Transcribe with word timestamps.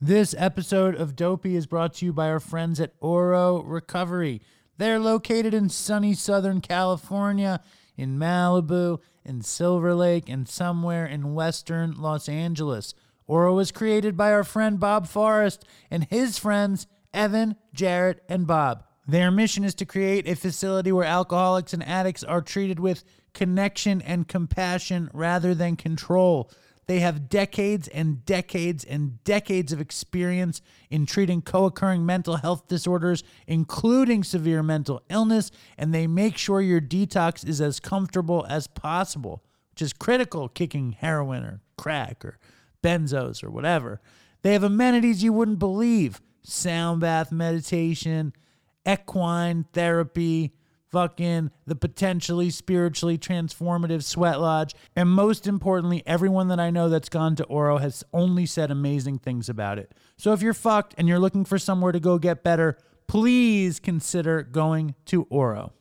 this 0.02 0.36
episode 0.38 0.96
of 0.96 1.16
Dopey 1.16 1.56
is 1.56 1.66
brought 1.66 1.96
to 1.96 2.06
you 2.06 2.14
by 2.14 2.30
our 2.30 2.40
friends 2.40 2.80
at 2.80 2.94
Oro 3.00 3.64
Recovery. 3.64 4.42
They're 4.78 5.00
located 5.00 5.54
in 5.54 5.70
sunny 5.70 6.14
Southern 6.14 6.62
California, 6.62 7.62
in 7.98 8.18
Malibu, 8.18 9.00
in 9.24 9.42
Silver 9.42 9.94
Lake, 9.96 10.28
and 10.28 10.48
somewhere 10.48 11.06
in 11.06 11.34
Western 11.34 11.96
Los 11.96 12.28
Angeles. 12.28 12.94
Oro 13.28 13.56
was 13.56 13.72
created 13.72 14.16
by 14.16 14.32
our 14.32 14.44
friend 14.44 14.80
Bob 14.80 15.08
Forrest 15.08 15.66
and 15.90 16.06
his 16.06 16.38
friends 16.38 16.88
Evan, 17.14 17.56
Jarrett, 17.74 18.22
and 18.28 18.46
Bob. 18.46 18.84
Their 19.08 19.32
mission 19.32 19.64
is 19.64 19.76
to 19.76 19.86
create 19.86 20.28
a 20.28 20.36
facility 20.36 20.92
where 20.92 21.06
alcoholics 21.06 21.74
and 21.74 21.84
addicts 21.84 22.24
are 22.24 22.42
treated 22.42 22.80
with 22.80 23.04
connection 23.34 24.02
and 24.02 24.28
compassion 24.28 25.10
rather 25.14 25.54
than 25.54 25.76
control. 25.76 26.52
They 26.88 27.00
have 27.00 27.30
decades 27.30 27.88
and 27.88 28.24
decades 28.26 28.84
and 28.84 29.24
decades 29.24 29.74
of 29.74 29.82
experience 29.82 30.62
in 30.90 31.06
treating 31.06 31.42
co 31.42 31.66
occurring 31.66 32.06
mental 32.06 32.38
health 32.38 32.68
disorders, 32.68 33.24
including 33.48 34.24
severe 34.24 34.62
mental 34.62 35.02
illness, 35.10 35.52
and 35.78 35.94
they 35.94 36.06
make 36.06 36.38
sure 36.38 36.62
your 36.62 36.82
detox 36.82 37.48
is 37.48 37.60
as 37.60 37.80
comfortable 37.80 38.46
as 38.48 38.68
possible, 38.68 39.44
which 39.72 39.82
is 39.82 39.94
critical 39.94 40.48
kicking 40.48 40.92
heroin 40.92 41.44
or 41.44 41.62
crack 41.78 42.24
or 42.24 42.38
benzos 42.84 43.44
or 43.44 43.50
whatever. 43.50 44.00
They 44.44 44.54
have 44.54 44.64
amenities 44.64 45.24
you 45.24 45.34
wouldn't 45.34 45.60
believe 45.60 46.22
sound 46.44 47.02
bath 47.02 47.32
meditation, 47.32 48.34
equine 48.88 49.66
therapy, 49.74 50.54
fucking 50.96 51.52
the 51.68 51.76
potentially 51.76 52.50
spiritually 52.50 53.18
transformative 53.18 54.02
sweat 54.02 54.40
lodge. 54.40 54.74
And 54.96 55.10
most 55.10 55.46
importantly, 55.46 56.02
everyone 56.06 56.48
that 56.48 56.60
I 56.62 56.70
know 56.70 56.88
that's 56.88 57.10
gone 57.10 57.36
to 57.36 57.44
Oro 57.48 57.80
has 57.80 58.06
only 58.14 58.46
said 58.46 58.72
amazing 58.72 59.20
things 59.20 59.50
about 59.50 59.78
it. 59.78 59.92
So 60.16 60.32
if 60.32 60.42
you're 60.42 60.54
fucked 60.54 60.96
and 60.98 61.06
you're 61.10 61.20
looking 61.20 61.44
for 61.44 61.60
somewhere 61.60 61.92
to 61.92 62.00
go 62.00 62.18
get 62.18 62.44
better, 62.44 62.78
please 63.08 63.78
consider 63.82 64.42
going 64.42 64.96
to 65.08 65.28
Oro. 65.30 65.74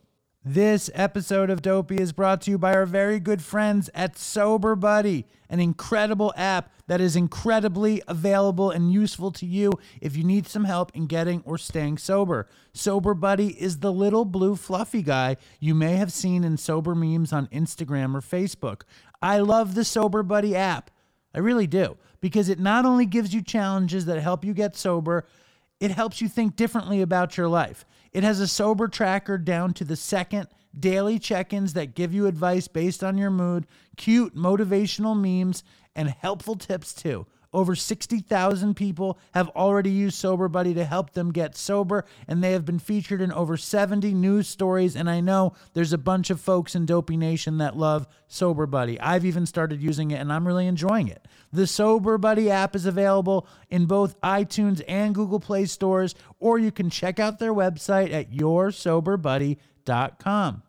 This 0.46 0.90
episode 0.92 1.48
of 1.48 1.62
Dopey 1.62 1.96
is 1.96 2.12
brought 2.12 2.42
to 2.42 2.50
you 2.50 2.58
by 2.58 2.74
our 2.74 2.84
very 2.84 3.18
good 3.18 3.40
friends 3.40 3.88
at 3.94 4.18
Sober 4.18 4.76
Buddy, 4.76 5.24
an 5.48 5.58
incredible 5.58 6.34
app 6.36 6.70
that 6.86 7.00
is 7.00 7.16
incredibly 7.16 8.02
available 8.06 8.70
and 8.70 8.92
useful 8.92 9.30
to 9.32 9.46
you 9.46 9.72
if 10.02 10.18
you 10.18 10.22
need 10.22 10.46
some 10.46 10.64
help 10.64 10.94
in 10.94 11.06
getting 11.06 11.42
or 11.46 11.56
staying 11.56 11.96
sober. 11.96 12.46
Sober 12.74 13.14
Buddy 13.14 13.58
is 13.58 13.78
the 13.78 13.90
little 13.90 14.26
blue 14.26 14.54
fluffy 14.54 15.00
guy 15.00 15.38
you 15.60 15.74
may 15.74 15.94
have 15.94 16.12
seen 16.12 16.44
in 16.44 16.58
sober 16.58 16.94
memes 16.94 17.32
on 17.32 17.46
Instagram 17.46 18.14
or 18.14 18.20
Facebook. 18.20 18.82
I 19.22 19.38
love 19.38 19.74
the 19.74 19.82
Sober 19.82 20.22
Buddy 20.22 20.54
app. 20.54 20.90
I 21.34 21.38
really 21.38 21.66
do, 21.66 21.96
because 22.20 22.50
it 22.50 22.60
not 22.60 22.84
only 22.84 23.06
gives 23.06 23.32
you 23.32 23.40
challenges 23.40 24.04
that 24.04 24.20
help 24.20 24.44
you 24.44 24.52
get 24.52 24.76
sober, 24.76 25.24
it 25.80 25.90
helps 25.90 26.20
you 26.20 26.28
think 26.28 26.54
differently 26.54 27.00
about 27.00 27.38
your 27.38 27.48
life. 27.48 27.86
It 28.14 28.22
has 28.22 28.38
a 28.38 28.46
sober 28.46 28.86
tracker 28.86 29.36
down 29.36 29.74
to 29.74 29.84
the 29.84 29.96
second, 29.96 30.46
daily 30.78 31.18
check 31.18 31.52
ins 31.52 31.74
that 31.74 31.96
give 31.96 32.14
you 32.14 32.26
advice 32.26 32.68
based 32.68 33.02
on 33.02 33.18
your 33.18 33.30
mood, 33.30 33.66
cute 33.96 34.36
motivational 34.36 35.20
memes, 35.20 35.64
and 35.96 36.08
helpful 36.08 36.54
tips 36.54 36.94
too. 36.94 37.26
Over 37.54 37.74
60,000 37.76 38.74
people 38.74 39.16
have 39.32 39.48
already 39.50 39.90
used 39.90 40.18
Sober 40.18 40.48
Buddy 40.48 40.74
to 40.74 40.84
help 40.84 41.12
them 41.12 41.30
get 41.30 41.56
sober, 41.56 42.04
and 42.26 42.42
they 42.42 42.50
have 42.50 42.64
been 42.64 42.80
featured 42.80 43.20
in 43.20 43.30
over 43.30 43.56
70 43.56 44.12
news 44.12 44.48
stories. 44.48 44.96
And 44.96 45.08
I 45.08 45.20
know 45.20 45.52
there's 45.72 45.92
a 45.92 45.98
bunch 45.98 46.30
of 46.30 46.40
folks 46.40 46.74
in 46.74 46.84
Dopey 46.84 47.16
Nation 47.16 47.58
that 47.58 47.76
love 47.76 48.08
Sober 48.26 48.66
Buddy. 48.66 48.98
I've 48.98 49.24
even 49.24 49.46
started 49.46 49.80
using 49.80 50.10
it, 50.10 50.16
and 50.16 50.32
I'm 50.32 50.48
really 50.48 50.66
enjoying 50.66 51.06
it. 51.06 51.28
The 51.52 51.68
Sober 51.68 52.18
Buddy 52.18 52.50
app 52.50 52.74
is 52.74 52.86
available 52.86 53.46
in 53.70 53.86
both 53.86 54.20
iTunes 54.20 54.82
and 54.88 55.14
Google 55.14 55.38
Play 55.38 55.66
stores, 55.66 56.16
or 56.40 56.58
you 56.58 56.72
can 56.72 56.90
check 56.90 57.20
out 57.20 57.38
their 57.38 57.54
website 57.54 58.12
at 58.12 58.32
yoursoberbuddy.com. 58.32 60.62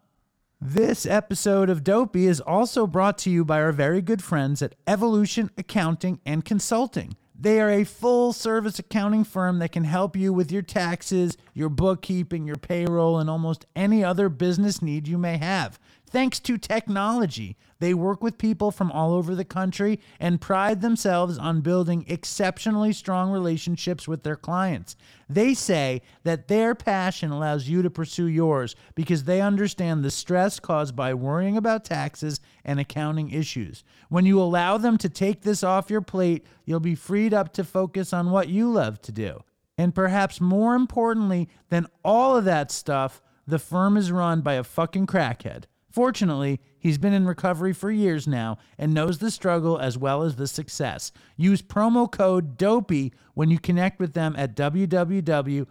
This 0.67 1.05
episode 1.05 1.69
of 1.69 1.83
Dopey 1.83 2.25
is 2.25 2.41
also 2.41 2.87
brought 2.87 3.19
to 3.19 3.29
you 3.29 3.45
by 3.45 3.61
our 3.61 3.71
very 3.71 4.01
good 4.01 4.23
friends 4.23 4.63
at 4.63 4.73
Evolution 4.87 5.51
Accounting 5.59 6.19
and 6.25 6.43
Consulting. 6.43 7.15
They 7.39 7.61
are 7.61 7.69
a 7.69 7.83
full 7.83 8.33
service 8.33 8.79
accounting 8.79 9.25
firm 9.25 9.59
that 9.59 9.71
can 9.71 9.83
help 9.83 10.15
you 10.15 10.33
with 10.33 10.51
your 10.51 10.63
taxes, 10.63 11.37
your 11.53 11.69
bookkeeping, 11.69 12.47
your 12.47 12.55
payroll, 12.55 13.19
and 13.19 13.29
almost 13.29 13.67
any 13.75 14.03
other 14.03 14.27
business 14.27 14.81
need 14.81 15.07
you 15.07 15.19
may 15.19 15.37
have. 15.37 15.77
Thanks 16.15 16.39
to 16.39 16.57
technology, 16.57 17.57
they 17.79 17.93
work 17.93 18.23
with 18.23 18.37
people 18.37 18.71
from 18.71 18.89
all 18.89 19.13
over 19.13 19.35
the 19.35 19.43
country 19.43 19.99
and 20.17 20.39
pride 20.39 20.79
themselves 20.79 21.37
on 21.37 21.59
building 21.59 22.05
exceptionally 22.07 22.93
strong 22.93 23.31
relationships 23.31 24.07
with 24.07 24.23
their 24.23 24.37
clients. 24.37 24.95
They 25.27 25.53
say 25.53 26.01
that 26.23 26.47
their 26.47 26.73
passion 26.73 27.31
allows 27.31 27.67
you 27.67 27.81
to 27.81 27.89
pursue 27.89 28.27
yours 28.27 28.77
because 28.95 29.25
they 29.25 29.41
understand 29.41 30.05
the 30.05 30.09
stress 30.09 30.57
caused 30.57 30.95
by 30.95 31.13
worrying 31.13 31.57
about 31.57 31.83
taxes 31.83 32.39
and 32.63 32.79
accounting 32.79 33.31
issues. 33.31 33.83
When 34.07 34.25
you 34.25 34.39
allow 34.39 34.77
them 34.77 34.97
to 34.99 35.09
take 35.09 35.41
this 35.41 35.65
off 35.65 35.89
your 35.89 35.99
plate, 35.99 36.45
you'll 36.63 36.79
be 36.79 36.95
freed 36.95 37.33
up 37.33 37.51
to 37.55 37.65
focus 37.65 38.13
on 38.13 38.31
what 38.31 38.47
you 38.47 38.71
love 38.71 39.01
to 39.01 39.11
do. 39.11 39.43
And 39.77 39.93
perhaps 39.93 40.39
more 40.39 40.75
importantly 40.75 41.49
than 41.67 41.87
all 42.05 42.37
of 42.37 42.45
that 42.45 42.71
stuff, 42.71 43.21
the 43.45 43.59
firm 43.59 43.97
is 43.97 44.13
run 44.13 44.39
by 44.39 44.53
a 44.53 44.63
fucking 44.63 45.07
crackhead. 45.07 45.65
Fortunately, 45.95 46.59
he's 46.77 46.97
been 46.97 47.13
in 47.13 47.25
recovery 47.25 47.71
for 47.71 47.89
years 47.89 48.27
now 48.27 48.57
and 48.77 48.93
knows 48.93 49.19
the 49.19 49.31
struggle 49.31 49.77
as 49.77 49.97
well 49.97 50.23
as 50.23 50.35
the 50.35 50.45
success. 50.45 51.13
Use 51.37 51.61
promo 51.61 52.11
code 52.11 52.57
DOPEY 52.57 53.13
when 53.33 53.49
you 53.49 53.57
connect 53.57 53.97
with 53.97 54.11
them 54.11 54.35
at 54.37 54.57
www.evolution 54.57 55.69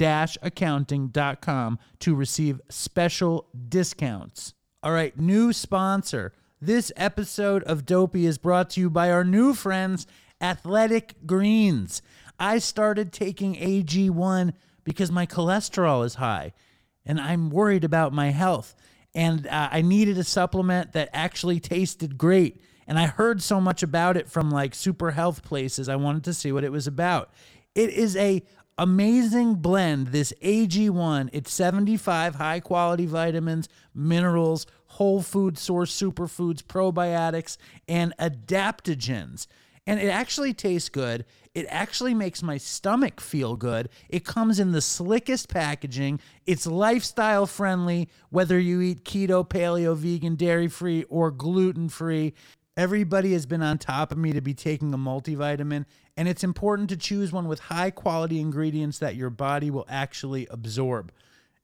accounting.com 0.00 1.78
to 1.98 2.14
receive 2.14 2.62
special 2.70 3.46
discounts. 3.68 4.54
All 4.82 4.92
right, 4.92 5.18
new 5.18 5.52
sponsor. 5.52 6.32
This 6.58 6.90
episode 6.96 7.62
of 7.64 7.84
Dopey 7.84 8.24
is 8.24 8.38
brought 8.38 8.70
to 8.70 8.80
you 8.80 8.88
by 8.88 9.10
our 9.10 9.22
new 9.22 9.52
friends, 9.52 10.06
Athletic 10.40 11.26
Greens. 11.26 12.00
I 12.38 12.56
started 12.56 13.12
taking 13.12 13.54
AG1 13.56 14.54
because 14.82 15.12
my 15.12 15.26
cholesterol 15.26 16.06
is 16.06 16.14
high 16.14 16.54
and 17.04 17.20
I'm 17.20 17.50
worried 17.50 17.84
about 17.84 18.12
my 18.12 18.30
health. 18.30 18.74
And 19.14 19.46
uh, 19.46 19.68
I 19.70 19.82
needed 19.82 20.16
a 20.18 20.24
supplement 20.24 20.92
that 20.92 21.10
actually 21.12 21.60
tasted 21.60 22.16
great. 22.16 22.62
And 22.86 22.98
I 22.98 23.06
heard 23.06 23.42
so 23.42 23.60
much 23.60 23.82
about 23.82 24.16
it 24.16 24.28
from 24.28 24.50
like 24.50 24.74
super 24.74 25.10
health 25.10 25.42
places. 25.42 25.88
I 25.88 25.96
wanted 25.96 26.24
to 26.24 26.34
see 26.34 26.52
what 26.52 26.64
it 26.64 26.72
was 26.72 26.86
about. 26.86 27.30
It 27.74 27.90
is 27.90 28.16
a 28.16 28.42
amazing 28.78 29.56
blend. 29.56 30.08
This 30.08 30.32
AG1. 30.42 31.30
It's 31.32 31.52
75 31.52 32.36
high 32.36 32.60
quality 32.60 33.06
vitamins, 33.06 33.68
minerals, 33.94 34.66
whole 34.86 35.22
food 35.22 35.58
source 35.58 35.94
superfoods, 35.94 36.62
probiotics, 36.62 37.56
and 37.88 38.14
adaptogens. 38.18 39.46
And 39.86 40.00
it 40.00 40.08
actually 40.08 40.54
tastes 40.54 40.88
good. 40.88 41.24
It 41.54 41.66
actually 41.68 42.14
makes 42.14 42.42
my 42.42 42.56
stomach 42.56 43.20
feel 43.20 43.56
good. 43.56 43.90
It 44.08 44.24
comes 44.24 44.58
in 44.58 44.72
the 44.72 44.80
slickest 44.80 45.50
packaging. 45.50 46.18
It's 46.46 46.66
lifestyle 46.66 47.46
friendly, 47.46 48.08
whether 48.30 48.58
you 48.58 48.80
eat 48.80 49.04
keto, 49.04 49.46
paleo, 49.46 49.94
vegan, 49.94 50.36
dairy 50.36 50.68
free, 50.68 51.04
or 51.10 51.30
gluten 51.30 51.90
free. 51.90 52.32
Everybody 52.74 53.34
has 53.34 53.44
been 53.44 53.62
on 53.62 53.76
top 53.76 54.12
of 54.12 54.18
me 54.18 54.32
to 54.32 54.40
be 54.40 54.54
taking 54.54 54.94
a 54.94 54.98
multivitamin, 54.98 55.84
and 56.16 56.26
it's 56.26 56.42
important 56.42 56.88
to 56.88 56.96
choose 56.96 57.30
one 57.30 57.46
with 57.46 57.60
high 57.60 57.90
quality 57.90 58.40
ingredients 58.40 58.98
that 59.00 59.14
your 59.14 59.28
body 59.28 59.70
will 59.70 59.86
actually 59.90 60.46
absorb. 60.50 61.12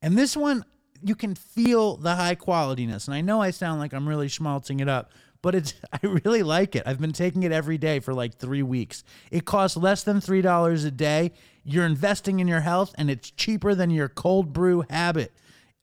And 0.02 0.18
this 0.18 0.36
one, 0.36 0.66
you 1.02 1.14
can 1.14 1.34
feel 1.34 1.96
the 1.96 2.16
high 2.16 2.34
qualityness. 2.34 3.06
And 3.06 3.14
I 3.14 3.22
know 3.22 3.40
I 3.40 3.52
sound 3.52 3.80
like 3.80 3.94
I'm 3.94 4.08
really 4.08 4.28
schmaltzing 4.28 4.82
it 4.82 4.88
up, 4.88 5.10
but 5.42 5.54
it's 5.54 5.74
I 5.92 5.98
really 6.02 6.42
like 6.42 6.76
it. 6.76 6.82
I've 6.86 7.00
been 7.00 7.12
taking 7.12 7.42
it 7.42 7.52
every 7.52 7.78
day 7.78 8.00
for 8.00 8.14
like 8.14 8.36
three 8.36 8.62
weeks. 8.62 9.04
It 9.30 9.44
costs 9.44 9.76
less 9.76 10.02
than 10.02 10.20
three 10.20 10.42
dollars 10.42 10.84
a 10.84 10.90
day. 10.90 11.32
You're 11.64 11.86
investing 11.86 12.40
in 12.40 12.48
your 12.48 12.60
health, 12.60 12.94
and 12.96 13.10
it's 13.10 13.30
cheaper 13.30 13.74
than 13.74 13.90
your 13.90 14.08
cold 14.08 14.52
brew 14.52 14.84
habit. 14.88 15.32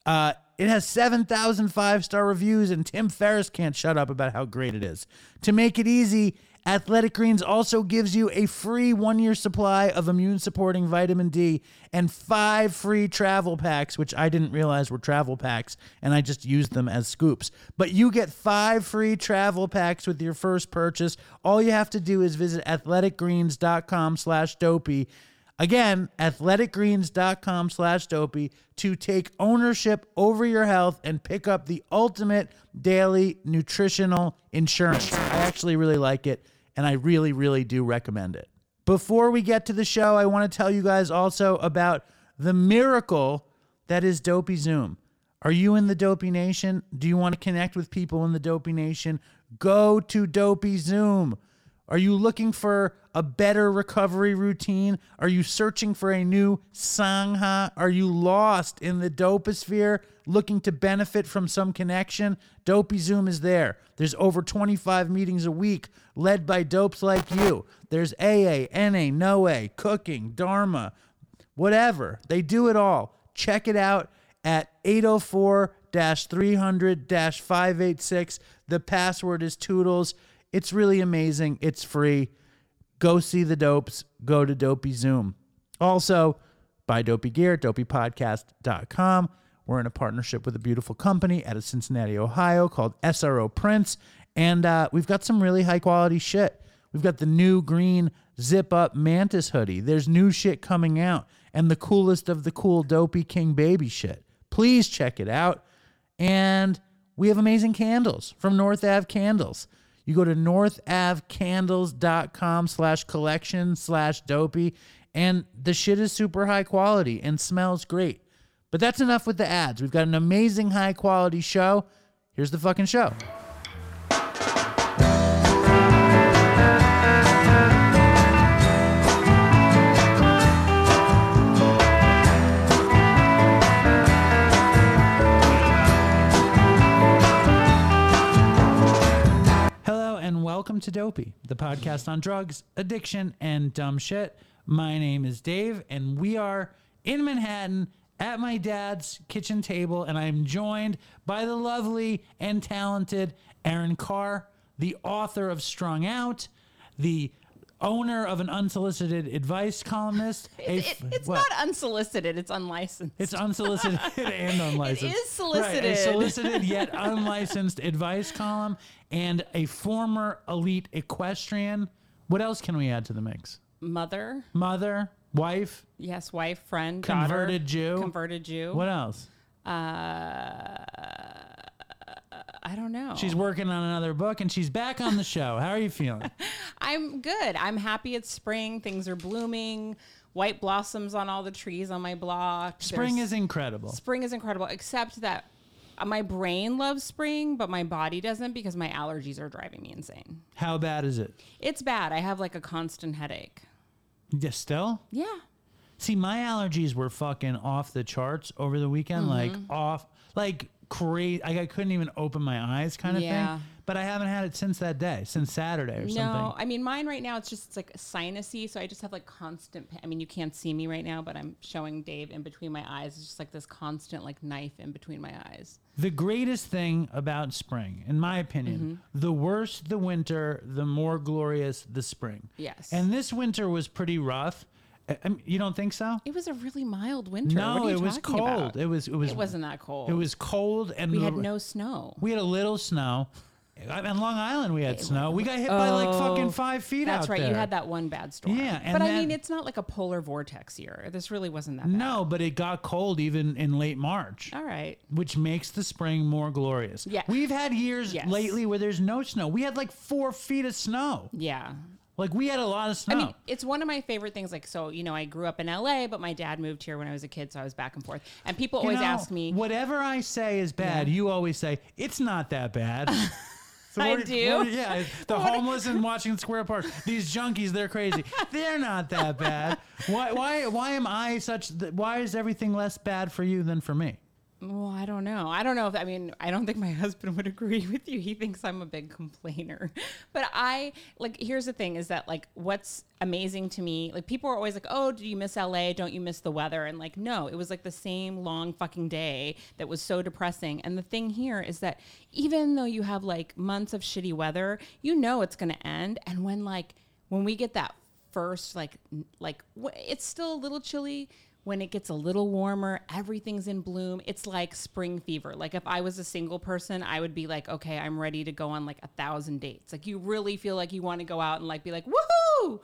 Uh, 0.06 0.34
it 0.58 0.68
has 0.68 0.88
7,000 0.88 1.68
five 1.70 2.06
star 2.06 2.26
reviews, 2.26 2.72
and 2.72 2.86
Tim 2.86 3.10
Ferriss 3.10 3.50
can't 3.50 3.76
shut 3.76 3.98
up 3.98 4.10
about 4.10 4.34
how 4.34 4.46
great 4.46 4.74
it 4.74 4.84
is. 4.84 5.06
To 5.42 5.52
make 5.52 5.78
it 5.78 5.88
easy, 5.88 6.36
Athletic 6.68 7.14
Greens 7.14 7.44
also 7.44 7.84
gives 7.84 8.16
you 8.16 8.32
a 8.34 8.48
free 8.48 8.92
one 8.92 9.20
year 9.20 9.36
supply 9.36 9.90
of 9.90 10.10
immune 10.10 10.40
supporting 10.40 10.88
vitamin 10.88 11.30
D 11.30 11.62
and 11.94 12.12
five 12.12 12.76
free 12.76 13.08
travel 13.08 13.56
packs, 13.56 14.00
which 14.00 14.16
I 14.16 14.30
didn't 14.30 14.52
realize 14.52 14.90
were 14.90 14.98
travel 14.98 15.38
packs, 15.38 15.78
and 16.02 16.12
I 16.12 16.22
just 16.22 16.44
used 16.44 16.74
them 16.74 16.90
as 16.90 17.08
scoops. 17.08 17.52
But 17.78 17.92
you 17.92 18.10
get 18.10 18.32
five 18.32 18.84
free 18.84 19.16
travel 19.16 19.68
packs 19.68 20.08
with 20.08 20.20
your 20.20 20.34
first 20.34 20.72
purchase. 20.72 21.18
All 21.44 21.62
you 21.62 21.70
have 21.72 21.92
to 21.92 22.00
do 22.00 22.22
is 22.24 22.34
visit 22.36 22.66
athleticgreens.com 22.66 24.18
slash 24.18 24.56
dopey. 24.56 25.08
Again, 25.60 26.10
athleticgreens.com 26.20 27.70
slash 27.70 28.08
dopey 28.08 28.52
to 28.78 28.96
take 28.96 29.32
ownership 29.40 30.06
over 30.18 30.46
your 30.46 30.66
health 30.66 31.00
and 31.04 31.24
pick 31.24 31.48
up 31.48 31.68
the 31.68 31.84
ultimate 31.92 32.52
daily 32.80 33.38
nutritional 33.46 34.36
insurance. 34.52 35.14
I 35.14 35.38
actually 35.38 35.78
really 35.78 35.98
like 35.98 36.28
it, 36.28 36.46
and 36.76 36.86
I 36.86 36.94
really, 36.94 37.34
really 37.34 37.64
do 37.64 37.84
recommend 37.84 38.36
it. 38.36 38.50
Before 38.86 39.32
we 39.32 39.42
get 39.42 39.66
to 39.66 39.74
the 39.74 39.86
show, 39.86 40.16
I 40.16 40.26
want 40.26 40.52
to 40.52 40.56
tell 40.56 40.70
you 40.70 40.84
guys 40.84 41.10
also 41.10 41.56
about 41.58 42.06
the 42.38 42.54
miracle 42.54 43.48
that 43.88 44.04
is 44.04 44.20
Dopey 44.20 44.56
Zoom. 44.56 44.98
Are 45.42 45.52
you 45.52 45.76
in 45.76 45.88
the 45.88 45.96
Dopey 45.96 46.32
Nation? 46.32 46.84
Do 46.98 47.08
you 47.08 47.18
want 47.18 47.34
to 47.34 47.40
connect 47.40 47.76
with 47.76 47.92
people 47.92 48.26
in 48.26 48.34
the 48.34 48.40
Dopey 48.40 48.74
Nation? 48.74 49.20
Go 49.60 50.00
to 50.00 50.28
Dopey 50.28 50.78
Zoom. 50.78 51.38
Are 51.88 52.00
you 52.00 52.16
looking 52.16 52.52
for 52.52 52.96
a 53.14 53.22
better 53.22 53.72
recovery 53.72 54.34
routine? 54.34 54.98
Are 55.20 55.28
you 55.28 55.44
searching 55.44 55.94
for 55.94 56.12
a 56.12 56.24
new 56.24 56.60
Sangha? 56.74 57.72
Are 57.78 57.90
you 57.90 58.08
lost 58.08 58.82
in 58.82 59.00
the 59.00 59.10
doposphere 59.10 60.00
looking 60.26 60.60
to 60.62 60.72
benefit 60.72 61.28
from 61.28 61.48
some 61.48 61.74
connection? 61.74 62.38
Dopey 62.66 62.98
Zoom 62.98 63.28
is 63.28 63.42
there. 63.42 63.78
There's 63.98 64.16
over 64.16 64.42
25 64.42 65.12
meetings 65.12 65.46
a 65.46 65.52
week 65.52 65.90
led 66.16 66.46
by 66.46 66.64
dopes 66.64 67.04
like 67.04 67.30
you. 67.32 67.66
There's 67.90 68.14
AA, 68.20 68.68
NA, 68.74 69.10
NOA, 69.12 69.70
cooking, 69.76 70.32
Dharma, 70.34 70.94
whatever. 71.56 72.20
They 72.28 72.42
do 72.42 72.68
it 72.68 72.76
all. 72.76 73.30
Check 73.34 73.68
it 73.68 73.76
out 73.76 74.10
at 74.44 74.70
804 74.84 75.76
300 75.92 77.10
586. 77.10 78.40
The 78.68 78.80
password 78.80 79.44
is 79.44 79.56
Toodles. 79.56 80.14
It's 80.52 80.74
really 80.74 81.02
amazing. 81.02 81.60
It's 81.62 81.84
free. 81.84 82.30
Go 83.00 83.20
see 83.20 83.44
the 83.44 83.56
dopes. 83.56 84.04
Go 84.24 84.46
to 84.46 84.56
Dopey 84.56 84.94
Zoom. 84.94 85.36
Also, 85.80 86.38
buy 86.88 87.02
Dopey 87.02 87.30
Gear 87.30 87.54
at 87.54 87.62
dopeypodcast.com. 87.62 89.30
We're 89.66 89.80
in 89.80 89.86
a 89.86 89.92
partnership 89.92 90.46
with 90.46 90.56
a 90.56 90.60
beautiful 90.60 90.96
company 90.96 91.46
out 91.46 91.58
of 91.58 91.64
Cincinnati, 91.64 92.18
Ohio 92.18 92.70
called 92.70 93.00
SRO 93.02 93.54
Prints. 93.54 93.98
And 94.36 94.66
uh, 94.66 94.90
we've 94.92 95.08
got 95.08 95.24
some 95.24 95.42
really 95.42 95.64
high 95.64 95.80
quality 95.80 96.20
shit. 96.20 96.62
We've 96.92 97.04
got 97.04 97.18
the 97.18 97.26
new 97.26 97.62
green 97.62 98.12
zip 98.40 98.74
up 98.74 98.96
mantis 98.96 99.50
hoodie. 99.50 99.80
There's 99.80 100.08
new 100.08 100.30
shit 100.32 100.62
coming 100.62 101.00
out 101.00 101.28
and 101.54 101.72
the 101.72 101.76
coolest 101.76 102.30
of 102.30 102.44
the 102.44 102.52
cool 102.52 102.84
dopey 102.84 103.24
king 103.24 103.54
baby 103.54 103.90
shit. 103.90 104.24
Please 104.50 104.88
check 104.88 105.20
it 105.20 105.30
out. 105.30 105.64
And 106.20 106.80
we 107.16 107.30
have 107.30 107.38
amazing 107.38 107.74
candles 107.74 108.34
from 108.38 108.58
North 108.58 108.84
Ave 108.84 109.06
Candles. 109.08 109.68
You 110.06 110.16
go 110.16 110.24
to 110.24 110.36
northavcandles.com 110.36 112.68
slash 112.68 113.04
collection 113.06 113.76
slash 113.76 114.22
dopey, 114.22 114.76
and 115.14 115.46
the 115.60 115.74
shit 115.74 116.00
is 116.00 116.12
super 116.12 116.46
high 116.46 116.64
quality 116.64 117.24
and 117.24 117.40
smells 117.40 117.86
great. 117.86 118.22
But 118.70 118.82
that's 118.82 119.02
enough 119.02 119.26
with 119.26 119.38
the 119.38 119.48
ads. 119.48 119.82
We've 119.82 119.90
got 119.90 120.08
an 120.08 120.14
amazing 120.14 120.70
high 120.72 120.94
quality 120.94 121.42
show. 121.42 121.86
Here's 122.34 122.52
the 122.52 122.60
fucking 122.60 122.86
show. 122.86 123.14
Welcome 140.56 140.80
to 140.80 140.92
Dopey, 140.92 141.34
the 141.46 141.56
podcast 141.58 142.08
on 142.08 142.22
drugs, 142.22 142.64
addiction, 142.78 143.36
and 143.42 143.74
dumb 143.74 143.98
shit. 143.98 144.38
My 144.66 144.98
name 144.98 145.26
is 145.26 145.42
Dave, 145.42 145.84
and 145.90 146.18
we 146.18 146.38
are 146.38 146.74
in 147.04 147.26
Manhattan 147.26 147.90
at 148.22 148.40
my 148.40 148.56
dad's 148.56 149.20
kitchen 149.28 149.62
table, 149.62 150.06
and 150.06 150.18
I'm 150.18 150.46
joined 150.46 150.98
by 151.26 151.44
the 151.44 151.58
lovely 151.58 152.24
and 152.40 152.64
talented 152.64 153.34
Erin 153.66 153.98
Khar, 153.98 154.48
the 154.80 154.96
author 155.04 155.50
of 155.50 155.62
Strung 155.62 156.06
Out, 156.06 156.48
the 156.98 157.34
owner 157.86 158.26
of 158.26 158.40
an 158.42 158.50
unsolicited 158.50 159.28
advice 159.28 159.84
columnist. 159.84 160.50
a 160.60 160.78
It, 160.80 160.98
it's 161.12 161.28
what? 161.28 161.36
not 161.36 161.60
unsolicited. 161.62 162.38
It's 162.38 162.52
unlicensed. 162.52 163.16
It's 163.20 163.34
unsolicited 163.34 164.00
and 164.18 164.60
unlicensed. 164.62 165.04
is 165.04 165.12
Right, 165.12 165.24
a 165.24 165.28
solicited. 165.28 165.98
solicited 165.98 166.64
yet 166.64 166.90
unlicensed 166.94 167.80
advice 167.80 168.32
column 168.32 168.78
and 169.12 169.46
a 169.54 169.66
former 169.66 170.40
elite 170.50 170.90
equestrian. 170.92 171.88
What 172.28 172.42
else 172.42 172.60
can 172.60 172.76
we 172.76 172.90
add 172.90 173.06
to 173.06 173.14
the 173.14 173.22
mix? 173.22 173.60
Mother, 173.82 174.44
Mother, 174.54 175.12
wife, 175.34 175.86
yes, 176.00 176.34
wife, 176.34 176.60
friend, 176.68 177.04
Converted 177.04 177.62
daughter, 177.62 177.96
Jew. 177.96 177.98
converted 178.02 178.44
Jew. 178.44 178.74
what 178.74 178.90
else? 178.90 179.28
Uh, 179.66 180.84
I 182.66 182.76
don't 182.76 182.92
know. 182.92 183.14
She's 183.16 183.36
working 183.36 183.70
on 183.70 183.84
another 183.84 184.14
book 184.16 184.42
and 184.42 184.52
she's 184.52 184.70
back 184.72 185.00
on 185.00 185.18
the 185.18 185.24
show. 185.24 185.58
How 185.60 185.70
are 185.70 185.78
you 185.78 185.90
feeling? 185.92 186.32
I'm 186.80 187.22
good. 187.22 187.56
I'm 187.56 187.78
happy 187.78 188.16
it's 188.16 188.32
spring. 188.32 188.82
Things 188.82 189.08
are 189.08 189.16
blooming. 189.16 189.96
White 190.34 190.60
blossoms 190.60 191.14
on 191.16 191.30
all 191.30 191.44
the 191.44 191.52
trees 191.52 191.92
on 191.92 192.02
my 192.02 192.16
block. 192.16 192.82
Spring 192.82 193.16
There's- 193.16 193.28
is 193.30 193.34
incredible. 193.34 193.90
spring 193.90 194.24
is 194.24 194.34
incredible, 194.34 194.66
except 194.66 195.22
that 195.22 195.46
my 196.06 196.22
brain 196.24 196.78
loves 196.78 197.04
spring, 197.04 197.56
but 197.56 197.70
my 197.70 197.84
body 197.84 198.20
doesn't 198.20 198.52
because 198.54 198.76
my 198.76 198.90
allergies 198.90 199.40
are 199.40 199.48
driving 199.48 199.82
me 199.84 199.94
insane. 199.94 200.42
How 200.56 200.78
bad 200.78 201.06
is 201.06 201.20
it? 201.20 201.34
It's 201.60 201.82
bad. 201.82 202.12
I 202.12 202.20
have 202.20 202.40
like 202.40 202.56
a 202.56 202.60
constant 202.62 203.16
headache. 203.16 203.62
Yeah, 204.32 204.50
still? 204.50 205.02
Yeah. 205.12 205.26
See, 205.98 206.16
my 206.18 206.40
allergies 206.40 206.96
were 206.96 207.10
fucking 207.10 207.56
off 207.56 207.94
the 207.94 208.04
charts 208.04 208.52
over 208.58 208.80
the 208.80 208.90
weekend, 208.90 209.30
like 209.30 209.54
Mm-hmm. 209.54 209.72
off, 209.72 210.06
like 210.36 210.68
crazy. 210.90 211.42
Like 211.44 211.58
I 211.58 211.66
couldn't 211.66 211.92
even 211.92 212.10
open 212.18 212.42
my 212.42 212.60
eyes, 212.82 212.98
kind 212.98 213.18
of 213.18 213.24
Yeah. 213.24 213.58
thing. 213.58 213.66
But 213.88 213.98
I 213.98 214.04
haven't 214.04 214.30
had 214.30 214.46
it 214.46 214.56
since 214.56 214.80
that 214.80 214.98
day, 214.98 215.22
since 215.26 215.54
Saturday 215.54 215.98
or 215.98 216.06
No, 216.06 216.14
something. 216.16 216.54
I 216.58 216.66
mean 216.66 216.82
mine 216.82 217.06
right 217.06 217.22
now. 217.22 217.38
It's 217.38 217.50
just 217.52 217.68
it's 217.68 217.78
like 217.78 217.94
sinusy, 217.94 218.68
so 218.68 218.80
I 218.80 218.88
just 218.88 219.02
have 219.04 219.12
like 219.12 219.28
constant. 219.28 219.92
pa- 219.92 220.00
I 220.04 220.08
mean, 220.08 220.20
you 220.20 220.26
can't 220.26 220.56
see 220.56 220.74
me 220.74 220.88
right 220.88 221.06
now, 221.06 221.22
but 221.22 221.38
I'm 221.38 221.56
showing 221.62 222.02
Dave 222.02 222.32
in 222.32 222.42
between 222.42 222.72
my 222.72 222.84
eyes. 222.88 223.16
It's 223.16 223.28
just 223.28 223.38
like 223.38 223.52
this 223.52 223.68
constant 223.68 224.24
like 224.24 224.42
knife 224.42 224.72
in 224.80 224.92
between 224.92 225.22
my 225.22 225.34
eyes. 225.52 225.78
The 225.98 226.10
greatest 226.10 226.66
thing 226.66 227.10
about 227.14 227.54
spring, 227.54 228.04
in 228.08 228.20
my 228.20 228.40
opinion, 228.40 228.80
Mm-hmm. 228.80 229.20
the 229.20 229.32
worse 229.32 229.82
the 229.88 230.00
winter, 230.00 230.64
the 230.66 230.86
more 230.86 231.20
glorious 231.20 231.86
the 231.88 232.02
spring. 232.02 232.50
Yes. 232.58 232.92
And 232.92 233.14
this 233.14 233.32
winter 233.32 233.70
was 233.70 233.88
pretty 233.88 234.18
rough. 234.18 234.66
I- 235.08 235.18
I 235.24 235.30
mean, 235.30 235.42
you 235.46 235.60
don't 235.60 235.76
think 235.76 235.94
so? 235.94 236.18
It 236.26 236.34
was 236.34 236.48
a 236.48 236.54
really 236.54 236.84
mild 236.84 237.28
winter. 237.32 237.56
No, 237.56 237.76
What 237.76 237.84
are 237.84 237.90
you 237.92 237.96
it 237.98 238.02
was 238.02 238.18
talking 238.18 238.40
cold. 238.40 238.50
about? 238.62 238.76
It 238.76 238.88
was. 238.88 239.08
It 239.08 239.16
was. 239.16 239.32
It 239.32 239.38
wasn't 239.38 239.64
that 239.64 239.80
cold. 239.80 240.10
It 240.10 240.14
was 240.14 240.34
cold, 240.36 240.92
and 240.98 241.12
We 241.12 241.22
had 241.22 241.36
no 241.36 241.58
snow. 241.58 242.16
We 242.20 242.32
had 242.32 242.40
a 242.40 242.44
little 242.44 242.78
snow. 242.78 243.28
On 243.90 244.18
Long 244.20 244.36
Island, 244.36 244.74
we 244.74 244.84
had 244.84 245.02
snow. 245.02 245.32
We 245.32 245.44
got 245.44 245.60
hit 245.60 245.68
by 245.68 245.90
like 245.90 246.08
oh, 246.08 246.18
fucking 246.18 246.52
five 246.52 246.82
feet 246.86 247.04
Oh, 247.04 247.06
That's 247.12 247.26
out 247.26 247.30
right. 247.30 247.42
there. 247.42 247.50
You 247.50 247.56
had 247.56 247.72
that 247.72 247.86
one 247.88 248.08
bad 248.08 248.34
storm. 248.34 248.58
Yeah, 248.58 248.80
and 248.82 248.94
but 248.94 249.02
I 249.02 249.08
then- 249.10 249.18
mean, 249.20 249.32
it's 249.32 249.50
not 249.50 249.66
like 249.66 249.76
a 249.76 249.84
polar 249.84 250.22
vortex 250.22 250.80
year. 250.80 251.10
This 251.12 251.30
really 251.30 251.50
wasn't 251.50 251.78
that 251.78 251.84
bad. 251.88 251.92
No, 252.00 252.24
but 252.24 252.40
it 252.40 252.52
got 252.56 252.84
cold 252.84 253.20
even 253.20 253.58
in 253.58 253.78
late 253.78 253.98
March. 253.98 254.52
All 254.56 254.64
right. 254.64 254.98
which 255.12 255.36
makes 255.36 255.72
the 255.72 255.84
spring 255.84 256.26
more 256.26 256.52
glorious. 256.52 257.06
Yeah. 257.06 257.24
We've 257.28 257.52
had 257.52 257.74
years 257.74 258.14
Yes. 258.14 258.30
lately 258.30 258.66
where 258.66 258.80
there's 258.80 259.02
no 259.02 259.22
snow. 259.24 259.50
We 259.50 259.64
had 259.64 259.76
like 259.76 259.92
four 259.92 260.32
feet 260.32 260.64
of 260.64 260.74
snow. 260.74 261.30
Yeah. 261.34 261.74
Like 262.18 262.34
we 262.34 262.48
had 262.48 262.60
a 262.60 262.66
lot 262.66 262.90
of 262.90 262.98
snow. 262.98 263.16
I 263.16 263.18
mean, 263.18 263.34
it's 263.48 263.66
one 263.66 263.82
of 263.82 263.88
my 263.88 264.00
favorite 264.02 264.34
things. 264.34 264.52
Like, 264.52 264.66
so 264.68 264.90
you 264.90 265.04
know, 265.04 265.14
I 265.14 265.26
grew 265.26 265.46
up 265.48 265.60
in 265.60 265.68
LA, 265.68 266.08
but 266.08 266.22
my 266.22 266.34
dad 266.34 266.60
moved 266.60 266.84
here 266.84 266.98
when 266.98 267.08
I 267.08 267.12
was 267.12 267.24
a 267.24 267.28
kid, 267.28 267.52
so 267.52 267.60
I 267.60 267.64
was 267.64 267.74
back 267.74 267.96
and 267.96 268.06
forth. 268.06 268.22
And 268.46 268.58
people 268.58 268.80
You 268.80 268.84
always 268.90 269.00
know, 269.00 269.06
ask 269.06 269.32
me, 269.32 269.52
Whatever 269.54 269.98
I 269.98 270.22
say 270.22 270.60
is 270.60 270.72
bad, 270.72 271.10
you 271.10 271.28
always 271.30 271.58
say, 271.58 271.80
it's 271.98 272.20
not 272.20 272.50
that 272.52 272.74
bad. 272.74 273.10
So 273.92 274.02
I 274.02 274.10
what- 274.10 274.26
do? 274.26 274.58
what- 274.58 274.68
yeah, 274.70 275.04
the 275.26 275.40
homeless 275.40 275.86
and 275.86 276.04
Washington 276.04 276.38
Square 276.38 276.66
Park. 276.66 276.86
These 277.06 277.34
junkies, 277.34 277.70
they're 277.70 277.88
crazy. 277.88 278.26
They're 278.52 278.78
not 278.78 279.10
that 279.12 279.38
bad. 279.38 279.78
Why? 280.08 280.34
Why? 280.34 280.68
Why 280.68 280.92
am 280.92 281.08
I 281.08 281.38
such? 281.38 281.70
th- 281.80 281.94
Why 281.94 282.18
is 282.20 282.36
everything 282.36 282.74
less 282.74 282.98
bad 282.98 283.32
for 283.32 283.46
you 283.46 283.64
than 283.64 283.80
for 283.80 283.96
me? 283.96 284.18
Well, 284.62 284.88
I 284.88 285.06
don't 285.06 285.26
know. 285.26 285.50
I 285.50 285.64
don't 285.64 285.76
know 285.76 285.88
if 285.88 285.96
I 285.96 286.06
mean 286.06 286.34
I 286.40 286.50
don't 286.50 286.66
think 286.66 286.78
my 286.78 286.92
husband 287.04 287.36
would 287.36 287.48
agree 287.48 287.86
with 287.88 288.08
you. 288.08 288.20
He 288.20 288.34
thinks 288.34 288.64
I'm 288.64 288.82
a 288.82 288.86
big 288.86 289.10
complainer. 289.10 289.92
But 290.34 290.50
I 290.54 290.92
like 291.18 291.42
here's 291.42 291.66
the 291.66 291.74
thing 291.74 291.96
is 291.96 292.08
that 292.08 292.28
like 292.28 292.48
what's 292.56 293.06
amazing 293.22 293.70
to 293.70 293.82
me, 293.82 294.12
like 294.14 294.28
people 294.28 294.50
are 294.50 294.56
always 294.56 294.74
like, 294.74 294.88
"Oh, 294.90 295.12
do 295.14 295.26
you 295.26 295.38
miss 295.38 295.56
LA? 295.56 295.94
Don't 295.94 296.12
you 296.12 296.20
miss 296.20 296.42
the 296.42 296.52
weather?" 296.52 296.86
And 296.86 297.00
like, 297.00 297.16
no, 297.16 297.48
it 297.48 297.56
was 297.56 297.70
like 297.70 297.84
the 297.84 297.92
same 297.92 298.38
long 298.40 298.74
fucking 298.74 299.08
day 299.08 299.56
that 299.78 299.88
was 299.88 300.02
so 300.02 300.22
depressing. 300.22 300.82
And 300.82 300.98
the 300.98 301.02
thing 301.02 301.30
here 301.30 301.62
is 301.62 301.80
that 301.80 302.02
even 302.34 302.76
though 302.76 302.86
you 302.86 303.04
have 303.04 303.24
like 303.24 303.58
months 303.58 303.94
of 303.94 304.02
shitty 304.02 304.34
weather, 304.34 304.80
you 305.02 305.16
know 305.16 305.42
it's 305.42 305.56
going 305.56 305.72
to 305.72 305.88
end 305.88 306.20
and 306.28 306.44
when 306.44 306.66
like 306.66 306.96
when 307.30 307.44
we 307.44 307.56
get 307.56 307.74
that 307.74 307.96
first 308.32 308.76
like 308.76 308.98
like 309.40 309.64
it's 309.96 310.26
still 310.26 310.54
a 310.54 310.60
little 310.60 310.82
chilly 310.82 311.30
when 311.66 311.82
it 311.82 311.88
gets 311.92 312.08
a 312.10 312.14
little 312.14 312.50
warmer 312.50 313.02
everything's 313.14 313.68
in 313.68 313.82
bloom 313.82 314.22
it's 314.26 314.48
like 314.48 314.74
spring 314.74 315.20
fever 315.20 315.54
like 315.56 315.74
if 315.76 315.84
i 315.86 316.00
was 316.00 316.18
a 316.20 316.24
single 316.24 316.58
person 316.60 317.04
i 317.04 317.20
would 317.20 317.36
be 317.36 317.46
like 317.48 317.68
okay 317.68 317.98
i'm 317.98 318.18
ready 318.18 318.44
to 318.46 318.52
go 318.54 318.70
on 318.70 318.86
like 318.86 318.98
a 319.04 319.08
thousand 319.10 319.60
dates 319.60 319.92
like 319.92 320.08
you 320.08 320.18
really 320.18 320.56
feel 320.58 320.76
like 320.78 320.94
you 320.94 321.02
want 321.02 321.20
to 321.20 321.26
go 321.26 321.42
out 321.42 321.60
and 321.60 321.68
like 321.68 321.84
be 321.84 321.92
like 321.92 322.06
woohoo 322.06 322.80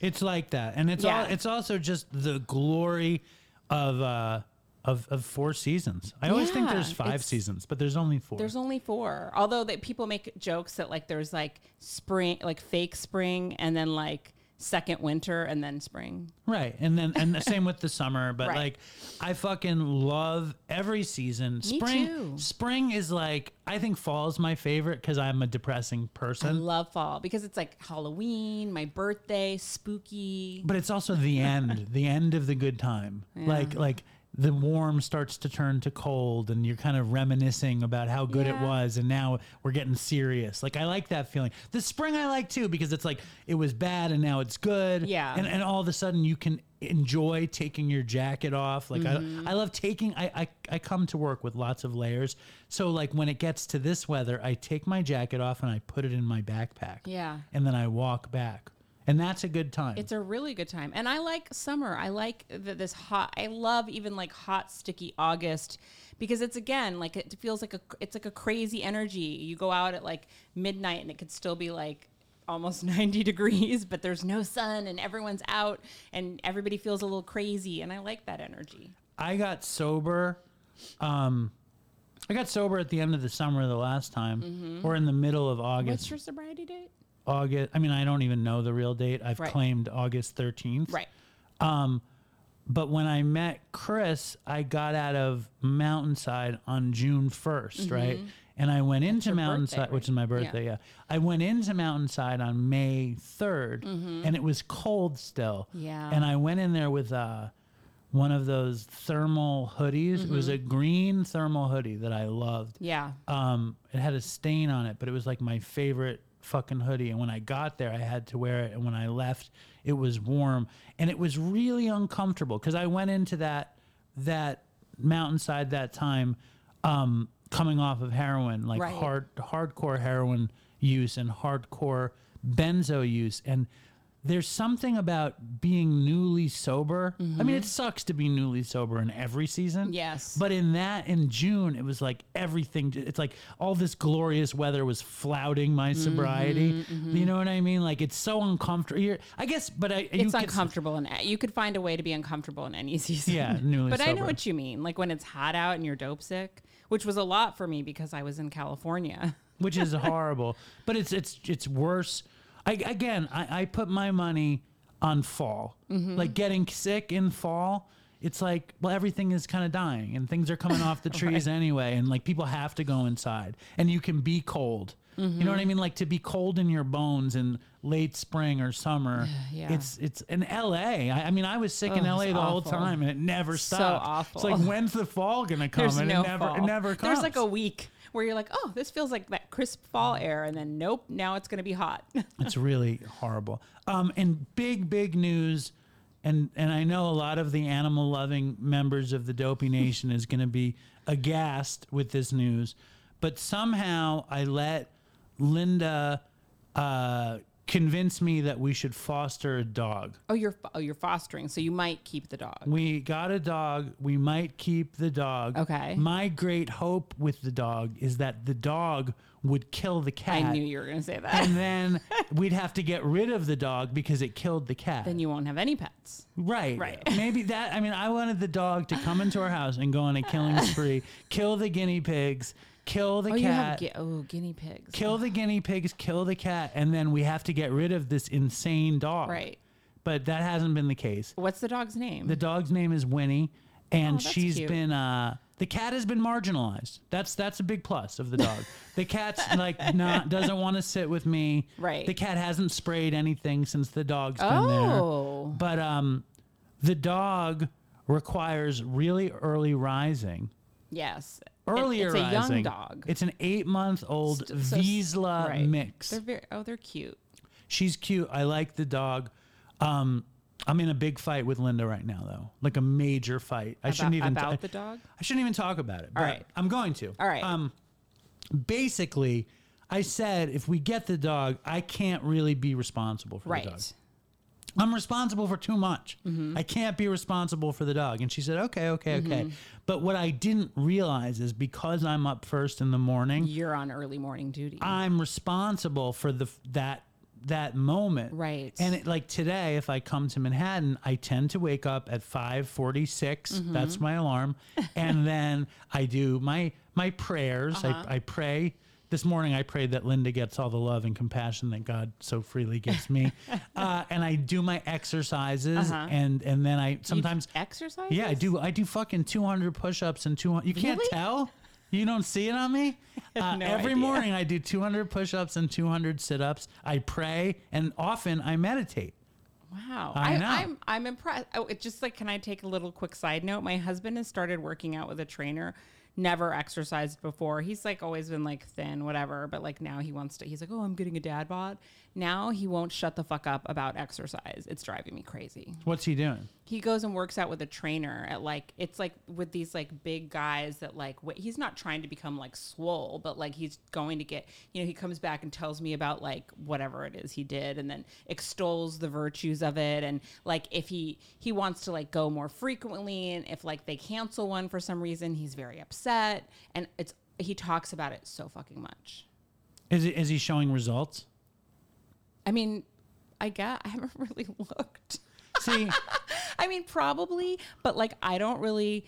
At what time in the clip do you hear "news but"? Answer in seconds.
202.32-203.38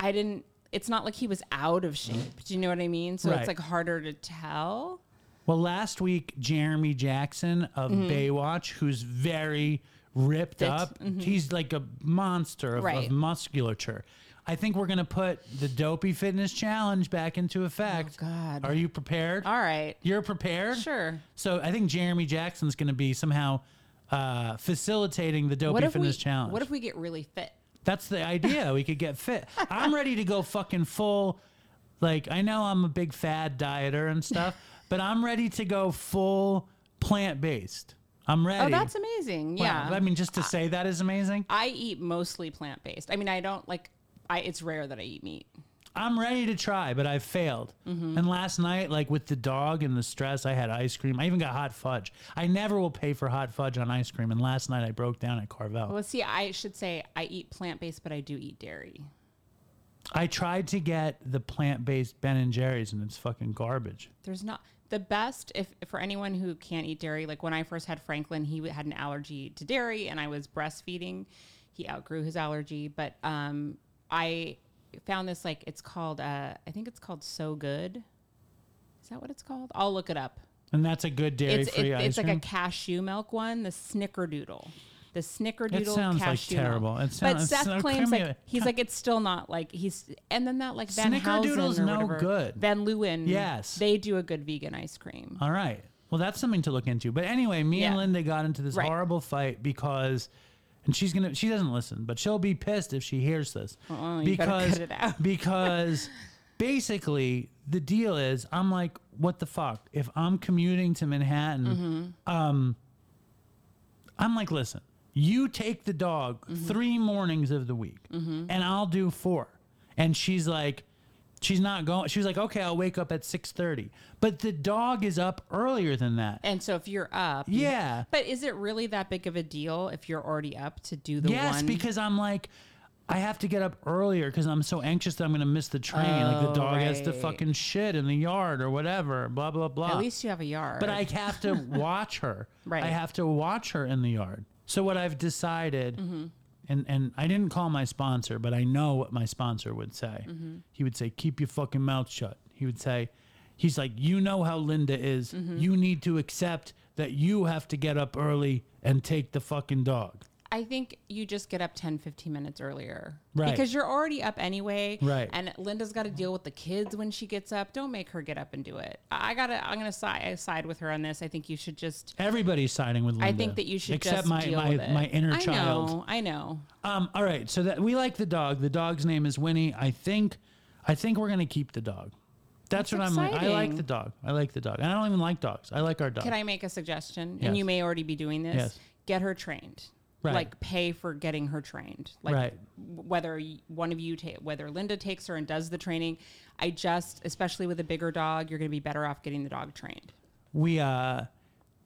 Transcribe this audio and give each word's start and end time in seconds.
I 0.00 0.12
didn't, 0.12 0.44
it's 0.70 0.88
not 0.88 1.04
like 1.04 1.14
he 1.14 1.26
was 1.26 1.42
out 1.52 1.84
of 1.84 1.96
shape. 1.96 2.44
Do 2.44 2.54
you 2.54 2.60
know 2.60 2.68
what 2.68 2.80
I 2.80 2.88
mean? 2.88 3.18
So 3.18 3.30
Right. 3.30 3.40
it's 3.40 3.48
like 3.48 3.58
harder 3.58 4.00
to 4.00 4.12
tell. 4.12 5.00
well, 5.44 5.58
last 5.60 6.00
week 6.00 6.34
Jeremy 6.38 6.94
Jackson 6.94 7.68
of 7.74 7.90
mm-hmm. 7.90 8.08
Baywatch, 8.08 8.70
who's 8.70 9.02
very 9.02 9.82
ripped 10.14 10.60
Fit. 10.60 10.68
up, 10.68 10.98
mm-hmm. 10.98 11.18
he's 11.20 11.52
like 11.52 11.72
a 11.72 11.82
monster 12.00 12.76
of, 12.76 12.84
Right. 12.84 13.06
of 13.06 13.12
musculature. 13.12 14.04
I 14.46 14.56
think 14.56 14.74
we're 14.76 14.86
gonna 14.88 15.04
put 15.04 15.38
the 15.60 15.68
Dopey 15.68 16.12
Fitness 16.12 16.52
Challenge 16.52 17.08
back 17.10 17.38
into 17.38 17.64
effect. 17.64 18.16
Oh, 18.20 18.26
God. 18.26 18.64
Are 18.64 18.74
you 18.74 18.88
prepared? 18.88 19.46
All 19.46 19.52
right. 19.58 19.94
You're 20.02 20.22
prepared? 20.22 20.78
Sure. 20.78 21.20
So 21.36 21.60
I 21.62 21.70
think 21.70 21.88
Jeremy 21.88 22.26
Jackson's 22.26 22.74
going 22.74 22.88
to 22.88 22.92
be 22.92 23.12
somehow 23.12 23.60
uh, 24.10 24.56
facilitating 24.56 25.48
the 25.48 25.56
Dopey 25.56 25.78
if 25.84 25.90
we, 25.94 26.00
Fitness 26.00 26.16
Challenge. 26.16 26.52
what 26.52 26.60
if 26.62 26.70
we 26.70 26.80
get 26.80 26.96
really 26.96 27.22
fit? 27.34 27.52
That's 27.84 28.08
the 28.08 28.24
idea. 28.24 28.72
we 28.74 28.82
could 28.84 28.98
get 28.98 29.16
fit. 29.16 29.48
I'm 29.70 29.94
ready 29.94 30.16
to 30.16 30.24
go 30.24 30.42
fucking 30.42 30.84
full. 30.86 31.38
Like 32.00 32.28
I 32.30 32.42
know 32.42 32.62
I'm 32.62 32.84
a 32.84 32.88
big 32.88 33.12
fad 33.12 33.58
dieter 33.58 34.10
and 34.10 34.24
stuff, 34.24 34.56
but 34.88 35.00
I'm 35.00 35.24
ready 35.24 35.48
to 35.50 35.64
go 35.64 35.92
full 35.92 36.68
plant 36.98 37.40
based. 37.40 37.94
I'm 38.26 38.44
ready. 38.46 38.66
Oh, 38.72 38.76
that's 38.76 38.94
amazing. 38.96 39.56
Well, 39.56 39.64
Yeah. 39.66 39.88
I 39.90 40.00
mean, 40.00 40.14
just 40.16 40.34
to 40.34 40.42
say 40.42 40.68
that 40.68 40.86
is 40.86 41.00
amazing. 41.00 41.44
I 41.48 41.68
eat 41.68 42.00
mostly 42.00 42.50
plant 42.50 42.82
based. 42.84 43.10
I 43.10 43.16
mean, 43.16 43.28
I 43.28 43.40
don't 43.40 43.68
like, 43.68 43.90
I, 44.32 44.38
it's 44.38 44.62
rare 44.62 44.86
that 44.86 44.98
I 44.98 45.02
eat 45.02 45.22
meat. 45.22 45.46
I'm 45.94 46.18
ready 46.18 46.46
to 46.46 46.54
try, 46.54 46.94
but 46.94 47.06
I've 47.06 47.22
failed. 47.22 47.74
And 48.16 48.26
last 48.26 48.58
night, 48.58 48.88
like 48.90 49.10
with 49.10 49.26
the 49.26 49.36
dog 49.36 49.82
and 49.82 49.94
the 49.94 50.02
stress, 50.02 50.46
I 50.46 50.54
had 50.54 50.70
ice 50.70 50.96
cream. 50.96 51.20
I 51.20 51.26
even 51.26 51.38
got 51.38 51.52
hot 51.52 51.74
fudge. 51.74 52.14
I 52.34 52.46
never 52.46 52.80
will 52.80 52.90
pay 52.90 53.12
for 53.12 53.28
hot 53.28 53.52
fudge 53.52 53.76
on 53.76 53.90
ice 53.90 54.10
cream. 54.10 54.30
And 54.30 54.40
last 54.40 54.70
night, 54.70 54.84
I 54.88 54.90
broke 54.92 55.18
down 55.18 55.38
at 55.38 55.50
Carvel. 55.50 55.88
Well, 55.92 56.02
see, 56.02 56.22
I 56.22 56.52
should 56.52 56.74
say 56.74 57.04
I 57.14 57.24
eat 57.24 57.50
plant 57.50 57.78
based, 57.78 58.02
but 58.02 58.10
I 58.10 58.20
do 58.20 58.38
eat 58.40 58.58
dairy. 58.58 59.02
I 60.14 60.28
tried 60.28 60.68
to 60.68 60.80
get 60.80 61.18
the 61.30 61.40
plant 61.40 61.84
based 61.84 62.18
Ben 62.22 62.38
and 62.38 62.54
Jerry's, 62.54 62.94
and 62.94 63.02
it's 63.02 63.18
fucking 63.18 63.52
garbage. 63.52 64.10
There's 64.22 64.42
not 64.42 64.62
the 64.88 64.98
best 64.98 65.52
if 65.54 65.66
for 65.88 66.00
anyone 66.00 66.32
who 66.32 66.54
can't 66.54 66.86
eat 66.86 67.00
dairy. 67.00 67.26
Like 67.26 67.42
when 67.42 67.52
I 67.52 67.64
first 67.64 67.86
had 67.86 68.00
Franklin, 68.00 68.46
he 68.46 68.66
had 68.66 68.86
an 68.86 68.94
allergy 68.94 69.50
to 69.50 69.66
dairy, 69.66 70.08
and 70.08 70.18
I 70.18 70.28
was 70.28 70.46
breastfeeding. 70.46 71.26
He 71.70 71.86
outgrew 71.86 72.22
his 72.22 72.36
allergy, 72.36 72.88
but 72.88 73.16
um, 73.22 73.76
I 74.12 74.58
found 75.06 75.26
this 75.28 75.44
like 75.44 75.64
it's 75.66 75.80
called 75.80 76.20
uh, 76.20 76.54
I 76.66 76.70
think 76.70 76.86
it's 76.86 77.00
called 77.00 77.24
So 77.24 77.54
Good. 77.56 78.02
Is 79.02 79.08
that 79.08 79.20
what 79.20 79.30
it's 79.30 79.42
called? 79.42 79.72
I'll 79.74 79.92
look 79.92 80.10
it 80.10 80.16
up. 80.16 80.38
And 80.72 80.84
that's 80.84 81.04
a 81.04 81.10
good 81.10 81.36
dairy 81.36 81.62
It's 81.62 81.74
free 81.74 81.90
it, 81.92 81.96
ice 81.96 82.04
it's 82.04 82.16
like 82.18 82.28
a 82.28 82.38
cashew 82.38 83.02
milk 83.02 83.32
one, 83.32 83.62
the 83.62 83.70
Snickerdoodle. 83.70 84.70
The 85.12 85.20
Snickerdoodle 85.20 85.80
It 85.80 85.86
sounds 85.88 86.20
like 86.20 86.28
cashew 86.30 86.56
milk. 86.56 86.64
terrible. 86.66 86.96
It 86.98 87.00
but 87.00 87.12
sounds- 87.12 87.48
Seth 87.50 87.64
so 87.64 87.80
claims 87.80 88.10
here. 88.10 88.26
like 88.28 88.36
he's 88.44 88.64
like 88.64 88.78
it's 88.78 88.94
still 88.94 89.20
not 89.20 89.50
like 89.50 89.72
he's 89.72 90.10
and 90.30 90.46
then 90.46 90.58
that 90.58 90.76
like 90.76 90.90
Van 90.90 91.12
Snickerdoodle's 91.12 91.56
Housen 91.56 91.84
or 91.84 91.86
no 91.86 91.92
whatever, 92.06 92.18
good. 92.18 92.54
Van 92.56 92.86
Leeuwen. 92.86 93.26
Yes. 93.26 93.74
they 93.76 93.98
do 93.98 94.18
a 94.18 94.22
good 94.22 94.44
vegan 94.46 94.74
ice 94.74 94.96
cream. 94.96 95.36
All 95.40 95.50
right. 95.50 95.82
Well, 96.10 96.18
that's 96.18 96.38
something 96.38 96.60
to 96.62 96.70
look 96.70 96.86
into. 96.86 97.10
But 97.10 97.24
anyway, 97.24 97.62
me 97.62 97.84
and 97.84 97.96
Linda 97.96 98.22
got 98.22 98.44
into 98.44 98.60
this 98.60 98.74
Right. 98.76 98.86
horrible 98.86 99.22
fight 99.22 99.62
because, 99.62 100.28
and 100.84 100.94
she's 100.96 101.12
gonna, 101.12 101.34
she 101.34 101.48
doesn't 101.48 101.72
listen, 101.72 102.04
but 102.04 102.18
she'll 102.18 102.38
be 102.38 102.54
pissed 102.54 102.92
if 102.92 103.02
she 103.02 103.20
hears 103.20 103.52
this 103.52 103.76
you 103.88 104.36
better 104.36 104.50
cut 104.70 104.80
it 104.80 104.92
out. 104.92 105.22
because 105.22 106.08
basically 106.58 107.50
the 107.68 107.80
deal 107.80 108.16
is, 108.16 108.46
I'm 108.52 108.70
like, 108.70 108.98
what 109.18 109.38
the 109.38 109.46
fuck? 109.46 109.88
If 109.92 110.08
I'm 110.16 110.38
commuting 110.38 110.94
to 110.94 111.06
Manhattan, 111.06 111.66
Mm-hmm. 112.26 112.32
um, 112.32 112.76
I'm 114.18 114.34
like, 114.36 114.50
listen, 114.50 114.80
you 115.14 115.48
take 115.48 115.84
the 115.84 115.92
dog 115.92 116.40
Mm-hmm. 116.46 116.66
three 116.66 116.98
mornings 116.98 117.50
of 117.50 117.66
the 117.66 117.74
week, 117.74 117.98
and 118.10 118.50
I'll 118.64 118.86
do 118.86 119.10
four. 119.10 119.48
And 119.96 120.16
she's 120.16 120.46
like, 120.48 120.84
she's 121.42 121.60
not 121.60 121.84
going. 121.84 122.08
She 122.08 122.18
was 122.18 122.26
like, 122.26 122.38
okay, 122.38 122.62
I'll 122.62 122.76
wake 122.76 122.98
up 122.98 123.12
at 123.12 123.24
six 123.24 123.52
thirty. 123.52 123.90
But 124.20 124.38
the 124.38 124.52
dog 124.52 125.04
is 125.04 125.18
up 125.18 125.44
earlier 125.50 125.96
than 125.96 126.16
that. 126.16 126.40
And 126.42 126.62
so 126.62 126.74
if 126.76 126.86
you're 126.88 127.08
up, 127.12 127.48
you- 127.48 127.60
Yeah. 127.60 128.04
But 128.10 128.26
is 128.26 128.42
it 128.42 128.54
really 128.54 128.86
that 128.88 129.10
big 129.10 129.26
of 129.26 129.36
a 129.36 129.42
deal 129.42 129.88
if 129.88 130.08
you're 130.08 130.24
already 130.24 130.56
up 130.56 130.80
to 130.84 130.96
do 130.96 131.20
the 131.20 131.30
yes, 131.30 131.56
one? 131.56 131.66
because 131.66 131.98
I'm 131.98 132.16
like. 132.18 132.48
I 133.08 133.16
have 133.16 133.40
to 133.40 133.48
get 133.48 133.60
up 133.62 133.76
earlier 133.84 134.30
because 134.30 134.46
I'm 134.46 134.62
so 134.62 134.80
anxious 134.80 135.16
that 135.16 135.24
I'm 135.24 135.32
going 135.32 135.40
to 135.40 135.44
miss 135.46 135.68
the 135.68 135.80
train. 135.80 136.22
like 136.22 136.40
the 136.44 136.50
Oh, 136.50 136.54
dog 136.54 136.78
has 136.78 137.00
to 137.02 137.12
fucking 137.12 137.52
shit 137.52 137.94
in 137.96 138.06
the 138.06 138.14
yard 138.14 138.62
or 138.62 138.70
whatever. 138.70 139.28
Blah 139.28 139.50
blah 139.50 139.68
blah. 139.68 139.90
at 139.90 139.98
least 139.98 140.22
you 140.24 140.30
have 140.30 140.40
a 140.40 140.44
yard. 140.46 140.78
But 140.80 140.88
I 140.88 141.02
have 141.12 141.38
to 141.40 141.52
watch 141.68 142.20
her. 142.20 142.46
Right. 142.64 142.82
I 142.82 142.86
have 142.86 143.12
to 143.14 143.26
watch 143.26 143.72
her 143.72 143.84
in 143.84 144.00
the 144.02 144.10
yard. 144.10 144.46
So 144.66 144.82
what 144.84 144.96
I've 144.96 145.18
decided, 145.18 145.96
mm-hmm. 145.98 146.26
And 146.68 146.84
and 146.88 147.12
I 147.16 147.26
didn't 147.26 147.50
call 147.50 147.70
my 147.70 147.84
sponsor, 147.84 148.38
but 148.38 148.54
I 148.54 148.64
know 148.64 148.94
what 148.94 149.12
my 149.12 149.24
sponsor 149.24 149.74
would 149.74 149.94
say. 149.94 150.24
Mm-hmm. 150.28 150.56
He 150.70 150.84
would 150.84 150.96
say, 150.96 151.10
"Keep 151.10 151.40
your 151.40 151.48
fucking 151.48 151.82
mouth 151.82 152.10
shut." 152.10 152.38
He 152.54 152.66
would 152.66 152.80
say, 152.80 153.10
"He's 153.56 153.78
like, 153.78 153.92
you 153.96 154.20
know 154.20 154.44
how 154.44 154.58
Linda 154.58 154.98
is. 154.98 155.32
Mm-hmm. 155.32 155.58
You 155.58 155.76
need 155.76 156.02
to 156.02 156.18
accept 156.18 156.72
that 156.96 157.12
you 157.12 157.44
have 157.44 157.66
to 157.68 157.76
get 157.76 157.96
up 157.96 158.16
early 158.16 158.64
and 158.82 159.02
take 159.02 159.32
the 159.32 159.40
fucking 159.40 159.84
dog." 159.84 160.24
I 160.52 160.64
think 160.64 160.98
you 161.08 161.24
just 161.26 161.48
get 161.48 161.60
up 161.60 161.72
10, 161.74 161.98
15 161.98 162.32
minutes 162.32 162.60
earlier. 162.60 163.14
Right. 163.34 163.50
Because 163.50 163.72
you're 163.72 163.86
already 163.86 164.22
up 164.22 164.34
anyway. 164.36 164.98
Right. 165.00 165.28
And 165.32 165.52
Linda's 165.56 165.92
got 165.92 166.02
to 166.02 166.10
deal 166.10 166.32
with 166.32 166.44
the 166.44 166.50
kids 166.50 166.94
when 166.94 167.10
she 167.10 167.26
gets 167.26 167.52
up. 167.52 167.72
Don't 167.72 167.90
make 167.90 168.10
her 168.10 168.20
get 168.20 168.36
up 168.36 168.52
and 168.52 168.62
do 168.62 168.76
it. 168.76 169.00
I 169.10 169.32
I 169.32 169.34
gotta. 169.34 169.66
I'm 169.66 169.78
gonna 169.78 169.90
side 169.90 170.38
side 170.38 170.66
with 170.66 170.78
her 170.80 170.90
on 170.90 171.00
this. 171.00 171.22
I 171.22 171.28
think 171.28 171.48
you 171.48 171.56
should 171.56 171.78
just. 171.78 172.14
Everybody's 172.18 172.70
siding 172.70 173.02
with 173.06 173.14
Linda. 173.14 173.28
I 173.28 173.32
think 173.32 173.56
that 173.56 173.64
you 173.64 173.78
should 173.78 173.94
except 173.94 174.26
just 174.26 174.28
my 174.28 174.44
my, 174.44 174.76
my 174.92 175.04
inner 175.06 175.32
I 175.32 175.40
child. 175.40 175.88
know. 175.88 176.04
I 176.06 176.20
know. 176.20 176.60
Um, 176.84 177.08
all 177.14 177.24
right, 177.24 177.48
so 177.48 177.62
that 177.62 177.80
we 177.80 177.96
like 177.96 178.16
the 178.16 178.26
dog. 178.26 178.60
The 178.60 178.68
dog's 178.68 179.06
name 179.06 179.24
is 179.24 179.38
Winnie. 179.38 179.74
I 179.74 179.90
think 179.90 180.36
I 180.86 180.94
think 180.94 181.16
we're 181.16 181.30
gonna 181.30 181.46
keep 181.46 181.72
the 181.72 181.80
dog. 181.80 182.10
That's, 182.68 182.90
That's 182.90 182.92
what 182.92 183.00
I'm. 183.00 183.32
like. 183.32 183.42
I 183.42 183.48
like 183.48 183.74
the 183.74 183.82
dog. 183.82 184.12
I 184.22 184.32
like 184.32 184.52
the 184.52 184.60
dog. 184.60 184.76
And 184.80 184.86
I 184.86 184.92
don't 184.92 185.06
even 185.06 185.18
like 185.18 185.40
dogs. 185.40 185.70
I 185.72 185.80
like 185.80 186.02
our 186.02 186.10
dog. 186.10 186.24
Can 186.24 186.34
I 186.34 186.42
make 186.42 186.62
a 186.62 186.68
suggestion? 186.68 187.38
Yes. 187.40 187.48
And 187.48 187.56
you 187.56 187.64
may 187.64 187.82
already 187.82 188.02
be 188.02 188.16
doing 188.16 188.42
this. 188.42 188.56
Yes. 188.56 188.78
Get 189.06 189.22
her 189.22 189.34
trained. 189.34 189.84
Right. 190.22 190.34
Like 190.34 190.58
pay 190.60 190.92
for 190.92 191.14
getting 191.14 191.48
her 191.48 191.60
trained. 191.60 192.12
Like 192.22 192.34
Right. 192.34 192.54
whether 192.76 193.40
one 193.68 193.90
of 193.92 193.98
you 193.98 194.14
take 194.16 194.36
whether 194.38 194.70
Linda 194.70 194.96
takes 194.96 195.26
her 195.26 195.36
and 195.36 195.46
does 195.46 195.68
the 195.70 195.78
training. 195.78 196.18
I 196.58 196.70
just 196.70 197.22
especially 197.24 197.66
with 197.66 197.80
a 197.80 197.84
bigger 197.84 198.12
dog, 198.12 198.48
you're 198.50 198.58
going 198.58 198.68
to 198.70 198.70
be 198.70 198.80
better 198.80 199.04
off 199.06 199.22
getting 199.22 199.42
the 199.42 199.50
dog 199.50 199.74
trained. 199.74 200.12
we 200.52 200.78
uh 200.78 201.22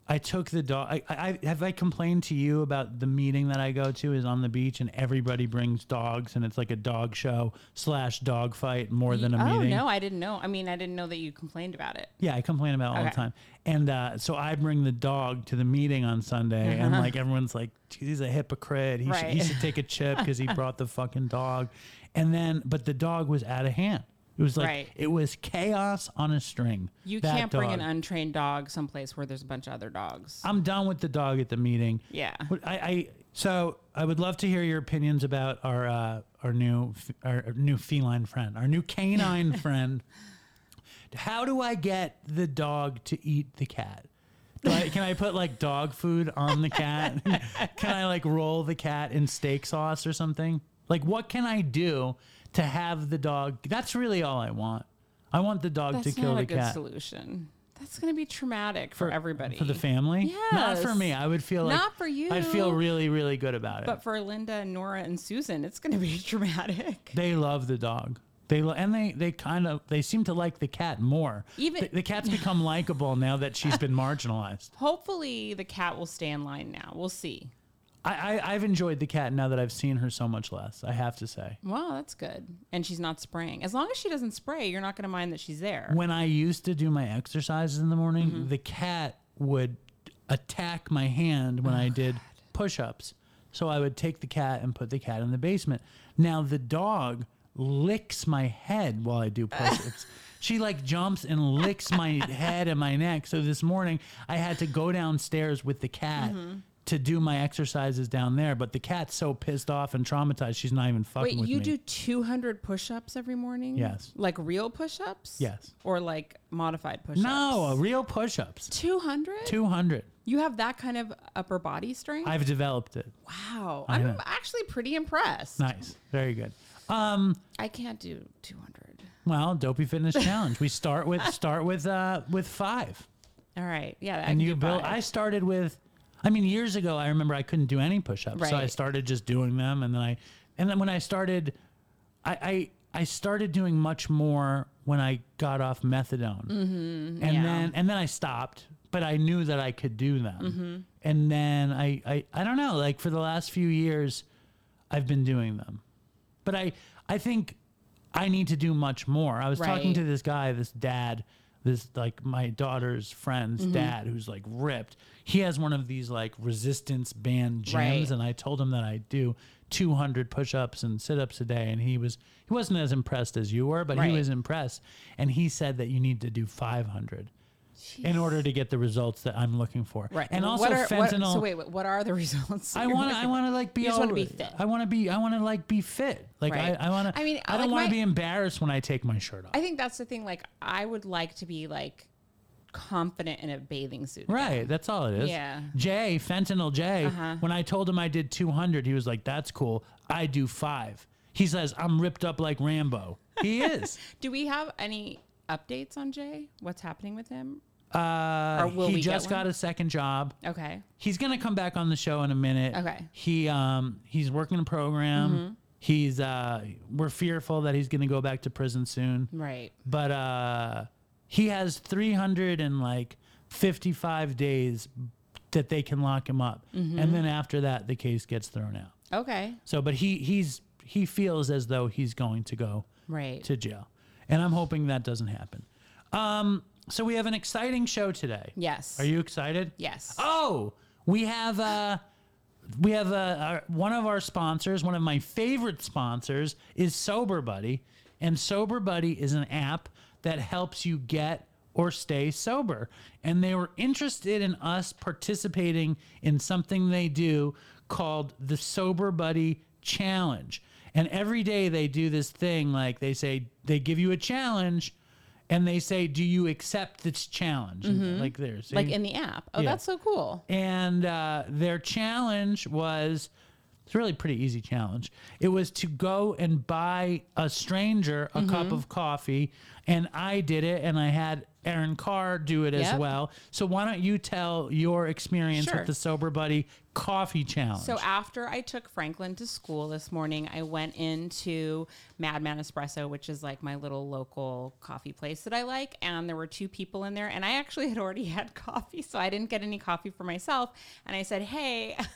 I 0.09 0.19
took 0.19 0.51
the 0.51 0.63
dog. 0.63 0.89
I, 0.89 1.03
I 1.09 1.39
have 1.47 1.65
I 1.65 1.73
complained 1.73 2.23
to 2.25 2.35
you 2.35 2.63
about 2.63 3.01
the 3.01 3.07
meeting 3.09 3.49
that 3.49 3.59
I 3.59 3.73
go 3.73 3.91
to 3.91 4.13
is 4.13 4.25
on 4.25 4.41
the 4.41 4.49
beach 4.49 4.81
and 4.81 4.89
everybody 4.95 5.47
brings 5.47 5.85
dogs 5.85 6.37
and 6.37 6.45
it's 6.45 6.57
like 6.57 6.71
a 6.71 6.77
dog 6.77 7.17
show 7.17 7.53
slash 7.75 8.21
dog 8.21 8.55
fight 8.55 8.93
more 8.93 9.17
than 9.17 9.35
a 9.35 9.43
oh 9.43 9.55
meeting. 9.59 9.71
no, 9.71 9.89
I 9.89 9.99
didn't 9.99 10.21
know. 10.21 10.39
I 10.41 10.47
mean, 10.47 10.69
I 10.69 10.77
didn't 10.77 10.95
know 10.95 11.09
that 11.09 11.17
you 11.17 11.33
complained 11.33 11.75
about 11.75 11.97
it. 11.97 12.09
Yeah, 12.21 12.37
I 12.37 12.41
complain 12.41 12.75
about 12.75 12.95
it 12.95 12.99
all 12.99 13.05
the 13.05 13.11
time. 13.11 13.33
And 13.65 13.91
uh, 13.91 14.17
so 14.17 14.37
I 14.37 14.55
bring 14.55 14.85
the 14.85 14.93
dog 14.93 15.45
to 15.47 15.57
the 15.57 15.65
meeting 15.65 16.05
on 16.05 16.23
Sunday, 16.23 16.79
and 16.79 16.93
like 16.93 17.17
everyone's 17.17 17.53
like, 17.53 17.71
he's 17.91 18.21
a 18.21 18.29
hypocrite. 18.29 19.01
He, 19.01 19.07
should, 19.07 19.17
he 19.25 19.41
Uh-huh. 19.41 19.49
Should 19.49 19.61
take 19.61 19.77
a 19.79 19.83
chip 19.83 20.19
because 20.19 20.39
he 20.39 20.47
brought 20.55 20.79
the 20.79 20.87
fucking 20.87 21.27
dog. 21.27 21.71
And 22.15 22.33
then, 22.33 22.63
but 22.65 22.85
the 22.85 22.95
dog 22.95 23.29
was 23.29 23.43
out 23.43 23.67
of 23.67 23.73
hand. 23.73 24.05
It 24.39 24.43
was 24.43 24.57
like, 24.57 24.67
Right. 24.67 24.89
it 24.95 25.07
was 25.07 25.37
chaos 25.37 26.11
on 26.17 26.31
a 26.31 26.41
string. 26.41 26.91
You 27.05 27.21
that 27.21 27.37
can't 27.37 27.51
bring 27.51 27.73
an 27.73 27.81
untrained 27.81 28.35
dog 28.35 28.69
someplace 28.71 29.17
where 29.17 29.25
there's 29.25 29.43
a 29.43 29.47
bunch 29.47 29.67
of 29.67 29.73
other 29.73 29.89
dogs. 29.89 30.43
I'm 30.45 30.63
done 30.63 30.87
with 30.87 31.01
the 31.01 31.09
dog 31.09 31.41
at 31.41 31.49
the 31.49 31.57
meeting. 31.57 32.01
Yeah. 32.11 32.35
I, 32.65 32.77
I 32.77 33.09
so 33.33 33.79
I 33.95 34.05
would 34.05 34.19
love 34.21 34.37
to 34.39 34.47
hear 34.47 34.63
your 34.63 34.79
opinions 34.79 35.25
about 35.25 35.59
our 35.63 35.87
uh, 35.89 36.21
our 36.43 36.53
new 36.53 36.95
our, 37.25 37.53
new 37.55 37.77
feline 37.77 38.27
friend, 38.27 38.57
our 38.57 38.69
new 38.69 38.83
canine 38.83 39.53
friend. 39.59 40.03
How 41.15 41.45
do 41.45 41.61
I 41.61 41.75
get 41.75 42.19
the 42.27 42.47
dog 42.47 43.03
to 43.05 43.27
eat 43.27 43.57
the 43.57 43.67
cat? 43.67 44.07
I, 44.65 44.89
can 44.89 45.03
I 45.03 45.15
put 45.15 45.35
like 45.35 45.59
dog 45.59 45.93
food 45.93 46.31
on 46.37 46.61
the 46.61 46.71
cat? 46.71 47.23
can 47.77 47.95
I 47.95 48.07
like 48.07 48.25
roll 48.25 48.65
the 48.65 48.75
cat 48.75 49.13
in 49.13 49.27
steak 49.27 49.65
sauce 49.65 50.07
or 50.07 50.13
something? 50.13 50.61
Like 50.89 51.05
what 51.05 51.29
can 51.29 51.45
I 51.45 51.61
do 51.61 52.17
to 52.57 52.63
have 52.63 53.09
the 53.11 53.19
dog? 53.19 53.59
That's 53.69 53.95
really 53.95 54.23
all 54.23 54.39
I 54.41 54.51
want. 54.51 54.85
I 55.33 55.41
want 55.41 55.63
the 55.63 55.71
dog 55.71 55.95
That's 55.95 56.15
to 56.15 56.21
kill 56.21 56.31
not 56.35 56.37
the 56.37 56.43
a 56.43 56.47
good 56.47 56.59
cat. 56.59 56.75
solution. 56.75 57.49
That's 57.79 57.99
going 57.99 58.13
to 58.13 58.17
be 58.17 58.25
traumatic 58.25 58.95
for, 58.95 59.11
everybody. 59.11 59.57
For 59.59 59.65
the 59.65 59.75
family? 59.75 60.35
Not 60.53 60.79
for 60.79 60.95
me. 60.95 61.13
I 61.13 61.27
would 61.27 61.45
feel 61.45 61.65
like 61.65 61.77
Not 61.77 61.97
for 61.99 62.07
you. 62.07 62.31
I'd 62.31 62.47
feel 62.47 62.73
really, 62.73 63.09
really 63.11 63.37
good 63.37 63.55
about 63.55 63.81
it. 63.83 63.87
But 63.87 64.03
for 64.03 64.19
Linda 64.21 64.53
and 64.55 64.73
Nora 64.73 65.03
and 65.03 65.21
Susan, 65.21 65.65
it's 65.65 65.79
going 65.79 65.93
to 65.93 65.99
be 65.99 66.19
traumatic. 66.25 67.11
they 67.15 67.35
love 67.37 67.67
the 67.67 67.77
dog. 67.77 68.19
They 68.49 68.63
lo- 68.63 68.73
and 68.75 68.95
they 68.95 69.11
they 69.11 69.33
kind 69.33 69.67
of 69.67 69.81
they 69.89 70.01
seem 70.03 70.23
to 70.25 70.33
like 70.33 70.61
the 70.61 70.69
cat 70.69 71.01
more. 71.01 71.45
Even- 71.59 71.83
the, 71.83 71.89
the 71.97 72.03
cat's 72.03 72.29
become 72.29 72.63
likable 72.75 73.17
now 73.17 73.37
that 73.39 73.57
she's 73.57 73.77
been 73.77 73.93
marginalized. 73.93 74.71
Hopefully, 74.77 75.53
the 75.53 75.65
cat 75.65 75.99
will 75.99 76.07
stay 76.07 76.29
in 76.31 76.45
line 76.45 76.71
now. 76.71 76.93
We'll 76.95 77.09
see. 77.09 77.51
I, 78.07 78.39
I 78.41 78.55
I've 78.55 78.65
enjoyed 78.65 79.01
the 79.01 79.07
cat 79.07 79.33
now 79.33 79.49
that 79.49 79.59
I've 79.59 79.73
seen 79.73 79.97
her 79.97 80.11
so 80.11 80.29
much 80.29 80.53
less. 80.53 80.85
I 80.85 80.93
have 80.93 81.17
to 81.17 81.27
say. 81.27 81.59
Well, 81.65 81.93
that's 81.93 82.15
good. 82.15 82.47
And 82.73 82.87
she's 82.87 83.01
not 83.01 83.21
spraying. 83.21 83.65
As 83.65 83.75
long 83.75 83.89
as 83.91 83.97
she 83.97 84.09
doesn't 84.09 84.31
spray, 84.33 84.69
you're 84.69 84.81
not 84.81 84.97
going 84.97 85.03
to 85.03 85.09
mind 85.09 85.33
that 85.33 85.41
she's 85.41 85.61
there. 85.61 85.91
When 85.95 86.11
I 86.11 86.25
used 86.25 86.65
to 86.67 86.75
do 86.75 86.91
my 86.91 87.09
exercises 87.09 87.79
in 87.79 87.91
the 87.91 87.97
morning, 87.97 88.31
Mm-hmm. 88.31 88.49
the 88.49 88.59
cat 88.59 89.19
would 89.39 89.77
attack 90.29 90.91
my 90.91 91.07
hand 91.07 91.65
when 91.65 91.75
Oh, 91.75 91.79
I 91.79 91.89
did 91.89 92.17
push-ups. 92.53 93.15
So 93.53 93.69
I 93.69 93.79
would 93.79 93.97
take 93.97 94.21
the 94.21 94.27
cat 94.27 94.63
and 94.63 94.75
put 94.75 94.91
the 94.91 94.99
cat 94.99 95.23
in 95.23 95.31
the 95.31 95.39
basement. 95.39 95.83
Now 96.19 96.43
the 96.43 96.59
dog 96.59 97.25
licks 97.55 98.27
my 98.27 98.47
head 98.47 99.05
while 99.05 99.19
I 99.19 99.29
do 99.31 99.47
push-ups. 99.49 100.07
she 100.41 100.59
like 100.59 100.85
jumps 100.85 101.25
and 101.25 101.41
licks 101.55 101.91
my 101.91 102.11
head 102.31 102.69
and 102.69 102.79
my 102.79 102.97
neck. 102.97 103.27
So 103.27 103.41
this 103.41 103.63
morning 103.63 103.99
I 104.29 104.37
had 104.37 104.59
to 104.59 104.67
go 104.67 104.93
downstairs 104.93 105.65
with 105.65 105.81
the 105.81 105.89
cat 105.89 106.33
Mm-hmm. 106.33 106.59
To 106.87 106.99
do 106.99 107.21
my 107.21 107.39
exercises 107.39 108.09
down 108.09 108.37
there. 108.37 108.55
But 108.55 108.73
the 108.73 108.79
cat's 108.81 109.15
so 109.15 109.35
pissed 109.35 109.71
off 109.71 109.95
and 109.95 110.05
traumatized, 110.05 110.57
she's 110.57 110.73
not 110.73 110.89
even 110.89 111.05
fucking 111.05 111.37
Wait, 111.37 111.41
with 111.41 111.49
you 111.49 111.59
me. 111.59 111.65
do 111.65 111.77
200 111.77 112.63
push 112.63 112.91
ups 112.91 113.17
every 113.17 113.35
morning? 113.35 113.77
Yes. 113.77 114.13
Like 114.17 114.37
real 114.39 114.71
push 114.71 115.01
ups? 115.01 115.37
Yes. 115.39 115.73
Or 115.85 116.01
like 116.01 116.37
modified 116.51 117.05
push 117.05 117.19
ups? 117.19 117.25
no, 117.25 117.75
real 117.77 118.03
push-ups. 118.05 118.69
200? 118.71 119.47
200. 119.47 120.05
You 120.25 120.39
have 120.39 120.57
that 120.57 120.77
kind 120.79 120.97
of 120.97 121.13
upper 121.37 121.59
body 121.59 121.95
strength? 121.95 122.29
I've 122.29 122.47
developed 122.47 122.97
it. 122.97 123.07
wow. 123.29 123.85
I 123.89 123.97
I'm 123.97 124.03
know. 124.07 124.17
actually 124.25 124.65
pretty 124.65 124.95
impressed. 124.97 125.61
Nice. 125.61 125.97
Very 126.11 126.35
good. 126.35 126.53
Um, 126.89 127.37
I 127.59 127.69
can't 127.69 127.99
do 128.01 128.25
200. 128.43 129.03
Well, 129.25 129.55
Dopey 129.57 129.85
Fitness 129.87 130.15
Challenge. 130.15 130.59
We 130.61 130.69
start 130.69 131.07
with 131.09 131.21
start 131.35 131.65
with 131.65 131.85
uh 131.87 132.21
with 132.31 132.47
five. 132.47 133.09
All 133.57 133.65
right. 133.65 133.97
Yeah. 134.01 134.19
And 134.19 134.41
you 134.41 134.55
build. 134.55 134.83
I 134.83 135.01
started 135.01 135.43
with 135.43 135.77
I 136.27 136.31
mean 136.31 136.43
years 136.43 136.75
ago 136.75 136.97
I 136.97 137.07
remember 137.09 137.35
I 137.35 137.43
couldn't 137.43 137.67
do 137.67 137.79
any 137.79 138.01
push-ups. 138.01 138.49
So 138.49 138.57
I 138.57 138.67
started 138.67 139.07
just 139.07 139.27
doing 139.27 139.57
them 139.57 139.85
and 139.85 139.95
then 139.95 140.03
I 140.03 140.17
and 140.59 140.69
then 140.69 140.81
when 140.81 140.89
I 140.89 140.99
started 140.99 141.53
I 142.25 142.39
I, 142.43 142.71
I 143.01 143.05
started 143.05 143.53
doing 143.53 143.77
much 143.77 144.11
more 144.11 144.67
when 144.85 144.99
I 144.99 145.21
got 145.39 145.61
off 145.61 145.83
methadone. 145.83 146.49
Mm-hmm, 146.49 147.23
and 147.23 147.35
yeah. 147.35 147.43
then 147.43 147.73
and 147.75 147.89
then 147.89 147.97
I 147.97 148.07
stopped, 148.07 148.67
but 148.91 149.05
I 149.05 149.19
knew 149.19 149.45
that 149.45 149.61
I 149.61 149.71
could 149.71 149.97
do 149.97 150.19
them. 150.19 150.41
Mm-hmm. 150.41 150.77
And 151.03 151.31
then 151.31 151.71
I, 151.71 152.03
I 152.05 152.25
I 152.35 152.43
don't 152.43 152.57
know, 152.57 152.77
like 152.77 152.99
for 152.99 153.11
the 153.11 153.21
last 153.21 153.53
few 153.53 153.69
years 153.69 154.25
I've 154.91 155.07
been 155.07 155.23
doing 155.23 155.59
them. 155.59 155.81
But 156.45 156.57
I 156.57 156.73
I 157.09 157.19
think 157.19 157.55
I 158.13 158.29
need 158.29 158.49
to 158.49 158.57
do 158.57 158.75
much 158.75 159.07
more. 159.07 159.41
I 159.41 159.49
was 159.49 159.61
talking 159.61 159.95
to 159.95 160.03
this 160.03 160.23
guy, 160.23 160.51
this 160.53 160.73
dad, 160.73 161.23
this 161.67 161.89
like 161.95 162.25
my 162.25 162.49
daughter's 162.49 163.11
friend's 163.11 163.63
Mm-hmm. 163.63 163.73
dad, 163.73 164.07
who's 164.07 164.27
like 164.29 164.43
ripped. 164.47 164.97
He 165.25 165.41
has 165.41 165.59
one 165.59 165.73
of 165.73 165.87
these 165.89 166.09
like 166.09 166.33
resistance 166.39 167.13
band 167.13 167.65
gyms, 167.65 167.75
Right. 167.75 168.11
and 168.11 168.23
I 168.23 168.33
told 168.33 168.61
him 168.61 168.71
that 168.71 168.85
I 168.85 168.99
do 169.09 169.35
200 169.71 170.31
push-ups 170.31 170.83
and 170.85 171.03
sit-ups 171.03 171.41
a 171.41 171.45
day, 171.45 171.71
and 171.71 171.81
he 171.83 171.99
was 171.99 172.19
he 172.49 172.55
wasn't 172.55 172.79
as 172.79 172.93
impressed 172.93 173.37
as 173.37 173.53
you 173.53 173.67
were, 173.67 173.85
but 173.85 173.99
he 173.99 174.13
was 174.13 174.29
impressed, 174.29 174.81
and 175.19 175.31
he 175.33 175.49
said 175.49 175.79
that 175.79 175.89
you 175.89 175.99
need 175.99 176.21
to 176.21 176.31
do 176.31 176.47
500 176.47 177.31
in 177.99 178.17
order 178.19 178.43
to 178.43 178.53
get 178.53 178.71
the 178.71 178.79
results 178.79 179.23
that 179.23 179.37
I'm 179.37 179.59
looking 179.59 179.85
for. 179.85 180.09
Right. 180.13 180.29
and 180.31 180.43
Well, 180.43 180.53
also 180.53 180.65
what 180.65 180.73
are, 180.73 180.97
what- 180.97 181.11
fentanyl. 181.11 181.33
so 181.35 181.41
wait, 181.41 181.55
what 181.69 181.87
are 181.87 182.05
the 182.05 182.15
results? 182.25 182.77
I 182.77 182.87
want 182.87 183.11
to. 183.11 183.17
I 183.17 183.27
want 183.27 183.47
to 183.47 183.51
like 183.53 183.75
be. 183.75 183.83
You 183.83 183.89
just 183.89 183.99
wanna 183.99 184.13
be 184.15 184.27
fit. 184.27 184.53
I 184.59 184.65
want 184.65 184.83
to 184.83 184.87
be. 184.87 185.09
I 185.11 185.19
want 185.19 185.35
to 185.35 185.41
like 185.45 185.67
be 185.69 185.81
fit. 185.81 186.27
Like 186.41 186.53
Right. 186.55 186.77
I. 186.81 186.87
I 186.87 186.91
want 186.91 187.15
to. 187.15 187.21
I 187.21 187.25
mean, 187.25 187.41
I 187.47 187.53
don't 187.57 187.67
like 187.67 187.71
want 187.73 187.85
to 187.87 187.91
be 187.93 188.01
embarrassed 188.01 188.61
when 188.61 188.71
I 188.71 188.81
take 188.81 189.05
my 189.05 189.19
shirt 189.19 189.45
off. 189.45 189.51
I 189.55 189.61
think 189.61 189.79
that's 189.79 189.99
the 189.99 190.05
thing. 190.05 190.25
Like, 190.25 190.43
I 190.61 190.85
would 190.87 191.05
like 191.05 191.35
to 191.37 191.47
be 191.47 191.67
like 191.67 192.07
confident 192.73 193.41
in 193.41 193.51
a 193.51 193.59
bathing 193.59 194.07
suit. 194.07 194.27
right. 194.29 194.69
That's 194.69 194.89
all 194.89 195.07
it 195.07 195.23
is. 195.23 195.31
Yeah. 195.31 195.63
Jay 195.77 196.19
Fentanyl 196.23 196.73
Jay. 196.73 197.07
Uh-huh. 197.07 197.37
When 197.41 197.51
I 197.53 197.63
told 197.63 197.89
him 197.89 197.99
I 197.99 198.09
did 198.09 198.31
200, 198.31 198.85
he 198.87 198.93
was 198.93 199.07
like, 199.07 199.25
"That's 199.25 199.51
cool. 199.51 199.83
I 200.11 200.27
do 200.27 200.47
five. 200.47 201.07
He 201.33 201.47
says 201.47 201.75
I'm 201.79 202.01
ripped 202.01 202.25
up 202.25 202.41
like 202.41 202.61
Rambo. 202.61 203.19
He 203.43 203.63
is. 203.63 203.99
Do 204.21 204.31
we 204.31 204.47
have 204.47 204.73
any 204.79 205.21
updates 205.51 205.97
on 205.99 206.11
Jay? 206.13 206.49
What's 206.61 206.81
happening 206.81 207.15
with 207.15 207.29
him? 207.29 207.61
Uh, 207.93 208.69
he 208.89 209.01
just 209.01 209.29
got 209.31 209.47
a 209.47 209.53
second 209.53 209.89
job. 209.91 210.35
Okay. 210.45 210.83
He's 210.99 211.19
gonna 211.19 211.39
come 211.39 211.55
back 211.55 211.77
on 211.77 211.89
the 211.89 211.97
show 211.97 212.23
in 212.23 212.31
a 212.31 212.35
minute. 212.35 212.75
Okay. 212.75 213.07
He 213.13 213.49
um 213.49 214.01
he's 214.05 214.31
working 214.31 214.59
a 214.59 214.65
program. 214.65 215.31
Mm-hmm. 215.31 215.53
He's 215.79 216.21
uh 216.21 216.65
we're 216.95 217.11
fearful 217.11 217.63
that 217.63 217.75
he's 217.75 217.89
gonna 217.89 218.07
go 218.07 218.21
back 218.21 218.43
to 218.43 218.51
prison 218.51 218.87
soon. 218.87 219.29
Right. 219.33 219.71
but 219.87 220.11
uh 220.11 220.85
he 221.29 221.49
has 221.49 221.79
300 221.79 222.61
and 222.61 222.81
like 222.81 223.17
55 223.49 224.37
days 224.37 224.89
that 225.53 225.69
they 225.69 225.83
can 225.83 226.01
lock 226.01 226.29
him 226.29 226.41
up 226.41 226.65
Mm-hmm. 226.75 226.99
and 226.99 227.15
then 227.15 227.25
after 227.27 227.63
that 227.63 227.87
the 227.89 227.97
case 227.97 228.27
gets 228.27 228.49
thrown 228.49 228.77
out 228.77 228.91
Okay. 229.21 229.55
so 229.65 229.81
but 229.81 229.95
he 229.95 230.19
he's 230.19 230.61
he 230.85 231.07
feels 231.07 231.51
as 231.51 231.67
though 231.67 231.87
he's 231.89 232.15
going 232.15 232.45
to 232.45 232.57
go 232.57 232.85
Right. 233.09 233.43
to 233.45 233.57
jail 233.57 233.89
and 234.29 234.43
i'm 234.43 234.53
hoping 234.53 234.89
that 234.89 235.03
doesn't 235.03 235.29
happen 235.29 235.65
um 236.13 236.63
so 236.89 237.05
we 237.05 237.15
have 237.15 237.27
an 237.27 237.35
exciting 237.35 237.87
show 237.87 238.13
today 238.13 238.53
yes. 238.57 238.99
are 238.99 239.05
you 239.05 239.21
excited 239.21 239.73
Yes. 239.79 240.15
Oh, 240.19 240.73
we 241.05 241.25
have 241.25 241.61
uh 241.61 241.99
we 242.81 242.93
have 242.93 243.13
uh, 243.13 243.37
our, 243.39 243.65
one 243.69 243.93
of 243.93 244.07
our 244.07 244.21
sponsors, 244.21 244.83
one 244.83 244.95
of 244.95 245.03
my 245.03 245.19
favorite 245.19 245.83
sponsors 245.83 246.57
is 246.75 246.95
Sober 246.95 247.41
Buddy, 247.41 247.83
and 248.21 248.39
Sober 248.39 248.81
Buddy 248.81 249.13
is 249.13 249.35
an 249.35 249.45
app 249.45 249.89
that 250.23 250.39
helps 250.41 250.85
you 250.85 250.99
get 250.99 251.47
or 251.75 251.91
stay 251.91 252.31
sober. 252.31 252.89
And 253.23 253.45
they 253.45 253.55
were 253.55 253.71
interested 253.77 254.43
in 254.43 254.57
us 254.57 254.93
participating 254.93 255.97
in 256.23 256.41
something 256.41 256.91
they 256.91 257.09
do 257.09 257.55
called 257.89 258.33
the 258.41 258.57
Sober 258.57 259.13
Buddy 259.13 259.63
Challenge. 259.83 260.63
And 260.95 261.07
every 261.09 261.43
day 261.43 261.69
they 261.69 261.87
do 261.87 262.11
this 262.11 262.31
thing 262.31 262.73
like 262.73 262.99
they 262.99 263.15
say 263.15 263.47
they 263.65 263.79
give 263.79 263.99
you 263.99 264.11
a 264.11 264.17
challenge 264.17 264.95
and 265.51 265.67
they 265.67 265.79
say, 265.79 266.07
"Do 266.07 266.25
you 266.25 266.47
accept 266.49 267.03
this 267.03 267.27
challenge?" 267.27 267.87
And 267.87 268.21
Like 268.21 268.37
there's 268.37 268.67
Mm-hmm. 268.69 268.77
like 268.77 268.89
in 268.91 269.03
the 269.03 269.15
app. 269.15 269.49
Oh, 269.55 269.61
Yeah. 269.61 269.71
that's 269.71 269.85
so 269.85 269.99
cool. 269.99 270.45
and 270.49 271.05
uh, 271.05 271.45
their 271.49 271.79
challenge 271.79 272.67
was 272.67 273.31
It's 273.87 273.95
a 273.95 273.99
really 273.99 274.13
pretty 274.15 274.43
easy 274.43 274.61
challenge. 274.61 275.13
It 275.39 275.47
was 275.49 275.71
to 275.73 275.87
go 275.87 276.35
and 276.41 276.67
buy 276.67 277.23
a 277.37 277.49
stranger 277.49 278.29
a 278.35 278.41
Mm-hmm. 278.41 278.49
cup 278.51 278.73
of 278.73 278.89
coffee, 278.89 279.53
and 279.87 280.09
I 280.13 280.41
did 280.41 280.65
it, 280.65 280.83
and 280.83 280.99
I 280.99 281.09
had 281.11 281.47
Erin 281.67 281.97
Khar 281.97 282.39
do 282.39 282.65
it 282.65 282.73
as 282.75 282.99
well. 282.99 283.31
So 283.51 283.67
why 283.67 283.85
don't 283.85 284.01
you 284.01 284.19
tell 284.19 284.69
your 284.73 285.09
experience 285.09 285.67
Sure. 285.67 285.79
with 285.79 285.87
the 285.87 285.95
Sober 285.95 286.31
Buddy 286.31 286.69
Coffee 286.95 287.43
Challenge? 287.45 287.83
So 287.85 287.99
after 287.99 288.47
I 288.49 288.61
took 288.61 288.89
Franklin 288.89 289.35
to 289.37 289.47
school 289.47 289.89
this 289.89 290.11
morning, 290.13 290.49
I 290.55 290.63
went 290.63 290.95
into 290.97 291.87
Madman 292.19 292.59
Espresso, 292.59 293.09
which 293.09 293.29
is 293.29 293.43
like 293.43 293.63
my 293.63 293.75
little 293.75 294.09
local 294.09 294.77
coffee 294.81 295.13
place 295.13 295.43
that 295.43 295.53
I 295.53 295.63
like, 295.65 295.97
and 296.01 296.29
there 296.29 296.37
were 296.37 296.47
two 296.47 296.69
people 296.69 297.05
in 297.05 297.15
there, 297.15 297.29
and 297.29 297.45
I 297.45 297.55
actually 297.59 297.89
had 297.91 297.99
already 297.99 298.25
had 298.27 298.55
coffee, 298.55 299.03
so 299.03 299.19
I 299.19 299.29
didn't 299.29 299.51
get 299.51 299.63
any 299.63 299.79
coffee 299.79 300.11
for 300.11 300.25
myself, 300.25 300.71
and 301.05 301.17
I 301.17 301.23
said, 301.23 301.43
"Hey." 301.43 301.97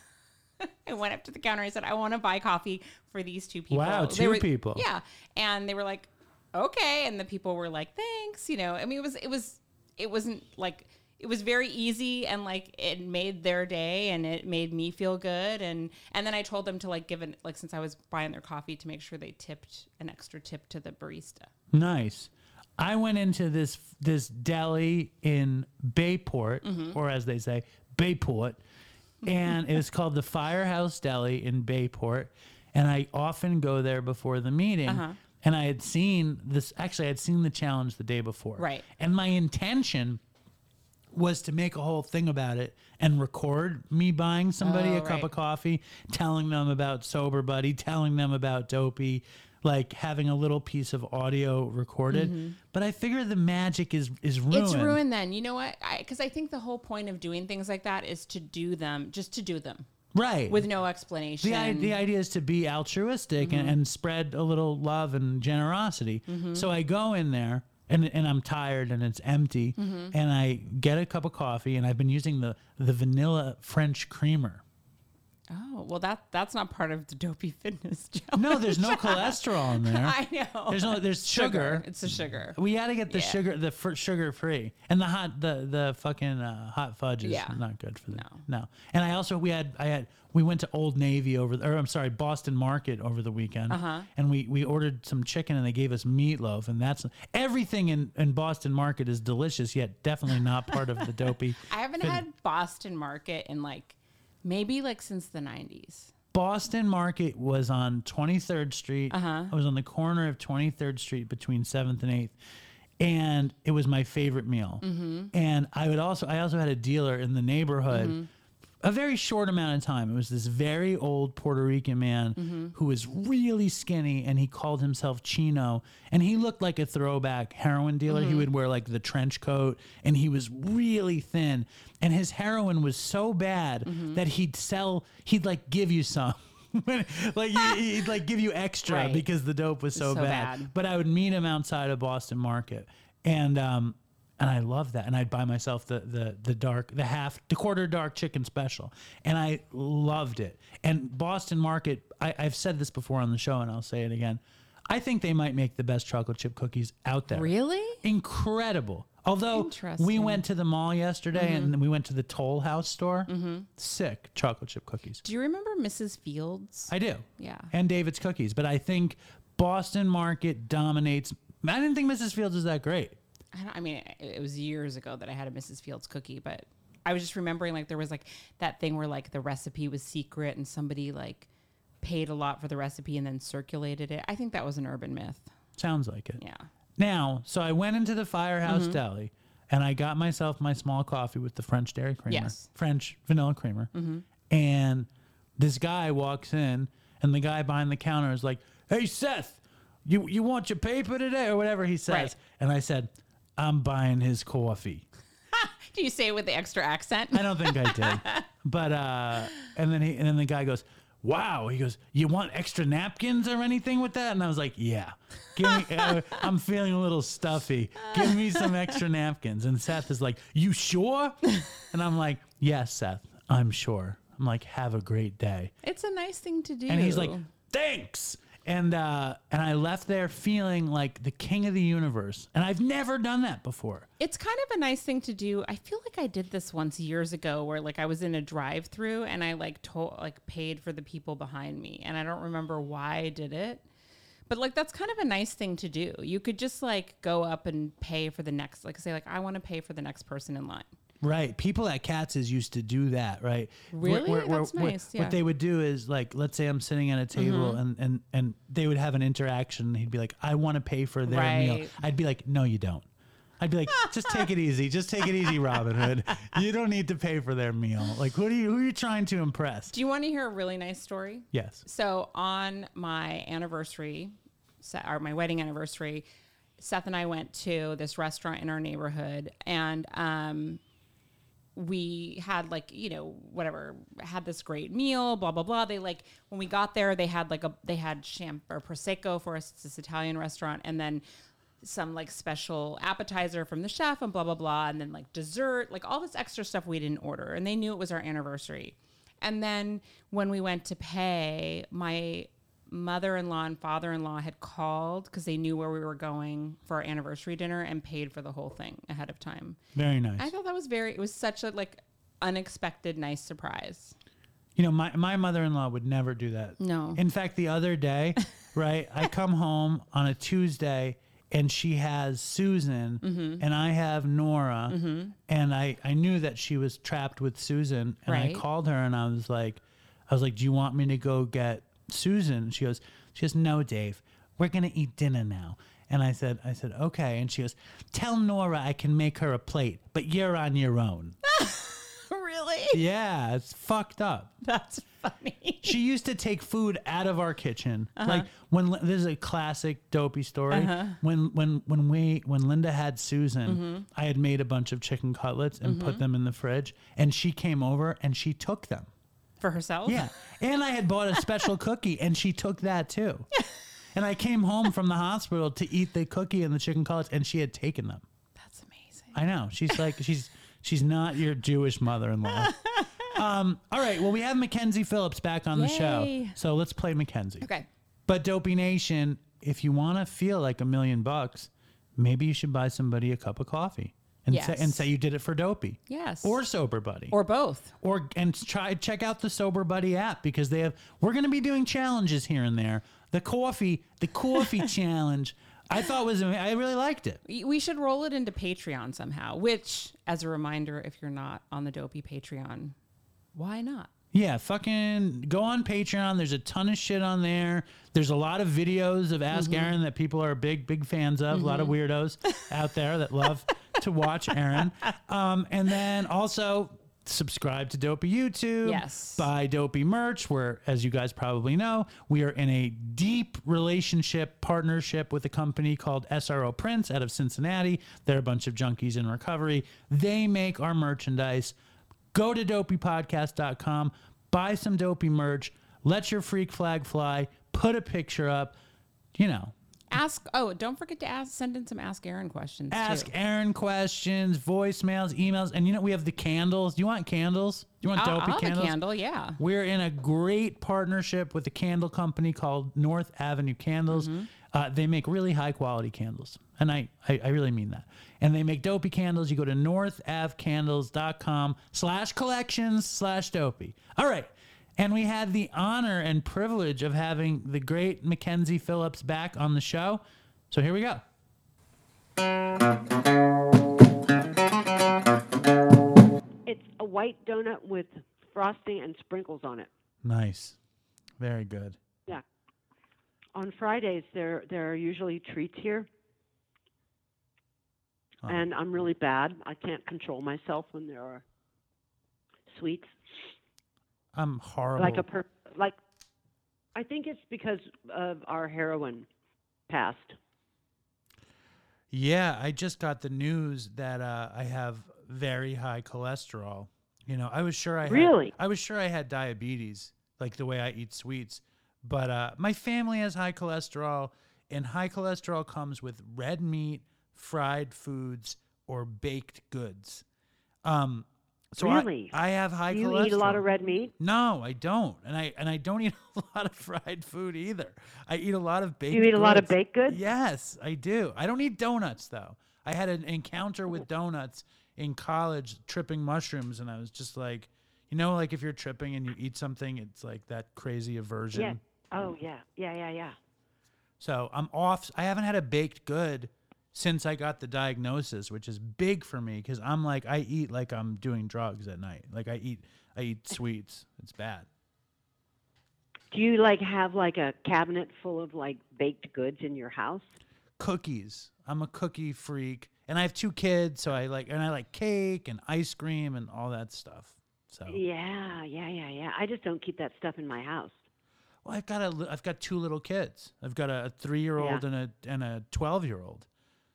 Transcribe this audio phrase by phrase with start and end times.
[0.87, 1.63] I went up to the counter.
[1.63, 2.83] I said, "I want to buy coffee
[3.13, 4.75] for these two people." Wow, two were- people.
[4.77, 5.01] Yeah,
[5.35, 6.07] and they were like,
[6.55, 9.59] "Okay," and the people were like, "Thanks." You know, I mean, it was it was
[9.97, 10.87] it wasn't like
[11.19, 15.19] it was very easy and like it made their day and it made me feel
[15.19, 17.97] good and and then I told them to like give it like since I was
[18.09, 21.45] buying their coffee to make sure they tipped an extra tip to the barista.
[21.73, 22.31] Nice.
[22.79, 26.93] I went into this this deli in Bayport, Mm-hmm.
[26.99, 27.65] or as they say,
[27.99, 28.57] Bayport,
[29.27, 32.33] and it was called the Firehouse Deli in Bayport.
[32.75, 34.89] And I often go there before the meeting.
[34.89, 35.13] Uh-huh.
[35.45, 36.73] And I had seen this.
[36.77, 38.57] Actually, I had seen the challenge the day before.
[38.59, 38.85] Right.
[38.99, 40.21] And my intention
[41.13, 45.01] was to make a whole thing about it and record me buying somebody Oh, a
[45.01, 45.25] cup right.
[45.25, 49.25] of coffee, telling them about Sober Buddy, telling them about Dopey,
[49.63, 52.55] like having a little piece of audio recorded.
[52.73, 54.67] But I figure the magic is is ruined.
[54.67, 54.75] Mm-hmm.
[54.77, 55.33] It's ruined then.
[55.33, 55.77] You know what?
[55.99, 59.09] Because I, think the whole point of doing things like that is to do them,
[59.11, 60.51] just to do them right?
[60.51, 61.51] with no explanation.
[61.51, 63.69] the, the idea is to be altruistic and, Mm-hmm.
[63.69, 66.23] and spread a little love and generosity.
[66.55, 70.17] So I go in there and, and I'm tired and it's empty Mm-hmm.
[70.17, 74.09] and I get a cup of coffee and I've been using the, the vanilla French
[74.09, 74.63] creamer.
[75.51, 78.43] Oh well, that that's not part of the dopey fitness challenge.
[78.43, 79.97] No, there's no cholesterol in there.
[80.07, 80.71] I know.
[80.71, 81.83] There's no there's sugar.
[81.87, 82.55] It's the sugar.
[82.59, 83.25] We got to get the Yeah.
[83.25, 87.33] sugar, the fr- sugar free, and the hot, the the fucking uh, hot fudge is
[87.33, 87.53] Yeah.
[87.59, 88.29] not good for the No.
[88.49, 88.69] no.
[88.95, 91.77] And I also we had I had we went to Old Navy over, the, or
[91.77, 94.03] I'm sorry, Boston Market over the weekend, Uh-huh.
[94.17, 98.13] and we we ordered some chicken and they gave us meatloaf, and that's everything in
[98.17, 101.57] in Boston Market is delicious, yet definitely not part of the dopey.
[101.73, 103.97] I haven't had Boston Market in like
[104.45, 106.13] maybe like since the 90s.
[106.33, 109.13] Boston Market was on 23rd Street.
[109.15, 109.45] Uh-huh.
[109.51, 112.31] I was on the corner of 23rd Street between 7th and 8th.
[113.01, 114.81] And it was my favorite meal.
[114.83, 115.29] Mm-hmm.
[115.35, 118.23] And I would also I also had a dealer in the neighborhood Mm-hmm.
[118.83, 120.11] A very short amount of time.
[120.11, 122.67] It was this very old Puerto Rican man Mm-hmm.
[122.75, 125.83] who was really skinny and he called himself Chino.
[126.11, 128.21] And he looked like a throwback heroin dealer.
[128.23, 128.31] Mm-hmm.
[128.31, 131.67] He would wear like the trench coat and he was really thin.
[132.01, 134.15] And his heroin was so bad Mm-hmm.
[134.15, 136.35] that he'd sell, he'd like give you some.
[136.87, 139.13] like he- he'd like give you extra Right.
[139.13, 140.59] because the dope was so, So bad.
[140.61, 140.75] bad.
[140.75, 142.87] But I would meet him outside of Boston Market,
[143.25, 143.95] and um,
[144.41, 145.07] and I love that.
[145.07, 148.93] And I'd buy myself the the the dark, the half, the quarter dark chicken special,
[149.25, 150.59] and I loved it.
[150.83, 154.11] And Boston Market, I, I've said this before on the show, and I'll say it
[154.13, 154.41] again.
[154.89, 157.41] I think they might make the best chocolate chip cookies out there.
[157.41, 157.81] Really?
[158.03, 159.07] Incredible.
[159.27, 159.65] Although
[159.99, 160.25] we Mm-hmm.
[160.25, 163.27] went to the mall yesterday and we went to the Toll House store,
[163.77, 165.21] sick chocolate chip cookies.
[165.23, 166.19] Do you remember Mrs.
[166.19, 166.89] Fields?
[166.91, 167.15] I do.
[167.39, 167.59] Yeah.
[167.73, 168.55] And David's Cookies.
[168.55, 169.17] But I think
[169.57, 171.33] Boston Market dominates.
[171.69, 172.33] I didn't think Mrs.
[172.35, 173.13] Fields was that great.
[173.55, 175.81] I, don't, I mean, it, it was years ago that I had a Mrs.
[175.83, 176.65] Fields cookie, but
[177.05, 178.25] I was just remembering like there was like
[178.59, 181.49] that thing where like the recipe was secret and somebody like
[182.01, 184.25] paid a lot for the recipe and then circulated it.
[184.29, 185.41] I think that was an urban myth.
[185.77, 186.43] Sounds like it.
[186.43, 186.57] Yeah.
[186.99, 188.93] Now, so I went into the Firehouse mm-hmm.
[188.93, 189.33] Deli
[189.71, 192.69] and I got myself my small coffee with the French dairy creamer, Yes.
[192.75, 193.89] French vanilla creamer.
[193.95, 194.19] Mm-hmm.
[194.51, 195.07] And
[195.59, 196.89] this guy walks in
[197.23, 198.59] and the guy behind the counter is like,
[198.89, 199.61] Hey, Seth,
[200.05, 202.15] you, you want your paper today or whatever he says.
[202.15, 202.37] Right.
[202.59, 203.09] And I said,
[203.61, 205.07] I'm buying his coffee.
[205.93, 207.29] Do you say it with the extra accent?
[207.35, 208.21] I don't think I did.
[208.65, 209.43] But uh
[209.79, 210.85] and then he and then the guy goes,
[211.23, 214.75] "Wow." He goes, "You want extra napkins or anything with that?" And I was like,
[214.77, 215.13] "Yeah.
[215.57, 217.91] Give me uh, I'm feeling a little stuffy.
[218.15, 221.33] Give me some extra napkins." And Seth is like, "You sure?"
[221.95, 223.27] And I'm like, "Yes, Seth.
[223.49, 226.87] I'm sure." I'm like, "Have a great day." It's a nice thing to do.
[226.87, 227.31] And he's like,
[227.73, 232.49] "Thanks." And uh and I left there feeling like the king of the universe.
[232.55, 234.07] And I've never done that before.
[234.19, 235.65] It's kind of a nice thing to do.
[235.69, 238.41] I feel like I did this once years ago where like I was in a
[238.41, 242.43] drive-through and I like told like paid for the people behind me and I don't
[242.43, 243.81] remember why I did it.
[244.49, 246.15] But like that's kind of a nice thing to do.
[246.19, 249.41] You could just like go up and pay for the next like say like I
[249.41, 250.85] want to pay for the next person in line.
[251.23, 251.57] Right.
[251.57, 253.69] People at Katz's used to do that, right?
[253.93, 254.31] Really?
[254.31, 255.23] where- where- That's where- nice, yeah.
[255.23, 258.21] What they would do is like, let's say I'm sitting at a table and, and,
[258.33, 259.95] and they would have an interaction.
[259.95, 261.87] He'd be like, I want to pay for their meal.
[262.03, 263.05] I'd be like, no, you don't.
[263.61, 264.89] I'd be like, just take it easy.
[264.89, 266.25] Just take it easy, Robin Hood.
[266.59, 268.03] You don't need to pay for their meal.
[268.19, 268.71] Like, who are you?
[268.71, 269.91] Who are you trying to impress?
[269.91, 271.43] Do you want to hear a really nice story?
[271.51, 271.85] Yes.
[271.87, 274.31] So on my anniversary,
[274.81, 276.25] se- or my wedding anniversary,
[276.79, 280.79] Seth and I went to this restaurant in our neighborhood, and um,
[281.77, 285.85] we had like you know whatever had this great meal blah blah blah.
[285.85, 289.41] They like when we got there they had like a they had champ or prosecco
[289.41, 291.23] for us it's this italian restaurant and then
[291.83, 295.91] some like special appetizer from the chef and blah blah blah and then like dessert
[295.91, 298.95] like all this extra stuff we didn't order and they knew it was our anniversary.
[299.43, 302.47] And then when we went to pay my
[302.91, 307.57] mother-in-law and father-in-law had called because they knew where we were going for our anniversary
[307.57, 310.41] dinner and paid for the whole thing ahead of time Very nice.
[310.41, 311.13] I thought that was very.
[311.13, 311.99] It was such a like
[312.43, 314.15] unexpected, nice surprise.
[314.77, 316.81] You know, my, my mother in law would never do that.
[316.81, 317.15] No.
[317.19, 318.35] In fact, the other day,
[318.75, 321.19] right, I come home on a Tuesday
[321.53, 323.63] and she has Susan Mm-hmm.
[323.63, 325.29] and I have Nora.
[325.49, 328.17] And I, I knew that she was trapped with Susan.
[328.25, 328.57] And Right.
[328.57, 329.77] I called her and I was like,
[330.31, 332.71] I was like, do you want me to go get Susan?
[332.71, 333.01] She goes,
[333.33, 334.23] she goes, no, Dave,
[334.59, 335.77] we're to eat dinner now.
[336.09, 337.39] And I said, I said, okay.
[337.39, 337.77] And she goes,
[338.13, 341.37] tell Nora I can make her a plate, but you're on your own.
[342.31, 342.79] really?
[342.95, 344.53] yeah, it's fucked up.
[344.63, 345.79] That's funny.
[345.83, 348.09] She used to take food out of our kitchen.
[348.17, 348.29] Uh-huh.
[348.29, 350.81] Like when this is a classic dopey story.
[351.21, 353.97] When when when we when Linda had Susan, Mm-hmm.
[354.17, 357.33] I had made a bunch of chicken cutlets and put them in the fridge, and
[357.35, 359.07] she came over and she took them.
[359.61, 360.11] For herself?
[360.11, 360.29] Yeah,
[360.61, 363.45] and I had bought a special cookie, and she took that too.
[364.15, 367.29] And I came home from the hospital to eat the cookie and the chicken cutlets,
[367.31, 368.21] and she had taken them.
[368.55, 369.29] That's amazing.
[369.37, 369.69] I know.
[369.71, 370.51] She's like she's
[370.83, 372.67] she's not your Jewish mother-in-law.
[373.39, 374.21] um, all right.
[374.21, 377.61] Well, we have Mackenzie Phillips back on the show, so let's play Mackenzie.
[377.63, 377.87] Okay.
[378.27, 381.71] But Dopey Nation, if you want to feel like a million bucks,
[382.17, 384.15] maybe you should buy somebody a cup of coffee
[384.55, 384.81] and say Yes.
[384.81, 385.99] and say you did it for Dopey.
[386.09, 386.45] Yes.
[386.45, 387.29] Or Sober Buddy.
[387.33, 387.93] Or both.
[388.03, 391.51] or and try check out the Sober Buddy app because they have we're going to
[391.51, 393.03] be doing challenges here and there.
[393.33, 395.57] The coffee, the coffee challenge,
[395.91, 397.41] I thought was I really liked it.
[397.49, 401.85] We should roll it into Patreon somehow, which, as a reminder, if you're not on
[401.85, 402.91] the Dopey Patreon,
[403.55, 404.11] why not?
[404.33, 406.37] Yeah, fucking go on Patreon.
[406.37, 407.85] There's a ton of shit on there.
[408.13, 411.63] There's a lot of videos of Ask Erin that people are big, big fans of.
[411.63, 412.37] A lot of weirdos
[412.71, 413.65] out there that love
[414.03, 414.93] to watch Erin.
[415.29, 416.91] Um, and then also
[417.27, 418.91] subscribe to Dopey YouTube.
[418.91, 419.35] Yes.
[419.37, 424.61] Buy Dopey merch, where, as you guys probably know, we are in a deep relationship
[424.61, 428.01] partnership with a company called SRO Prints out of Cincinnati.
[428.25, 429.85] They're a bunch of junkies in recovery.
[430.11, 431.75] They make our merchandise
[432.33, 434.13] go to dopeypodcast.com,
[434.51, 435.73] buy some dopey merch,
[436.05, 438.77] let your freak flag fly, put a picture up,
[439.37, 439.73] you know,
[440.13, 440.47] Ask.
[440.55, 441.53] Oh, don't forget to ask.
[441.53, 442.91] Send in some Ask Erin questions.
[442.93, 443.33] ask too.
[443.35, 446.95] Erin questions, voicemails, emails, and you know we have the candles.
[446.95, 447.83] Do you want candles?
[447.83, 448.87] Do you want I'll, dopey I'll candles?
[448.87, 449.15] candle.
[449.15, 449.51] Yeah.
[449.59, 454.29] We're in a great partnership with a candle company called North Avenue Candles.
[454.29, 454.45] Mm-hmm.
[454.73, 456.59] Uh, they make really high quality candles.
[456.79, 458.05] And I, I, I really mean that.
[458.41, 459.51] And they make dopey candles.
[459.51, 463.97] You go to northavcandles.com slash collections slash dopey.
[464.17, 464.47] All right.
[464.97, 469.75] And we had the honor and privilege of having the great Mackenzie Phillips back on
[469.75, 470.21] the show.
[470.71, 471.21] So here we go.
[476.67, 478.07] It's a white donut with
[478.53, 479.89] frosting and sprinkles on it.
[480.23, 480.77] Nice.
[481.39, 481.97] Very good.
[482.27, 482.41] Yeah.
[483.55, 486.07] On Fridays there there are usually treats here.
[488.43, 488.49] Oh.
[488.49, 489.55] And I'm really bad.
[489.67, 491.43] I can't control myself when there are
[492.79, 493.07] sweets.
[494.35, 495.05] I'm horrible.
[495.05, 495.45] Like a per
[495.77, 495.95] like
[496.97, 497.81] I think it's because
[498.15, 499.27] of our heroin
[499.91, 500.17] past.
[502.11, 504.97] Yeah, I just got the news that uh, I have
[505.29, 506.89] very high cholesterol.
[507.27, 508.53] You know, I was sure I had, Really?
[508.59, 511.61] I was sure I had diabetes, like the way I eat sweets.
[512.03, 514.31] But uh, my family has high cholesterol,
[514.71, 517.03] and high cholesterol comes with red meat,
[517.41, 520.25] fried foods, or baked goods.
[520.85, 521.25] Um,
[521.73, 522.31] so I- Really?
[522.33, 523.27] I, have high Do you cholesterol.
[523.27, 524.13] eat a lot of red meat?
[524.21, 527.93] No, I don't, and I and I don't eat a lot of fried food either.
[528.29, 529.15] I eat a lot of baked.
[529.15, 530.17] You eat a lot of baked goods?
[530.19, 531.33] Yes, I do.
[531.37, 532.57] I don't eat donuts though.
[532.85, 534.65] I had an encounter with donuts
[534.97, 537.69] in college, tripping mushrooms, and I was just like,
[538.11, 541.63] you know, like if you're tripping and you eat something, it's like that crazy aversion.
[541.63, 541.75] Yeah.
[542.19, 542.59] Oh yeah.
[542.77, 543.31] Yeah, yeah, yeah.
[544.19, 545.11] So I'm off.
[545.17, 546.49] I haven't had a baked good
[546.93, 550.71] since I got the diagnosis, which is big for me because I'm like I eat
[550.71, 552.25] like I'm doing drugs at night.
[552.33, 552.81] Like I eat
[553.17, 554.05] I eat sweets.
[554.23, 554.63] It's bad.
[556.33, 560.23] Do you like have like a cabinet full of like baked goods in your house?
[560.79, 561.51] Cookies.
[561.67, 562.89] I'm a cookie freak.
[563.09, 566.37] and I have two kids, so I like and I like cake and ice cream
[566.37, 567.35] and all that stuff.
[567.69, 569.31] So Yeah, yeah, yeah, yeah.
[569.39, 570.91] I just don't keep that stuff in my house.
[571.65, 573.53] well, I've got a I've got two little kids.
[573.63, 574.87] I've got a three year old Yeah.
[574.89, 576.47] and a and a twelve year old.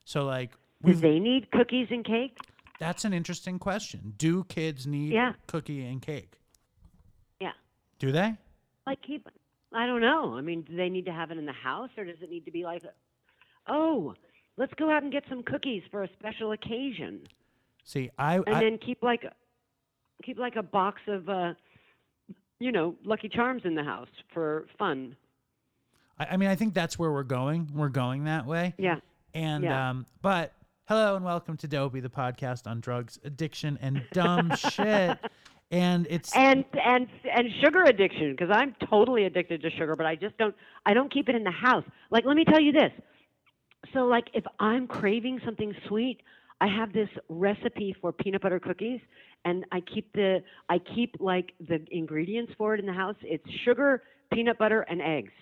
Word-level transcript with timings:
So 0.05 0.23
like 0.25 0.51
Do 0.83 0.93
they 0.93 1.19
need 1.19 1.51
cookies 1.51 1.87
and 1.91 2.05
cake? 2.05 2.37
that's 2.79 3.05
an 3.05 3.13
interesting 3.13 3.57
question. 3.59 4.13
Do 4.17 4.43
kids 4.45 4.85
need 4.87 5.11
Yeah. 5.13 5.33
cookie 5.47 5.85
and 5.85 6.01
cake? 6.01 6.33
Yeah. 7.39 7.51
Do 7.99 8.11
they? 8.11 8.35
Like 8.87 9.01
keep 9.01 9.27
I 9.73 9.85
don't 9.87 10.01
know. 10.01 10.37
I 10.37 10.41
mean, 10.41 10.61
do 10.61 10.75
they 10.77 10.87
need 10.89 11.05
to 11.05 11.11
have 11.11 11.31
it 11.31 11.37
in 11.37 11.45
the 11.45 11.51
house 11.51 11.89
or 11.97 12.05
does 12.05 12.21
it 12.21 12.29
need 12.29 12.45
to 12.45 12.51
be 12.51 12.63
like 12.63 12.83
oh, 13.67 14.13
let's 14.57 14.73
go 14.75 14.89
out 14.91 15.03
and 15.03 15.11
get 15.11 15.23
some 15.27 15.41
cookies 15.43 15.81
for 15.91 16.03
a 16.03 16.09
special 16.19 16.51
occasion. 16.51 17.21
See, 17.83 18.09
I, 18.17 18.35
And 18.37 18.55
I 18.55 18.59
then 18.61 18.77
keep 18.77 19.01
like 19.03 19.25
keep 20.23 20.37
like 20.39 20.55
a 20.55 20.63
box 20.63 21.01
of 21.07 21.27
uh 21.29 21.53
you 22.59 22.71
know, 22.71 22.95
Lucky 23.03 23.27
Charms 23.27 23.63
in 23.65 23.75
the 23.75 23.83
house 23.83 24.07
for 24.33 24.65
fun. 24.77 25.15
I 26.19 26.25
I 26.31 26.37
mean 26.37 26.49
I 26.49 26.55
think 26.55 26.73
that's 26.73 26.97
where 26.99 27.11
we're 27.11 27.23
going. 27.23 27.69
We're 27.73 27.89
going 27.89 28.25
that 28.25 28.45
way. 28.45 28.73
Yeah. 28.77 28.99
And 29.35 29.65
Yeah. 29.65 29.89
um, 29.89 30.05
but 30.21 30.53
hello 30.87 31.15
and 31.17 31.25
welcome 31.25 31.57
to 31.57 31.67
Dopey, 31.67 31.99
the 31.99 32.09
podcast 32.09 32.67
on 32.67 32.79
drugs, 32.79 33.19
addiction, 33.25 33.77
and 33.81 34.01
dumb 34.13 34.55
shit. 34.55 35.19
And 35.71 36.07
it's 36.09 36.33
and 36.35 36.63
and 36.73 37.07
and 37.29 37.47
sugar 37.61 37.83
addiction 37.83 38.31
because 38.31 38.49
I'm 38.51 38.75
totally 38.89 39.25
addicted 39.25 39.61
to 39.63 39.69
sugar, 39.71 39.95
but 39.97 40.05
I 40.05 40.15
just 40.15 40.37
don't 40.37 40.55
I 40.85 40.93
don't 40.93 41.11
keep 41.11 41.27
it 41.27 41.35
in 41.35 41.43
the 41.43 41.51
house. 41.51 41.83
Like 42.11 42.23
let 42.25 42.37
me 42.37 42.45
tell 42.45 42.61
you 42.61 42.71
this. 42.71 42.91
So 43.93 44.05
like 44.05 44.25
if 44.33 44.45
I'm 44.59 44.87
craving 44.87 45.41
something 45.43 45.73
sweet, 45.89 46.21
I 46.61 46.67
have 46.67 46.93
this 46.93 47.09
recipe 47.27 47.93
for 47.99 48.13
peanut 48.13 48.41
butter 48.41 48.59
cookies 48.59 49.01
and 49.43 49.65
I 49.71 49.81
keep 49.81 50.13
the 50.13 50.43
I 50.69 50.79
keep 50.95 51.15
like 51.19 51.51
the 51.59 51.85
ingredients 51.91 52.53
for 52.57 52.73
it 52.73 52.79
in 52.79 52.85
the 52.85 52.93
house. 52.93 53.17
It's 53.21 53.43
sugar, 53.65 54.03
peanut 54.33 54.57
butter 54.57 54.81
and 54.81 55.01
eggs. 55.01 55.33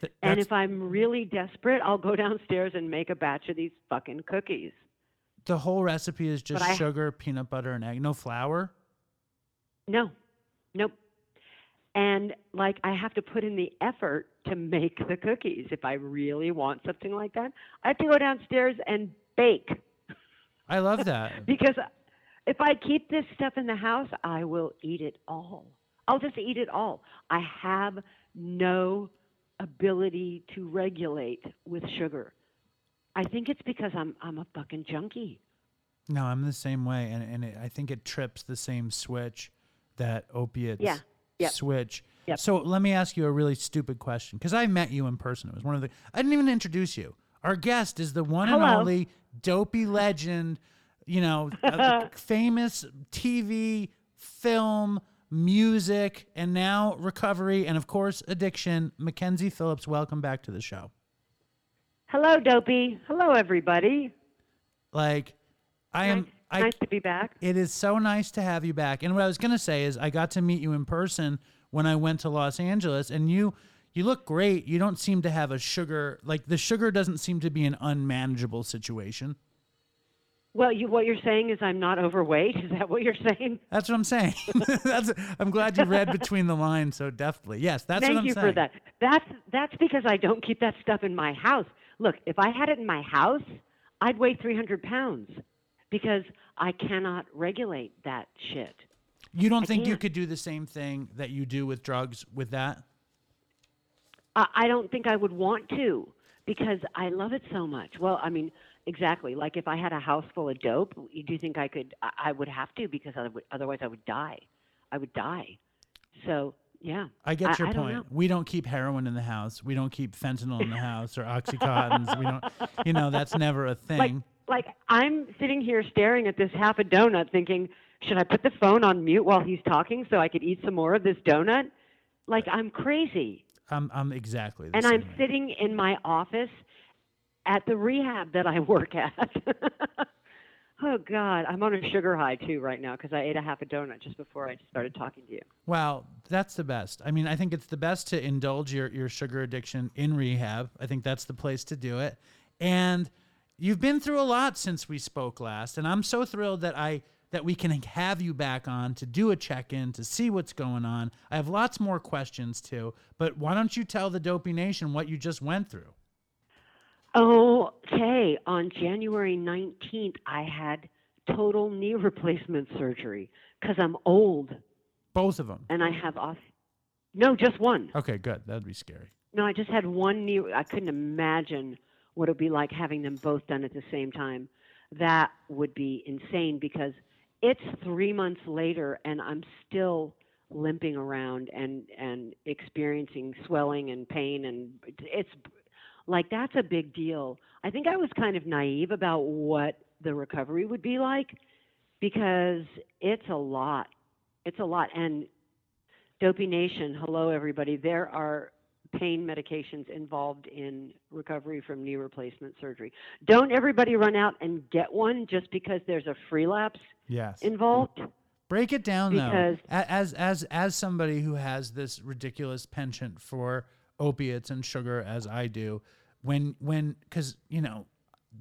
Th- 0.00 0.12
And 0.22 0.40
if 0.40 0.52
I'm 0.52 0.88
really 0.88 1.24
desperate, 1.24 1.80
I'll 1.84 1.98
go 1.98 2.16
downstairs 2.16 2.72
and 2.74 2.90
make 2.90 3.10
a 3.10 3.14
batch 3.14 3.48
of 3.48 3.56
these 3.56 3.72
fucking 3.90 4.20
cookies. 4.26 4.72
the 5.46 5.58
whole 5.58 5.82
recipe 5.82 6.28
is 6.28 6.42
just 6.42 6.62
I- 6.64 6.74
sugar, 6.74 7.12
peanut 7.12 7.48
butter, 7.50 7.72
and 7.72 7.84
egg, 7.84 8.00
no 8.02 8.12
flour. 8.12 8.72
No, 9.88 10.10
nope. 10.74 10.92
And 11.94 12.34
like 12.52 12.78
I 12.84 12.92
have 12.94 13.14
to 13.14 13.22
put 13.22 13.44
in 13.44 13.54
the 13.56 13.72
effort 13.80 14.28
to 14.48 14.56
make 14.56 14.98
the 15.08 15.16
cookies. 15.16 15.68
If 15.70 15.84
I 15.84 15.92
really 15.94 16.50
want 16.50 16.82
something 16.84 17.14
like 17.14 17.32
that, 17.34 17.52
I 17.84 17.88
have 17.88 17.98
to 17.98 18.04
go 18.06 18.18
downstairs 18.18 18.76
and 18.86 19.10
bake 19.36 19.68
I 20.68 20.80
love 20.80 21.04
that. 21.04 21.46
because 21.46 21.76
if 22.46 22.60
I 22.60 22.74
keep 22.74 23.08
this 23.08 23.24
stuff 23.36 23.52
in 23.56 23.66
the 23.66 23.76
house, 23.76 24.08
I 24.24 24.44
will 24.44 24.72
eat 24.82 25.00
it 25.00 25.18
all. 25.28 25.66
I'll 26.08 26.18
just 26.18 26.36
eat 26.38 26.56
it 26.56 26.68
all. 26.68 27.02
I 27.30 27.40
have 27.62 27.98
no 28.34 29.08
ability 29.60 30.44
to 30.54 30.68
regulate 30.68 31.42
with 31.66 31.82
sugar. 31.98 32.34
I 33.14 33.24
think 33.24 33.48
it's 33.48 33.62
because 33.64 33.92
I'm 33.96 34.14
I'm 34.20 34.38
a 34.38 34.46
fucking 34.54 34.84
junkie. 34.90 35.40
no, 36.08 36.24
I'm 36.24 36.42
the 36.44 36.52
same 36.52 36.84
way, 36.84 37.10
and 37.10 37.22
and 37.22 37.44
it, 37.44 37.56
I 37.60 37.68
think 37.68 37.90
it 37.90 38.04
trips 38.04 38.42
the 38.42 38.56
same 38.56 38.90
switch 38.90 39.50
that 39.96 40.26
opiates 40.32 40.82
Yeah. 40.82 40.98
Yep. 41.38 41.50
switch. 41.52 42.04
Yep. 42.26 42.38
So 42.38 42.56
let 42.58 42.80
me 42.82 42.92
ask 42.92 43.16
you 43.16 43.24
a 43.26 43.30
really 43.30 43.54
stupid 43.54 43.98
question 43.98 44.38
because 44.38 44.54
I 44.54 44.66
met 44.66 44.90
you 44.90 45.06
in 45.06 45.16
person. 45.16 45.48
It 45.50 45.54
was 45.54 45.64
one 45.64 45.74
of 45.74 45.80
the 45.80 45.90
I 46.12 46.18
didn't 46.18 46.32
even 46.32 46.48
introduce 46.48 46.96
you. 46.96 47.14
Our 47.42 47.56
guest 47.56 48.00
is 48.00 48.12
the 48.12 48.24
one 48.24 48.48
and 48.48 48.62
only 48.62 49.08
dopey 49.42 49.86
legend, 49.86 50.58
you 51.06 51.20
know, 51.20 51.50
famous 52.14 52.84
TV, 53.12 53.88
film, 54.16 55.00
music, 55.30 56.26
and 56.34 56.54
now 56.54 56.96
recovery, 56.98 57.66
and 57.66 57.76
of 57.76 57.86
course 57.86 58.22
addiction. 58.28 58.92
Mackenzie 58.98 59.50
Phillips, 59.50 59.86
welcome 59.86 60.20
back 60.20 60.42
to 60.44 60.50
the 60.50 60.60
show. 60.60 60.90
Hello, 62.06 62.38
Dopey. 62.38 63.00
Hello, 63.08 63.32
everybody. 63.32 64.12
Like, 64.92 65.34
I 65.92 66.06
am. 66.06 66.20
nice, 66.20 66.28
I, 66.50 66.60
nice 66.62 66.74
to 66.80 66.86
be 66.86 67.00
back. 67.00 67.36
It 67.40 67.56
is 67.56 67.72
so 67.72 67.98
nice 67.98 68.30
to 68.32 68.42
have 68.42 68.64
you 68.64 68.72
back. 68.72 69.02
And 69.02 69.14
what 69.14 69.22
I 69.22 69.26
was 69.26 69.38
going 69.38 69.50
to 69.50 69.58
say 69.58 69.84
is 69.84 69.98
I 69.98 70.10
got 70.10 70.30
to 70.32 70.42
meet 70.42 70.60
you 70.60 70.72
in 70.72 70.84
person 70.84 71.38
when 71.70 71.86
I 71.86 71.96
went 71.96 72.20
to 72.20 72.28
Los 72.28 72.60
Angeles 72.60 73.10
and 73.10 73.30
you 73.30 73.54
you 73.92 74.04
look 74.04 74.26
great. 74.26 74.66
You 74.66 74.78
don't 74.78 74.98
seem 74.98 75.22
to 75.22 75.30
have 75.30 75.50
a 75.50 75.58
sugar 75.58 76.20
like 76.22 76.46
the 76.46 76.58
sugar 76.58 76.90
doesn't 76.90 77.18
seem 77.18 77.40
to 77.40 77.50
be 77.50 77.64
an 77.64 77.76
unmanageable 77.80 78.62
situation. 78.62 79.36
Well, 80.56 80.72
you, 80.72 80.88
what 80.88 81.04
you're 81.04 81.20
saying 81.22 81.50
is 81.50 81.58
I'm 81.60 81.78
not 81.78 81.98
overweight. 81.98 82.56
Is 82.56 82.70
that 82.70 82.88
what 82.88 83.02
you're 83.02 83.14
saying? 83.14 83.60
That's 83.70 83.90
what 83.90 83.94
I'm 83.94 84.04
saying. 84.04 84.34
that's 84.84 85.12
I'm 85.38 85.50
glad 85.50 85.76
you 85.76 85.84
read 85.84 86.10
between 86.10 86.46
the 86.46 86.56
lines 86.56 86.96
so 86.96 87.10
deftly. 87.10 87.58
Yes, 87.58 87.84
that's 87.84 88.00
Thank 88.00 88.14
what 88.14 88.20
I'm 88.20 88.24
saying. 88.24 88.34
Thank 88.34 88.46
you 88.46 88.52
for 88.52 88.54
that. 88.54 88.70
That's 89.00 89.40
that's 89.52 89.76
because 89.78 90.04
I 90.06 90.16
don't 90.16 90.42
keep 90.44 90.60
that 90.60 90.74
stuff 90.80 91.02
in 91.02 91.14
my 91.14 91.34
house. 91.34 91.66
Look, 91.98 92.14
if 92.24 92.38
I 92.38 92.48
had 92.48 92.70
it 92.70 92.78
in 92.78 92.86
my 92.86 93.02
house, 93.02 93.42
I'd 94.00 94.18
weigh 94.18 94.34
300 94.40 94.82
pounds 94.82 95.28
because 95.90 96.22
I 96.56 96.72
cannot 96.72 97.26
regulate 97.34 97.92
that 98.04 98.28
shit. 98.54 98.76
You 99.34 99.50
don't 99.50 99.64
I 99.64 99.66
think 99.66 99.82
you 99.84 99.92
can't. 99.92 100.00
could 100.00 100.12
do 100.14 100.24
the 100.24 100.38
same 100.38 100.64
thing 100.64 101.08
that 101.16 101.28
you 101.28 101.44
do 101.44 101.66
with 101.66 101.82
drugs 101.82 102.24
with 102.34 102.52
that? 102.52 102.82
I, 104.34 104.46
I 104.54 104.68
don't 104.68 104.90
think 104.90 105.06
I 105.06 105.16
would 105.16 105.32
want 105.32 105.68
to 105.68 106.08
because 106.46 106.78
I 106.94 107.08
love 107.08 107.32
it 107.32 107.42
so 107.52 107.66
much. 107.66 107.98
Well, 108.00 108.20
I 108.22 108.30
mean, 108.30 108.50
exactly. 108.86 109.34
Like 109.34 109.56
if 109.56 109.68
I 109.68 109.76
had 109.76 109.92
a 109.92 110.00
house 110.00 110.24
full 110.34 110.48
of 110.48 110.58
dope, 110.60 110.94
do 110.94 111.08
you 111.12 111.22
do 111.22 111.38
think 111.38 111.58
I 111.58 111.68
could? 111.68 111.94
I, 112.02 112.10
I 112.26 112.32
would 112.32 112.48
have 112.48 112.74
to 112.76 112.88
because 112.88 113.14
I 113.16 113.28
would, 113.28 113.44
otherwise 113.52 113.78
I 113.82 113.88
would 113.88 114.04
die. 114.04 114.38
I 114.92 114.98
would 114.98 115.12
die. 115.12 115.58
So 116.24 116.54
yeah. 116.80 117.08
I 117.24 117.34
get 117.34 117.58
your 117.58 117.68
I 117.68 117.72
don't 117.72 117.92
point. 117.92 118.06
We 118.12 118.28
don't 118.28 118.46
keep 118.46 118.66
heroin 118.66 119.06
in 119.06 119.14
the 119.14 119.22
house. 119.22 119.64
We 119.64 119.74
don't 119.74 119.90
keep 119.90 120.16
fentanyl 120.16 120.60
in 120.60 120.70
the 120.70 120.76
house 120.76 121.18
or 121.18 121.24
oxycontins. 121.24 122.16
we 122.18 122.24
don't 122.24 122.44
you 122.84 122.92
know, 122.92 123.10
that's 123.10 123.36
never 123.36 123.66
a 123.66 123.74
thing. 123.88 123.98
like 123.98 124.12
like 124.48 124.66
I'm 124.88 125.26
sitting 125.40 125.60
here 125.60 125.82
staring 125.90 126.28
at 126.28 126.36
this 126.36 126.50
half 126.54 126.78
a 126.78 126.84
donut 126.84 127.32
thinking, 127.32 127.68
should 128.02 128.18
I 128.18 128.22
put 128.22 128.42
the 128.42 128.52
phone 128.60 128.84
on 128.84 129.04
mute 129.04 129.24
while 129.24 129.40
he's 129.40 129.58
talking 129.66 130.06
so 130.10 130.18
I 130.18 130.28
could 130.28 130.44
eat 130.44 130.60
some 130.64 130.74
more 130.74 130.94
of 130.94 131.02
this 131.02 131.16
donut? 131.26 131.70
Like 132.28 132.44
I'm 132.50 132.70
crazy. 132.70 133.45
I'm 133.70 133.90
I'm 133.94 134.12
exactly 134.12 134.68
the 134.70 134.76
And 134.76 134.86
I'm 134.86 135.00
way. 135.02 135.14
sitting 135.18 135.50
in 135.60 135.74
my 135.74 135.96
office 136.04 136.50
at 137.46 137.64
the 137.66 137.76
rehab 137.76 138.32
that 138.32 138.46
I 138.46 138.60
work 138.60 138.94
at. 138.94 139.12
oh 140.82 140.98
god, 140.98 141.44
I'm 141.48 141.62
on 141.62 141.74
a 141.74 141.90
sugar 141.90 142.16
high 142.16 142.36
too 142.36 142.60
right 142.60 142.80
now 142.80 142.96
cuz 142.96 143.12
I 143.12 143.22
ate 143.22 143.36
a 143.36 143.42
half 143.42 143.62
a 143.62 143.66
donut 143.66 144.00
just 144.00 144.16
before 144.16 144.48
I 144.48 144.56
started 144.70 144.94
talking 144.94 145.24
to 145.26 145.32
you. 145.32 145.40
Wow, 145.66 146.06
that's 146.28 146.54
the 146.54 146.64
best. 146.64 147.00
I 147.04 147.10
mean, 147.10 147.26
I 147.26 147.36
think 147.36 147.52
it's 147.52 147.66
the 147.66 147.76
best 147.76 148.08
to 148.08 148.22
indulge 148.22 148.72
your, 148.72 148.88
your 148.88 149.08
sugar 149.08 149.42
addiction 149.42 149.90
in 149.94 150.16
rehab. 150.16 150.70
I 150.80 150.86
think 150.86 151.04
that's 151.04 151.24
the 151.24 151.34
place 151.34 151.64
to 151.64 151.76
do 151.76 151.98
it. 151.98 152.18
And 152.60 153.10
you've 153.58 153.80
been 153.80 154.00
through 154.00 154.20
a 154.20 154.22
lot 154.22 154.58
since 154.58 154.88
we 154.88 154.98
spoke 154.98 155.40
last, 155.40 155.78
and 155.78 155.86
I'm 155.88 156.02
so 156.02 156.24
thrilled 156.24 156.60
that 156.62 156.76
I 156.76 157.02
that 157.36 157.44
we 157.44 157.54
can 157.54 157.70
have 157.82 158.22
you 158.22 158.32
back 158.32 158.66
on 158.66 158.94
to 158.94 159.04
do 159.04 159.30
a 159.30 159.36
check-in 159.36 159.92
to 159.92 160.02
see 160.02 160.30
what's 160.30 160.54
going 160.54 160.86
on. 160.86 161.12
I 161.30 161.36
have 161.36 161.48
lots 161.48 161.78
more 161.78 162.00
questions 162.00 162.62
too, 162.62 162.94
but 163.18 163.36
why 163.36 163.52
don't 163.52 163.76
you 163.76 163.84
tell 163.84 164.08
the 164.08 164.18
Dopey 164.18 164.54
Nation 164.54 164.94
what 164.94 165.06
you 165.06 165.18
just 165.18 165.42
went 165.42 165.68
through? 165.70 165.92
Okay, 167.14 168.38
on 168.46 168.70
January 168.80 169.36
19th 169.36 170.14
I 170.26 170.44
had 170.44 170.88
total 171.36 171.68
knee 171.68 171.92
replacement 171.94 172.68
surgery 172.78 173.28
cuz 173.62 173.76
I'm 173.78 173.98
old 174.06 174.56
Both 175.12 175.38
of 175.38 175.46
them. 175.46 175.66
and 175.68 175.84
I 175.84 175.90
have 175.90 176.16
off. 176.16 176.38
No, 177.12 177.36
just 177.36 177.60
one. 177.60 177.90
Okay, 177.94 178.16
good. 178.16 178.40
That'd 178.46 178.64
be 178.64 178.72
scary. 178.72 179.10
No, 179.34 179.44
I 179.44 179.52
just 179.52 179.68
had 179.68 179.84
one 179.84 180.24
knee. 180.24 180.40
I 180.54 180.62
couldn't 180.62 180.88
imagine 180.88 181.76
what 182.14 182.30
it 182.30 182.32
would 182.32 182.38
be 182.38 182.48
like 182.48 182.72
having 182.72 183.02
them 183.02 183.16
both 183.16 183.46
done 183.46 183.62
at 183.62 183.74
the 183.74 183.82
same 183.90 184.10
time. 184.10 184.48
That 184.92 185.32
would 185.50 185.74
be 185.74 186.02
insane 186.06 186.58
because 186.58 186.94
it's 187.42 187.60
three 187.82 188.12
months 188.12 188.40
later 188.46 188.98
and 189.04 189.20
I'm 189.20 189.42
still 189.68 190.14
limping 190.50 190.96
around 190.96 191.50
and 191.54 191.82
and 191.98 192.34
experiencing 192.46 193.34
swelling 193.46 193.90
and 193.90 194.08
pain 194.08 194.44
and 194.44 194.70
it's 195.00 195.28
like 196.06 196.26
that's 196.30 196.54
a 196.56 196.62
big 196.62 196.94
deal. 196.94 197.38
I 197.64 197.70
think 197.70 197.86
I 197.86 197.96
was 197.96 198.08
kind 198.16 198.36
of 198.36 198.46
naive 198.46 198.90
about 198.90 199.20
what 199.20 199.78
the 200.02 200.14
recovery 200.14 200.66
would 200.66 200.82
be 200.82 200.98
like 200.98 201.36
because 202.00 202.62
it's 203.00 203.28
a 203.30 203.34
lot. 203.36 203.88
It's 204.44 204.58
a 204.60 204.64
lot 204.64 204.88
and 204.94 205.26
Dopey 206.20 206.46
Nation, 206.46 206.96
hello 207.04 207.28
everybody. 207.28 207.76
There 207.76 208.08
are 208.08 208.52
pain 208.92 209.26
medications 209.26 209.88
involved 209.88 210.46
in 210.46 210.92
recovery 211.10 211.60
from 211.60 211.84
knee 211.84 211.96
replacement 211.96 212.54
surgery. 212.60 212.92
Don't 213.24 213.52
everybody 213.52 213.96
run 213.96 214.16
out 214.16 214.34
and 214.40 214.68
get 214.70 214.92
one 214.92 215.26
just 215.28 215.50
because 215.50 215.80
there's 215.86 216.06
a 216.06 216.14
free 216.28 216.46
lapse 216.46 216.80
Yes. 217.08 217.40
involved. 217.42 218.00
Break 218.48 218.72
it 218.72 218.84
down 218.84 219.12
Because- 219.12 219.58
though. 219.68 219.76
As 219.76 220.12
as 220.14 220.44
as 220.44 220.74
somebody 220.76 221.20
who 221.20 221.34
has 221.34 221.72
this 221.72 222.00
ridiculous 222.02 222.66
penchant 222.66 223.20
for 223.20 223.66
opiates 223.98 224.50
and 224.50 224.64
sugar 224.64 225.00
as 225.00 225.26
I 225.26 225.46
do, 225.48 225.82
when 226.22 226.54
when 226.58 226.96
cuz 227.10 227.36
you 227.48 227.60
know, 227.60 227.86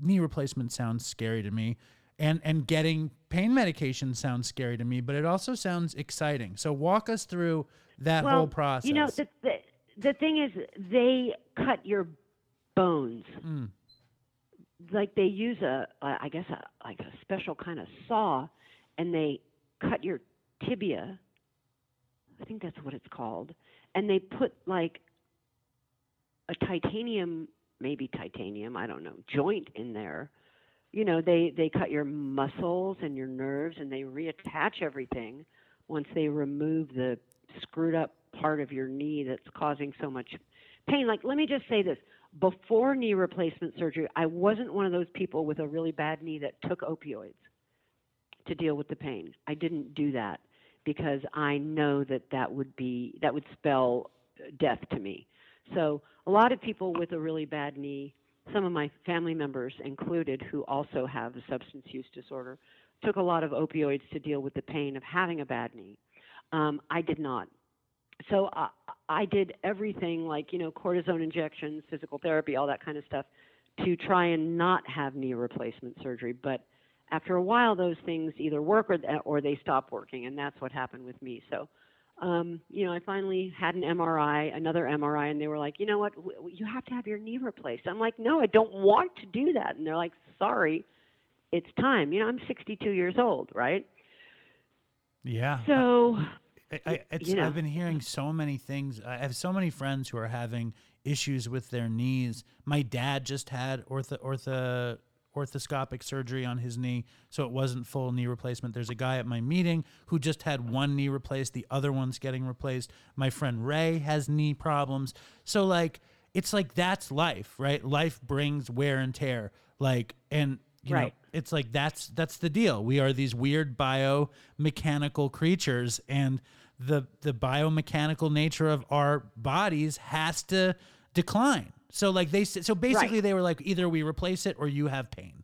knee 0.02 0.20
replacement 0.20 0.72
sounds 0.72 1.06
scary 1.06 1.42
to 1.44 1.52
me. 1.52 1.78
And, 2.18 2.40
and 2.46 2.66
getting 2.66 3.12
pain 3.28 3.54
medication 3.54 4.14
sounds 4.14 4.48
scary 4.48 4.78
to 4.78 4.86
me, 4.86 5.02
but 5.02 5.16
it 5.16 5.26
also 5.26 5.54
sounds 5.54 5.94
exciting. 5.96 6.56
So 6.56 6.72
walk 6.72 7.10
us 7.10 7.26
through 7.26 7.68
that 7.98 8.24
well, 8.24 8.38
whole 8.38 8.48
process. 8.48 8.88
You 8.88 8.94
know, 8.94 9.08
the, 9.08 9.28
the 9.42 9.56
the 9.98 10.14
thing 10.14 10.38
is, 10.44 10.52
they 10.92 11.34
cut 11.56 11.86
your 11.86 12.08
bones. 12.76 13.26
Mm. 13.46 13.70
Like 14.92 15.16
they 15.16 15.24
use 15.24 15.62
a, 15.62 15.88
I 16.02 16.30
guess, 16.30 16.46
a, 16.50 16.62
like 16.84 17.00
a 17.00 17.12
special 17.22 17.56
kind 17.56 17.80
of 17.80 17.88
saw, 18.08 18.48
and 18.98 19.14
they 19.14 19.40
cut 19.82 20.04
your 20.04 20.22
tibia. 20.68 21.18
I 22.42 22.46
think 22.46 22.62
that's 22.62 22.78
what 22.84 22.94
it's 22.94 23.08
called, 23.10 23.54
and 23.96 24.10
they 24.10 24.20
put 24.20 24.54
like 24.66 25.00
a 26.50 26.66
titanium, 26.66 27.48
maybe 27.80 28.10
titanium, 28.10 28.76
I 28.76 28.86
don't 28.86 29.04
know, 29.04 29.16
joint 29.34 29.70
in 29.76 29.94
there. 29.94 30.30
You 30.92 31.06
know, 31.06 31.22
they 31.22 31.54
they 31.56 31.70
cut 31.70 31.90
your 31.90 32.04
muscles 32.04 32.98
and 33.02 33.16
your 33.16 33.28
nerves, 33.28 33.78
and 33.80 33.92
they 33.92 34.02
reattach 34.02 34.82
everything 34.82 35.46
once 35.88 36.08
they 36.14 36.28
remove 36.28 36.90
the 36.94 37.18
screwed 37.62 37.96
up 37.96 38.14
part 38.40 38.62
of 38.62 38.72
your 38.72 38.88
knee 38.88 39.24
that's 39.28 39.48
causing 39.56 39.94
so 40.02 40.10
much 40.10 40.30
pain. 40.90 41.08
Like, 41.08 41.22
let 41.24 41.38
me 41.38 41.46
just 41.46 41.68
say 41.70 41.82
this 41.82 41.98
before 42.40 42.96
knee 42.96 43.14
replacement 43.14 43.74
surgery, 43.78 44.08
I 44.16 44.26
wasn't 44.26 44.74
one 44.74 44.86
of 44.86 44.92
those 44.92 45.08
people 45.14 45.46
with 45.46 45.60
a 45.60 45.68
really 45.68 45.92
bad 45.92 46.22
knee 46.22 46.40
that 46.40 46.56
took 46.68 46.82
opioids 46.82 47.34
to 48.48 48.56
deal 48.56 48.76
with 48.76 48.88
the 48.88 48.96
pain. 48.96 49.34
I 49.48 49.54
didn't 49.54 49.96
do 49.96 50.12
that 50.12 50.40
because 50.84 51.22
I 51.34 51.58
know 51.58 52.04
that 52.04 52.24
that 52.32 52.52
would 52.52 52.76
be 52.76 53.18
that 53.22 53.34
would 53.34 53.46
spell 53.54 54.12
death 54.60 54.80
to 54.92 55.00
me. 55.00 55.28
So, 55.74 56.02
a 56.28 56.32
lot 56.32 56.52
of 56.52 56.62
people 56.62 56.94
with 56.94 57.12
a 57.12 57.20
really 57.20 57.46
bad 57.46 57.78
knee, 57.78 58.14
some 58.54 58.66
of 58.66 58.72
my 58.72 58.90
family 59.06 59.34
members 59.34 59.74
included 59.84 60.42
who 60.52 60.64
also 60.64 61.06
have 61.06 61.36
a 61.36 61.44
substance 61.50 61.86
use 61.88 62.06
disorder, 62.14 62.60
took 63.04 63.16
a 63.16 63.22
lot 63.22 63.44
of 63.44 63.52
opioids 63.52 64.08
to 64.12 64.20
deal 64.20 64.42
with 64.42 64.54
the 64.54 64.62
pain 64.62 64.96
of 64.96 65.04
having 65.04 65.42
a 65.42 65.46
bad 65.46 65.74
knee. 65.74 65.98
Um, 66.52 66.82
I 66.90 67.02
did 67.02 67.20
not. 67.20 67.48
So 68.30 68.50
I, 68.54 68.70
I 69.10 69.26
did 69.26 69.54
everything 69.64 70.26
like, 70.28 70.52
you 70.52 70.60
know, 70.60 70.72
cortisone 70.72 71.24
injections, 71.24 71.84
physical 71.90 72.18
therapy, 72.18 72.56
all 72.56 72.68
that 72.68 72.84
kind 72.84 72.98
of 72.98 73.04
stuff 73.06 73.26
to 73.84 73.96
try 73.96 74.28
and 74.28 74.58
not 74.58 74.84
have 74.88 75.16
knee 75.16 75.34
replacement 75.34 75.98
surgery. 76.02 76.34
But 76.34 76.66
after 77.12 77.36
a 77.36 77.42
while, 77.42 77.76
those 77.76 77.98
things 78.06 78.34
either 78.38 78.62
work 78.62 78.90
or, 78.90 78.98
or 79.26 79.42
they 79.42 79.60
stop 79.62 79.92
working, 79.92 80.26
and 80.26 80.38
that's 80.38 80.60
what 80.60 80.72
happened 80.72 81.06
with 81.06 81.22
me. 81.22 81.44
So, 81.52 81.68
um, 82.22 82.62
you 82.70 82.86
know, 82.86 82.94
I 82.94 83.00
finally 83.06 83.54
had 83.60 83.76
an 83.76 83.82
MRI, 83.82 84.56
another 84.56 84.86
MRI, 84.86 85.30
and 85.30 85.40
they 85.40 85.48
were 85.48 85.60
like, 85.60 85.76
you 85.80 85.86
know 85.86 86.00
what, 86.00 86.16
w- 86.16 86.50
you 86.52 86.66
have 86.66 86.86
to 86.86 86.94
have 86.94 87.06
your 87.06 87.20
knee 87.20 87.38
replaced. 87.38 87.88
I'm 87.88 88.00
like, 88.00 88.18
no, 88.18 88.40
I 88.40 88.46
don't 88.46 88.72
want 88.72 89.12
to 89.18 89.26
do 89.26 89.54
that. 89.54 89.76
And 89.76 89.86
they're 89.86 89.98
like, 89.98 90.14
sorry, 90.40 90.86
it's 91.52 91.68
time. 91.80 92.14
You 92.14 92.22
know, 92.22 92.28
I'm 92.28 92.40
62 92.48 92.90
years 92.90 93.16
old, 93.20 93.50
right? 93.54 93.86
yeah. 95.24 95.60
So 95.68 96.18
I, 96.72 96.80
I, 96.86 97.00
it's, 97.12 97.30
you 97.30 97.36
know. 97.36 97.46
I've 97.46 97.56
been 97.56 97.66
hearing 97.66 98.02
so 98.02 98.34
many 98.34 98.58
things. 98.58 99.02
I 99.06 99.18
have 99.18 99.36
so 99.36 99.54
many 99.54 99.70
friends 99.70 100.10
who 100.10 100.18
are 100.18 100.28
having 100.28 100.74
issues 101.04 101.48
with 101.48 101.70
their 101.70 101.88
knees. 101.88 102.44
My 102.66 102.82
dad 102.82 103.26
just 103.26 103.50
had 103.50 103.86
ortho, 103.86 104.18
ortho, 104.20 104.98
orthoscopic 105.36 106.02
surgery 106.02 106.46
on 106.46 106.58
his 106.58 106.78
knee, 106.78 107.06
so 107.30 107.44
it 107.44 107.52
wasn't 107.52 107.86
full 107.86 108.12
knee 108.12 108.26
replacement. 108.26 108.74
There's 108.74 108.90
a 108.90 108.96
guy 108.96 109.18
at 109.18 109.28
my 109.28 109.42
meeting 109.42 109.84
who 110.08 110.18
just 110.18 110.44
had 110.44 110.70
one 110.70 110.96
knee 110.96 111.10
replaced, 111.10 111.54
the 111.54 111.68
other 111.70 111.92
one's 111.92 112.20
getting 112.20 112.46
replaced. 112.46 112.92
My 113.16 113.30
friend 113.30 113.66
Ray 113.66 114.00
has 114.00 114.30
knee 114.30 114.54
problems. 114.54 115.14
So, 115.44 115.66
like, 115.66 116.00
it's 116.34 116.52
like 116.54 116.74
that's 116.74 117.12
life, 117.12 117.54
right? 117.58 117.84
Life 117.84 118.22
brings 118.22 118.70
wear 118.70 118.98
and 118.98 119.14
tear. 119.14 119.52
Like, 119.78 120.16
and 120.32 120.60
you 120.86 120.94
know, 120.96 121.02
Right. 121.02 121.14
it's 121.34 121.52
like 121.52 121.72
that's 121.74 122.08
that's 122.08 122.38
the 122.38 122.50
deal. 122.50 122.84
We 122.84 123.00
are 123.00 123.12
these 123.12 123.36
weird 123.36 123.78
biomechanical 123.78 125.32
creatures, 125.32 126.00
and 126.08 126.42
the 126.80 127.08
the 127.22 127.34
biomechanical 127.34 128.32
nature 128.32 128.70
of 128.70 128.86
our 128.90 129.26
bodies 129.36 129.98
has 129.98 130.44
to 130.44 130.76
decline. 131.14 131.74
So 131.92 132.10
like 132.12 132.32
they 132.32 132.46
so 132.46 132.76
basically 132.76 133.18
Right. 133.18 133.24
they 133.24 133.34
were 133.34 133.42
like 133.42 133.62
either 133.62 133.90
we 133.90 134.04
replace 134.04 134.46
it 134.46 134.56
or 134.60 134.68
you 134.68 134.88
have 134.88 135.12
pain. 135.12 135.44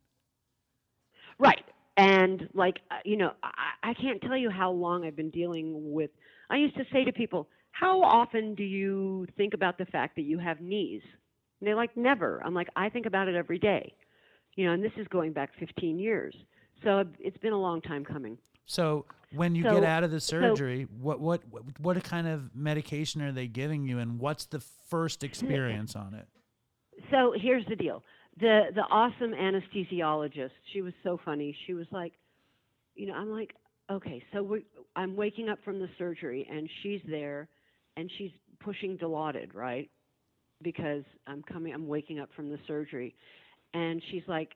Right. 1.39 1.63
And 1.97 2.47
like, 2.53 2.79
uh, 2.89 2.95
you 3.03 3.17
know, 3.17 3.31
I, 3.43 3.91
I 3.91 3.93
can't 3.95 4.21
tell 4.21 4.37
you 4.37 4.49
how 4.49 4.71
long 4.71 5.05
I've 5.05 5.15
been 5.15 5.29
dealing 5.29 5.91
with. 5.91 6.11
I 6.49 6.57
used 6.57 6.75
to 6.77 6.85
say 6.91 7.03
to 7.03 7.11
people, 7.11 7.47
How 7.71 8.01
often 8.01 8.55
do 8.55 8.63
you 8.63 9.27
think 9.37 9.53
about 9.53 9.77
the 9.77 9.85
fact 9.85 10.15
that 10.15 10.23
you 10.23 10.37
have 10.39 10.61
knees? 10.61 11.01
And 11.59 11.67
they're 11.67 11.75
like, 11.75 11.95
Never. 11.97 12.41
I'm 12.45 12.53
like, 12.53 12.69
I 12.75 12.89
think 12.89 13.05
about 13.05 13.27
it 13.27 13.35
every 13.35 13.59
day. 13.59 13.93
You 14.55 14.65
know, 14.65 14.73
and 14.73 14.83
this 14.83 14.91
is 14.97 15.07
going 15.07 15.33
back 15.33 15.51
15 15.59 15.97
years. 15.99 16.35
So 16.83 17.03
it's 17.19 17.37
been 17.37 17.53
a 17.53 17.59
long 17.59 17.81
time 17.81 18.03
coming. 18.03 18.37
So 18.65 19.05
when 19.33 19.55
you 19.55 19.63
So- 19.63 19.75
get 19.75 19.83
out 19.83 20.03
of 20.03 20.11
the 20.11 20.19
surgery, 20.19 20.87
what 20.99 21.19
what 21.19 21.41
what 21.49 21.63
what 21.79 22.03
kind 22.03 22.27
of 22.27 22.55
medication 22.55 23.21
are 23.21 23.31
they 23.31 23.47
giving 23.47 23.87
you, 23.87 23.99
and 23.99 24.19
what's 24.19 24.45
the 24.45 24.59
first 24.59 25.23
experience 25.29 25.95
on 25.95 26.13
it? 26.13 26.27
so 27.09 27.33
here's 27.35 27.65
the 27.65 27.75
deal 27.75 28.03
the 28.39 28.65
the 28.75 28.81
awesome 28.81 29.31
anesthesiologist 29.31 30.51
she 30.71 30.81
was 30.83 30.93
so 31.03 31.19
funny 31.25 31.55
she 31.65 31.73
was 31.73 31.87
like 31.91 32.13
you 32.95 33.07
know 33.07 33.13
i'm 33.13 33.31
like 33.31 33.55
okay 33.89 34.21
so 34.31 34.43
we 34.43 34.63
i'm 34.95 35.15
waking 35.15 35.49
up 35.49 35.57
from 35.65 35.79
the 35.79 35.89
surgery 35.97 36.47
and 36.51 36.69
she's 36.83 37.01
there 37.07 37.47
and 37.97 38.11
she's 38.17 38.29
pushing 38.59 38.97
dilaudid 38.99 39.55
right 39.55 39.89
because 40.61 41.03
i'm 41.25 41.41
coming 41.41 41.73
i'm 41.73 41.87
waking 41.87 42.19
up 42.19 42.29
from 42.35 42.49
the 42.49 42.59
surgery 42.67 43.15
and 43.73 44.01
she's 44.09 44.23
like 44.27 44.51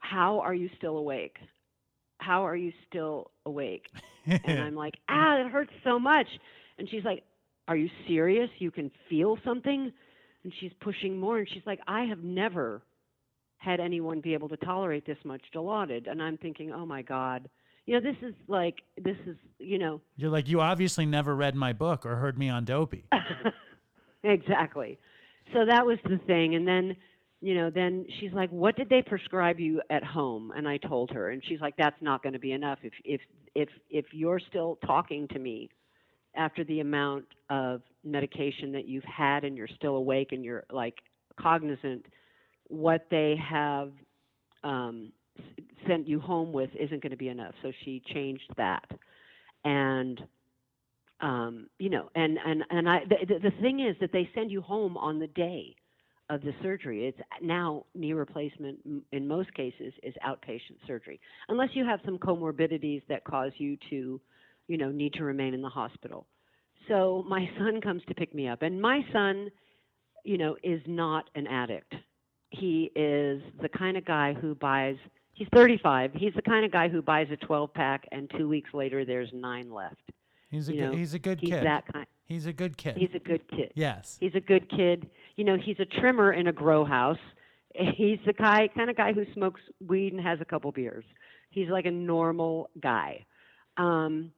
how 0.00 0.40
are 0.40 0.54
you 0.54 0.68
still 0.78 0.96
awake 0.96 1.36
how 2.18 2.46
are 2.46 2.56
you 2.56 2.72
still 2.88 3.30
awake 3.44 3.86
and 4.26 4.60
I'm 4.60 4.74
like, 4.74 4.94
ah, 5.08 5.40
it 5.40 5.50
hurts 5.50 5.72
so 5.82 5.98
much. 5.98 6.26
And 6.78 6.88
she's 6.88 7.04
like, 7.04 7.22
are 7.68 7.76
you 7.76 7.88
serious? 8.06 8.50
You 8.58 8.70
can 8.70 8.90
feel 9.08 9.38
something? 9.44 9.92
And 10.42 10.52
she's 10.60 10.72
pushing 10.80 11.18
more. 11.18 11.38
And 11.38 11.48
she's 11.48 11.62
like, 11.66 11.80
I 11.86 12.04
have 12.04 12.22
never 12.22 12.82
had 13.58 13.80
anyone 13.80 14.20
be 14.20 14.34
able 14.34 14.48
to 14.50 14.56
tolerate 14.58 15.06
this 15.06 15.18
much 15.24 15.42
Dilaudid. 15.54 16.10
And 16.10 16.22
I'm 16.22 16.36
thinking, 16.36 16.72
oh 16.72 16.84
my 16.84 17.02
God. 17.02 17.48
You 17.86 17.94
know, 17.94 18.00
this 18.00 18.16
is 18.26 18.34
like, 18.48 18.82
this 18.96 19.16
is, 19.26 19.36
you 19.58 19.78
know, 19.78 20.00
You're 20.16 20.30
like 20.30 20.48
you 20.48 20.60
obviously 20.62 21.04
never 21.04 21.36
read 21.36 21.54
my 21.54 21.74
book 21.74 22.06
or 22.06 22.16
heard 22.16 22.38
me 22.38 22.48
on 22.48 22.64
Dopey. 22.64 23.04
exactly. 24.24 24.98
So 25.52 25.66
that 25.66 25.84
was 25.84 25.98
the 26.04 26.18
thing. 26.26 26.54
And 26.54 26.66
then, 26.66 26.96
you 27.44 27.54
know, 27.54 27.68
then 27.68 28.06
she's 28.18 28.32
like, 28.32 28.50
"What 28.50 28.74
did 28.74 28.88
they 28.88 29.02
prescribe 29.02 29.60
you 29.60 29.82
at 29.90 30.02
home?" 30.02 30.50
And 30.56 30.66
I 30.66 30.78
told 30.78 31.10
her, 31.10 31.28
and 31.28 31.44
she's 31.44 31.60
like, 31.60 31.76
"That's 31.76 32.00
not 32.00 32.22
going 32.22 32.32
to 32.32 32.38
be 32.38 32.52
enough. 32.52 32.78
If 32.82 32.94
if 33.04 33.20
if 33.54 33.68
if 33.90 34.06
you're 34.12 34.40
still 34.48 34.78
talking 34.86 35.28
to 35.28 35.38
me 35.38 35.68
after 36.34 36.64
the 36.64 36.80
amount 36.80 37.26
of 37.50 37.82
medication 38.02 38.72
that 38.72 38.88
you've 38.88 39.04
had, 39.04 39.44
and 39.44 39.58
you're 39.58 39.68
still 39.68 39.96
awake 39.96 40.32
and 40.32 40.42
you're 40.42 40.64
like 40.72 40.94
cognizant, 41.38 42.06
what 42.68 43.04
they 43.10 43.36
have 43.36 43.92
um, 44.62 45.12
sent 45.86 46.08
you 46.08 46.20
home 46.20 46.50
with 46.50 46.70
isn't 46.74 47.02
going 47.02 47.10
to 47.10 47.18
be 47.18 47.28
enough." 47.28 47.52
So 47.60 47.72
she 47.84 48.00
changed 48.14 48.50
that, 48.56 48.90
and 49.66 50.18
um, 51.20 51.66
you 51.78 51.90
know, 51.90 52.08
and 52.14 52.38
and 52.42 52.64
and 52.70 52.88
I 52.88 53.00
the, 53.06 53.34
the 53.34 53.50
the 53.50 53.60
thing 53.60 53.80
is 53.80 53.96
that 54.00 54.12
they 54.12 54.30
send 54.34 54.50
you 54.50 54.62
home 54.62 54.96
on 54.96 55.18
the 55.18 55.26
day 55.26 55.76
of 56.30 56.42
the 56.42 56.52
surgery. 56.62 57.06
It's 57.08 57.20
uh, 57.20 57.24
now 57.42 57.84
knee 57.94 58.12
replacement 58.12 58.78
in 59.12 59.28
most 59.28 59.52
cases 59.54 59.92
is 60.02 60.14
outpatient 60.26 60.76
surgery, 60.86 61.20
unless 61.48 61.70
you 61.74 61.84
have 61.84 62.00
some 62.04 62.18
comorbidities 62.18 63.02
that 63.08 63.24
cause 63.24 63.52
you 63.58 63.76
to, 63.90 64.20
you 64.68 64.78
know, 64.78 64.90
need 64.90 65.12
to 65.14 65.24
remain 65.24 65.54
in 65.54 65.62
the 65.62 65.68
hospital. 65.68 66.26
So 66.88 67.24
my 67.28 67.48
son 67.58 67.80
comes 67.80 68.02
to 68.08 68.14
pick 68.14 68.34
me 68.34 68.48
up, 68.48 68.62
and 68.62 68.80
my 68.80 69.00
son, 69.12 69.50
you 70.24 70.38
know, 70.38 70.56
is 70.62 70.80
not 70.86 71.28
an 71.34 71.46
addict. 71.46 71.94
He 72.50 72.90
is 72.94 73.42
the 73.60 73.68
kind 73.68 73.96
of 73.96 74.04
guy 74.04 74.32
who 74.34 74.54
buys. 74.54 74.96
He's 75.32 75.48
35. 75.52 76.12
He's 76.14 76.32
the 76.34 76.42
kind 76.42 76.64
of 76.64 76.70
guy 76.70 76.88
who 76.88 77.02
buys 77.02 77.26
a 77.32 77.36
12 77.44 77.74
pack, 77.74 78.06
and 78.12 78.30
two 78.38 78.48
weeks 78.48 78.70
later 78.72 79.04
there's 79.04 79.28
nine 79.34 79.72
left. 79.72 79.96
He's 80.48 80.68
a 80.68 80.72
You 80.72 80.80
good, 80.82 80.90
know, 80.92 80.96
he's 80.96 81.14
a 81.14 81.18
good 81.18 81.40
He's 81.40 81.50
kid. 81.50 81.64
that 81.66 81.84
kind. 81.92 82.06
He's 82.26 82.46
a 82.46 82.52
good 82.52 82.76
kid. 82.76 82.96
He's 82.96 83.10
a 83.14 83.18
good 83.18 83.42
kid. 83.50 83.72
yes. 83.74 84.16
He's 84.20 84.34
a 84.36 84.40
good 84.40 84.70
kid. 84.70 85.10
You 85.36 85.44
know, 85.44 85.56
he's 85.56 85.78
a 85.80 85.84
trimmer 86.00 86.32
in 86.32 86.46
a 86.46 86.52
grow 86.52 86.84
house. 86.84 87.18
He's 87.74 88.18
the 88.24 88.32
guy, 88.32 88.68
kind 88.74 88.88
of 88.88 88.96
guy 88.96 89.12
who 89.12 89.24
smokes 89.34 89.60
weed 89.86 90.12
and 90.12 90.22
has 90.22 90.40
a 90.40 90.44
couple 90.44 90.70
beers. 90.70 91.04
He's 91.50 91.68
like 91.68 91.86
a 91.86 91.90
normal 91.90 92.70
guy. 92.80 93.24
Um, 93.76 94.30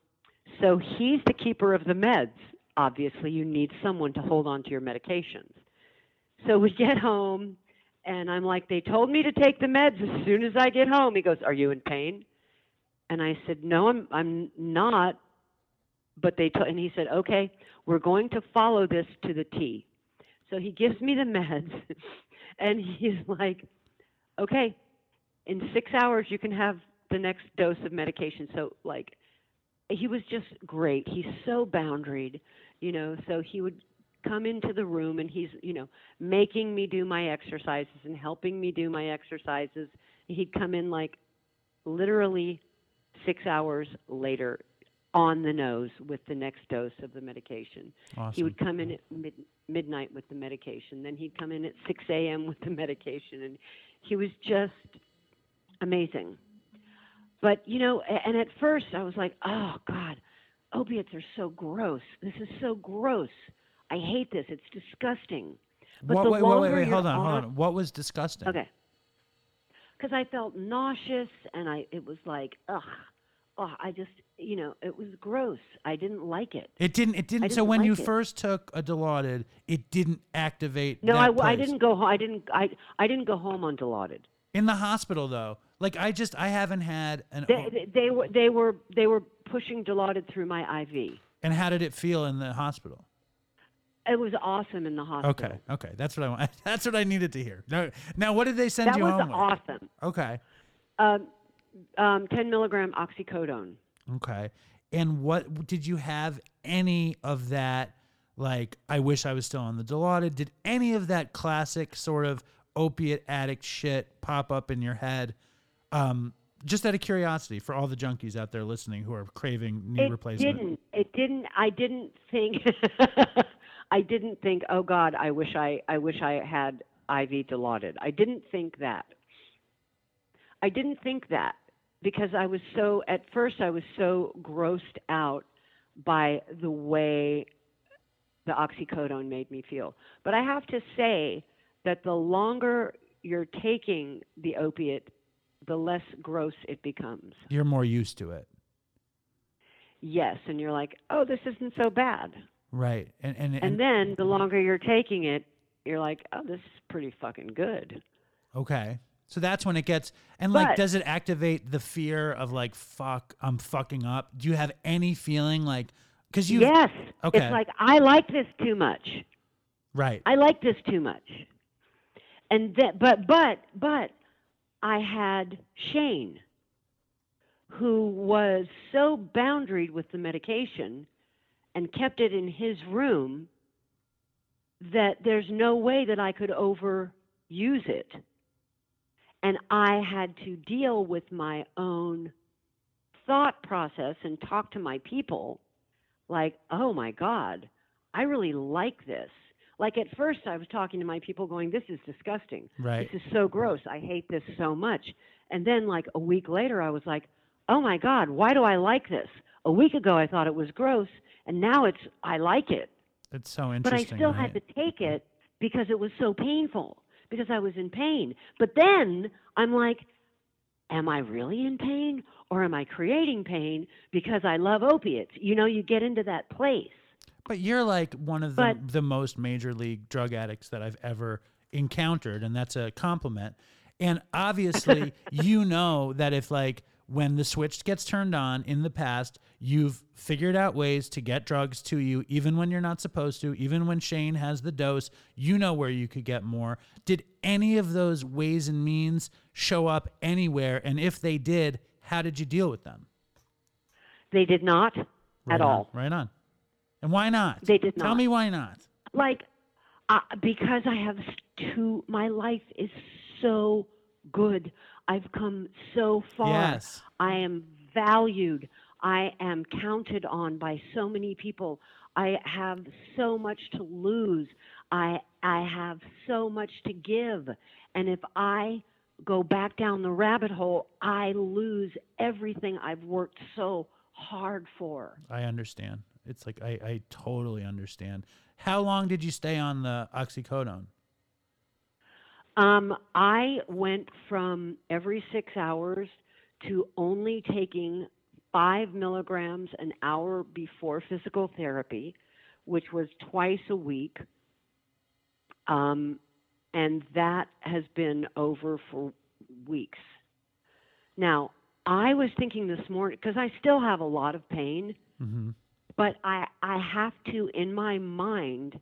so 0.60 0.78
he's 0.78 1.20
the 1.26 1.34
keeper 1.34 1.74
of 1.74 1.84
the 1.84 1.92
meds. 1.92 2.30
Obviously, 2.76 3.30
you 3.30 3.44
need 3.44 3.70
someone 3.82 4.12
to 4.14 4.20
hold 4.20 4.46
on 4.46 4.62
to 4.62 4.70
your 4.70 4.80
medications. 4.80 5.52
So 6.46 6.58
we 6.58 6.70
get 6.70 6.98
home, 6.98 7.56
and 8.04 8.30
I'm 8.30 8.44
like, 8.44 8.68
they 8.68 8.80
told 8.80 9.10
me 9.10 9.22
to 9.22 9.32
take 9.32 9.58
the 9.58 9.66
meds 9.66 10.00
as 10.02 10.24
soon 10.24 10.44
as 10.44 10.52
I 10.58 10.70
get 10.70 10.88
home. 10.88 11.14
He 11.14 11.22
goes, 11.22 11.38
Are 11.44 11.52
you 11.52 11.70
in 11.70 11.80
pain? 11.80 12.24
And 13.10 13.22
I 13.22 13.38
said, 13.46 13.64
No, 13.64 13.88
I'm 13.88 14.08
I'm 14.10 14.50
not. 14.58 15.18
But 16.20 16.36
they 16.36 16.50
told, 16.50 16.68
and 16.68 16.78
he 16.78 16.92
said, 16.94 17.06
Okay, 17.12 17.50
we're 17.86 17.98
going 17.98 18.28
to 18.30 18.40
follow 18.52 18.86
this 18.86 19.06
to 19.24 19.34
the 19.34 19.44
T. 19.44 19.86
So 20.50 20.58
he 20.58 20.72
gives 20.72 21.00
me 21.00 21.14
the 21.14 21.22
meds, 21.22 21.72
and 22.58 22.80
he's 22.98 23.16
like, 23.26 23.64
okay, 24.38 24.76
in 25.46 25.60
six 25.74 25.90
hours 25.94 26.26
you 26.28 26.38
can 26.38 26.52
have 26.52 26.78
the 27.10 27.18
next 27.18 27.44
dose 27.56 27.76
of 27.84 27.92
medication. 27.92 28.48
So 28.54 28.76
like, 28.84 29.08
he 29.88 30.08
was 30.08 30.20
just 30.30 30.46
great. 30.66 31.06
He's 31.08 31.26
so 31.44 31.66
boundaried, 31.66 32.40
you 32.80 32.92
know. 32.92 33.16
So 33.28 33.42
he 33.44 33.60
would 33.60 33.80
come 34.26 34.46
into 34.46 34.72
the 34.72 34.84
room 34.84 35.20
and 35.20 35.30
he's 35.30 35.48
you 35.62 35.72
know 35.72 35.88
making 36.18 36.74
me 36.74 36.86
do 36.86 37.04
my 37.04 37.28
exercises 37.28 37.94
and 38.04 38.16
helping 38.16 38.60
me 38.60 38.72
do 38.72 38.90
my 38.90 39.10
exercises. 39.10 39.88
He'd 40.28 40.52
come 40.52 40.74
in 40.74 40.90
like 40.90 41.16
literally 41.84 42.60
six 43.24 43.46
hours 43.46 43.88
later 44.08 44.58
on 45.16 45.42
the 45.42 45.52
nose 45.52 45.88
with 46.06 46.20
the 46.28 46.34
next 46.34 46.60
dose 46.68 46.92
of 47.02 47.10
the 47.14 47.22
medication. 47.22 47.90
He 48.34 48.42
would 48.42 48.58
come 48.58 48.80
in 48.80 48.90
at 48.90 49.00
mid- 49.10 49.32
midnight 49.66 50.12
with 50.14 50.28
the 50.28 50.34
medication. 50.34 51.02
Then 51.02 51.16
he'd 51.16 51.36
come 51.38 51.52
in 51.52 51.64
at 51.64 51.72
6 51.86 52.04
a.m. 52.10 52.46
with 52.46 52.60
the 52.60 52.68
medication. 52.82 53.42
And 53.42 53.58
he 54.02 54.14
was 54.14 54.28
just 54.46 54.74
amazing. 55.80 56.36
But, 57.40 57.66
you 57.66 57.78
know, 57.78 58.02
and 58.02 58.36
at 58.36 58.48
first 58.60 58.86
I 58.92 59.02
was 59.02 59.14
like, 59.16 59.34
oh, 59.46 59.76
God, 59.88 60.20
opiates 60.74 61.14
are 61.14 61.24
so 61.34 61.48
gross. 61.48 62.02
This 62.22 62.34
is 62.38 62.48
so 62.60 62.74
gross. 62.74 63.30
I 63.90 63.96
hate 63.96 64.30
this. 64.30 64.44
It's 64.48 64.62
disgusting. 64.70 65.56
But 66.02 66.16
what, 66.16 66.24
the 66.24 66.30
wait, 66.30 66.42
wait, 66.42 66.48
wait, 66.48 66.50
longer 66.50 66.76
wait, 66.76 66.86
you're 66.88 66.94
hold 66.94 67.06
on, 67.06 67.16
hold 67.16 67.44
on. 67.44 67.54
What 67.54 67.72
was 67.72 67.90
disgusting? 67.90 68.48
Okay. 68.48 68.68
Because 69.96 70.12
I 70.12 70.24
felt 70.24 70.54
nauseous, 70.54 71.30
and 71.54 71.70
I 71.70 71.86
it 71.90 72.04
was 72.04 72.18
like, 72.26 72.56
ugh, 72.68 72.82
oh, 73.58 73.72
I 73.80 73.90
just, 73.90 74.10
you 74.38 74.56
know, 74.56 74.74
it 74.82 74.96
was 74.96 75.08
gross. 75.20 75.58
I 75.84 75.96
didn't 75.96 76.22
like 76.24 76.54
it. 76.54 76.70
It 76.78 76.92
didn't. 76.94 77.14
It 77.14 77.26
didn't. 77.28 77.50
so 77.50 77.56
didn't 77.56 77.68
when 77.68 77.84
you 77.84 77.92
it. 77.92 77.96
first 78.04 78.36
took 78.36 78.70
a 78.74 78.82
Dilaudid, 78.82 79.44
it 79.66 79.90
didn't 79.90 80.20
activate. 80.34 81.02
No, 81.02 81.14
that 81.14 81.40
I, 81.42 81.52
I 81.52 81.56
didn't 81.56 81.78
go. 81.78 81.94
ho- 81.96 82.04
I 82.06 82.16
didn't. 82.16 82.44
I 82.52 82.68
I 82.98 83.06
didn't 83.06 83.24
go 83.26 83.36
home 83.36 83.64
on 83.64 83.76
Dilaudid. 83.76 84.20
In 84.54 84.64
the 84.66 84.74
hospital 84.76 85.28
though, 85.28 85.58
like 85.80 85.96
I 85.98 86.12
just 86.12 86.34
I 86.36 86.48
haven't 86.48 86.80
had 86.82 87.24
an. 87.32 87.44
They, 87.48 87.66
they, 87.72 87.86
they 88.00 88.10
were 88.10 88.28
they 88.28 88.48
were 88.48 88.76
they 88.94 89.06
were 89.06 89.22
pushing 89.50 89.84
Dilaudid 89.84 90.32
through 90.32 90.46
my 90.46 90.82
IV. 90.82 91.12
and 91.42 91.52
how 91.54 91.68
did 91.70 91.82
it 91.82 91.94
feel 91.94 92.24
in 92.24 92.38
the 92.38 92.52
hospital? 92.52 93.04
It 94.08 94.20
was 94.20 94.32
awesome 94.40 94.86
in 94.86 94.94
the 94.94 95.04
hospital. 95.04 95.30
Okay, 95.30 95.58
okay, 95.68 95.90
that's 95.96 96.16
what 96.16 96.24
I 96.24 96.28
want. 96.28 96.50
That's 96.64 96.86
what 96.86 96.94
I 96.94 97.02
needed 97.02 97.32
to 97.32 97.42
hear. 97.42 97.64
No, 97.68 97.90
now 98.16 98.32
what 98.32 98.44
did 98.44 98.56
they 98.56 98.68
send 98.68 98.90
that 98.90 98.96
you 98.98 99.02
was 99.04 99.14
home 99.14 99.28
with? 99.30 99.36
awesome. 99.36 99.88
Okay, 100.02 100.38
Um, 101.00 101.26
um, 101.98 102.26
10 102.28 102.50
milligram 102.50 102.92
oxycodone. 102.98 103.74
okay. 104.16 104.50
And 104.92 105.22
what 105.22 105.66
did 105.66 105.84
you 105.86 105.96
have 105.96 106.40
any 106.64 107.16
of 107.24 107.48
that? 107.50 107.92
Like, 108.36 108.76
I 108.88 109.00
wish 109.00 109.26
I 109.26 109.32
was 109.32 109.44
still 109.46 109.60
on 109.62 109.76
the 109.76 109.82
Dilaudid. 109.82 110.34
Did 110.36 110.50
any 110.64 110.94
of 110.94 111.08
that 111.08 111.32
classic 111.32 111.96
sort 111.96 112.24
of 112.26 112.42
opiate 112.76 113.24
addict 113.28 113.64
shit 113.64 114.20
pop 114.20 114.52
up 114.52 114.70
in 114.70 114.82
your 114.82 114.94
head? 114.94 115.34
Um, 115.90 116.34
just 116.64 116.84
out 116.86 116.94
of 116.94 117.00
curiosity, 117.00 117.58
for 117.58 117.74
all 117.74 117.86
the 117.88 117.96
junkies 117.96 118.36
out 118.36 118.52
there 118.52 118.62
listening 118.64 119.02
who 119.04 119.12
are 119.14 119.24
craving 119.34 119.82
knee 119.86 120.04
It 120.04 120.10
replacement. 120.10 120.56
didn't. 120.58 120.80
It 120.92 121.12
didn't. 121.12 121.46
I 121.56 121.70
didn't 121.70 122.10
think. 122.30 122.56
I 123.90 124.00
didn't 124.02 124.40
think. 124.42 124.62
Oh 124.68 124.82
God, 124.82 125.14
I 125.14 125.30
wish 125.30 125.54
I. 125.56 125.80
I 125.88 125.98
wish 125.98 126.16
I 126.22 126.42
had 126.48 126.82
IV 127.08 127.46
Dilaudid. 127.48 127.94
I 128.00 128.10
didn't 128.10 128.42
think 128.52 128.78
that. 128.78 129.06
I 130.62 130.68
didn't 130.68 131.00
think 131.02 131.28
that 131.28 131.54
because 132.06 132.30
I 132.38 132.46
was 132.46 132.60
so. 132.76 133.02
At 133.08 133.22
first, 133.34 133.56
I 133.60 133.70
was 133.70 133.82
so 133.98 134.32
grossed 134.40 134.98
out 135.08 135.44
by 136.04 136.40
the 136.62 136.70
way 136.70 137.46
the 138.46 138.52
oxycodone 138.52 139.28
made 139.28 139.50
me 139.50 139.64
feel. 139.68 139.92
But 140.22 140.32
I 140.32 140.40
have 140.52 140.64
to 140.68 140.78
say 140.96 141.42
that 141.84 142.04
the 142.04 142.12
longer 142.12 142.94
you're 143.22 143.48
taking 143.60 144.20
the 144.36 144.54
opiate, 144.56 145.08
the 145.66 145.74
less 145.74 146.02
gross 146.22 146.52
it 146.68 146.80
becomes. 146.82 147.34
You're 147.48 147.64
more 147.64 147.84
used 147.84 148.18
to 148.18 148.30
it, 148.30 148.46
Yes, 150.00 150.36
and 150.46 150.60
you're 150.60 150.70
like, 150.70 150.94
oh, 151.10 151.24
this 151.24 151.40
isn't 151.44 151.72
so 151.82 151.90
bad. 151.90 152.32
right? 152.70 153.08
And 153.20 153.36
and, 153.36 153.54
And 153.56 153.64
and 153.64 153.80
then 153.80 154.14
the 154.16 154.24
longer 154.24 154.60
you're 154.60 154.78
taking 154.78 155.24
it, 155.24 155.44
you're 155.84 155.98
like, 155.98 156.20
oh, 156.32 156.42
this 156.46 156.60
is 156.60 156.80
pretty 156.88 157.12
fucking 157.20 157.48
good. 157.48 158.00
Okay. 158.54 159.00
So 159.28 159.40
that's 159.40 159.66
when 159.66 159.76
it 159.76 159.84
gets 159.86 160.12
and 160.38 160.52
like 160.52 160.68
But- 160.68 160.76
does 160.76 160.94
it 160.94 161.02
activate 161.04 161.70
the 161.70 161.80
fear 161.80 162.32
of 162.32 162.52
like 162.52 162.74
fuck 162.74 163.34
I'm 163.40 163.58
fucking 163.58 164.04
up? 164.04 164.30
Do 164.36 164.48
you 164.48 164.54
have 164.54 164.72
any 164.84 165.14
feeling 165.14 165.64
like 165.64 165.88
cuz 166.32 166.50
you 166.50 166.60
yes. 166.60 166.90
okay. 167.24 167.38
It's 167.38 167.52
like 167.52 167.68
I 167.78 167.98
like 167.98 168.28
this 168.28 168.46
too 168.62 168.74
much. 168.76 169.08
right. 169.94 170.22
I 170.26 170.34
like 170.36 170.60
this 170.60 170.76
too 170.88 171.00
much. 171.00 171.28
And 172.50 172.74
that, 172.76 172.98
but 172.98 173.26
but 173.26 173.58
but 173.74 174.12
I 174.82 175.00
had 175.00 175.58
Shane, 175.92 176.38
who 177.70 178.06
was 178.10 178.66
so 178.92 179.16
boundaried 179.34 179.90
with 179.90 180.08
the 180.12 180.18
medication, 180.18 181.06
and 181.74 181.92
kept 181.92 182.20
it 182.20 182.32
in 182.32 182.46
his 182.46 182.76
room. 182.88 183.48
That 184.92 185.16
there's 185.24 185.46
no 185.50 185.74
way 185.74 186.04
that 186.04 186.20
I 186.20 186.30
could 186.32 186.50
overuse 186.50 187.10
it, 187.88 188.06
and 189.46 189.58
I 189.70 190.02
had 190.10 190.36
to 190.44 190.56
deal 190.56 191.04
with 191.04 191.30
my 191.30 191.64
own 191.76 192.32
thought 193.28 193.62
process 193.62 194.16
and 194.24 194.36
talk 194.48 194.72
to 194.72 194.80
my 194.80 195.00
people, 195.08 195.60
like, 196.28 196.56
oh 196.72 196.92
my 196.92 197.12
God, 197.12 197.68
I 198.12 198.22
really 198.22 198.52
like 198.52 199.06
this. 199.06 199.30
Like 199.78 199.98
at 199.98 200.08
first, 200.16 200.40
I 200.46 200.56
was 200.56 200.66
talking 200.72 200.98
to 200.98 201.06
my 201.06 201.20
people, 201.20 201.46
going, 201.46 201.70
"This 201.70 201.84
is 201.88 202.00
disgusting. 202.04 202.68
Right. 202.76 203.08
This 203.12 203.20
is 203.20 203.32
so 203.32 203.46
gross. 203.46 203.78
I 203.88 204.00
hate 204.00 204.24
this 204.28 204.42
so 204.58 204.74
much." 204.74 205.06
And 205.52 205.64
then, 205.64 205.86
like 205.86 206.06
a 206.16 206.18
week 206.18 206.48
later, 206.48 206.82
I 206.82 206.90
was 206.90 207.02
like, 207.06 207.28
"Oh 207.68 207.80
my 207.80 207.98
God, 207.98 208.28
why 208.28 208.52
do 208.52 208.64
I 208.64 208.76
like 208.76 209.08
this?" 209.08 209.28
A 209.64 209.70
week 209.70 209.94
ago, 209.94 210.16
I 210.16 210.26
thought 210.26 210.48
it 210.48 210.54
was 210.54 210.70
gross, 210.72 211.08
and 211.46 211.60
now 211.60 211.84
it's 211.84 212.04
I 212.24 212.38
like 212.38 212.70
it. 212.70 212.90
It's 213.30 213.50
so 213.50 213.74
interesting. 213.74 213.82
But 213.82 213.92
I 213.92 214.16
still 214.16 214.32
right? 214.32 214.40
had 214.40 214.54
to 214.54 214.60
take 214.74 215.00
it 215.00 215.24
because 215.60 215.86
it 215.88 215.98
was 215.98 216.10
so 216.18 216.34
painful 216.34 217.02
because 217.30 217.46
I 217.50 217.58
was 217.58 217.72
in 217.76 217.90
pain. 217.90 218.34
But 218.58 218.70
then 218.76 219.30
I'm 219.56 219.72
like, 219.74 219.98
am 220.90 221.08
I 221.08 221.18
really 221.18 221.66
in 221.66 221.78
pain 221.78 222.22
or 222.50 222.62
am 222.64 222.74
I 222.74 222.84
creating 222.84 223.44
pain 223.44 223.86
because 224.12 224.42
I 224.44 224.56
love 224.56 224.82
opiates? 224.82 225.32
You 225.34 225.54
know, 225.54 225.66
you 225.66 225.82
get 225.82 226.02
into 226.02 226.22
that 226.24 226.48
place. 226.50 226.88
But 227.48 227.58
you're 227.60 227.84
like 227.84 228.14
one 228.14 228.42
of 228.42 228.56
the 228.56 228.62
But- 228.62 228.92
the 228.92 229.02
most 229.02 229.38
major 229.38 229.72
league 229.74 230.08
drug 230.08 230.32
addicts 230.32 230.68
that 230.70 230.82
I've 230.82 230.96
ever 231.02 231.40
encountered, 231.72 232.42
and 232.42 232.54
that's 232.54 232.76
a 232.76 232.90
compliment. 232.90 233.54
And 234.00 234.20
obviously, 234.34 235.12
you 235.30 235.64
know 235.64 236.12
that 236.14 236.32
if 236.32 236.50
like 236.50 236.82
when 237.06 237.36
the 237.36 237.44
switch 237.44 237.84
gets 237.84 238.04
turned 238.04 238.34
on 238.34 238.62
in 238.64 238.82
the 238.82 238.90
past, 238.90 239.38
you've 239.58 240.02
figured 240.14 240.56
out 240.56 240.74
ways 240.74 241.08
to 241.10 241.20
get 241.20 241.46
drugs 241.46 241.80
to 241.82 241.98
you, 241.98 242.24
even 242.28 242.56
when 242.56 242.70
you're 242.70 242.80
not 242.80 243.00
supposed 243.00 243.40
to, 243.40 243.54
even 243.54 243.86
when 243.86 244.00
Shane 244.00 244.34
has 244.34 244.62
the 244.62 244.72
dose, 244.72 245.10
you 245.34 245.56
know 245.56 245.72
where 245.72 245.90
you 245.90 246.08
could 246.08 246.24
get 246.24 246.42
more. 246.42 246.78
Did 247.04 247.24
any 247.42 247.78
of 247.78 247.92
those 247.92 248.24
ways 248.24 248.68
and 248.68 248.84
means 248.84 249.30
show 249.52 249.86
up 249.86 250.08
anywhere? 250.20 250.80
And 250.84 250.98
if 250.98 251.20
they 251.20 251.38
did, 251.38 251.78
how 252.00 252.22
did 252.22 252.38
you 252.38 252.46
deal 252.46 252.68
with 252.68 252.84
them? 252.84 253.06
They 254.32 254.44
did 254.44 254.62
not 254.62 254.96
Right 255.46 255.54
at 255.54 255.60
on, 255.60 255.66
all. 255.66 255.90
Right 255.92 256.12
on. 256.12 256.28
And 257.02 257.12
why 257.12 257.30
not? 257.30 257.64
They 257.64 257.78
did 257.78 257.96
not. 257.96 258.04
Tell 258.04 258.14
me 258.16 258.26
why 258.26 258.50
not. 258.50 258.78
like 259.12 259.42
uh, 260.08 260.20
because 260.40 260.82
I 260.86 260.94
have 261.04 261.16
two, 261.74 262.04
My 262.08 262.28
life 262.28 262.62
is 262.76 262.90
so 263.42 263.86
good. 264.32 264.72
I've 265.08 265.30
come 265.32 265.68
so 265.94 266.22
far. 266.36 266.72
Yes. 266.72 267.02
I 267.20 267.36
am 267.36 267.64
valued. 267.94 268.68
I 269.02 269.30
am 269.40 269.64
counted 269.80 270.24
on 270.24 270.58
by 270.58 270.80
so 270.94 271.08
many 271.08 271.34
people. 271.34 271.80
I 272.16 272.36
have 272.44 272.80
so 273.16 273.38
much 273.38 273.60
to 273.74 273.82
lose. 273.82 274.48
I 274.90 275.18
I 275.42 275.68
have 275.72 276.00
so 276.26 276.48
much 276.48 276.70
to 276.86 276.92
give. 276.92 277.48
And 277.94 278.08
if 278.08 278.20
I 278.34 278.82
go 279.24 279.42
back 279.42 279.76
down 279.76 280.02
the 280.02 280.10
rabbit 280.10 280.50
hole, 280.50 280.88
I 281.00 281.32
lose 281.32 281.92
everything 282.18 282.78
I've 282.82 283.04
worked 283.04 283.38
so 283.54 283.86
hard 284.12 284.66
for. 284.78 285.18
I 285.30 285.42
understand. 285.42 286.02
It's 286.24 286.46
like 286.46 286.60
I, 286.62 286.70
I 286.84 287.00
totally 287.10 287.64
understand. 287.64 288.26
How 288.56 288.80
long 288.80 289.08
did 289.08 289.22
you 289.22 289.30
stay 289.30 289.58
on 289.58 289.82
the 289.82 290.08
oxycodone? 290.14 290.86
Um, 292.56 292.94
I 293.14 293.58
went 293.68 294.08
from 294.28 294.76
every 294.88 295.22
six 295.32 295.56
hours 295.56 296.08
to 296.68 296.88
only 296.96 297.42
taking 297.54 298.06
five 298.52 298.94
milligrams 298.94 299.68
an 299.78 299.92
hour 300.02 300.42
before 300.42 301.02
physical 301.08 301.50
therapy, 301.56 302.14
which 302.64 302.84
was 302.92 303.08
twice 303.30 303.60
a 303.70 303.76
week. 303.76 304.16
Um, 305.68 306.18
and 306.72 307.02
that 307.14 307.48
has 307.60 307.84
been 307.94 308.26
over 308.36 308.78
for 308.90 309.12
weeks. 309.68 309.98
Now, 311.16 311.50
I 311.86 312.14
was 312.14 312.30
thinking 312.38 312.66
this 312.66 312.80
morning, 312.88 313.18
because 313.20 313.36
I 313.36 313.52
still 313.60 313.80
have 313.80 314.00
a 314.00 314.04
lot 314.04 314.34
of 314.34 314.48
pain, 314.48 314.94
Mm-hmm. 315.22 315.50
but 315.96 316.16
I, 316.24 316.44
I 316.62 316.78
have 316.94 317.12
to, 317.32 317.50
in 317.54 317.72
my 317.72 317.98
mind, 317.98 318.78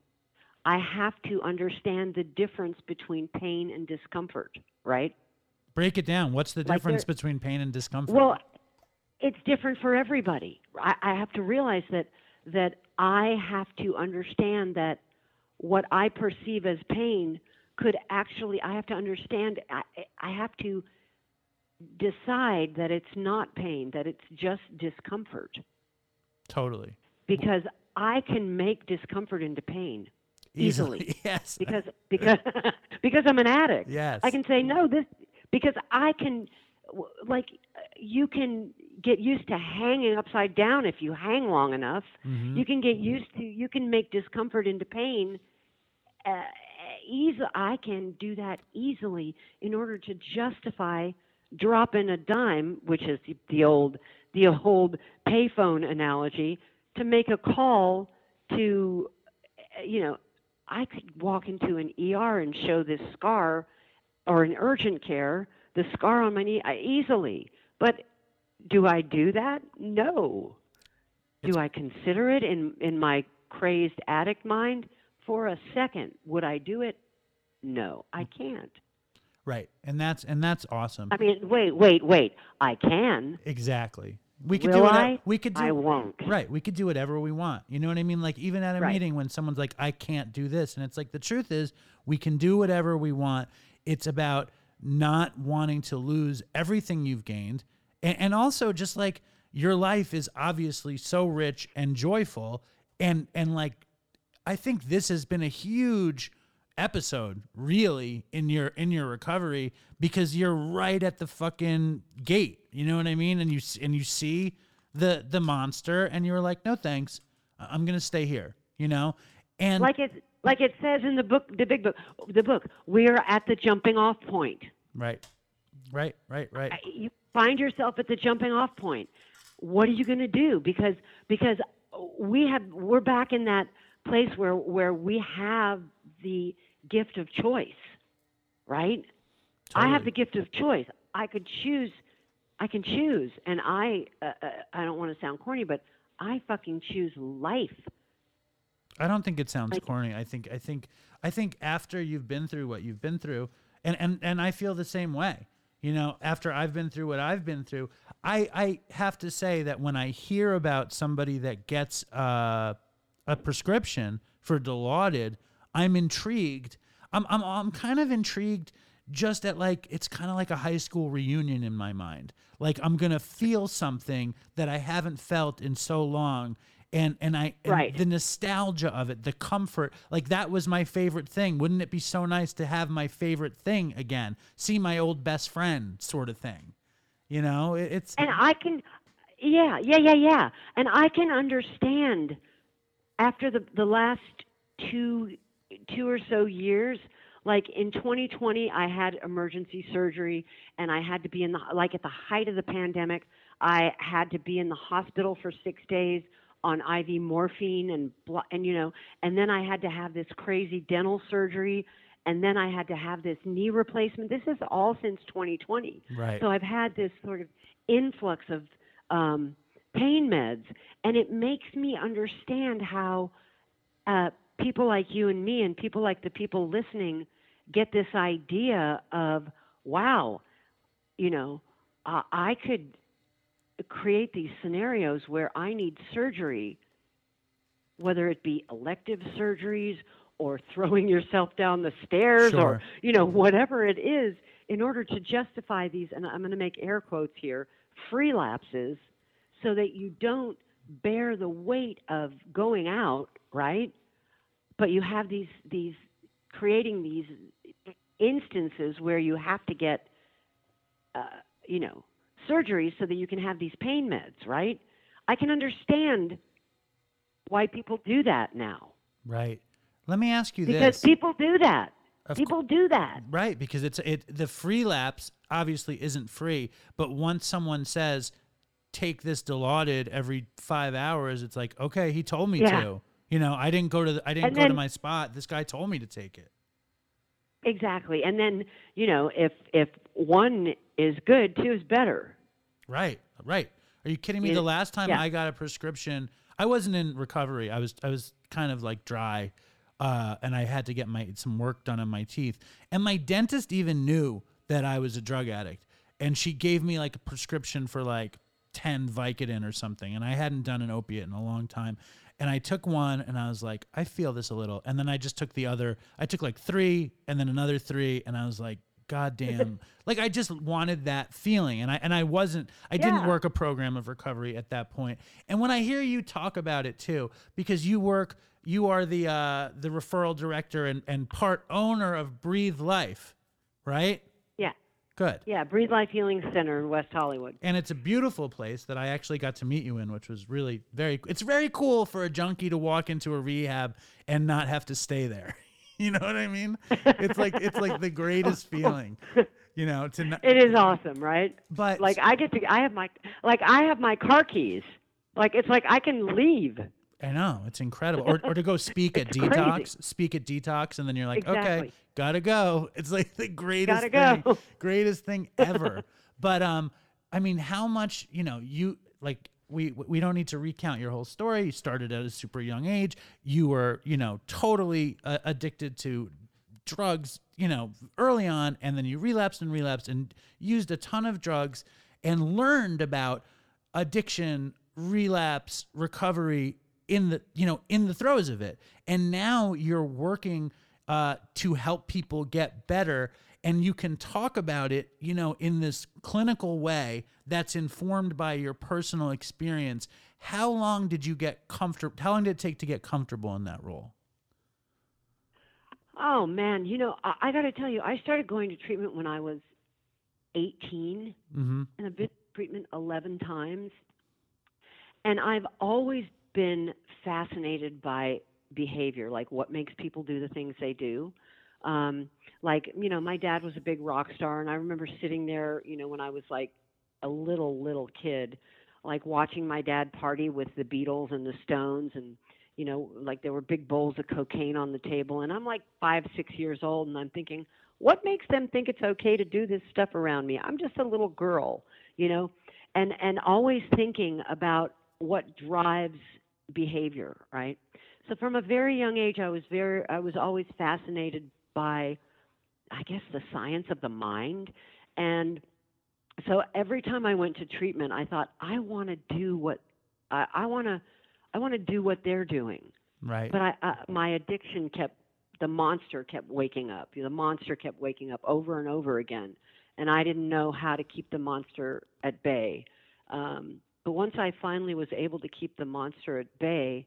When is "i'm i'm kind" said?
167.29-167.99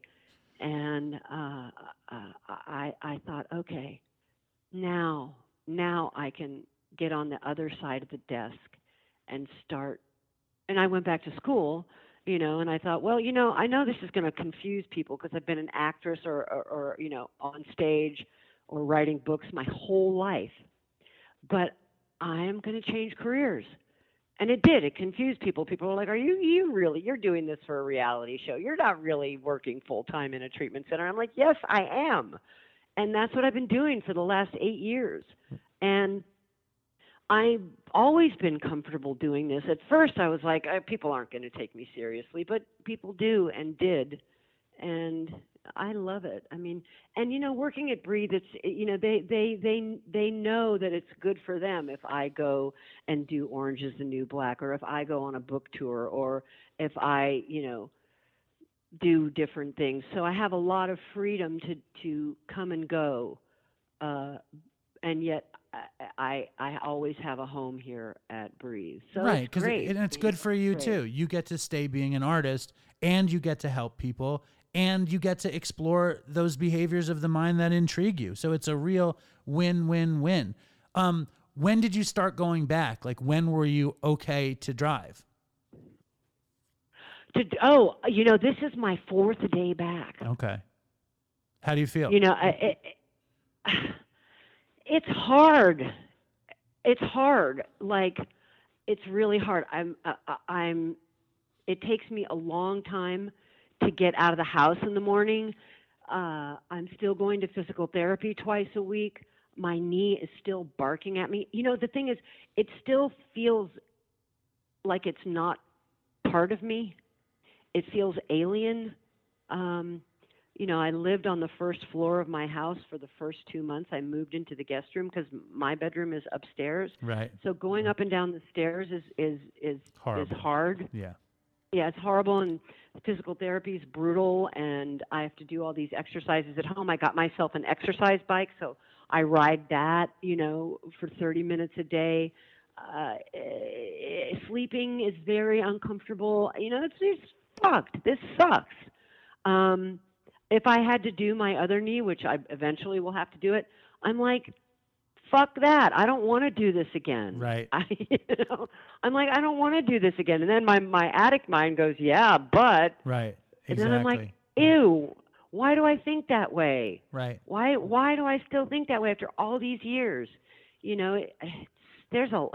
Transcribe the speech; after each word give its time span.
and 0.60 1.14
uh, 1.30 1.70
uh, 2.10 2.32
i 2.48 2.92
i 3.02 3.20
thought 3.26 3.46
okay 3.54 4.00
now 4.72 5.34
now 5.66 6.12
i 6.16 6.30
can 6.30 6.62
get 6.98 7.12
on 7.12 7.28
the 7.28 7.38
other 7.48 7.70
side 7.80 8.02
of 8.02 8.08
the 8.10 8.20
desk 8.28 8.56
and 9.28 9.46
start 9.64 10.00
and 10.68 10.78
i 10.78 10.86
went 10.86 11.04
back 11.04 11.22
to 11.24 11.34
school 11.36 11.86
you 12.26 12.38
know 12.38 12.60
and 12.60 12.68
i 12.68 12.78
thought 12.78 13.02
well 13.02 13.20
you 13.20 13.32
know 13.32 13.52
i 13.52 13.66
know 13.66 13.84
this 13.84 13.96
is 14.02 14.10
going 14.10 14.24
to 14.24 14.32
confuse 14.32 14.84
people 14.90 15.16
because 15.16 15.30
i've 15.34 15.46
been 15.46 15.58
an 15.58 15.70
actress 15.72 16.18
or, 16.24 16.50
or 16.52 16.62
or 16.62 16.96
you 16.98 17.08
know 17.08 17.30
on 17.40 17.64
stage 17.72 18.24
or 18.68 18.84
writing 18.84 19.18
books 19.24 19.46
my 19.52 19.66
whole 19.72 20.16
life. 20.16 20.50
But 21.50 21.76
i 22.20 22.42
am 22.42 22.60
going 22.60 22.80
to 22.80 22.92
change 22.92 23.14
careers 23.16 23.64
and 24.40 24.50
it 24.50 24.62
did. 24.62 24.84
It 24.84 24.94
confused 24.94 25.40
people. 25.40 25.64
People 25.64 25.88
were 25.88 25.94
like 25.94 26.08
are 26.08 26.16
you 26.16 26.38
you 26.40 26.72
really 26.72 27.00
you're 27.00 27.16
doing 27.16 27.46
this 27.46 27.58
for 27.66 27.80
a 27.80 27.82
reality 27.82 28.38
show. 28.46 28.56
You're 28.56 28.76
not 28.76 29.02
really 29.02 29.36
working 29.38 29.80
full 29.86 30.04
time 30.04 30.34
in 30.34 30.42
a 30.42 30.48
treatment 30.48 30.86
center. 30.88 31.06
I'm 31.06 31.16
like 31.16 31.30
yes 31.34 31.56
i 31.68 31.82
am. 31.82 32.38
And 32.96 33.14
that's 33.14 33.34
what 33.34 33.44
i've 33.44 33.54
been 33.54 33.66
doing 33.66 34.02
for 34.04 34.14
the 34.14 34.20
last 34.20 34.50
8 34.60 34.78
years. 34.78 35.24
And 35.80 36.22
I've 37.30 37.62
always 37.92 38.32
been 38.40 38.58
comfortable 38.58 39.14
doing 39.14 39.48
this. 39.48 39.62
At 39.70 39.78
first, 39.88 40.18
I 40.18 40.28
was 40.28 40.40
like, 40.42 40.64
uh, 40.66 40.80
people 40.86 41.12
aren't 41.12 41.30
going 41.30 41.42
to 41.42 41.50
take 41.50 41.74
me 41.74 41.86
seriously, 41.94 42.42
but 42.42 42.62
people 42.84 43.12
do 43.12 43.50
and 43.54 43.76
did, 43.76 44.22
and 44.80 45.28
I 45.76 45.92
love 45.92 46.24
it. 46.24 46.46
I 46.50 46.56
mean, 46.56 46.82
and 47.16 47.32
you 47.32 47.38
know, 47.38 47.52
working 47.52 47.90
at 47.90 48.02
Breathe, 48.02 48.30
it's 48.32 48.46
you 48.64 48.86
know, 48.86 48.96
they 48.96 49.24
they 49.28 49.58
they 49.62 49.98
they 50.12 50.30
know 50.30 50.78
that 50.78 50.92
it's 50.92 51.08
good 51.20 51.38
for 51.44 51.58
them 51.58 51.88
if 51.90 52.04
I 52.04 52.28
go 52.28 52.74
and 53.06 53.26
do 53.26 53.46
Orange 53.46 53.82
is 53.82 53.92
the 53.98 54.04
New 54.04 54.26
Black, 54.26 54.62
or 54.62 54.74
if 54.74 54.82
I 54.84 55.04
go 55.04 55.24
on 55.24 55.34
a 55.34 55.40
book 55.40 55.68
tour, 55.72 56.06
or 56.06 56.44
if 56.78 56.92
I 56.96 57.42
you 57.48 57.62
know 57.62 57.90
do 59.00 59.30
different 59.30 59.76
things. 59.76 60.02
So 60.14 60.24
I 60.24 60.32
have 60.32 60.52
a 60.52 60.56
lot 60.56 60.90
of 60.90 60.98
freedom 61.14 61.60
to 61.60 61.76
to 62.02 62.36
come 62.52 62.72
and 62.72 62.88
go, 62.88 63.38
uh, 64.00 64.36
and 65.02 65.22
yet 65.22 65.46
I, 65.72 66.08
I 66.18 66.48
I 66.58 66.78
always 66.84 67.16
have 67.22 67.38
a 67.38 67.46
home 67.46 67.78
here 67.78 68.16
at 68.30 68.56
Breathe. 68.58 69.02
So 69.14 69.22
right, 69.22 69.42
it's 69.42 69.48
because 69.48 69.64
and 69.64 69.98
it's 69.98 70.16
good 70.16 70.38
for 70.38 70.52
you 70.52 70.74
Great. 70.74 70.84
too. 70.84 71.04
You 71.04 71.26
get 71.26 71.46
to 71.46 71.58
stay 71.58 71.86
being 71.86 72.14
an 72.14 72.22
artist, 72.22 72.72
and 73.02 73.30
you 73.30 73.40
get 73.40 73.60
to 73.60 73.68
help 73.68 73.98
people, 73.98 74.44
and 74.78 75.10
you 75.10 75.18
get 75.18 75.40
to 75.40 75.52
explore 75.52 76.22
those 76.28 76.56
behaviors 76.56 77.08
of 77.08 77.20
the 77.20 77.26
mind 77.26 77.58
that 77.58 77.72
intrigue 77.72 78.20
you. 78.20 78.36
So 78.36 78.52
it's 78.52 78.68
a 78.68 78.76
real 78.76 79.18
win-win-win. 79.44 80.54
Um, 80.94 81.26
when 81.54 81.80
did 81.80 81.96
you 81.96 82.04
start 82.04 82.36
going 82.36 82.66
back? 82.66 83.04
Like, 83.04 83.20
when 83.20 83.50
were 83.50 83.66
you 83.66 83.96
okay 84.04 84.54
to 84.54 84.72
drive? 84.72 85.24
To, 87.34 87.42
oh, 87.60 87.96
you 88.06 88.22
know, 88.22 88.36
this 88.36 88.54
is 88.62 88.72
my 88.76 89.00
fourth 89.08 89.38
day 89.50 89.72
back. 89.72 90.14
Okay. 90.24 90.58
How 91.60 91.74
do 91.74 91.80
you 91.80 91.88
feel? 91.88 92.12
You 92.12 92.20
know, 92.20 92.32
I, 92.32 92.48
it, 92.60 92.78
it's 94.86 95.08
hard. 95.08 95.82
It's 96.84 97.00
hard. 97.00 97.64
Like, 97.80 98.16
it's 98.86 99.02
really 99.10 99.38
hard. 99.38 99.64
I'm. 99.72 99.96
Uh, 100.04 100.12
uh, 100.28 100.36
I'm. 100.48 100.94
It 101.66 101.82
takes 101.82 102.08
me 102.12 102.26
a 102.30 102.34
long 102.34 102.84
time 102.84 103.32
to 103.82 103.90
get 103.90 104.14
out 104.16 104.32
of 104.32 104.38
the 104.38 104.44
house 104.44 104.76
in 104.82 104.94
the 104.94 105.00
morning. 105.00 105.54
Uh, 106.10 106.56
I'm 106.70 106.88
still 106.96 107.14
going 107.14 107.40
to 107.40 107.48
physical 107.48 107.86
therapy 107.86 108.34
twice 108.34 108.68
a 108.76 108.82
week. 108.82 109.24
My 109.56 109.78
knee 109.78 110.18
is 110.22 110.28
still 110.40 110.66
barking 110.76 111.18
at 111.18 111.30
me. 111.30 111.48
You 111.52 111.62
know, 111.62 111.76
the 111.76 111.88
thing 111.88 112.08
is, 112.08 112.18
it 112.56 112.66
still 112.82 113.12
feels 113.34 113.70
like 114.84 115.06
it's 115.06 115.18
not 115.24 115.58
part 116.30 116.52
of 116.52 116.62
me. 116.62 116.94
It 117.74 117.84
feels 117.92 118.16
alien. 118.30 118.94
Um, 119.50 120.00
you 120.58 120.66
know, 120.66 120.80
I 120.80 120.90
lived 120.90 121.26
on 121.26 121.38
the 121.40 121.48
first 121.58 121.80
floor 121.92 122.20
of 122.20 122.28
my 122.28 122.46
house 122.46 122.78
for 122.90 122.98
the 122.98 123.08
first 123.18 123.38
two 123.50 123.62
months. 123.62 123.90
I 123.92 124.00
moved 124.00 124.34
into 124.34 124.54
the 124.56 124.64
guest 124.64 124.88
room 124.96 125.08
because 125.08 125.26
my 125.52 125.74
bedroom 125.74 126.12
is 126.12 126.22
upstairs. 126.32 126.90
Right. 127.00 127.30
So 127.44 127.52
going 127.54 127.86
up 127.86 128.00
and 128.00 128.10
down 128.10 128.32
the 128.32 128.42
stairs 128.50 128.88
is 128.90 129.02
is 129.16 129.38
is 129.62 129.78
Horrible. 130.00 130.32
is 130.32 130.40
hard. 130.40 130.88
Yeah. 130.92 131.12
Yeah, 131.72 131.88
it's 131.88 131.98
horrible 131.98 132.40
and 132.40 132.58
physical 133.04 133.34
therapy 133.34 133.76
is 133.76 133.82
brutal 133.92 134.50
and 134.54 135.02
I 135.10 135.22
have 135.22 135.34
to 135.36 135.44
do 135.44 135.64
all 135.64 135.72
these 135.72 135.90
exercises 135.96 136.56
at 136.58 136.66
home. 136.66 136.90
I 136.90 136.96
got 136.96 137.14
myself 137.14 137.54
an 137.54 137.64
exercise 137.64 138.20
bike, 138.28 138.48
so 138.60 138.76
I 139.10 139.22
ride 139.22 139.62
that, 139.70 140.10
you 140.22 140.36
know, 140.36 140.80
for 141.00 141.08
30 141.20 141.42
minutes 141.42 141.74
a 141.78 141.82
day. 141.82 142.32
Uh, 142.76 143.14
sleeping 144.48 145.00
is 145.00 145.14
very 145.26 145.60
uncomfortable. 145.60 146.52
You 146.58 146.70
know, 146.70 146.84
it's, 146.84 146.94
it's 147.00 147.32
fucked. 147.62 148.04
This 148.04 148.18
sucks. 148.38 148.74
Um, 149.44 149.98
if 150.50 150.66
I 150.66 150.80
had 150.80 151.02
to 151.02 151.10
do 151.10 151.34
my 151.34 151.56
other 151.56 151.80
knee, 151.80 152.00
which 152.00 152.22
I 152.24 152.38
eventually 152.50 153.00
will 153.00 153.12
have 153.12 153.30
to 153.32 153.38
do 153.38 153.54
it, 153.54 153.66
I'm 154.02 154.18
like, 154.18 154.54
fuck 155.30 155.50
that. 155.60 155.96
I 155.96 156.06
don't 156.06 156.22
want 156.22 156.44
to 156.44 156.50
do 156.50 156.72
this 156.72 156.86
again. 156.94 157.38
Right. 157.38 157.68
I, 157.72 157.84
you 157.88 158.18
know, 158.48 158.68
I'm 159.02 159.12
like, 159.12 159.28
I 159.32 159.40
don't 159.40 159.58
want 159.58 159.74
to 159.74 159.82
do 159.82 160.00
this 160.00 160.14
again. 160.18 160.42
And 160.42 160.50
then 160.50 160.64
my 160.64 160.78
my 160.78 161.10
addict 161.14 161.48
mind 161.48 161.76
goes, 161.76 161.94
yeah, 161.98 162.38
but. 162.38 162.94
Right. 163.04 163.36
Exactly. 163.66 163.68
And 163.68 163.78
then 163.78 163.92
I'm 163.92 164.04
like, 164.04 164.32
ew. 164.56 165.14
Why 165.50 165.74
do 165.74 165.84
I 165.86 165.96
think 165.96 166.28
that 166.28 166.52
way? 166.52 167.00
right. 167.10 167.40
Why 167.46 167.76
why 167.76 168.16
do 168.16 168.26
I 168.26 168.42
still 168.46 168.66
think 168.66 168.88
that 168.88 169.00
way 169.00 169.10
after 169.10 169.28
all 169.38 169.58
these 169.58 169.82
years? 169.82 170.28
You 170.82 170.96
know, 170.96 171.14
it, 171.14 171.34
it's, 171.40 171.70
there's 172.12 172.32
a 172.32 172.46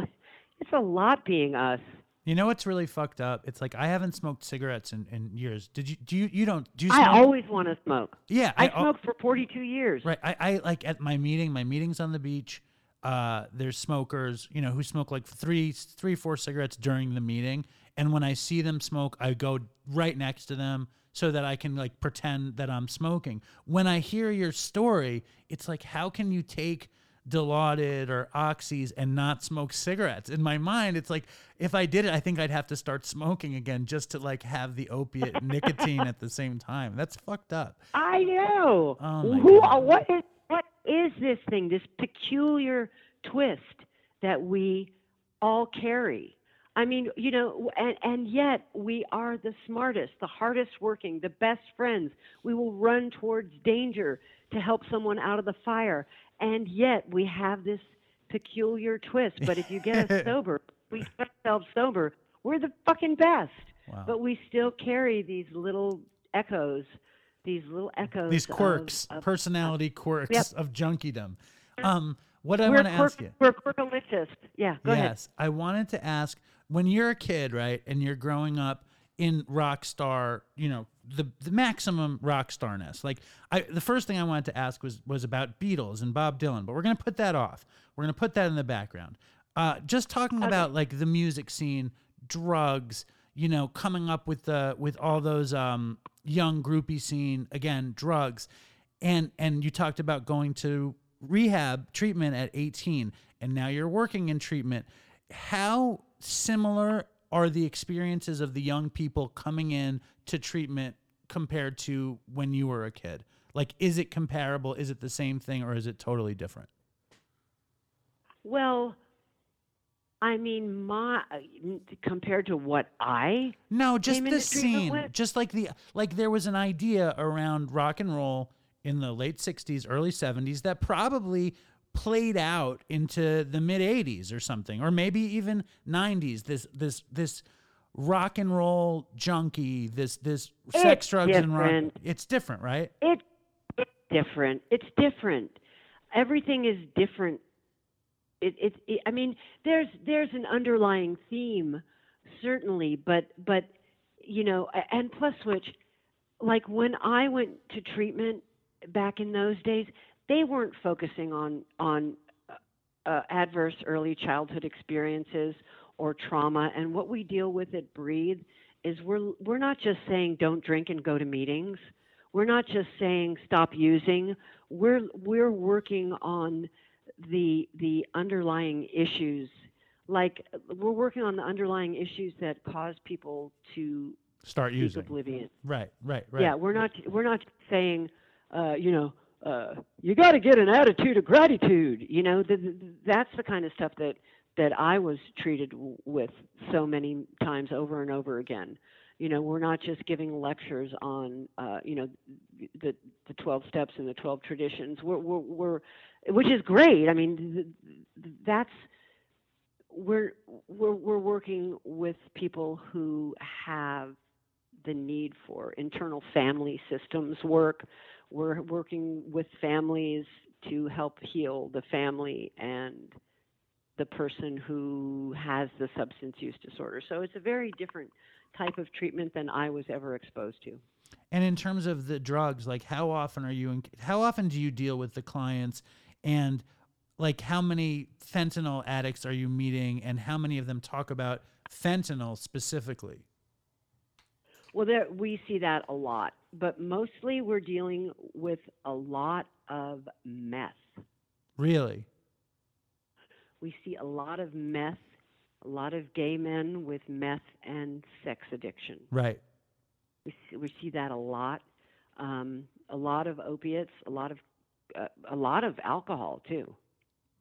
it's 0.59 0.71
a 0.74 0.80
lot 0.80 1.26
being 1.26 1.55
us. 1.55 1.80
You 2.26 2.36
know 2.36 2.45
what's 2.45 2.65
really 2.65 2.86
fucked 2.86 3.19
up? 3.19 3.43
It's 3.45 3.61
like 3.61 3.76
I 3.76 3.88
haven't 3.88 4.15
smoked 4.15 4.43
cigarettes 4.45 4.93
in, 4.93 5.05
in 5.11 5.32
years. 5.34 5.67
Did 5.74 5.89
you? 5.89 5.97
Do 6.05 6.15
you? 6.15 6.30
You 6.32 6.45
don't? 6.45 6.67
Do 6.78 6.86
you? 6.86 6.91
Smoke? 6.93 7.05
I 7.05 7.19
always 7.19 7.43
want 7.49 7.67
to 7.67 7.78
smoke. 7.84 8.17
yeah. 8.28 8.53
I 8.55 8.67
al- 8.67 8.84
smoked 8.84 9.03
for 9.03 9.15
42 9.19 9.59
years. 9.59 10.05
Right. 10.05 10.19
I, 10.24 10.36
I 10.39 10.61
like 10.63 10.86
at 10.88 11.01
my 11.01 11.17
meeting, 11.17 11.51
my 11.51 11.63
meetings 11.65 11.99
on 11.99 12.13
the 12.13 12.19
beach, 12.19 12.63
uh, 13.03 13.45
there's 13.51 13.78
smokers, 13.78 14.47
you 14.51 14.61
know, 14.61 14.71
who 14.71 14.84
smoke 14.84 15.11
like 15.11 15.26
three, 15.28 15.74
three, 15.74 16.15
four 16.15 16.38
cigarettes 16.38 16.78
during 16.78 17.13
the 17.13 17.21
meeting. 17.21 17.65
And 17.97 18.13
when 18.13 18.24
I 18.24 18.34
see 18.34 18.61
them 18.61 18.80
smoke, 18.80 19.17
I 19.19 19.34
go 19.34 19.59
right 19.91 20.17
next 20.17 20.45
to 20.45 20.55
them 20.55 20.88
so 21.11 21.30
that 21.32 21.45
I 21.45 21.55
can 21.57 21.76
like 21.76 21.99
pretend 21.99 22.55
that 22.57 22.69
I'm 22.69 22.88
smoking. 22.88 23.41
When 23.65 23.86
I 23.86 23.99
hear 23.99 24.32
your 24.32 24.51
story, 24.51 25.24
it's 25.49 25.67
like, 25.67 25.84
how 25.84 26.09
can 26.09 26.32
you 26.32 26.41
take 26.41 26.89
Dilaudid 27.28 28.09
or 28.09 28.30
Oxys 28.36 28.91
and 28.97 29.15
not 29.15 29.43
smoke 29.43 29.74
cigarettes? 29.74 30.30
In 30.30 30.41
my 30.41 30.57
mind, 30.57 30.97
it's 30.97 31.09
like, 31.09 31.24
if 31.59 31.74
I 31.74 31.86
did 31.86 32.05
it, 32.05 32.13
I 32.13 32.19
think 32.19 32.39
I'd 32.39 32.51
have 32.51 32.67
to 32.67 32.76
start 32.76 33.05
smoking 33.05 33.55
again 33.55 33.86
just 33.86 34.11
to 34.11 34.19
like 34.19 34.43
have 34.43 34.76
the 34.76 34.89
opiate 34.89 35.41
nicotine 35.41 36.01
at 36.01 36.19
the 36.19 36.30
same 36.30 36.59
time. 36.59 36.95
That's 36.95 37.15
fucked 37.15 37.53
up. 37.53 37.80
I 37.93 38.24
know. 38.24 38.97
Oh, 38.99 39.39
Who? 39.39 39.61
God. 39.61 39.78
Uh, 39.78 39.82
what 39.82 40.01
is 40.09 40.24
what 40.47 40.65
is 40.86 41.11
this 41.19 41.39
thing? 41.49 41.69
This 41.69 41.82
peculiar 41.97 42.89
twist 43.32 43.61
that 44.21 44.41
we 44.41 44.91
all 45.41 45.65
carry. 45.65 46.36
I 46.76 46.86
mean, 46.86 47.09
you 47.15 47.30
know, 47.30 47.69
and 47.78 47.95
and 48.01 48.28
yet 48.28 48.65
we 48.74 49.05
are 49.11 49.38
the 49.38 49.53
smartest, 49.67 50.13
the 50.19 50.28
hardest 50.28 50.71
working, 50.82 51.19
the 51.21 51.30
best 51.30 51.61
friends. 51.78 52.11
We 52.41 52.53
will 52.53 52.74
run 52.74 53.11
towards 53.19 53.53
danger 53.63 54.19
to 54.53 54.59
help 54.59 54.82
someone 54.89 55.19
out 55.19 55.39
of 55.39 55.45
the 55.45 55.53
fire, 55.65 56.07
and 56.44 56.68
yet 56.68 57.06
we 57.10 57.26
have 57.26 57.64
this 57.64 57.80
peculiar 58.30 58.98
twist. 58.98 59.38
But 59.46 59.58
if 59.58 59.70
you 59.72 59.80
get 59.80 60.12
us 60.12 60.24
sober, 60.26 60.62
we 60.91 61.00
get 61.18 61.30
ourselves 61.46 61.66
sober, 61.74 62.14
we're 62.44 62.60
the 62.60 62.72
fucking 62.86 63.16
best. 63.16 63.52
Wow. 63.91 64.04
But 64.08 64.22
we 64.22 64.39
still 64.48 64.72
carry 64.72 65.22
these 65.24 65.46
little 65.52 66.00
echoes, 66.34 66.86
these 67.44 67.64
little 67.70 67.91
echoes. 67.98 68.32
these 68.32 68.46
quirks, 68.46 69.08
of- 69.10 69.24
personality 69.24 69.89
quirks 69.89 70.32
Yep. 70.32 70.46
of 70.56 70.72
junkiedom. 70.74 71.36
Um, 71.84 72.18
what 72.44 72.60
I 72.62 72.70
want 72.70 72.86
to 72.86 72.91
ask 72.91 73.20
you, 73.22 73.32
We're 73.39 73.52
quirkalicious. 73.54 74.28
Yeah, 74.58 74.76
go 74.86 74.91
ahead. 74.91 75.06
yes, 75.12 75.30
I 75.38 75.50
wanted 75.50 75.89
to 75.89 76.06
ask 76.06 76.38
when 76.68 76.88
you're 76.88 77.10
a 77.12 77.16
kid, 77.16 77.54
right, 77.54 77.82
and 77.88 78.02
you're 78.04 78.16
growing 78.16 78.60
up 78.60 78.86
in 79.18 79.44
rock 79.48 79.86
star, 79.86 80.44
you 80.56 80.68
know, 80.70 80.86
the 81.08 81.28
the 81.41 81.51
maximum 81.51 82.20
rock 82.22 82.51
starness. 82.51 83.04
Like, 83.04 83.20
I 83.51 83.62
the 83.62 83.82
first 83.82 84.08
thing 84.08 84.18
I 84.18 84.24
wanted 84.24 84.45
to 84.45 84.58
ask 84.58 84.84
was 84.84 85.01
was 85.06 85.24
about 85.24 85.60
Beatles 85.60 86.01
and 86.01 86.14
Bob 86.14 86.39
Dylan, 86.39 86.66
but 86.66 86.74
we're 86.74 86.82
gonna 86.82 86.95
put 86.95 87.18
that 87.18 87.36
off. 87.36 87.66
We're 87.95 88.04
gonna 88.04 88.14
put 88.14 88.34
that 88.36 88.47
in 88.47 88.56
the 88.56 88.64
background. 88.64 89.18
Uh, 89.56 89.80
just 89.86 90.10
talking 90.10 90.41
about 90.43 90.74
like 90.74 90.97
the 90.97 91.06
music 91.06 91.49
scene, 91.49 91.91
drugs, 92.28 93.06
you 93.36 93.47
know, 93.47 93.68
coming 93.68 94.10
up 94.10 94.28
with 94.28 94.43
the 94.43 94.76
with 94.78 94.97
all 94.99 95.22
those 95.22 95.54
um, 95.54 95.97
young 96.24 96.64
groupie 96.64 97.01
scene 97.01 97.47
again, 97.51 97.93
drugs, 97.95 98.47
and 99.01 99.32
and 99.38 99.64
you 99.64 99.70
talked 99.70 99.99
about 99.99 100.26
going 100.26 100.54
to 100.56 100.95
rehab 101.22 101.91
treatment 101.93 102.36
at 102.36 102.49
18, 102.54 103.14
and 103.41 103.54
now 103.54 103.68
you're 103.68 103.88
working 103.88 104.30
in 104.30 104.39
treatment. 104.39 104.86
How 105.32 106.01
similar 106.20 107.06
are 107.34 107.50
the 107.50 107.66
experiences 107.66 108.40
of 108.40 108.54
the 108.54 108.62
young 108.62 108.90
people 108.90 109.28
coming 109.28 109.72
in 109.72 110.00
to 110.28 110.38
treatment 110.38 110.96
compared 111.28 111.78
to 111.80 112.20
when 112.32 112.54
you 112.54 112.68
were 112.68 112.86
a 112.86 112.92
kid? 112.92 113.24
Like, 113.56 113.74
is 113.80 113.98
it 113.98 114.12
comparable? 114.12 114.76
Is 114.76 114.90
it 114.92 115.02
the 115.02 115.10
same 115.10 115.40
thing, 115.40 115.64
or 115.64 115.76
is 115.76 115.88
it 115.88 115.98
totally 116.00 116.36
different? 116.36 116.70
Well, 118.44 118.96
I 120.22 120.38
mean, 120.38 120.84
my 120.84 121.24
compared 122.02 122.46
to 122.48 122.56
what 122.58 122.88
I 123.00 123.54
No, 123.70 123.98
just 123.98 124.24
the 124.24 124.40
scene. 124.40 124.92
with? 124.92 125.12
Just 125.12 125.36
like 125.36 125.52
the 125.52 125.70
like 125.94 126.16
there 126.16 126.30
was 126.30 126.46
an 126.46 126.56
idea 126.56 127.14
around 127.18 127.72
rock 127.72 128.00
and 128.00 128.16
roll 128.16 128.52
in 128.84 129.00
the 129.00 129.12
late 129.12 129.38
60s, 129.38 129.86
early 129.90 130.12
70s 130.12 130.62
that 130.64 130.82
probably 130.82 131.56
played 131.94 132.38
out 132.38 132.84
into 132.89 133.44
the 133.44 133.62
mid 133.62 133.82
80s 133.82 134.34
or 134.34 134.39
something 134.39 134.82
or 134.82 134.91
maybe 134.91 135.20
even 135.20 135.64
90s 135.88 136.44
this 136.44 136.68
this 136.74 137.04
this 137.12 137.44
rock 137.96 138.38
and 138.38 138.56
roll 138.56 139.08
junkie, 139.16 139.88
this 139.88 140.18
this 140.18 140.52
sex 140.72 141.06
It's 141.06 141.08
drugs 141.08 141.36
and 141.36 141.58
rock 141.58 141.91
it's 142.04 142.26
different, 142.26 142.62
right? 142.62 142.91
it 143.02 143.22
it's 143.78 143.91
different. 144.12 144.62
It's 144.72 144.86
different. 144.98 145.52
Everything 146.14 146.66
is 146.66 146.78
different. 146.96 147.39
It, 148.41 148.56
it, 148.60 148.76
it 148.88 149.02
I 149.06 149.12
mean, 149.12 149.36
there's 149.66 149.88
there's 150.06 150.30
an 150.34 150.46
underlying 150.46 151.18
theme, 151.30 151.82
certainly, 152.41 152.96
but 152.96 153.26
but 153.46 153.66
you 154.24 154.44
know, 154.44 154.70
and 154.91 155.12
plus 155.12 155.34
which, 155.46 155.66
like 156.41 156.68
when 156.68 156.96
I 157.04 157.28
went 157.30 157.52
to 157.72 157.82
treatment 157.96 158.44
back 158.89 159.20
in 159.20 159.32
those 159.32 159.62
days, 159.64 159.86
they 160.30 160.43
weren't 160.43 160.74
focusing 160.82 161.34
on 161.34 161.63
on 161.80 162.15
uh, 163.05 163.21
adverse 163.30 163.76
early 163.86 164.15
childhood 164.15 164.63
experiences 164.63 165.55
or 165.97 166.15
trauma. 166.30 166.71
And 166.76 166.93
what 166.93 167.07
we 167.07 167.24
deal 167.24 167.51
with 167.51 167.74
at 167.74 167.93
Breathe 167.93 168.39
is 168.84 168.99
we're 169.01 169.32
we're 169.39 169.57
not 169.57 169.78
just 169.80 169.99
saying 170.07 170.38
don't 170.39 170.63
drink 170.63 170.89
and 170.89 171.03
go 171.03 171.17
to 171.17 171.26
meetings. 171.26 171.78
We're 172.32 172.45
not 172.45 172.65
just 172.65 172.88
saying 172.99 173.38
stop 173.45 173.71
using. 173.74 174.36
We're 174.69 175.01
we're 175.13 175.51
working 175.51 176.13
on 176.21 176.69
the 177.30 177.69
the 177.76 178.05
underlying 178.15 178.88
issues. 178.93 179.49
Like 180.07 180.45
we're 180.67 180.91
working 180.91 181.21
on 181.24 181.36
the 181.36 181.43
underlying 181.43 181.95
issues 181.95 182.34
that 182.41 182.61
cause 182.63 182.95
people 183.05 183.51
to 183.76 184.13
Start 184.45 184.74
using. 184.74 184.99
oblivion. 185.01 185.49
Right, 185.63 185.89
right, 186.03 186.26
right. 186.30 186.41
Yeah, 186.41 186.55
we're 186.55 186.74
not 186.74 186.91
we're 187.07 187.24
not 187.24 187.39
saying, 187.69 188.09
uh, 188.53 188.74
you 188.74 188.91
know, 188.91 189.13
uh, 189.46 189.76
you 190.02 190.16
got 190.16 190.32
to 190.32 190.39
get 190.39 190.58
an 190.58 190.70
attitude 190.70 191.18
of 191.18 191.26
gratitude. 191.26 192.06
You 192.10 192.24
know, 192.24 192.44
th- 192.44 192.62
th- 192.62 192.76
that's 193.06 193.30
the 193.38 193.44
kind 193.44 193.66
of 193.66 193.72
stuff 193.74 193.91
that 193.98 194.16
that 194.58 194.80
I 194.80 195.00
was 195.00 195.18
treated 195.39 195.72
w- 195.72 195.98
with 196.06 196.30
so 196.72 196.86
many 196.86 197.26
times 197.44 197.70
over 197.72 198.02
and 198.02 198.12
over 198.12 198.39
again. 198.39 198.78
You 199.20 199.30
know, 199.30 199.41
we're 199.41 199.60
not 199.60 199.82
just 199.82 200.06
giving 200.06 200.41
lectures 200.41 200.91
on, 201.02 201.48
uh, 201.58 201.80
you 201.84 201.96
know, 201.96 202.08
the 202.82 202.96
the 203.28 203.34
twelve 203.41 203.64
steps 203.68 203.94
and 203.98 204.08
the 204.08 204.14
twelve 204.16 204.41
traditions. 204.44 205.00
We're 205.04 205.18
we're, 205.18 205.39
we're 205.39 205.80
which 206.30 206.48
is 206.48 206.62
great. 206.62 207.10
I 207.10 207.14
mean, 207.14 207.74
th- 208.22 208.36
that's 208.46 208.70
we're 209.91 210.34
we're 210.68 210.94
we're 210.94 211.18
working 211.20 211.78
with 211.84 212.16
people 212.36 212.80
who 212.91 213.36
have 213.66 214.16
the 214.86 214.94
need 214.94 215.34
for 215.48 215.74
internal 215.74 216.22
family 216.34 216.80
systems 216.89 217.38
work. 217.44 217.86
We're 218.34 218.62
working 218.64 219.24
with 219.32 219.46
families 219.62 220.26
to 220.70 220.88
help 220.88 221.20
heal 221.22 221.70
the 221.72 221.84
family 221.92 222.52
and 222.58 223.10
the 224.00 224.06
person 224.06 224.58
who 224.58 225.36
has 225.38 225.70
the 225.80 225.88
substance 225.96 226.36
use 226.40 226.56
disorder. 226.68 227.00
So 227.08 227.22
it's 227.22 227.36
a 227.36 227.40
very 227.40 227.72
different 227.78 228.10
type 228.58 228.80
of 228.80 228.92
treatment 228.92 229.36
than 229.36 229.50
I 229.50 229.70
was 229.70 229.86
ever 229.88 230.16
exposed 230.16 230.58
to. 230.64 230.80
And 231.32 231.44
in 231.44 231.56
terms 231.56 231.86
of 231.86 232.08
the 232.08 232.20
drugs, 232.20 232.66
like 232.66 232.84
how 232.84 233.12
often 233.12 233.46
are 233.46 233.52
you 233.52 233.70
in, 233.70 233.84
how 234.00 234.22
often 234.22 234.48
do 234.48 234.60
you 234.60 234.72
deal 234.72 234.98
with 234.98 235.14
the 235.14 235.22
clients 235.22 235.84
and 236.24 236.64
like 237.20 237.42
how 237.42 237.62
many 237.62 238.08
fentanyl 238.26 238.84
addicts 238.88 239.28
are 239.28 239.34
you 239.34 239.48
meeting 239.48 240.04
and 240.04 240.20
how 240.20 240.40
many 240.40 240.58
of 240.58 240.66
them 240.66 240.80
talk 240.80 241.12
about 241.12 241.44
fentanyl 241.70 242.36
specifically? 242.36 243.26
Well, 244.74 244.88
there, 244.88 245.05
we 245.11 245.39
see 245.47 245.59
that 245.59 245.86
a 245.88 245.93
lot, 245.93 246.34
but 246.51 246.80
mostly 246.80 247.41
we're 247.41 247.59
dealing 247.59 248.11
with 248.34 248.59
a 248.86 248.91
lot 248.91 249.45
of 249.69 250.07
meth. 250.26 250.71
Really? 251.57 252.03
We 253.61 253.74
see 253.86 253.95
a 253.95 254.03
lot 254.03 254.39
of 254.39 254.53
meth, 254.53 254.97
a 255.63 255.67
lot 255.67 255.93
of 255.93 256.11
gay 256.13 256.38
men 256.38 256.86
with 256.86 257.01
meth 257.07 257.41
and 257.63 258.03
sex 258.26 258.41
addiction. 258.51 258.99
Right. 259.11 259.39
We 260.26 260.34
see, 260.49 260.57
we 260.57 260.74
see 260.82 260.89
that 260.89 261.11
a 261.11 261.15
lot. 261.15 261.61
Um, 262.17 262.65
a 262.89 262.97
lot 262.97 263.28
of 263.28 263.39
opiates, 263.39 263.91
a 264.05 264.09
lot 264.09 264.32
of 264.32 264.38
uh, 264.99 265.07
a 265.32 265.36
lot 265.36 265.63
of 265.63 265.76
alcohol 265.84 266.41
too. 266.47 266.76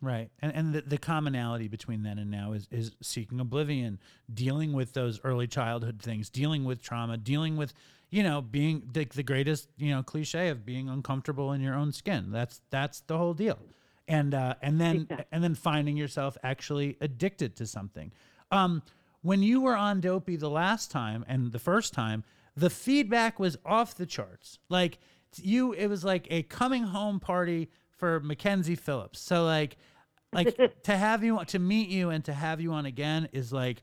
Right. 0.03 0.31
And 0.41 0.53
and 0.55 0.75
the, 0.75 0.81
the 0.83 0.99
commonality 0.99 1.69
between 1.69 2.03
then 2.03 2.19
and 2.19 2.29
now 2.31 2.53
is 2.53 2.67
is 2.73 2.91
seeking 3.01 3.39
oblivion, 3.39 4.01
dealing 4.35 4.73
with 4.73 4.93
those 4.95 5.21
early 5.23 5.47
childhood 5.47 6.03
things, 6.03 6.29
dealing 6.29 6.65
with 6.65 6.83
trauma, 6.83 7.17
dealing 7.17 7.57
with, 7.57 7.73
you 8.11 8.25
know, 8.25 8.43
being 8.43 8.83
the, 8.93 9.05
the 9.05 9.23
greatest, 9.23 9.69
you 9.77 9.91
know, 9.95 10.03
cliche 10.03 10.49
of 10.49 10.67
being 10.67 10.89
uncomfortable 10.89 11.53
in 11.53 11.61
your 11.61 11.75
own 11.77 11.93
skin. 11.93 12.33
That's 12.33 12.61
that's 12.71 13.01
the 13.03 13.17
whole 13.17 13.33
deal. 13.33 13.61
And 14.09 14.35
uh 14.35 14.57
and 14.61 14.81
then 14.81 14.97
Exactly. 15.03 15.25
and 15.31 15.45
then 15.45 15.55
finding 15.55 15.97
yourself 15.97 16.37
actually 16.43 16.97
addicted 17.01 17.55
to 17.57 17.67
something. 17.67 18.11
Um 18.51 18.83
when 19.23 19.41
you 19.45 19.61
were 19.61 19.77
on 19.77 20.01
Dopey 20.01 20.35
the 20.35 20.51
last 20.51 20.91
time 20.91 21.25
and 21.29 21.53
the 21.53 21.61
first 21.61 21.93
time, 21.95 22.25
the 22.57 22.71
feedback 22.71 23.39
was 23.39 23.57
off 23.65 23.95
the 23.95 24.07
charts. 24.07 24.59
Like 24.69 24.99
you 25.41 25.73
it 25.75 25.87
was 25.87 26.05
like 26.05 26.27
a 26.29 26.43
coming 26.43 26.83
home 26.83 27.21
party 27.21 27.71
for 27.97 28.19
Mackenzie 28.19 28.75
Phillips. 28.75 29.21
So 29.21 29.45
like 29.45 29.77
like 30.33 30.57
to 30.85 30.97
have 30.97 31.23
you 31.23 31.41
to 31.47 31.59
meet 31.59 31.89
you 31.89 32.11
and 32.11 32.25
to 32.25 32.33
have 32.33 32.61
you 32.61 32.73
on 32.73 32.87
again 32.87 33.29
is 33.33 33.53
like 33.53 33.83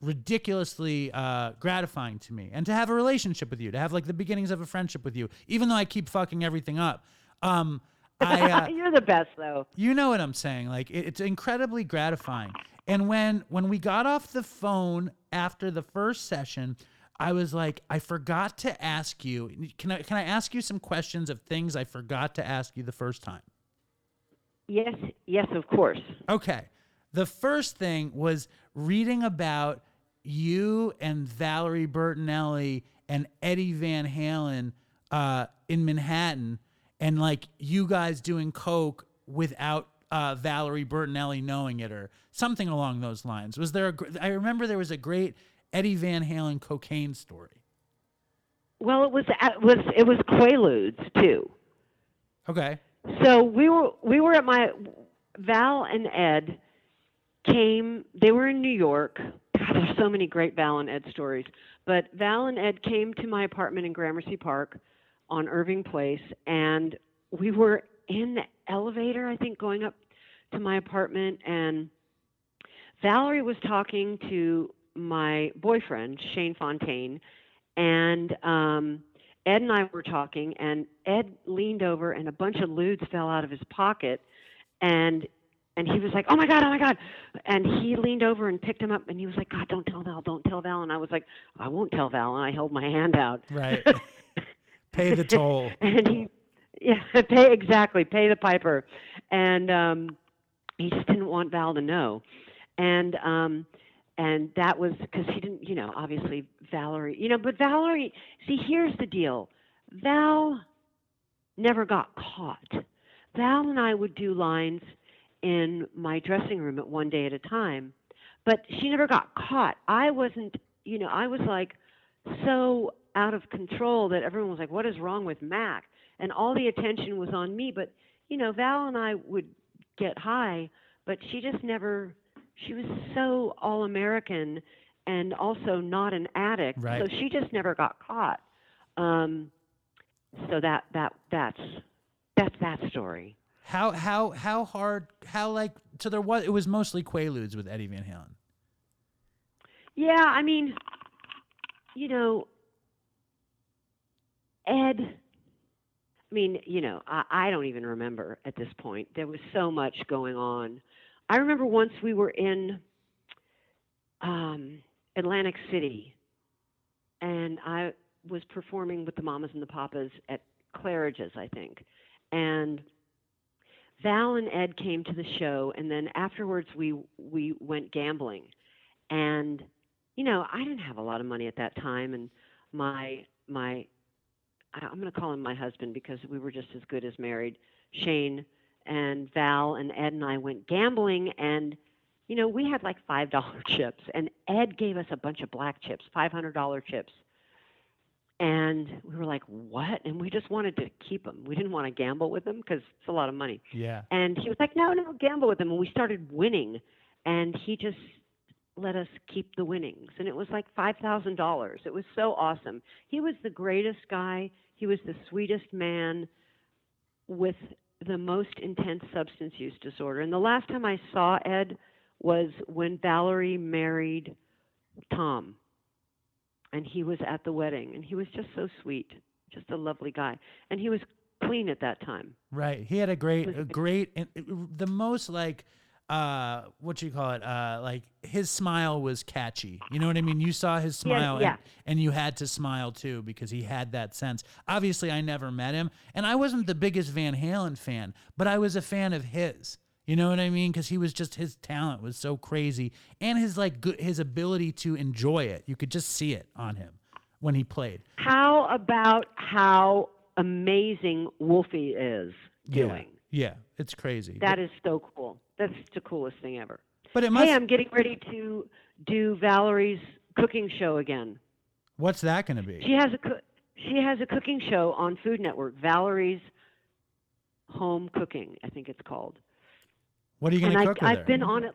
ridiculously 0.00 1.10
uh, 1.12 1.52
gratifying 1.58 2.18
to 2.20 2.32
me. 2.34 2.50
And 2.52 2.66
to 2.66 2.72
have 2.72 2.90
a 2.90 2.94
relationship 2.94 3.50
with 3.50 3.60
you 3.60 3.70
to 3.70 3.78
have 3.78 3.92
like 3.92 4.06
the 4.06 4.14
beginnings 4.14 4.50
of 4.50 4.60
a 4.60 4.66
friendship 4.66 5.04
with 5.04 5.16
you 5.16 5.28
even 5.46 5.68
though 5.68 5.74
i 5.74 5.84
keep 5.84 6.08
fucking 6.08 6.44
everything 6.44 6.78
up 6.78 7.04
um 7.42 7.80
i 8.20 8.50
uh, 8.50 8.68
You're 8.76 8.90
the 8.90 9.00
best, 9.00 9.30
though. 9.36 9.66
you 9.74 9.94
know 9.94 10.10
what 10.10 10.20
i'm 10.20 10.34
saying. 10.34 10.68
Like 10.68 10.90
it, 10.90 11.06
it's 11.06 11.20
incredibly 11.20 11.84
gratifying. 11.84 12.52
And 12.86 13.08
when 13.08 13.44
when 13.48 13.68
we 13.68 13.78
got 13.78 14.06
off 14.06 14.32
the 14.32 14.42
phone 14.42 15.10
after 15.32 15.70
the 15.70 15.82
first 15.82 16.26
session 16.28 16.76
i 17.18 17.32
was 17.32 17.52
like 17.52 17.80
i 17.90 17.98
forgot 17.98 18.56
to 18.58 18.84
ask 18.84 19.24
you 19.24 19.50
can 19.78 19.90
i 19.90 20.02
can 20.02 20.16
i 20.16 20.22
ask 20.22 20.54
you 20.54 20.60
some 20.60 20.78
questions 20.78 21.28
of 21.30 21.40
things 21.42 21.74
i 21.74 21.84
forgot 21.84 22.34
to 22.34 22.46
ask 22.46 22.76
you 22.76 22.82
the 22.82 22.92
first 22.92 23.22
time 23.22 23.42
Yes, 24.68 24.94
yes, 25.26 25.46
of 25.52 25.66
course. 25.68 26.00
Okay. 26.28 26.62
The 27.12 27.26
first 27.26 27.76
thing 27.76 28.12
was 28.14 28.48
reading 28.74 29.22
about 29.22 29.82
you 30.22 30.92
and 31.00 31.26
Valerie 31.26 31.86
Bertinelli 31.86 32.82
and 33.08 33.26
Eddie 33.40 33.72
Van 33.72 34.06
Halen 34.06 34.72
uh, 35.10 35.46
in 35.68 35.84
Manhattan, 35.84 36.58
and 36.98 37.20
like 37.20 37.48
you 37.58 37.86
guys 37.86 38.20
doing 38.20 38.50
coke 38.50 39.06
without 39.26 39.88
uh, 40.10 40.34
Valerie 40.34 40.84
Bertinelli 40.84 41.42
knowing 41.42 41.80
it, 41.80 41.92
or 41.92 42.10
something 42.32 42.68
along 42.68 43.00
those 43.00 43.24
lines. 43.24 43.56
Was 43.56 43.72
there? 43.72 43.88
A, 43.88 43.92
gr- 43.92 44.06
I 44.20 44.28
remember 44.28 44.66
there 44.66 44.78
was 44.78 44.90
a 44.90 44.96
great 44.96 45.36
Eddie 45.72 45.94
Van 45.94 46.24
Halen 46.24 46.60
cocaine 46.60 47.14
story. 47.14 47.62
Well, 48.80 49.04
it 49.04 49.12
was 49.12 49.24
it 49.28 49.62
was 49.62 49.78
it 49.96 50.06
was 50.06 50.18
Quaaludes 50.28 51.12
too. 51.20 51.50
Okay. 52.48 52.78
So 53.24 53.42
we 53.42 53.68
were 53.68 53.90
we 54.02 54.20
were 54.20 54.34
at 54.34 54.44
my 54.44 54.68
Val 55.38 55.84
and 55.84 56.06
Ed 56.06 56.58
came. 57.46 58.04
They 58.20 58.32
were 58.32 58.48
in 58.48 58.60
New 58.60 58.68
York. 58.68 59.18
God, 59.18 59.74
there's 59.74 59.96
so 59.98 60.08
many 60.08 60.26
great 60.26 60.54
Val 60.56 60.78
and 60.78 60.90
Ed 60.90 61.04
stories. 61.10 61.46
But 61.86 62.06
Val 62.14 62.46
and 62.46 62.58
Ed 62.58 62.82
came 62.82 63.14
to 63.14 63.26
my 63.26 63.44
apartment 63.44 63.86
in 63.86 63.92
Gramercy 63.92 64.36
Park 64.36 64.78
on 65.28 65.48
Irving 65.48 65.82
Place, 65.82 66.20
and 66.46 66.96
we 67.30 67.50
were 67.50 67.84
in 68.08 68.34
the 68.34 68.42
elevator. 68.68 69.28
I 69.28 69.36
think 69.36 69.58
going 69.58 69.84
up 69.84 69.94
to 70.52 70.60
my 70.60 70.76
apartment, 70.76 71.40
and 71.46 71.88
Valerie 73.02 73.42
was 73.42 73.56
talking 73.66 74.18
to 74.28 74.72
my 74.94 75.52
boyfriend 75.56 76.20
Shane 76.34 76.54
Fontayne, 76.54 77.20
and 77.76 78.36
um, 78.42 79.02
Ed 79.46 79.62
and 79.62 79.72
I 79.72 79.88
were 79.92 80.02
talking, 80.02 80.54
and 80.58 80.86
Ed 81.06 81.32
leaned 81.46 81.82
over, 81.82 82.12
and 82.12 82.28
a 82.28 82.32
bunch 82.32 82.56
of 82.56 82.68
ludes 82.68 83.06
fell 83.10 83.28
out 83.28 83.44
of 83.44 83.50
his 83.50 83.60
pocket, 83.70 84.20
and 84.80 85.26
and 85.76 85.86
he 85.86 86.00
was 86.00 86.12
like, 86.14 86.26
"Oh 86.28 86.36
my 86.36 86.46
god, 86.46 86.64
oh 86.64 86.70
my 86.70 86.78
god!" 86.78 86.98
And 87.44 87.64
he 87.64 87.96
leaned 87.96 88.22
over 88.22 88.48
and 88.48 88.60
picked 88.60 88.82
him 88.82 88.90
up, 88.90 89.08
and 89.08 89.20
he 89.20 89.26
was 89.26 89.36
like, 89.36 89.48
"God, 89.48 89.68
don't 89.68 89.86
tell 89.86 90.02
Val, 90.02 90.20
don't 90.20 90.42
tell 90.44 90.60
Val." 90.60 90.82
And 90.82 90.92
I 90.92 90.96
was 90.96 91.10
like, 91.10 91.24
"I 91.58 91.68
won't 91.68 91.92
tell 91.92 92.08
Val," 92.10 92.36
and 92.36 92.44
I 92.44 92.50
held 92.50 92.72
my 92.72 92.82
hand 92.82 93.14
out. 93.14 93.44
Right. 93.50 93.86
Pay 94.92 95.14
the 95.14 95.24
toll. 95.24 95.70
and 95.80 96.08
he, 96.08 96.28
yeah, 96.80 97.02
pay 97.28 97.52
exactly, 97.52 98.04
pay 98.04 98.28
the 98.28 98.36
piper, 98.36 98.84
and 99.30 99.70
um, 99.70 100.16
he 100.78 100.90
just 100.90 101.06
didn't 101.06 101.26
want 101.26 101.50
Val 101.50 101.74
to 101.74 101.82
know, 101.82 102.22
and 102.78 103.14
um, 103.16 103.66
and 104.18 104.50
that 104.56 104.78
was 104.78 104.92
because 105.00 105.24
he 105.34 105.40
didn't, 105.40 105.62
you 105.68 105.74
know, 105.74 105.92
obviously 105.96 106.44
Valerie, 106.70 107.16
you 107.18 107.28
know, 107.28 107.38
but 107.38 107.58
Valerie, 107.58 108.12
see, 108.46 108.58
here's 108.66 108.96
the 108.98 109.06
deal, 109.06 109.48
Val 110.02 110.60
never 111.56 111.84
got 111.84 112.10
caught. 112.16 112.84
Val 113.36 113.68
and 113.68 113.78
I 113.78 113.94
would 113.94 114.14
do 114.14 114.34
lines 114.34 114.80
in 115.42 115.86
my 115.94 116.18
dressing 116.20 116.60
room 116.60 116.78
at 116.78 116.88
one 116.88 117.10
day 117.10 117.26
at 117.26 117.32
a 117.32 117.38
time, 117.38 117.92
but 118.44 118.60
she 118.80 118.88
never 118.88 119.06
got 119.06 119.34
caught. 119.34 119.76
I 119.86 120.10
wasn't, 120.10 120.54
you 120.84 120.98
know, 120.98 121.08
I 121.08 121.26
was 121.26 121.40
like 121.46 121.74
so 122.44 122.92
out 123.14 123.34
of 123.34 123.48
control 123.50 124.08
that 124.10 124.22
everyone 124.22 124.50
was 124.50 124.58
like, 124.58 124.70
"What 124.70 124.86
is 124.86 124.98
wrong 124.98 125.24
with 125.24 125.40
Mac?" 125.42 125.84
And 126.18 126.32
all 126.32 126.54
the 126.54 126.68
attention 126.68 127.18
was 127.18 127.30
on 127.32 127.54
me. 127.56 127.72
But 127.74 127.92
you 128.28 128.36
know, 128.36 128.52
Val 128.52 128.88
and 128.88 128.96
I 128.96 129.14
would 129.14 129.48
get 129.98 130.18
high, 130.18 130.70
but 131.06 131.18
she 131.30 131.40
just 131.40 131.62
never. 131.62 132.14
She 132.66 132.74
was 132.74 132.84
so 133.14 133.54
all 133.58 133.84
American 133.84 134.60
and 135.06 135.34
also 135.34 135.80
not 135.80 136.12
an 136.14 136.26
addict, 136.34 136.78
Right. 136.82 137.00
so 137.02 137.08
she 137.18 137.28
just 137.28 137.52
never 137.52 137.74
got 137.74 137.98
caught. 137.98 138.40
Um, 138.96 139.50
so 140.50 140.60
that 140.60 140.84
that 140.94 141.12
that's 141.30 141.60
that's 142.36 142.54
that 142.60 142.78
story. 142.90 143.36
How 143.62 143.90
how 143.92 144.30
how 144.30 144.64
hard? 144.64 145.06
How 145.26 145.50
like? 145.50 145.72
So 146.00 146.08
there 146.08 146.20
was. 146.20 146.44
It 146.44 146.52
was 146.52 146.66
mostly 146.66 147.02
Quaaludes 147.02 147.56
with 147.56 147.66
Eddie 147.68 147.86
Van 147.88 148.04
Halen. 148.04 148.30
Yeah, 149.94 150.12
I 150.24 150.42
mean, 150.42 150.74
you 151.94 152.08
know, 152.08 152.46
Ed. 154.66 154.96
I 155.00 156.34
mean, 156.34 156.58
you 156.66 156.80
know, 156.80 157.02
I, 157.06 157.22
I 157.30 157.50
don't 157.50 157.66
even 157.66 157.86
remember 157.86 158.38
at 158.44 158.56
this 158.56 158.68
point. 158.78 159.08
There 159.14 159.26
was 159.26 159.40
so 159.54 159.70
much 159.70 159.96
going 160.08 160.36
on. 160.36 160.80
I 161.28 161.36
remember 161.36 161.66
once 161.66 161.92
we 162.02 162.14
were 162.14 162.30
in 162.30 162.78
um, 164.20 164.78
Atlantic 165.16 165.56
City, 165.70 166.14
and 167.20 167.58
I 167.66 167.92
was 168.28 168.42
performing 168.52 169.04
with 169.04 169.16
the 169.16 169.22
Mamas 169.22 169.50
and 169.52 169.62
the 169.62 169.66
Papas 169.66 170.10
at 170.28 170.42
Claridge's, 170.76 171.32
I 171.36 171.48
think, 171.54 171.84
and 172.32 172.80
Val 174.02 174.36
and 174.36 174.48
Ed 174.52 174.76
came 174.76 175.02
to 175.04 175.12
the 175.12 175.24
show, 175.38 175.72
and 175.76 175.90
then 175.90 176.08
afterwards 176.14 176.68
we 176.76 176.94
we 177.18 177.54
went 177.60 177.92
gambling, 177.92 178.44
and 179.10 179.62
you 180.16 180.24
know 180.24 180.44
I 180.52 180.58
didn't 180.58 180.78
have 180.78 180.98
a 180.98 181.02
lot 181.02 181.20
of 181.20 181.26
money 181.26 181.46
at 181.46 181.56
that 181.56 181.74
time, 181.76 182.14
and 182.14 182.28
my 182.72 183.24
my 183.48 183.86
I'm 184.74 185.00
going 185.00 185.10
to 185.10 185.18
call 185.18 185.32
him 185.32 185.40
my 185.40 185.54
husband 185.54 185.94
because 185.94 186.18
we 186.30 186.38
were 186.38 186.50
just 186.50 186.68
as 186.76 186.82
good 186.88 187.04
as 187.04 187.18
married. 187.18 187.56
Shane 188.04 188.44
and 188.86 189.32
Val 189.32 189.76
and 189.76 189.90
Ed 189.92 190.12
and 190.12 190.24
I 190.24 190.38
went 190.38 190.66
gambling, 190.66 191.32
and 191.38 191.76
you 192.28 192.36
know 192.36 192.48
we 192.48 192.68
had 192.70 192.82
like 192.82 192.96
five 193.06 193.30
dollar 193.30 193.62
chips, 193.66 194.02
and 194.14 194.30
Ed 194.48 194.76
gave 194.78 194.96
us 194.96 195.06
a 195.10 195.16
bunch 195.16 195.40
of 195.40 195.50
black 195.50 195.82
chips, 195.82 196.04
five 196.12 196.32
hundred 196.32 196.54
dollar 196.54 196.80
chips. 196.80 197.12
And 198.38 199.00
we 199.02 199.16
were 199.16 199.24
like, 199.24 199.42
"What?" 199.46 200.02
And 200.04 200.20
we 200.20 200.28
just 200.28 200.50
wanted 200.50 200.76
to 200.76 200.90
keep 201.08 201.24
them. 201.24 201.44
We 201.46 201.54
didn't 201.54 201.72
want 201.72 201.86
to 201.86 201.90
gamble 201.90 202.30
with 202.30 202.44
them 202.44 202.56
because 202.56 202.82
it's 203.00 203.08
a 203.08 203.12
lot 203.12 203.30
of 203.30 203.34
money. 203.34 203.62
Yeah. 203.72 204.02
And 204.10 204.36
he 204.36 204.50
was 204.50 204.58
like, 204.60 204.76
no, 204.76 204.92
no, 204.92 205.14
gamble 205.14 205.48
with 205.48 205.58
them." 205.58 205.70
And 205.70 205.78
we 205.78 205.88
started 205.88 206.30
winning. 206.30 206.80
And 207.24 207.56
he 207.64 207.76
just 207.76 207.96
let 208.76 208.94
us 208.94 209.08
keep 209.32 209.54
the 209.56 209.64
winnings. 209.64 210.10
And 210.18 210.28
it 210.28 210.36
was 210.36 210.48
like 210.50 210.66
$5,000. 210.76 211.76
It 211.84 211.92
was 211.92 212.04
so 212.14 212.34
awesome. 212.34 212.82
He 213.08 213.20
was 213.20 213.34
the 213.42 213.50
greatest 213.50 214.00
guy. 214.10 214.50
He 214.74 214.86
was 214.86 214.98
the 215.06 215.14
sweetest 215.30 215.72
man 215.72 216.28
with 217.26 217.56
the 218.04 218.18
most 218.18 218.58
intense 218.62 219.02
substance 219.14 219.54
use 219.58 219.72
disorder. 219.80 220.20
And 220.20 220.32
the 220.32 220.38
last 220.38 220.68
time 220.68 220.84
I 220.84 221.00
saw 221.12 221.38
Ed 221.44 221.78
was 222.20 222.50
when 222.66 222.98
Valerie 222.98 223.56
married 223.56 224.34
Tom. 225.14 225.54
And 226.72 226.86
he 226.86 227.04
was 227.04 227.18
at 227.26 227.44
the 227.44 227.52
wedding. 227.52 227.94
And 227.94 228.04
he 228.04 228.14
was 228.14 228.26
just 228.34 228.48
so 228.54 228.68
sweet, 228.82 229.10
just 229.52 229.70
a 229.70 229.76
lovely 229.76 230.10
guy. 230.10 230.38
And 230.70 230.78
he 230.80 230.90
was 230.90 231.00
clean 231.44 231.68
at 231.68 231.80
that 231.80 232.00
time. 232.00 232.34
Right. 232.50 232.84
He 232.86 232.98
had 232.98 233.08
a 233.08 233.16
great, 233.16 233.48
a 233.56 233.64
great, 233.64 234.12
and 234.16 234.26
uh, 234.36 234.54
the 234.76 234.86
most 234.86 235.28
like 235.28 235.64
uh 236.08 236.62
what 236.80 237.02
you 237.02 237.10
call 237.10 237.32
it 237.32 237.42
uh 237.42 237.80
like 237.82 238.02
his 238.22 238.50
smile 238.50 239.00
was 239.00 239.22
catchy. 239.22 239.80
You 239.90 239.98
know 239.98 240.06
what 240.06 240.16
i 240.16 240.20
mean? 240.22 240.40
You 240.40 240.52
saw 240.52 240.78
his 240.78 240.96
smile 240.96 241.40
yeah. 241.40 241.50
and, 241.50 241.58
and 241.86 242.00
you 242.00 242.10
had 242.10 242.36
to 242.38 242.46
smile 242.46 242.92
too 242.92 243.22
because 243.22 243.50
he 243.50 243.62
had 243.62 243.92
that 243.92 244.14
sense. 244.14 244.44
Obviously 244.68 245.10
i 245.10 245.20
never 245.20 245.50
met 245.50 245.74
him 245.74 245.90
and 246.14 246.26
i 246.26 246.34
wasn't 246.34 246.66
the 246.66 246.74
biggest 246.74 247.10
van 247.10 247.34
halen 247.34 247.76
fan 247.76 248.14
but 248.36 248.46
i 248.46 248.58
was 248.58 248.76
a 248.76 248.82
fan 248.82 249.12
of 249.12 249.24
his. 249.24 249.78
You 250.06 250.14
know 250.14 250.28
what 250.30 250.38
i 250.38 250.50
mean? 250.50 250.70
Because 250.70 250.88
he 250.88 250.98
was 250.98 251.12
just 251.12 251.34
his 251.34 251.56
talent 251.56 252.02
was 252.02 252.16
so 252.16 252.36
crazy 252.36 252.92
and 253.20 253.38
his 253.38 253.58
like 253.58 253.80
good 253.80 254.00
his 254.00 254.18
ability 254.18 254.72
to 254.72 254.94
enjoy 254.94 255.44
it. 255.44 255.64
You 255.66 255.74
could 255.74 255.90
just 255.90 256.10
see 256.10 256.34
it 256.34 256.48
on 256.54 256.76
him 256.76 256.92
when 257.40 257.54
he 257.54 257.64
played. 257.64 258.02
How 258.16 258.68
about 258.72 259.26
how 259.34 260.10
amazing 260.36 261.28
Wolfie 261.40 261.90
is 261.90 262.32
doing? 262.68 263.06
yeah, 263.08 263.15
yeah 263.30 263.54
it's 263.78 263.94
crazy 263.94 264.38
That 264.40 264.58
is 264.58 264.70
so 264.84 265.02
cool. 265.14 265.38
That's 265.58 265.72
the 265.94 266.00
coolest 266.00 266.36
thing 266.42 266.58
ever. 266.58 266.80
but 267.14 267.24
it 267.24 267.32
must 267.32 267.46
Hey, 267.46 267.52
I'm 267.54 267.66
getting 267.66 267.88
ready 267.92 268.18
to 268.30 268.68
do 269.06 269.36
Valerie's 269.40 270.00
cooking 270.36 270.70
show 270.78 270.98
again. 270.98 271.38
what's 271.96 272.20
that 272.22 272.46
gonna 272.46 272.62
be 272.62 272.80
She 272.84 272.92
has 272.92 273.10
a 273.12 273.18
she 273.76 273.96
has 274.02 274.18
a 274.20 274.26
cooking 274.26 274.60
show 274.70 274.92
on 274.96 275.18
Food 275.22 275.40
Network. 275.40 275.74
Valerie's 275.80 276.40
Home 277.70 278.08
Cooking, 278.14 278.56
I 278.64 278.68
think 278.68 278.88
it's 278.88 279.00
called. 279.06 279.38
what 280.38 280.52
are 280.52 280.56
you 280.56 280.62
gonna 280.62 280.80
I, 280.80 280.86
cook 280.86 281.00
with 281.00 281.10
I've 281.10 281.18
her? 281.18 281.24
been 281.24 281.42
on 281.42 281.64
it. 281.64 281.74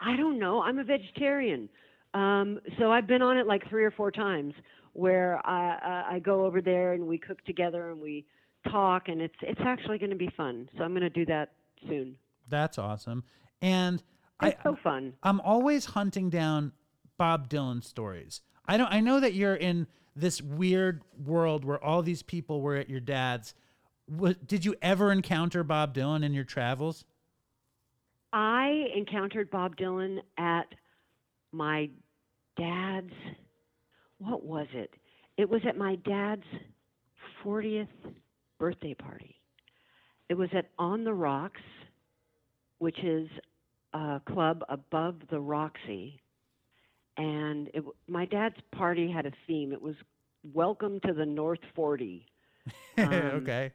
I 0.00 0.16
don't 0.16 0.38
know. 0.38 0.60
I'm 0.62 0.78
a 0.78 0.84
vegetarian, 0.84 1.68
um, 2.12 2.60
so 2.78 2.90
I've 2.92 3.06
been 3.06 3.22
on 3.22 3.38
it 3.38 3.46
like 3.46 3.66
three 3.70 3.84
or 3.84 3.90
four 3.90 4.10
times, 4.10 4.52
where 4.92 5.40
I, 5.46 6.04
I 6.10 6.14
I 6.16 6.18
go 6.18 6.44
over 6.44 6.60
there 6.60 6.92
and 6.92 7.06
we 7.06 7.16
cook 7.18 7.42
together 7.44 7.90
and 7.90 8.00
we 8.00 8.26
talk, 8.70 9.08
and 9.08 9.20
it's 9.20 9.34
it's 9.42 9.60
actually 9.64 9.98
going 9.98 10.10
to 10.10 10.16
be 10.16 10.30
fun. 10.36 10.68
So 10.76 10.84
I'm 10.84 10.90
going 10.90 11.02
to 11.02 11.10
do 11.10 11.26
that 11.26 11.52
soon. 11.88 12.16
That's 12.48 12.78
awesome. 12.78 13.24
And 13.62 14.02
I, 14.40 14.48
It's 14.48 14.62
so 14.62 14.76
fun. 14.82 15.14
I'm 15.22 15.40
always 15.40 15.86
hunting 15.86 16.30
down 16.30 16.72
Bob 17.18 17.48
Dylan 17.48 17.82
stories. 17.82 18.42
I 18.66 18.76
don't. 18.76 18.92
I 18.92 19.00
know 19.00 19.20
that 19.20 19.34
you're 19.34 19.54
in 19.54 19.86
this 20.14 20.40
weird 20.40 21.02
world 21.24 21.64
where 21.64 21.82
all 21.82 22.02
these 22.02 22.22
people 22.22 22.60
were 22.60 22.76
at 22.76 22.88
your 22.88 23.00
dad's. 23.00 23.54
What, 24.06 24.46
did 24.46 24.64
you 24.64 24.74
ever 24.82 25.10
encounter 25.10 25.64
Bob 25.64 25.94
Dylan 25.94 26.24
in 26.24 26.32
your 26.32 26.44
travels? 26.44 27.04
I 28.32 28.86
encountered 28.94 29.50
Bob 29.50 29.76
Dylan 29.76 30.18
at 30.38 30.66
my 31.52 31.90
dad's. 32.56 33.12
What 34.18 34.44
was 34.44 34.66
it? 34.72 34.90
It 35.36 35.48
was 35.48 35.60
at 35.68 35.76
my 35.76 35.96
dad's 35.96 36.44
40th 37.44 37.88
birthday 38.58 38.94
party. 38.94 39.36
It 40.28 40.34
was 40.34 40.48
at 40.52 40.70
On 40.78 41.04
the 41.04 41.14
Rocks, 41.14 41.60
which 42.78 42.98
is 43.02 43.28
a 43.92 44.20
club 44.28 44.62
above 44.68 45.16
the 45.30 45.40
Roxy. 45.40 46.20
And 47.16 47.68
it, 47.74 47.82
my 48.08 48.24
dad's 48.26 48.56
party 48.72 49.10
had 49.10 49.26
a 49.26 49.32
theme. 49.46 49.72
It 49.72 49.80
was 49.80 49.94
Welcome 50.54 51.00
to 51.06 51.12
the 51.12 51.26
North 51.26 51.60
40. 51.74 52.26
Um, 52.98 53.12
okay. 53.12 53.72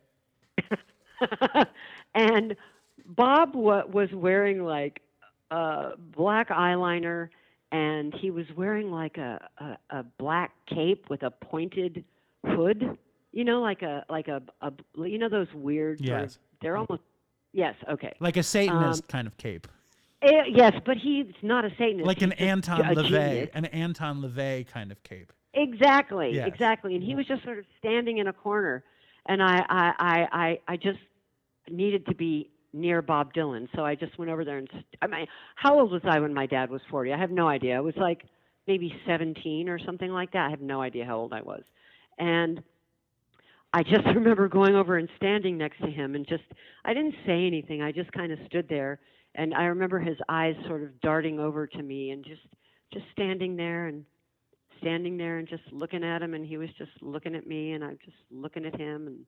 and 2.15 2.55
Bob 3.05 3.55
wa- 3.55 3.85
was 3.85 4.09
wearing 4.13 4.63
like 4.63 5.01
uh, 5.51 5.91
black 6.15 6.49
eyeliner, 6.49 7.29
and 7.71 8.13
he 8.19 8.31
was 8.31 8.45
wearing 8.55 8.91
like 8.91 9.17
a, 9.17 9.39
a 9.59 9.97
a 9.99 10.03
black 10.17 10.51
cape 10.67 11.05
with 11.09 11.23
a 11.23 11.31
pointed 11.31 12.03
hood. 12.45 12.97
You 13.31 13.43
know, 13.45 13.61
like 13.61 13.81
a 13.81 14.05
like 14.09 14.27
a, 14.27 14.41
a 14.61 14.71
you 14.97 15.17
know 15.17 15.29
those 15.29 15.47
weird. 15.53 15.99
sort 15.99 16.09
of- 16.11 16.21
Yes. 16.29 16.39
they're 16.61 16.77
almost. 16.77 17.01
Yes. 17.53 17.75
Okay. 17.89 18.13
Like 18.19 18.37
a 18.37 18.43
Satanist 18.43 19.03
Um, 19.03 19.07
kind 19.07 19.27
of 19.27 19.35
cape, 19.37 19.67
Eh, 20.21 20.29
yes, 20.53 20.73
but 20.85 20.97
he's 20.97 21.25
not 21.41 21.65
a 21.65 21.69
Satanist. 21.71 22.05
like 22.05 22.21
an 22.21 22.31
Anton 22.33 22.79
a 22.81 22.93
LaVey, 22.95 23.49
an 23.53 23.65
Anton 23.65 24.21
LaVey 24.21 24.67
kind 24.67 24.91
of 24.91 25.01
cape. 25.03 25.33
Exactly, 25.53 26.31
Yes. 26.35 26.47
exactly. 26.47 26.95
And 26.95 27.03
he 27.03 27.13
was 27.15 27.25
just 27.25 27.43
sort 27.43 27.57
of 27.59 27.65
standing 27.79 28.19
in 28.19 28.27
a 28.27 28.33
corner, 28.33 28.83
and 29.25 29.41
I, 29.43 29.65
I, 29.67 29.93
I, 29.99 30.27
I, 30.31 30.59
I 30.73 30.77
just 30.77 30.99
needed 31.69 32.05
to 32.05 32.15
be 32.15 32.49
near 32.73 33.01
Bob 33.01 33.33
Dylan, 33.33 33.67
so 33.75 33.83
I 33.83 33.95
just 33.95 34.17
went 34.17 34.31
over 34.31 34.45
there 34.45 34.57
and. 34.57 34.69
St- 34.71 34.85
I 35.01 35.07
mean, 35.07 35.27
how 35.55 35.77
old 35.79 35.91
was 35.91 36.03
I 36.05 36.19
when 36.19 36.33
my 36.33 36.45
dad 36.45 36.69
was 36.69 36.81
forty? 36.89 37.11
I 37.11 37.17
have 37.17 37.31
no 37.31 37.47
idea. 37.49 37.75
I 37.75 37.81
was 37.81 37.95
like 37.97 38.23
maybe 38.67 38.93
seventeen 39.05 39.67
or 39.67 39.77
something 39.79 40.11
like 40.11 40.31
that. 40.31 40.45
I 40.47 40.49
have 40.51 40.61
no 40.61 40.81
idea 40.81 41.03
how 41.05 41.17
old 41.17 41.33
I 41.33 41.41
was, 41.41 41.63
and 42.17 42.63
I 43.73 43.83
just 43.83 44.05
remember 44.15 44.47
going 44.47 44.75
over 44.75 44.97
and 44.97 45.09
standing 45.17 45.57
next 45.57 45.79
to 45.79 45.89
him, 45.89 46.15
and 46.15 46.27
just 46.27 46.43
I 46.85 46.93
didn't 46.93 47.15
say 47.25 47.45
anything. 47.45 47.81
I 47.81 47.91
just 47.91 48.11
kind 48.11 48.31
of 48.31 48.39
stood 48.47 48.67
there, 48.69 48.99
and 49.35 49.53
I 49.53 49.63
remember 49.63 49.99
his 49.99 50.17
eyes 50.29 50.55
sort 50.67 50.83
of 50.83 50.99
darting 51.01 51.39
over 51.39 51.67
to 51.67 51.81
me, 51.81 52.11
and 52.11 52.23
just 52.23 52.41
just 52.93 53.05
standing 53.13 53.55
there 53.55 53.87
and 53.87 54.05
standing 54.81 55.17
there 55.17 55.37
and 55.37 55.47
just 55.47 55.63
looking 55.71 56.03
at 56.03 56.21
him 56.21 56.33
and 56.33 56.45
he 56.45 56.57
was 56.57 56.69
just 56.77 56.91
looking 57.01 57.35
at 57.35 57.47
me 57.47 57.73
and 57.73 57.83
I'm 57.83 57.97
just 58.03 58.17
looking 58.31 58.65
at 58.65 58.79
him 58.79 59.07
and 59.07 59.19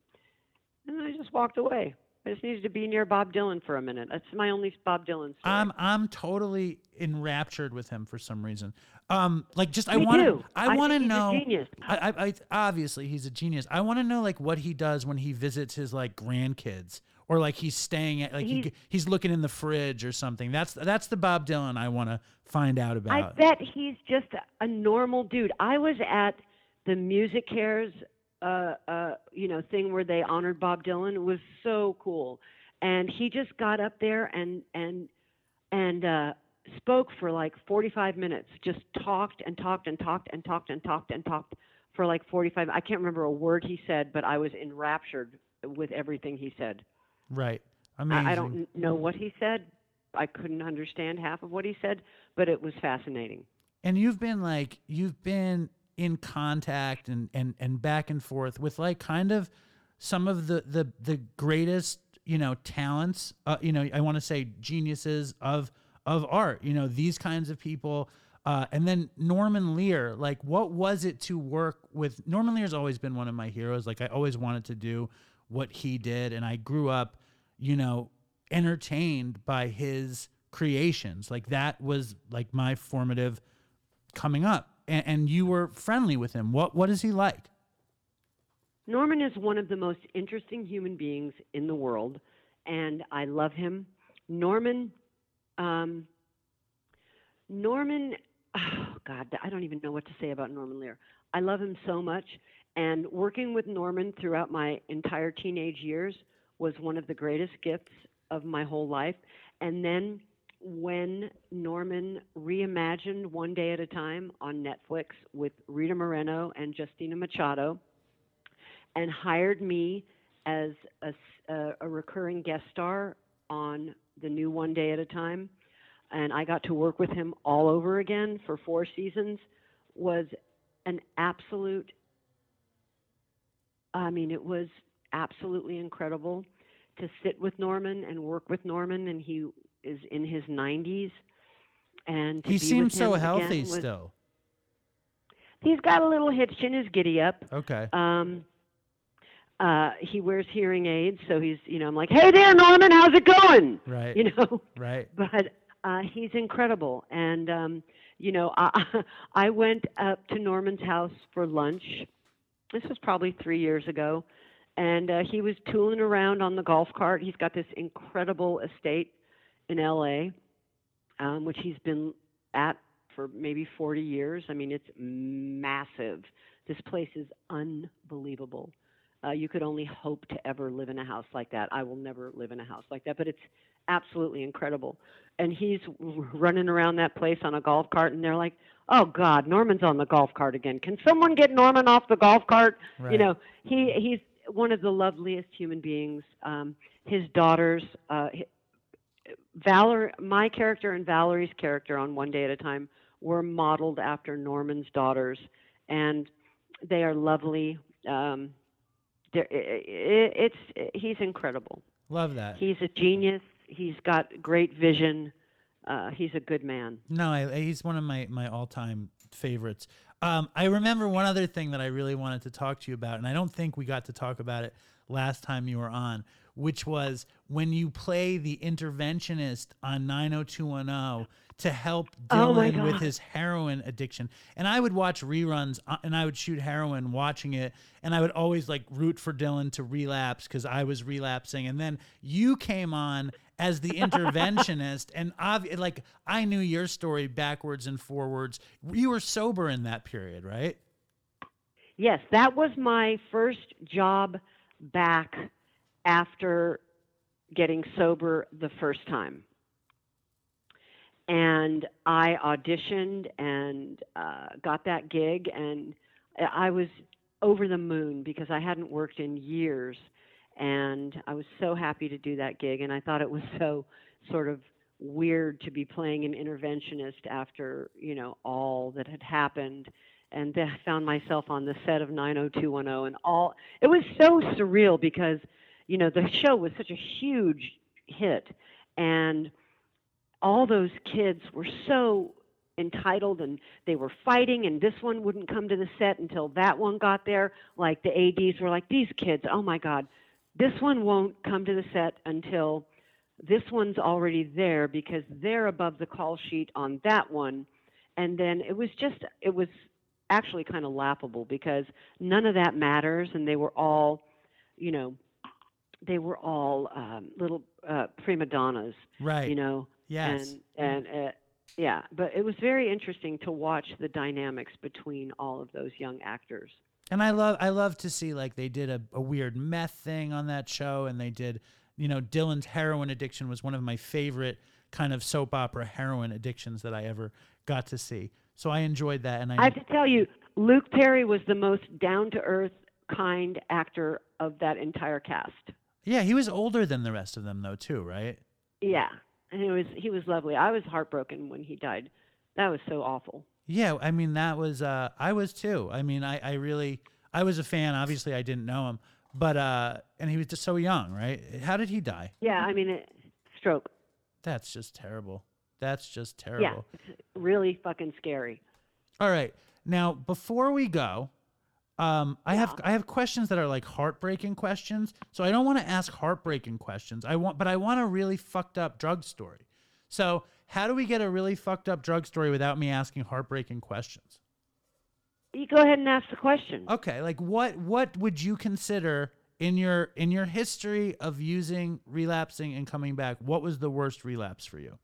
and 0.86 1.02
I 1.02 1.15
just 1.15 1.32
walked 1.34 1.57
away. 1.57 1.94
I 2.26 2.32
just 2.32 2.44
needed 2.44 2.64
to 2.64 2.70
be 2.70 2.88
near 2.88 3.06
Bob 3.06 3.34
Dylan 3.34 3.62
for 3.66 3.76
a 3.76 3.82
minute. 3.82 4.08
That's 4.12 4.24
my 4.34 4.50
only 4.50 4.74
Bob 4.86 5.06
Dylan 5.06 5.38
story. 5.40 5.54
I'm 5.54 5.72
I'm 5.78 6.08
totally 6.08 6.80
enraptured 7.00 7.74
with 7.74 7.90
him 7.90 8.06
for 8.06 8.18
some 8.18 8.45
reason. 8.45 8.74
Um, 9.10 9.45
like 9.56 9.72
just 9.72 9.90
I 9.90 9.98
want 9.98 10.22
to 10.22 10.44
I 10.56 10.68
I 10.68 10.76
want 10.76 10.94
to 10.94 11.00
know. 11.00 11.34
I, 11.88 11.98
I, 12.18 12.26
I 12.28 12.34
obviously 12.50 13.08
he's 13.08 13.26
a 13.26 13.32
genius. 13.32 13.68
I 13.70 13.82
want 13.82 14.00
to 14.00 14.04
know 14.04 14.22
like 14.22 14.40
what 14.40 14.60
he 14.60 14.74
does 14.74 15.06
when 15.06 15.18
he 15.18 15.34
visits 15.34 15.76
his 15.76 15.94
like 15.94 16.16
grandkids 16.16 17.02
or 17.28 17.40
like 17.40 17.56
he's 17.56 17.76
staying 17.76 18.24
at 18.24 18.32
like 18.34 18.45
he, 18.45 18.62
He's- 18.62 18.74
he's 18.90 19.08
looking 19.08 19.32
in 19.32 19.41
the 19.41 19.50
fridge 19.50 20.06
or 20.06 20.12
something. 20.14 20.52
That's 20.52 20.74
that's 20.74 21.08
the 21.08 21.18
Bob 21.18 21.45
Dylan 21.45 21.78
I 21.78 21.90
want 21.90 22.10
to 22.10 22.22
find 22.45 22.80
out 22.80 22.95
about. 22.95 23.12
I 23.12 23.32
bet 23.34 23.58
he's 23.74 23.95
just 24.08 24.28
a, 24.34 24.64
a 24.64 24.68
normal 24.68 25.26
dude. 25.26 25.52
I 25.60 25.78
was 25.78 25.95
at 26.10 26.36
the 26.86 26.95
Music 26.95 27.48
Cares 27.48 27.94
uh 28.44 28.76
uh 28.88 29.11
you 29.32 29.48
know 29.48 29.61
thing 29.72 29.94
where 29.94 30.03
they 30.03 30.22
honored 30.22 30.60
Bob 30.60 30.84
Dylan. 30.84 31.14
It 31.15 31.20
was 31.20 31.40
so 31.64 31.95
cool. 31.99 32.40
And 32.82 33.10
he 33.10 33.30
just 33.30 33.56
got 33.57 33.80
up 33.80 33.94
there 34.02 34.26
and 34.26 34.61
and 34.74 35.07
and 35.72 36.06
uh 36.06 36.34
spoke 36.78 37.07
for 37.20 37.32
like 37.32 37.53
45 37.68 38.18
minutes. 38.18 38.48
Just 38.64 38.80
talked 39.03 39.41
and 39.45 39.57
talked 39.57 39.88
and 39.88 39.98
talked 39.99 40.30
and 40.34 40.44
talked 40.44 40.70
and 40.70 40.84
talked 40.84 41.11
and 41.11 41.26
talked 41.26 41.56
for 41.94 42.06
like 42.06 42.28
45 42.30 42.70
I 42.70 42.80
can't 42.80 42.99
remember 42.99 43.24
a 43.24 43.32
word 43.32 43.64
he 43.65 43.80
said, 43.88 44.11
but 44.14 44.24
I 44.24 44.38
was 44.38 44.52
enraptured 44.53 45.40
with 45.64 45.91
everything 45.91 46.38
he 46.38 46.53
said. 46.57 46.84
right. 47.30 47.61
Amazing. 47.99 48.28
I, 48.28 48.32
I 48.32 48.36
don't 48.36 48.68
know 48.76 48.95
what 48.95 49.14
he 49.15 49.34
said. 49.40 49.68
I 50.15 50.26
couldn't 50.26 50.61
understand 50.64 51.20
half 51.20 51.44
of 51.44 51.52
what 51.52 51.64
he 51.64 51.78
said, 51.82 52.02
but 52.36 52.49
it 52.49 52.61
was 52.61 52.74
fascinating. 52.82 53.45
and 53.84 53.98
you've 53.98 54.20
been 54.20 54.41
like 54.41 54.80
you've 54.88 55.22
been 55.24 55.70
in 55.98 56.18
contact 56.18 57.07
and 57.07 57.30
and 57.34 57.53
and 57.60 57.82
back 57.82 58.10
and 58.10 58.24
forth 58.24 58.60
with 58.60 58.80
like 58.80 58.99
kind 58.99 59.32
of 59.32 59.49
some 59.99 60.28
of 60.28 60.48
the 60.48 60.64
the 60.65 60.91
the 61.02 61.18
greatest 61.38 61.99
you 62.26 62.38
know 62.38 62.56
talents 62.64 63.34
uh, 63.45 63.57
you 63.61 63.72
know 63.72 63.88
i 63.94 64.02
want 64.02 64.15
to 64.15 64.22
say 64.22 64.48
geniuses 64.60 65.36
of 65.41 65.72
of 66.06 66.26
art 66.30 66.64
you 66.64 66.74
know 66.74 66.88
these 66.88 67.18
kinds 67.18 67.49
of 67.49 67.60
people 67.60 68.10
uh, 68.45 68.65
and 68.74 68.86
then 68.86 69.10
Norman 69.15 69.76
Lear, 69.76 70.15
like, 70.18 70.44
what 70.44 70.70
was 70.72 71.06
it 71.06 71.22
to 71.22 71.38
work 71.40 71.78
with? 71.94 72.28
Norman 72.28 72.56
Lear's 72.56 72.74
always 72.74 72.98
been 72.98 73.15
one 73.15 73.30
of 73.30 73.36
my 73.36 73.48
heroes. 73.48 73.88
Like, 73.88 74.02
I 74.02 74.07
always 74.07 74.38
wanted 74.38 74.65
to 74.65 74.76
do 74.76 75.10
what 75.48 75.72
he 75.72 75.98
did, 75.98 76.34
and 76.34 76.44
I 76.44 76.57
grew 76.57 76.90
up, 76.90 77.15
you 77.57 77.78
know, 77.78 78.10
entertained 78.52 79.45
by 79.45 79.68
his 79.68 80.28
creations. 80.52 81.32
Like, 81.32 81.48
that 81.49 81.80
was 81.80 82.15
like 82.30 82.53
my 82.53 82.76
formative 82.76 83.40
coming 84.14 84.44
up 84.44 84.73
and, 84.88 85.07
and 85.07 85.30
you 85.30 85.45
were 85.45 85.68
friendly 85.73 86.18
with 86.18 86.34
him 86.34 86.51
what 86.51 86.76
what 86.76 86.89
is 86.89 87.01
he 87.01 87.11
like 87.11 87.49
Norman 88.85 89.22
is 89.22 89.31
one 89.38 89.57
of 89.57 89.69
the 89.69 89.77
most 89.77 89.99
interesting 90.14 90.65
human 90.65 90.97
beings 90.97 91.34
in 91.53 91.68
the 91.68 91.76
world, 91.76 92.19
and 92.65 93.03
I 93.11 93.26
love 93.26 93.53
him. 93.53 93.85
Norman, 94.27 94.91
um, 95.57 96.05
Norman, 97.47 98.15
oh 98.55 98.95
God, 99.07 99.27
I 99.41 99.49
don't 99.49 99.64
even 99.64 99.80
know 99.84 99.91
what 99.91 100.05
to 100.05 100.11
say 100.19 100.31
about 100.31 100.51
Norman 100.51 100.80
Lear. 100.80 100.97
I 101.34 101.39
love 101.39 101.61
him 101.61 101.77
so 101.85 102.01
much, 102.01 102.26
and 102.76 103.05
working 103.07 103.53
with 103.53 103.68
Norman 103.68 104.14
throughout 104.19 104.51
my 104.51 104.81
entire 104.89 105.31
teenage 105.31 105.77
years 105.81 106.15
was 106.60 106.73
one 106.80 106.97
of 106.97 107.07
the 107.07 107.14
greatest 107.14 107.53
gifts 107.64 107.91
of 108.31 108.43
my 108.43 108.64
whole 108.64 108.88
life. 108.88 109.15
And 109.61 109.84
then 109.84 110.19
when 110.64 111.30
Norman 111.52 112.22
reimagined 112.38 113.26
One 113.26 113.53
Day 113.53 113.73
at 113.73 113.80
a 113.80 113.88
Time 113.88 114.31
on 114.40 114.64
Netflix 114.64 115.07
with 115.34 115.52
Rita 115.68 115.94
Moreno 115.94 116.52
and 116.56 116.73
Justina 116.77 117.15
Machado, 117.15 117.80
and 118.95 119.11
hired 119.11 119.61
me 119.61 120.06
as 120.45 120.72
a 121.49 121.88
recurring 121.88 122.41
guest 122.41 122.64
star 122.72 123.15
on 123.49 123.94
the 124.22 124.30
new 124.30 124.49
One 124.49 124.73
Day 124.73 124.91
at 124.91 124.99
a 124.99 125.06
Time, 125.06 125.49
and 126.11 126.31
I 126.31 126.45
got 126.45 126.64
to 126.64 126.73
work 126.73 126.99
with 126.99 127.10
him 127.10 127.34
all 127.44 127.68
over 127.68 127.99
again 127.99 128.40
for 128.45 128.57
four 128.65 128.85
seasons, 128.95 129.40
was 129.95 130.26
an 130.85 131.02
absolute. 131.18 131.91
I 133.94 134.10
mean, 134.10 134.31
it 134.31 134.44
was 134.44 134.68
absolutely 135.11 135.77
incredible 135.77 136.45
to 136.99 137.10
sit 137.23 137.40
with 137.41 137.57
Norman 137.57 138.03
and 138.03 138.22
work 138.22 138.49
with 138.49 138.64
Norman, 138.64 139.07
and 139.07 139.22
he 139.22 139.48
is 139.84 139.99
in 140.11 140.26
his 140.26 140.43
90s, 140.45 141.11
and 142.07 142.45
he 142.45 142.57
seems 142.57 142.95
so 142.97 143.14
healthy 143.14 143.61
was- 143.61 143.73
still. 143.73 144.11
He's 145.61 145.80
got 145.80 146.01
a 146.01 146.07
little 146.07 146.30
hitch 146.30 146.53
in 146.61 146.73
his 146.73 146.88
giddy 146.89 147.22
up. 147.22 147.43
Okay. 147.53 147.88
Um, 147.93 148.43
uh, 149.61 149.91
he 150.01 150.19
wears 150.19 150.45
hearing 150.51 150.88
aids, 150.88 151.19
so 151.30 151.39
he's, 151.39 151.57
you 151.65 151.80
know, 151.80 151.88
I'm 151.88 151.95
like, 151.95 152.10
hey 152.10 152.31
there, 152.31 152.53
Norman, 152.53 152.91
how's 152.91 153.14
it 153.14 153.23
going? 153.23 153.80
Right. 153.88 154.15
You 154.18 154.26
know, 154.35 154.61
Right. 154.77 155.07
but 155.15 155.53
uh, 155.85 156.01
he's 156.14 156.31
incredible. 156.34 157.05
And, 157.11 157.49
um, 157.49 157.84
you 158.19 158.34
know, 158.34 158.51
I, 158.57 158.84
I 159.35 159.49
went 159.51 159.85
up 159.97 160.27
to 160.30 160.39
Norman's 160.39 160.81
house 160.81 161.11
for 161.34 161.47
lunch. 161.47 161.84
This 162.73 162.84
was 162.89 162.97
probably 163.01 163.34
three 163.41 163.60
years 163.60 163.88
ago. 163.88 164.26
And 164.76 165.10
uh, 165.11 165.19
he 165.31 165.39
was 165.41 165.55
tooling 165.72 165.99
around 166.01 166.41
on 166.41 166.55
the 166.57 166.64
golf 166.64 166.89
cart. 166.97 167.22
He's 167.22 167.35
got 167.38 167.53
this 167.53 167.68
incredible 167.77 168.60
estate 168.60 169.14
in 169.78 169.84
LA, 169.84 170.30
um, 171.20 171.45
which 171.45 171.58
he's 171.62 171.78
been 171.84 172.14
at 172.54 172.78
for 173.16 173.30
maybe 173.34 173.68
40 173.78 174.02
years. 174.02 174.44
I 174.50 174.54
mean, 174.54 174.72
it's 174.72 174.88
massive. 174.98 176.24
This 176.68 176.78
place 176.88 177.10
is 177.16 177.28
unbelievable. 177.50 178.72
Uh, 179.24 179.32
you 179.32 179.48
could 179.48 179.64
only 179.64 179.86
hope 179.86 180.26
to 180.28 180.48
ever 180.48 180.70
live 180.70 180.90
in 180.90 181.00
a 181.00 181.06
house 181.06 181.26
like 181.34 181.50
that. 181.52 181.70
I 181.72 181.84
will 181.84 181.95
never 181.95 182.32
live 182.36 182.52
in 182.52 182.60
a 182.60 182.66
house 182.66 182.84
like 182.91 183.04
that, 183.06 183.18
but 183.18 183.28
it's 183.28 183.40
absolutely 183.88 184.44
incredible. 184.44 184.98
And 185.40 185.54
he's 185.54 185.80
running 186.34 186.68
around 186.68 186.98
that 186.98 187.16
place 187.16 187.40
on 187.44 187.56
a 187.56 187.62
golf 187.62 187.90
cart, 187.90 188.14
and 188.14 188.24
they're 188.24 188.36
like, 188.36 188.54
"Oh 188.90 189.06
God, 189.06 189.48
Norman's 189.48 189.84
on 189.84 189.98
the 189.98 190.06
golf 190.06 190.34
cart 190.34 190.56
again. 190.56 190.80
Can 190.80 190.98
someone 191.08 191.36
get 191.36 191.52
Norman 191.52 191.88
off 191.88 192.08
the 192.10 192.18
golf 192.18 192.45
cart?" 192.48 192.78
Right. 193.00 193.14
You 193.14 193.18
know, 193.18 193.36
he 193.64 193.94
he's 193.98 194.20
one 194.54 194.72
of 194.72 194.82
the 194.82 194.91
loveliest 194.91 195.48
human 195.58 195.80
beings. 195.80 196.24
Um, 196.44 196.76
his 197.06 197.24
daughters, 197.34 197.84
uh, 198.10 198.30
Valor, 199.56 200.12
my 200.20 200.50
character 200.50 200.94
and 200.94 201.06
Valerie's 201.06 201.54
character 201.58 201.98
on 201.98 202.16
One 202.16 202.32
Day 202.32 202.44
at 202.44 202.50
a 202.50 202.58
Time 202.58 202.90
were 203.22 203.44
modeled 203.44 204.00
after 204.00 204.36
Norman's 204.36 204.88
daughters, 204.94 205.40
and 205.90 206.30
they 206.88 207.04
are 207.04 207.14
lovely. 207.14 207.78
Um, 208.08 208.52
they're, 209.34 209.48
i 209.52 209.56
i 209.56 209.82
it's 209.88 210.91
he's 210.94 211.16
incredible. 211.20 211.82
Love 212.10 212.36
that. 212.36 212.58
He's 212.58 212.76
a 212.82 212.90
genius. 213.00 213.41
He's 213.68 213.95
got 214.06 214.30
great 214.41 214.78
vision. 214.78 215.32
Uh, 215.88 216.12
he's 216.12 216.32
a 216.36 216.40
good 216.40 216.64
man. 216.64 216.98
No, 217.10 217.30
I, 217.30 217.62
he's 217.62 217.84
one 217.84 217.98
of 217.98 218.04
my 218.04 218.28
my 218.30 218.48
all 218.48 218.68
time 218.68 219.10
favorites. 219.32 219.88
Um, 220.22 220.50
I 220.56 220.66
remember 220.66 221.08
one 221.08 221.26
other 221.26 221.48
thing 221.48 221.72
that 221.72 221.82
I 221.82 221.88
really 221.88 222.16
wanted 222.16 222.44
to 222.44 222.50
talk 222.50 222.80
to 222.82 222.91
you 222.91 222.95
about, 222.95 223.18
and 223.18 223.28
I 223.28 223.34
don't 223.34 223.52
think 223.52 223.76
we 223.76 223.84
got 223.84 224.06
to 224.06 224.14
talk 224.14 224.40
about 224.40 224.64
it 224.64 224.74
last 225.10 225.44
time 225.44 225.68
you 225.68 225.78
were 225.78 225.90
on, 225.90 226.24
which 226.55 226.85
was 226.85 227.25
when 227.47 227.73
you 227.73 227.89
play 227.89 228.38
the 228.38 228.57
interventionist 228.61 229.67
on 229.81 230.05
90210 230.07 231.27
to 231.57 231.69
help 231.71 232.09
Oh 232.30 232.35
Dylan 232.35 232.84
with 232.84 232.99
his 232.99 233.17
heroin 233.17 233.84
addiction. 233.85 234.30
And 234.55 234.67
I 234.67 234.80
would 234.80 234.93
watch 234.93 235.23
reruns 235.23 235.80
uh, 235.88 235.97
and 236.03 236.15
I 236.15 236.25
would 236.25 236.38
shoot 236.38 236.59
heroin 236.59 237.11
watching 237.11 237.53
it. 237.53 237.73
And 238.01 238.13
I 238.13 238.21
would 238.21 238.31
always 238.31 238.67
like 238.67 238.84
root 238.89 239.19
for 239.19 239.34
Dylan 239.34 239.71
to 239.73 239.84
relapse 239.84 240.47
because 240.47 240.65
I 240.65 240.84
was 240.84 241.03
relapsing. 241.03 241.67
And 241.67 241.80
then 241.80 241.99
you 242.21 242.57
came 242.57 242.93
on 242.93 243.31
as 243.59 243.80
the 243.81 243.89
interventionist. 243.91 245.11
and 245.15 245.35
obvi- 245.38 245.77
like 245.77 246.03
I 246.25 246.45
knew 246.45 246.59
your 246.59 246.88
story 246.88 247.27
backwards 247.27 247.88
and 247.88 247.99
forwards. 247.99 248.59
You 248.91 249.09
were 249.09 249.19
sober 249.19 249.69
in 249.69 249.84
that 249.84 250.05
period, 250.05 250.43
right? 250.43 250.77
Yes, 251.97 252.19
that 252.31 252.55
was 252.55 252.71
my 252.75 253.19
first 253.31 253.73
job 253.84 254.39
back 254.80 255.35
after 256.05 256.80
getting 257.55 257.84
sober 257.97 258.47
the 258.59 258.69
first 258.80 259.05
time. 259.07 259.43
And 261.27 261.88
I 262.05 262.35
auditioned 262.43 263.27
and 263.38 263.99
uh, 264.15 264.47
got 264.63 264.84
that 264.85 265.09
gig, 265.09 265.49
and 265.53 265.93
I 266.51 266.69
was 266.69 266.88
over 267.41 267.67
the 267.67 267.77
moon 267.77 268.23
because 268.23 268.47
I 268.49 268.59
hadn't 268.59 268.91
worked 268.91 269.19
in 269.19 269.38
years. 269.38 269.95
And 270.57 271.15
I 271.25 271.34
was 271.34 271.45
so 271.59 271.75
happy 271.75 272.09
to 272.09 272.17
do 272.17 272.35
that 272.35 272.59
gig, 272.59 272.81
and 272.81 272.91
I 272.91 272.99
thought 272.99 273.21
it 273.21 273.30
was 273.30 273.41
so 273.59 273.85
sort 274.30 274.49
of 274.49 274.59
weird 274.99 275.59
to 275.61 275.71
be 275.71 275.85
playing 275.85 276.25
an 276.25 276.34
interventionist 276.34 277.25
after, 277.30 277.89
you 277.99 278.15
know, 278.15 278.38
all 278.43 278.91
that 278.91 279.07
had 279.07 279.23
happened 279.23 279.89
and 280.34 280.53
then 280.53 280.67
I 280.67 280.77
found 280.84 281.05
myself 281.05 281.45
on 281.49 281.65
the 281.65 281.75
set 281.85 282.01
of 282.01 282.09
90210 282.09 283.07
and 283.07 283.15
all 283.23 283.53
it 283.81 283.88
was 283.88 284.03
so 284.19 284.41
surreal 284.57 284.99
because 284.99 285.39
you 285.88 285.97
know 285.97 286.10
the 286.10 286.27
show 286.41 286.55
was 286.55 286.72
such 286.77 286.91
a 286.91 286.99
huge 287.19 287.73
hit 288.07 288.47
and 288.97 289.51
all 290.41 290.68
those 290.68 290.89
kids 291.11 291.41
were 291.53 291.68
so 291.88 292.34
entitled 292.77 293.39
and 293.41 293.60
they 293.85 293.95
were 293.95 294.11
fighting 294.26 294.65
and 294.65 294.81
this 294.81 294.93
one 295.01 295.23
wouldn't 295.23 295.47
come 295.47 295.69
to 295.69 295.76
the 295.76 295.88
set 295.99 296.19
until 296.19 296.49
that 296.49 296.77
one 296.77 296.97
got 296.97 297.26
there. 297.26 297.53
Like 297.77 298.01
the 298.03 298.10
ads 298.10 298.60
were 298.60 298.69
like 298.69 298.88
these 298.89 299.07
kids 299.18 299.43
oh 299.51 299.61
my 299.61 299.77
god 299.77 300.07
this 300.57 300.73
one 300.81 301.03
won't 301.03 301.35
come 301.43 301.65
to 301.65 301.73
the 301.73 301.84
set 301.93 302.14
until 302.26 302.85
this 303.47 303.64
one's 303.72 303.97
already 303.97 304.43
there 304.55 304.88
because 304.88 305.23
they're 305.41 305.68
above 305.68 305.97
the 305.97 306.05
call 306.05 306.38
sheet 306.49 306.69
on 306.76 307.01
that 307.03 307.30
one. 307.31 307.65
And 308.18 308.38
then 308.38 308.61
it 308.61 308.76
was 308.77 308.89
just 308.99 309.23
it 309.41 309.53
was 309.53 309.68
actually 310.30 310.64
kind 310.64 310.85
of 310.85 310.91
laughable 310.91 311.45
because 311.45 311.85
none 312.19 312.45
of 312.45 312.55
that 312.55 312.76
matters 312.76 313.30
and 313.34 313.47
they 313.47 313.55
were 313.55 313.72
all 313.76 314.23
you 314.77 314.91
know 314.91 315.14
they 316.05 316.17
were 316.17 316.38
all 316.38 316.89
um, 316.95 317.30
little 317.38 317.63
uh, 317.88 318.07
prima 318.23 318.45
donnas 318.45 318.95
Right. 319.19 319.49
you 319.49 319.55
know 319.55 319.88
yes. 320.07 320.51
and 320.51 320.61
and 320.77 321.07
uh, 321.27 321.31
yeah 321.77 322.01
but 322.11 322.31
it 322.35 322.43
was 322.43 322.55
very 322.59 322.91
interesting 322.91 323.38
to 323.39 323.51
watch 323.51 323.88
the 323.99 324.07
dynamics 324.09 324.73
between 324.81 325.31
all 325.39 325.61
of 325.61 325.69
those 325.71 325.91
young 325.97 326.19
actors 326.23 326.69
And 327.11 327.21
I 327.21 327.31
love 327.31 327.57
I 327.59 327.69
love 327.69 327.97
to 327.99 328.09
see 328.09 328.34
like 328.34 328.55
they 328.55 328.69
did 328.69 328.89
a, 328.89 329.01
a 329.13 329.21
weird 329.21 329.55
meth 329.57 329.91
thing 330.03 330.34
on 330.34 330.47
that 330.47 330.69
show 330.69 331.05
and 331.05 331.19
they 331.19 331.30
did 331.30 331.59
you 331.97 332.07
know 332.07 332.21
Dylan's 332.21 332.65
heroin 332.65 333.09
addiction 333.09 333.47
was 333.49 333.63
one 333.63 333.73
of 333.75 333.84
my 333.84 333.97
favorite 333.97 334.57
kind 334.91 335.11
of 335.13 335.23
soap 335.23 335.53
opera 335.53 335.85
heroin 335.85 336.31
addictions 336.31 336.81
that 336.84 336.93
I 336.93 337.05
ever 337.05 337.31
got 337.65 337.88
to 337.88 337.97
see. 337.97 338.31
So 338.55 338.69
I 338.69 338.80
enjoyed 338.80 339.23
that 339.23 339.41
and 339.41 339.51
I, 339.51 339.57
i 339.57 339.63
have 339.65 339.73
to 339.75 339.84
tell 339.91 340.05
you 340.07 340.27
luke 340.55 340.89
perry 340.91 341.25
was 341.25 341.41
the 341.47 341.55
most 341.55 341.84
down 341.99 342.30
to 342.31 342.39
earth 342.39 342.71
kind 343.15 343.59
actor 343.71 344.21
of 344.39 344.57
that 344.59 344.77
entire 344.77 345.19
cast 345.19 345.51
Yeah, 346.03 346.21
he 346.21 346.34
was 346.34 346.49
older 346.49 346.85
than 346.85 347.03
the 347.03 347.11
rest 347.11 347.38
of 347.38 347.43
them 347.43 347.61
though 347.61 347.75
too, 347.75 348.01
right? 348.01 348.39
yeah 348.81 349.07
and 349.51 349.61
it 349.61 349.71
was 349.71 349.85
he 349.95 350.09
was 350.09 350.23
lovely 350.27 350.55
i 350.57 350.69
was 350.71 350.84
heartbroken 350.84 351.47
when 351.47 351.63
he 351.63 351.75
died 351.77 352.09
that 352.57 352.67
was 352.67 352.80
so 352.89 353.01
awful 353.01 353.45
Yeah, 353.65 353.95
I 354.01 354.11
mean 354.11 354.34
that 354.34 354.57
was 354.57 354.81
uh 354.81 355.09
I 355.17 355.31
was 355.34 355.53
too. 355.53 355.89
I 355.91 356.01
mean 356.01 356.23
I 356.23 356.38
I 356.39 356.53
really 356.53 356.99
I 357.34 357.43
was 357.43 357.59
a 357.59 357.63
fan. 357.63 357.95
Obviously 357.95 358.34
I 358.34 358.41
didn't 358.41 358.65
know 358.65 358.89
him, 358.89 358.99
but 359.34 359.55
uh 359.55 359.97
and 360.19 360.30
he 360.30 360.35
was 360.38 360.47
just 360.47 360.63
so 360.63 360.75
young, 360.75 361.13
right? 361.13 361.39
How 361.63 361.77
did 361.77 361.89
he 361.89 362.01
die? 362.01 362.34
yeah 362.41 362.59
i 362.59 362.73
mean 362.73 362.89
it, 362.89 363.09
stroke 363.57 363.89
That's 364.43 364.73
just 364.73 364.93
terrible. 364.95 365.45
That's 365.80 366.09
just 366.09 366.43
yeah 366.45 366.51
terrible. 366.51 366.85
it's 366.93 367.21
really 367.35 367.80
fucking 367.84 368.13
scary 368.17 368.61
All 369.21 369.30
right. 369.30 369.53
Now, 369.85 370.11
before 370.13 370.71
we 370.73 370.88
go, 370.88 371.30
um, 372.03 372.38
I 372.45 372.55
have 372.55 372.80
I 372.84 372.91
have 372.91 373.07
questions 373.07 373.49
that 373.49 373.57
are 373.57 373.67
like 373.67 373.85
heartbreaking 373.85 374.55
questions. 374.55 375.13
So 375.31 375.43
I 375.43 375.51
don't 375.51 375.65
want 375.65 375.80
to 375.80 375.88
ask 375.88 376.11
heartbreaking 376.11 376.77
questions. 376.77 377.23
I 377.23 377.35
want, 377.35 377.57
but 377.57 377.67
I 377.67 377.77
want 377.77 377.99
a 377.99 378.05
really 378.05 378.38
fucked 378.38 378.77
up 378.77 378.99
drug 378.99 379.23
story. 379.23 379.67
So 380.09 380.43
how 380.67 380.88
do 380.88 380.95
we 380.95 381.05
get 381.05 381.21
a 381.21 381.30
really 381.30 381.55
fucked 381.55 381.88
up 381.88 382.03
drug 382.03 382.25
story 382.25 382.51
without 382.51 382.77
me 382.77 382.89
asking 382.89 383.23
heartbreaking 383.23 383.81
questions? 383.81 384.39
you 385.53 385.67
go 385.67 385.75
ahead 385.75 385.99
and 385.99 386.09
ask 386.09 386.27
the 386.31 386.35
question 386.35 386.85
Okay, 386.89 387.21
like 387.21 387.39
what 387.39 387.77
what 387.77 388.17
would 388.17 388.41
you 388.41 388.57
consider 388.57 389.31
in 389.59 389.77
your 389.77 390.11
in 390.15 390.31
your 390.31 390.45
history 390.45 391.15
of 391.19 391.39
using, 391.39 391.99
relapsing, 392.05 392.73
and 392.73 392.85
coming 392.88 393.15
back? 393.15 393.38
What 393.39 393.61
was 393.61 393.80
the 393.80 393.89
worst 393.89 394.25
relapse 394.25 394.65
for 394.65 394.80
you? 394.80 394.97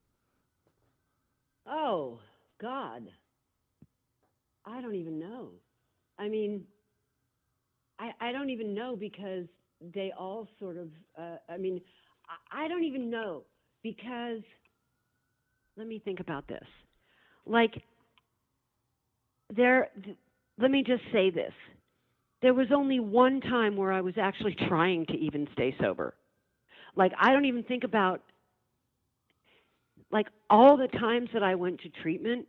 Oh, 1.65 2.19
God. 2.59 3.03
I 4.65 4.81
don't 4.81 4.95
even 4.95 5.19
know. 5.19 5.51
I 6.17 6.29
mean, 6.29 6.65
I, 7.99 8.29
I 8.29 8.31
don't 8.31 8.49
even 8.49 8.73
know 8.73 8.95
because 8.95 9.45
they 9.93 10.11
all 10.17 10.47
sort 10.59 10.77
of, 10.77 10.87
uh, 11.17 11.37
I 11.49 11.57
mean, 11.57 11.81
I, 12.51 12.65
I 12.65 12.67
don't 12.67 12.83
even 12.83 13.09
know 13.09 13.43
because, 13.83 14.41
let 15.77 15.87
me 15.87 15.99
think 15.99 16.19
about 16.19 16.47
this. 16.47 16.65
Like, 17.45 17.83
there, 19.55 19.89
th- 20.03 20.17
let 20.59 20.71
me 20.71 20.83
just 20.83 21.03
say 21.11 21.29
this. 21.29 21.53
There 22.41 22.53
was 22.53 22.67
only 22.73 22.99
one 22.99 23.41
time 23.41 23.75
where 23.75 23.91
I 23.91 24.01
was 24.01 24.15
actually 24.19 24.55
trying 24.67 25.05
to 25.07 25.13
even 25.13 25.47
stay 25.53 25.75
sober. 25.79 26.13
Like, 26.95 27.11
I 27.19 27.31
don't 27.31 27.45
even 27.45 27.63
think 27.63 27.83
about 27.83 28.21
like 30.11 30.27
all 30.49 30.77
the 30.77 30.87
times 30.87 31.29
that 31.33 31.43
I 31.43 31.55
went 31.55 31.81
to 31.81 31.89
treatment, 32.01 32.47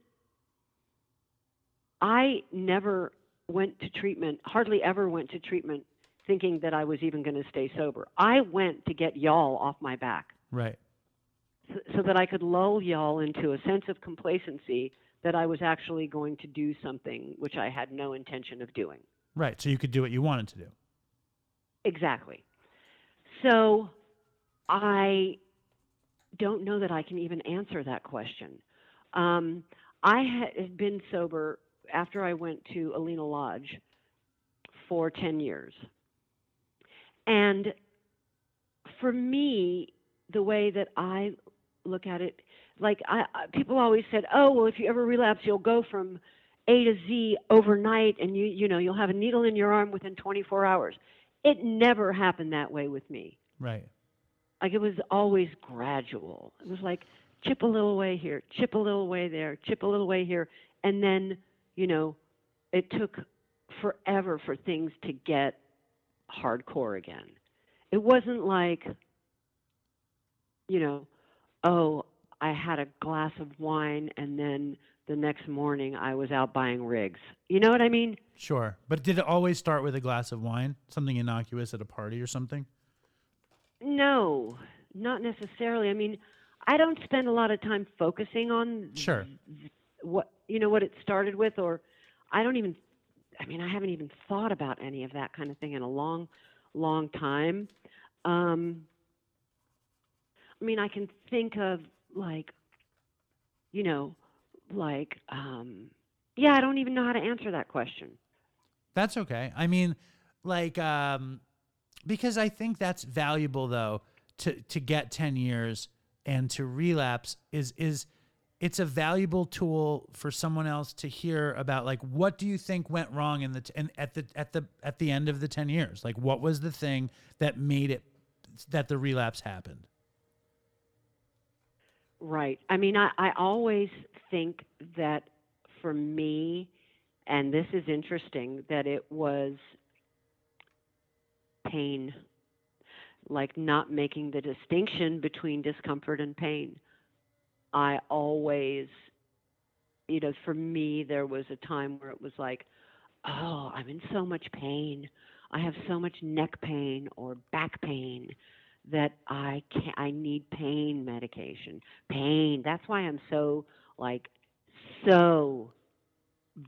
I 2.00 2.42
never 2.52 3.12
went 3.50 3.78
to 3.80 3.88
treatment, 3.90 4.40
hardly 4.44 4.82
ever 4.82 5.08
went 5.08 5.30
to 5.30 5.38
treatment 5.38 5.84
thinking 6.26 6.60
that 6.62 6.74
I 6.74 6.84
was 6.84 6.98
even 7.02 7.22
going 7.22 7.34
to 7.34 7.48
stay 7.50 7.70
sober. 7.76 8.06
I 8.16 8.40
went 8.40 8.84
to 8.86 8.94
get 8.94 9.16
y'all 9.16 9.56
off 9.56 9.76
my 9.80 9.96
back. 9.96 10.26
Right. 10.52 10.78
so, 11.68 11.80
so 11.96 12.02
that 12.02 12.16
I 12.16 12.26
could 12.26 12.42
lull 12.42 12.82
y'all 12.82 13.20
into 13.20 13.52
a 13.52 13.58
sense 13.66 13.84
of 13.88 14.00
complacency 14.00 14.92
that 15.22 15.34
I 15.34 15.46
was 15.46 15.60
actually 15.62 16.06
going 16.06 16.36
to 16.38 16.46
do 16.46 16.74
something 16.82 17.34
which 17.38 17.56
I 17.56 17.68
had 17.68 17.92
no 17.92 18.14
intention 18.14 18.62
of 18.62 18.72
doing. 18.74 18.98
Right. 19.34 19.60
So 19.60 19.68
you 19.68 19.78
could 19.78 19.90
do 19.90 20.02
what 20.02 20.10
you 20.10 20.22
wanted 20.22 20.48
to 20.48 20.58
do. 20.58 20.66
Exactly. 21.84 22.42
So 23.42 23.90
I 24.68 25.38
don't 26.38 26.64
know 26.64 26.78
that 26.80 26.90
I 26.90 27.02
can 27.02 27.18
even 27.18 27.40
answer 27.42 27.82
that 27.84 28.02
question. 28.02 28.58
Um, 29.14 29.64
I 30.02 30.22
had 30.22 30.76
been 30.76 31.00
sober 31.10 31.58
after 31.92 32.24
I 32.24 32.34
went 32.34 32.64
to 32.74 32.92
Alina 32.96 33.26
Lodge 33.26 33.78
for 34.88 35.10
10 35.10 35.40
years. 35.40 35.74
And 37.26 37.72
for 39.00 39.12
me, 39.12 39.88
the 40.32 40.42
way 40.42 40.70
that 40.70 40.88
I 40.96 41.32
look 41.84 42.06
at 42.06 42.20
it, 42.20 42.40
like 42.78 43.00
I, 43.06 43.24
people 43.52 43.78
always 43.78 44.04
said, 44.10 44.24
"Oh, 44.34 44.52
well, 44.52 44.66
if 44.66 44.78
you 44.78 44.88
ever 44.88 45.04
relapse, 45.04 45.40
you'll 45.44 45.58
go 45.58 45.84
from 45.90 46.18
A 46.66 46.84
to 46.84 46.94
Z 47.06 47.36
overnight, 47.50 48.16
and 48.20 48.36
you, 48.36 48.46
you 48.46 48.68
know, 48.68 48.78
you'll 48.78 48.94
have 48.94 49.10
a 49.10 49.14
needle 49.14 49.44
in 49.44 49.54
your 49.54 49.72
arm 49.72 49.90
within 49.90 50.16
24 50.16 50.64
hours." 50.64 50.94
It 51.44 51.64
never 51.64 52.12
happened 52.12 52.52
that 52.52 52.70
way 52.70 52.88
with 52.88 53.08
me. 53.10 53.38
Right. 53.58 53.86
Like 54.62 54.72
it 54.72 54.80
was 54.80 54.94
always 55.10 55.48
gradual. 55.60 56.52
It 56.60 56.68
was 56.68 56.80
like 56.82 57.02
chip 57.42 57.62
a 57.62 57.66
little 57.66 57.96
way 57.96 58.16
here, 58.16 58.42
chip 58.58 58.74
a 58.74 58.78
little 58.78 59.08
way 59.08 59.28
there, 59.28 59.56
chip 59.66 59.82
a 59.82 59.86
little 59.86 60.06
way 60.06 60.24
here, 60.24 60.48
and 60.84 61.02
then, 61.02 61.36
you 61.80 61.86
know, 61.86 62.14
it 62.74 62.90
took 62.98 63.16
forever 63.80 64.38
for 64.44 64.54
things 64.54 64.92
to 65.02 65.14
get 65.14 65.58
hardcore 66.30 66.98
again. 66.98 67.24
It 67.90 68.02
wasn't 68.02 68.44
like, 68.44 68.84
you 70.68 70.78
know, 70.78 71.06
oh, 71.64 72.04
I 72.42 72.52
had 72.52 72.80
a 72.80 72.86
glass 73.00 73.32
of 73.40 73.48
wine 73.58 74.10
and 74.18 74.38
then 74.38 74.76
the 75.08 75.16
next 75.16 75.48
morning 75.48 75.96
I 75.96 76.14
was 76.14 76.30
out 76.30 76.52
buying 76.52 76.84
rigs. 76.84 77.18
You 77.48 77.60
know 77.60 77.70
what 77.70 77.80
I 77.80 77.88
mean? 77.88 78.16
Sure. 78.36 78.76
But 78.86 79.02
did 79.02 79.16
it 79.16 79.24
always 79.24 79.56
start 79.56 79.82
with 79.82 79.94
a 79.94 80.00
glass 80.00 80.32
of 80.32 80.42
wine? 80.42 80.76
Something 80.88 81.16
innocuous 81.16 81.72
at 81.72 81.80
a 81.80 81.86
party 81.86 82.20
or 82.20 82.26
something? 82.26 82.66
No, 83.80 84.58
not 84.94 85.22
necessarily. 85.22 85.88
I 85.88 85.94
mean, 85.94 86.18
I 86.66 86.76
don't 86.76 86.98
spend 87.04 87.26
a 87.26 87.32
lot 87.32 87.50
of 87.50 87.62
time 87.62 87.86
focusing 87.98 88.50
on 88.50 88.90
Sure. 88.94 89.24
what 90.02 90.30
you 90.50 90.58
know 90.58 90.68
what 90.68 90.82
it 90.82 90.92
started 91.02 91.34
with 91.34 91.58
or 91.58 91.80
I 92.32 92.42
don't 92.42 92.56
even 92.56 92.76
I 93.38 93.46
mean, 93.46 93.62
I 93.62 93.72
haven't 93.72 93.88
even 93.88 94.10
thought 94.28 94.52
about 94.52 94.78
any 94.82 95.02
of 95.04 95.12
that 95.14 95.32
kind 95.32 95.50
of 95.50 95.56
thing 95.58 95.72
in 95.72 95.82
a 95.82 95.88
long 95.88 96.28
long 96.74 97.08
time. 97.10 97.68
Um 98.24 98.82
I 100.60 100.64
mean, 100.64 100.78
I 100.78 100.88
can 100.88 101.08
think 101.30 101.56
of 101.56 101.80
like 102.14 102.50
you 103.72 103.82
know, 103.82 104.14
like 104.72 105.16
um 105.28 105.90
yeah, 106.36 106.54
I 106.54 106.60
don't 106.60 106.78
even 106.78 106.94
know 106.94 107.04
how 107.04 107.12
to 107.12 107.20
answer 107.20 107.50
that 107.50 107.68
question. 107.68 108.10
That's 108.94 109.16
okay. 109.16 109.52
I 109.56 109.66
mean, 109.66 109.96
like, 110.42 110.78
um, 110.78 111.40
because 112.06 112.38
I 112.38 112.48
think 112.48 112.78
that's 112.78 113.04
valuable 113.04 113.68
though 113.68 114.02
to 114.38 114.54
to 114.62 114.80
get 114.80 115.10
ten 115.10 115.36
years 115.36 115.88
and 116.24 116.50
to 116.50 116.64
relapse 116.64 117.36
is 117.52 117.74
is 117.76 118.06
it's 118.60 118.78
a 118.78 118.84
valuable 118.84 119.46
tool 119.46 120.08
for 120.12 120.30
someone 120.30 120.66
else 120.66 120.92
to 120.92 121.08
hear 121.08 121.54
about 121.54 121.84
like 121.84 122.00
what 122.02 122.38
do 122.38 122.46
you 122.46 122.58
think 122.58 122.88
went 122.90 123.10
wrong 123.10 123.42
in 123.42 123.52
the 123.52 123.62
t- 123.62 123.72
and 123.74 123.90
at 123.98 124.14
the 124.14 124.24
at 124.36 124.52
the 124.52 124.64
at 124.82 124.98
the 124.98 125.10
end 125.10 125.28
of 125.28 125.40
the 125.40 125.48
10 125.48 125.68
years 125.68 126.04
like 126.04 126.16
what 126.18 126.40
was 126.40 126.60
the 126.60 126.70
thing 126.70 127.10
that 127.38 127.58
made 127.58 127.90
it 127.90 128.02
that 128.68 128.88
the 128.88 128.98
relapse 128.98 129.40
happened 129.40 129.86
Right. 132.20 132.58
I 132.68 132.76
mean, 132.76 132.96
I, 132.96 133.10
I 133.18 133.30
always 133.36 133.88
think 134.30 134.64
that 134.96 135.24
for 135.80 135.94
me, 135.94 136.68
and 137.26 137.52
this 137.52 137.66
is 137.72 137.82
interesting, 137.88 138.62
that 138.68 138.86
it 138.86 139.04
was 139.10 139.54
pain, 141.66 142.12
like 143.28 143.56
not 143.56 143.90
making 143.90 144.32
the 144.32 144.42
distinction 144.42 145.20
between 145.20 145.62
discomfort 145.62 146.20
and 146.20 146.36
pain. 146.36 146.78
I 147.72 147.98
always, 148.08 148.88
you 150.08 150.20
know, 150.20 150.32
for 150.44 150.54
me, 150.54 151.04
there 151.04 151.26
was 151.26 151.44
a 151.50 151.66
time 151.66 151.98
where 151.98 152.10
it 152.10 152.20
was 152.20 152.32
like, 152.38 152.66
oh, 153.26 153.70
I'm 153.74 153.88
in 153.88 154.00
so 154.12 154.24
much 154.24 154.46
pain. 154.52 155.08
I 155.52 155.58
have 155.60 155.74
so 155.88 155.98
much 155.98 156.16
neck 156.22 156.60
pain 156.62 157.08
or 157.16 157.36
back 157.52 157.80
pain 157.82 158.28
that 158.90 159.12
I 159.28 159.62
can 159.72 159.92
I 159.96 160.10
need 160.10 160.48
pain 160.50 161.04
medication. 161.04 161.80
Pain. 162.10 162.62
That's 162.64 162.82
why 162.86 163.00
I'm 163.00 163.20
so 163.30 163.66
like 163.98 164.28
so 165.06 165.72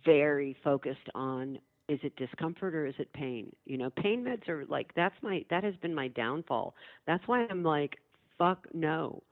very 0.04 0.56
focused 0.62 1.08
on 1.14 1.58
is 1.88 1.98
it 2.02 2.14
discomfort 2.16 2.74
or 2.74 2.86
is 2.86 2.94
it 2.98 3.12
pain? 3.12 3.52
You 3.66 3.78
know, 3.78 3.90
pain 3.90 4.24
meds 4.24 4.48
are 4.48 4.64
like 4.66 4.94
that's 4.94 5.14
my 5.22 5.44
that 5.50 5.64
has 5.64 5.74
been 5.76 5.94
my 5.94 6.08
downfall. 6.08 6.74
That's 7.06 7.26
why 7.26 7.46
I'm 7.50 7.62
like 7.62 7.96
fuck 8.38 8.66
no. 8.74 9.22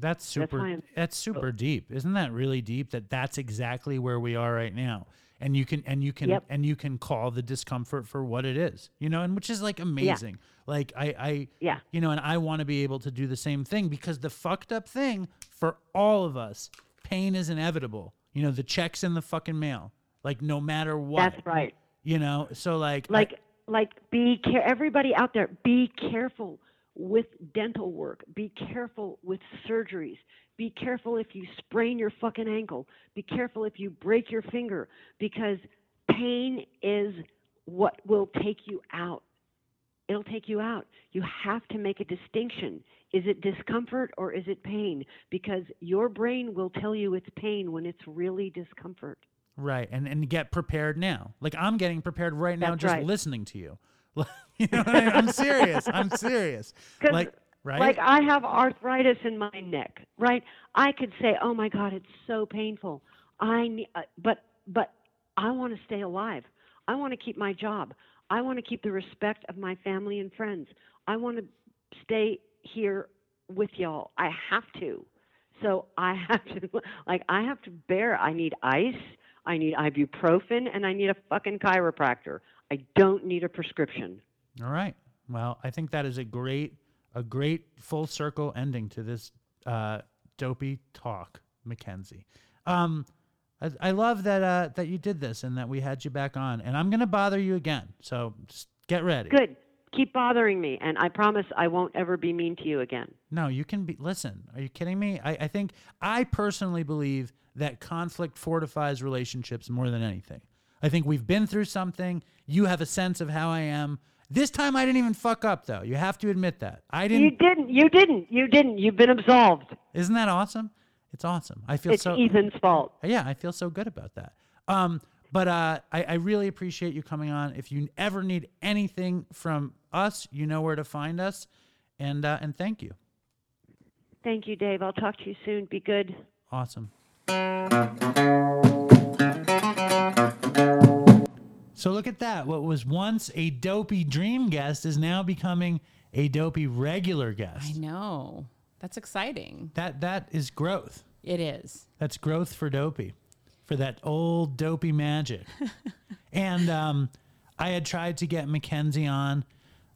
That's 0.00 0.24
super 0.24 0.80
that's 0.94 1.16
super 1.16 1.52
deep. 1.52 1.90
Isn't 1.92 2.12
that 2.14 2.32
really 2.32 2.60
deep 2.60 2.90
that 2.90 3.10
that's 3.10 3.38
exactly 3.38 3.98
where 3.98 4.18
we 4.20 4.36
are 4.36 4.52
right 4.54 4.74
now? 4.74 5.06
And 5.40 5.56
you 5.56 5.64
can 5.64 5.82
and 5.86 6.02
you 6.02 6.12
can 6.12 6.30
Yep. 6.30 6.44
and 6.48 6.66
you 6.66 6.74
can 6.76 6.98
call 6.98 7.30
the 7.30 7.42
discomfort 7.42 8.08
for 8.08 8.24
what 8.24 8.44
it 8.44 8.56
is 8.56 8.90
you 8.98 9.08
know 9.08 9.22
and 9.22 9.34
which 9.36 9.50
is 9.50 9.62
like 9.62 9.78
amazing. 9.80 10.38
Like 10.66 10.92
i 10.96 11.14
i 11.18 11.48
Yeah. 11.60 11.78
you 11.92 12.00
know 12.00 12.10
and 12.10 12.20
i 12.20 12.36
want 12.38 12.58
to 12.58 12.64
be 12.64 12.82
able 12.82 12.98
to 13.00 13.10
do 13.10 13.26
the 13.28 13.36
same 13.36 13.64
thing 13.64 13.88
because 13.88 14.18
the 14.18 14.30
fucked 14.30 14.72
up 14.72 14.88
thing 14.88 15.28
for 15.48 15.76
all 15.94 16.24
of 16.24 16.36
us 16.36 16.70
pain 17.04 17.34
is 17.36 17.48
inevitable. 17.50 18.14
You 18.32 18.42
know 18.42 18.50
the 18.50 18.62
checks 18.64 19.04
in 19.04 19.14
the 19.14 19.22
fucking 19.22 19.58
mail 19.58 19.92
like 20.24 20.42
no 20.42 20.60
matter 20.60 20.98
what 20.98 21.32
That's 21.34 21.46
right. 21.46 21.74
you 22.02 22.18
know? 22.18 22.48
So 22.52 22.76
like 22.76 23.06
I- 23.08 23.12
like 23.12 23.34
like 23.68 23.90
be 24.10 24.38
care 24.42 24.62
everybody 24.66 25.14
out 25.14 25.34
there 25.34 25.50
be 25.62 25.88
careful 26.10 26.58
with 26.98 27.26
dental 27.54 27.92
work. 27.92 28.24
Be 28.34 28.52
careful 28.72 29.18
with 29.22 29.40
surgeries. 29.68 30.18
Be 30.58 30.70
careful 30.70 31.16
if 31.16 31.28
you 31.32 31.46
sprain 31.58 31.98
your 31.98 32.12
fucking 32.20 32.48
ankle. 32.48 32.88
Be 33.14 33.22
careful 33.22 33.64
if 33.64 33.74
you 33.76 33.90
break 33.90 34.30
your 34.30 34.42
finger 34.42 34.88
because 35.20 35.58
pain 36.10 36.66
is 36.82 37.14
what 37.64 37.94
will 38.04 38.28
take 38.42 38.58
you 38.66 38.82
out. 38.92 39.22
It'll 40.08 40.24
take 40.24 40.48
you 40.48 40.60
out. 40.60 40.86
You 41.12 41.22
have 41.44 41.66
to 41.68 41.78
make 41.78 42.00
a 42.00 42.04
distinction. 42.04 42.82
Is 43.12 43.22
it 43.26 43.40
discomfort 43.40 44.10
or 44.18 44.32
is 44.32 44.44
it 44.46 44.62
pain? 44.62 45.04
Because 45.30 45.62
your 45.80 46.08
brain 46.08 46.54
will 46.54 46.70
tell 46.70 46.94
you 46.94 47.14
it's 47.14 47.28
pain 47.36 47.70
when 47.70 47.86
it's 47.86 48.00
really 48.06 48.50
discomfort. 48.50 49.18
Right, 49.56 49.88
and 49.90 50.06
and 50.06 50.28
get 50.28 50.50
prepared 50.52 50.96
now. 50.96 51.34
Like 51.40 51.54
I'm 51.58 51.76
getting 51.76 52.00
prepared 52.00 52.32
right 52.34 52.58
now 52.58 52.70
That's 52.70 52.82
just 52.82 52.94
right. 52.94 53.04
listening 53.04 53.44
to 53.46 53.58
you. 53.58 53.78
you 54.58 54.66
know 54.72 54.78
what 54.78 54.88
I 54.88 55.00
mean? 55.00 55.08
I'm 55.10 55.28
serious. 55.28 55.88
I'm 55.92 56.10
serious. 56.10 56.74
Like 57.12 57.32
right? 57.64 57.80
Like 57.80 57.98
I 58.00 58.22
have 58.22 58.44
arthritis 58.44 59.18
in 59.24 59.38
my 59.38 59.60
neck, 59.64 60.00
right? 60.18 60.42
I 60.74 60.92
could 60.92 61.12
say, 61.20 61.36
"Oh 61.42 61.54
my 61.54 61.68
God, 61.68 61.92
it's 61.92 62.06
so 62.26 62.46
painful." 62.46 63.02
I 63.40 63.68
need, 63.68 63.88
uh, 63.94 64.02
but 64.22 64.44
but 64.66 64.92
I 65.36 65.50
want 65.50 65.74
to 65.74 65.80
stay 65.86 66.00
alive. 66.00 66.44
I 66.88 66.94
want 66.94 67.12
to 67.12 67.16
keep 67.16 67.36
my 67.36 67.52
job. 67.52 67.94
I 68.30 68.40
want 68.40 68.58
to 68.58 68.62
keep 68.62 68.82
the 68.82 68.90
respect 68.90 69.44
of 69.48 69.56
my 69.56 69.76
family 69.84 70.20
and 70.20 70.32
friends. 70.32 70.68
I 71.06 71.16
want 71.16 71.38
to 71.38 71.44
stay 72.04 72.40
here 72.62 73.08
with 73.54 73.70
y'all. 73.76 74.10
I 74.18 74.30
have 74.50 74.64
to. 74.80 75.04
So 75.62 75.86
I 75.96 76.14
have 76.28 76.44
to 76.46 76.68
like 77.06 77.22
I 77.28 77.42
have 77.42 77.60
to 77.62 77.70
bear. 77.70 78.16
I 78.16 78.32
need 78.32 78.54
ice. 78.62 78.94
I 79.46 79.56
need 79.56 79.74
ibuprofen, 79.74 80.66
and 80.72 80.84
I 80.84 80.92
need 80.92 81.08
a 81.08 81.16
fucking 81.30 81.58
chiropractor. 81.60 82.40
I 82.70 82.78
don't 82.96 83.24
need 83.24 83.44
a 83.44 83.48
prescription. 83.48 84.20
All 84.62 84.70
right. 84.70 84.94
Well, 85.28 85.58
I 85.62 85.70
think 85.70 85.90
that 85.90 86.04
is 86.04 86.18
a 86.18 86.24
great 86.24 86.74
a 87.14 87.22
great 87.22 87.66
full 87.80 88.06
circle 88.06 88.52
ending 88.54 88.88
to 88.90 89.02
this 89.02 89.32
uh, 89.66 90.00
dopey 90.36 90.78
talk, 90.94 91.40
Mackenzie. 91.64 92.26
Um, 92.66 93.06
I, 93.60 93.70
I 93.80 93.90
love 93.92 94.24
that 94.24 94.42
uh, 94.42 94.68
that 94.76 94.88
you 94.88 94.98
did 94.98 95.20
this 95.20 95.44
and 95.44 95.56
that 95.58 95.68
we 95.68 95.80
had 95.80 96.04
you 96.04 96.10
back 96.10 96.36
on. 96.36 96.60
And 96.60 96.76
I'm 96.76 96.90
gonna 96.90 97.06
bother 97.06 97.38
you 97.38 97.56
again, 97.56 97.88
so 98.00 98.34
just 98.46 98.68
get 98.86 99.04
ready. 99.04 99.30
Good. 99.30 99.56
Keep 99.96 100.12
bothering 100.12 100.60
me, 100.60 100.78
and 100.82 100.98
I 100.98 101.08
promise 101.08 101.46
I 101.56 101.66
won't 101.68 101.96
ever 101.96 102.18
be 102.18 102.30
mean 102.34 102.56
to 102.56 102.64
you 102.64 102.80
again. 102.80 103.10
No, 103.30 103.48
you 103.48 103.64
can 103.64 103.84
be. 103.84 103.96
Listen, 103.98 104.44
are 104.54 104.60
you 104.60 104.68
kidding 104.68 104.98
me? 104.98 105.18
I, 105.24 105.30
I 105.32 105.48
think 105.48 105.72
I 106.02 106.24
personally 106.24 106.82
believe 106.82 107.32
that 107.56 107.80
conflict 107.80 108.36
fortifies 108.36 109.02
relationships 109.02 109.70
more 109.70 109.88
than 109.88 110.02
anything. 110.02 110.42
I 110.82 110.88
think 110.88 111.06
we've 111.06 111.26
been 111.26 111.46
through 111.46 111.64
something. 111.64 112.22
You 112.46 112.66
have 112.66 112.80
a 112.80 112.86
sense 112.86 113.20
of 113.20 113.30
how 113.30 113.50
I 113.50 113.60
am. 113.60 113.98
This 114.30 114.50
time 114.50 114.76
I 114.76 114.84
didn't 114.84 114.98
even 114.98 115.14
fuck 115.14 115.44
up, 115.44 115.66
though. 115.66 115.82
You 115.82 115.96
have 115.96 116.18
to 116.18 116.30
admit 116.30 116.60
that. 116.60 116.82
I 116.90 117.08
didn't. 117.08 117.24
You 117.24 117.30
didn't. 117.30 117.70
You 117.70 117.88
didn't. 117.88 118.26
You 118.30 118.46
didn't. 118.46 118.78
You've 118.78 118.96
been 118.96 119.10
absolved. 119.10 119.74
Isn't 119.94 120.14
that 120.14 120.28
awesome? 120.28 120.70
It's 121.12 121.24
awesome. 121.24 121.62
I 121.66 121.78
feel 121.78 121.92
It's 121.92 122.02
so. 122.02 122.14
Ethan's 122.14 122.52
fault. 122.60 122.92
Yeah, 123.02 123.24
I 123.26 123.34
feel 123.34 123.52
so 123.52 123.70
good 123.70 123.86
about 123.86 124.14
that. 124.16 124.34
Um, 124.68 125.00
but 125.32 125.48
uh, 125.48 125.80
I, 125.90 126.02
I 126.04 126.14
really 126.14 126.48
appreciate 126.48 126.94
you 126.94 127.02
coming 127.02 127.30
on. 127.30 127.54
If 127.54 127.72
you 127.72 127.88
ever 127.96 128.22
need 128.22 128.48
anything 128.60 129.26
from 129.32 129.72
us, 129.92 130.28
you 130.30 130.46
know 130.46 130.60
where 130.60 130.76
to 130.76 130.84
find 130.84 131.20
us. 131.20 131.46
And 131.98 132.24
uh, 132.24 132.38
and 132.40 132.54
thank 132.54 132.82
you. 132.82 132.92
Thank 134.22 134.46
you, 134.46 134.56
Dave. 134.56 134.82
I'll 134.82 134.92
talk 134.92 135.16
to 135.18 135.24
you 135.24 135.36
soon. 135.44 135.64
Be 135.66 135.80
good. 135.80 136.14
Awesome. 136.52 136.90
So 141.78 141.92
look 141.92 142.08
at 142.08 142.18
that. 142.18 142.48
What 142.48 142.64
was 142.64 142.84
once 142.84 143.30
a 143.36 143.50
dopey 143.50 144.02
dream 144.02 144.50
guest 144.50 144.84
is 144.84 144.98
now 144.98 145.22
becoming 145.22 145.80
a 146.12 146.26
dopey 146.26 146.66
regular 146.66 147.32
guest. 147.32 147.76
I 147.76 147.78
know. 147.78 148.46
That's 148.80 148.96
exciting. 148.96 149.70
That 149.74 150.00
that 150.00 150.28
is 150.32 150.50
growth. 150.50 151.04
It 151.22 151.38
is. 151.38 151.86
That's 151.98 152.16
growth 152.16 152.52
for 152.52 152.68
dopey, 152.68 153.14
for 153.64 153.76
that 153.76 154.00
old 154.02 154.56
dopey 154.56 154.90
magic. 154.90 155.42
and 156.32 156.68
um, 156.68 157.10
I 157.60 157.68
had 157.68 157.86
tried 157.86 158.16
to 158.18 158.26
get 158.26 158.48
Mackenzie 158.48 159.06
on 159.06 159.44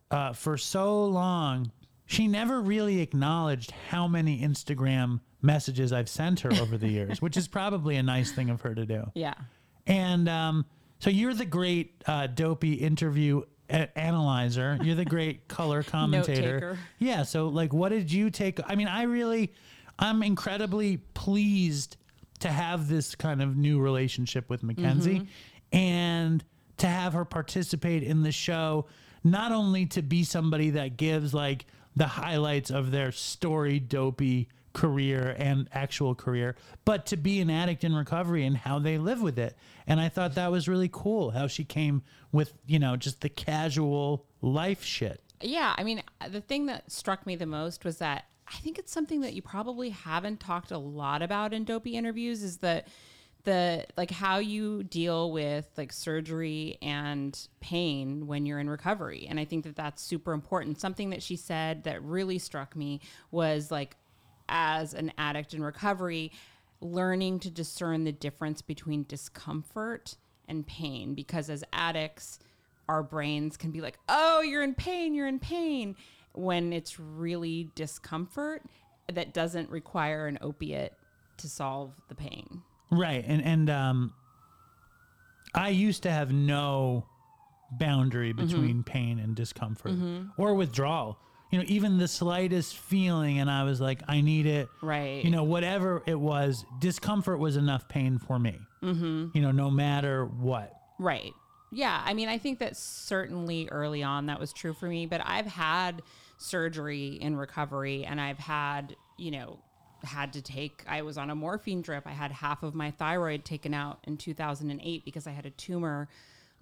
uh, 0.09 0.35
for 0.35 0.57
so 0.57 1.05
long. 1.07 1.73
She 2.07 2.29
never 2.29 2.61
really 2.61 3.01
acknowledged 3.01 3.73
how 3.89 4.07
many 4.07 4.41
Instagram 4.41 5.19
messages 5.41 5.93
I've 5.93 6.09
sent 6.09 6.41
her 6.41 6.53
over 6.61 6.79
the 6.79 6.89
years, 6.89 7.21
which 7.21 7.37
is 7.37 7.49
probably 7.59 7.97
a 7.97 8.05
nice 8.05 8.31
thing 8.31 8.51
of 8.51 8.61
her 8.61 8.73
to 8.73 8.87
do. 8.87 9.11
Yeah. 9.15 9.35
And 9.85 10.29
um, 10.29 10.65
so 11.03 11.11
you're 11.11 11.35
the 11.35 11.45
great 11.45 12.01
uh, 12.07 12.29
dopey 12.29 12.75
interview 12.75 13.43
a- 13.69 13.99
analyzer. 13.99 14.79
You're 14.81 14.95
the 14.95 15.05
great 15.05 15.49
color 15.49 15.83
commentator. 15.83 16.79
Yeah. 17.01 17.25
So 17.25 17.49
like, 17.49 17.73
what 17.73 17.89
did 17.89 18.13
you 18.13 18.31
take? 18.31 18.61
I 18.65 18.77
mean, 18.77 18.87
I 18.87 19.03
really, 19.03 19.53
I'm 19.99 20.23
incredibly 20.23 20.99
pleased 20.99 21.97
to 22.39 22.49
have 22.51 22.89
this 22.89 23.17
kind 23.17 23.43
of 23.43 23.57
new 23.57 23.81
relationship 23.81 24.49
with 24.49 24.63
Mackenzie, 24.63 25.27
and 25.73 26.45
to 26.77 26.87
have 26.87 27.15
her 27.15 27.25
participate 27.25 28.05
in 28.05 28.23
the 28.23 28.33
show. 28.33 28.87
Not 29.25 29.51
only 29.51 29.87
to 29.87 30.03
be 30.03 30.23
somebody 30.23 30.71
that 30.71 30.97
gives 30.97 31.35
like 31.35 31.67
the 31.97 32.07
highlights 32.07 32.71
of 32.71 32.93
their 32.93 33.11
story, 33.11 33.81
dopey 33.81 34.49
career 34.73 35.35
and 35.37 35.69
actual 35.73 36.15
career, 36.15 36.55
but 36.85 37.07
to 37.07 37.17
be 37.17 37.41
an 37.41 37.51
addict 37.51 37.83
in 37.83 37.95
recovery 37.95 38.47
and 38.47 38.57
how 38.57 38.79
they 38.79 38.99
live 38.99 39.21
with 39.21 39.39
it. 39.39 39.57
And 39.87 40.01
I 40.01 40.09
thought 40.09 40.35
that 40.35 40.51
was 40.51 40.69
really 40.69 40.91
cool 40.93 41.31
how 41.31 41.47
she 41.47 41.65
came 41.65 42.03
with, 42.31 42.55
you 42.67 42.79
know, 42.79 42.97
just 42.97 43.21
the 43.21 43.29
casual 43.29 44.27
life 44.41 44.85
shit. 44.85 45.21
Yeah, 45.41 45.75
I 45.77 45.83
mean, 45.83 46.03
the 46.31 46.41
thing 46.41 46.67
that 46.67 46.91
struck 46.91 47.27
me 47.27 47.37
the 47.37 47.47
most 47.47 47.85
was 47.85 47.99
that 47.99 48.27
I 48.47 48.59
think 48.59 48.79
it's 48.79 48.93
something 48.93 49.23
that 49.23 49.35
you 49.35 49.43
probably 49.43 49.91
haven't 49.91 50.41
talked 50.41 50.71
a 50.71 50.79
lot 50.79 51.23
about 51.23 51.53
in 51.53 51.65
dopey 51.65 51.97
interviews 51.97 52.43
is 52.43 52.59
that 52.59 52.89
the 53.45 53.87
like 53.97 54.11
how 54.11 54.39
you 54.39 54.85
deal 54.85 55.33
with 55.33 55.69
like 55.77 55.93
surgery 55.93 56.79
and 56.81 57.49
pain 57.61 58.27
when 58.27 58.47
you're 58.47 58.61
in 58.61 58.71
recovery 58.71 59.27
and 59.29 59.41
i 59.41 59.45
think 59.45 59.65
that 59.65 59.75
that's 59.75 60.01
super 60.01 60.33
important 60.33 60.81
something 60.81 61.11
that 61.11 61.23
she 61.23 61.35
said 61.35 61.83
that 61.83 62.01
really 62.05 62.39
struck 62.39 62.77
me 62.77 63.01
was 63.33 63.71
like 63.71 63.97
as 64.49 64.95
an 64.95 65.13
addict 65.19 65.55
in 65.55 65.63
recovery 65.63 66.31
learning 66.83 67.39
to 67.41 67.51
discern 67.51 68.05
the 68.05 68.13
difference 68.13 68.61
between 68.61 69.05
discomfort 69.05 70.17
and 70.49 70.67
pain 70.67 71.15
because 71.15 71.49
as 71.49 71.63
addicts 71.73 72.39
our 72.89 73.03
brains 73.03 73.57
can 73.57 73.71
be 73.71 73.81
like, 73.81 73.97
oh, 74.09 74.41
you're 74.43 74.63
in 74.65 74.75
pain, 74.75 75.15
you're 75.15 75.29
in 75.29 75.39
pain, 75.39 75.95
when 76.33 76.73
it's 76.73 76.99
really 76.99 77.71
discomfort 77.77 78.63
that 79.13 79.33
doesn't 79.33 79.71
require 79.71 80.27
an 80.27 80.39
opiate 80.41 80.93
to 81.37 81.49
solve 81.49 81.93
the 82.09 82.15
pain. 82.15 82.63
Right. 82.91 83.25
And 83.27 83.43
and 83.43 83.71
um 83.71 84.13
I 85.55 85.69
used 85.69 86.03
to 86.05 86.11
have 86.11 86.33
no 86.33 87.07
boundary 87.79 88.33
Mm-hmm. 88.35 88.47
between 88.47 88.83
pain 88.85 89.19
and 89.19 89.35
discomfort 89.37 89.93
or 90.37 90.55
withdrawal. 90.55 91.19
You 91.53 91.59
know, 91.59 91.65
even 91.69 91.99
the 91.99 92.09
slightest 92.09 92.77
feeling 92.79 93.39
and 93.39 93.51
I 93.51 93.63
was 93.65 93.81
like 93.81 94.03
I 94.09 94.23
need 94.23 94.47
it. 94.47 94.69
Right. 94.81 95.23
You 95.23 95.31
know, 95.31 95.45
whatever 95.45 96.03
it 96.07 96.19
was, 96.19 96.65
discomfort 96.81 97.39
was 97.39 97.57
enough 97.57 97.89
pain 97.89 98.19
for 98.19 98.39
me. 98.39 98.59
Mm-hmm. 98.83 99.29
You 99.35 99.43
know, 99.43 99.53
no 99.53 99.71
matter 99.71 100.25
what. 100.25 100.75
Right. 100.99 101.33
Yeah. 101.71 102.03
I 102.05 102.15
mean, 102.15 102.29
I 102.29 102.39
think 102.39 102.59
that 102.61 102.77
certainly 102.77 103.69
early 103.71 104.03
on 104.03 104.27
that 104.27 104.41
was 104.41 104.53
true 104.53 104.73
for 104.73 104.87
me, 104.87 105.07
but 105.07 105.21
I've 105.25 105.47
had 105.47 106.03
surgery 106.39 107.19
in 107.21 107.37
recovery 107.37 108.05
and 108.05 108.21
I've 108.21 108.39
had, 108.39 108.97
you 109.19 109.31
know, 109.31 109.59
had 110.05 110.33
to 110.33 110.43
take, 110.43 110.85
I 110.89 111.03
was 111.03 111.17
on 111.19 111.31
a 111.31 111.35
morphine 111.35 111.83
drip. 111.83 112.07
I 112.07 112.13
had 112.13 112.33
half 112.33 112.63
of 112.63 112.75
my 112.75 112.91
thyroid 112.93 113.45
taken 113.45 113.75
out 113.75 113.99
in 114.05 114.17
2008 114.17 115.05
because 115.05 115.27
I 115.27 115.31
had 115.31 115.47
a 115.47 115.51
tumor 115.51 116.09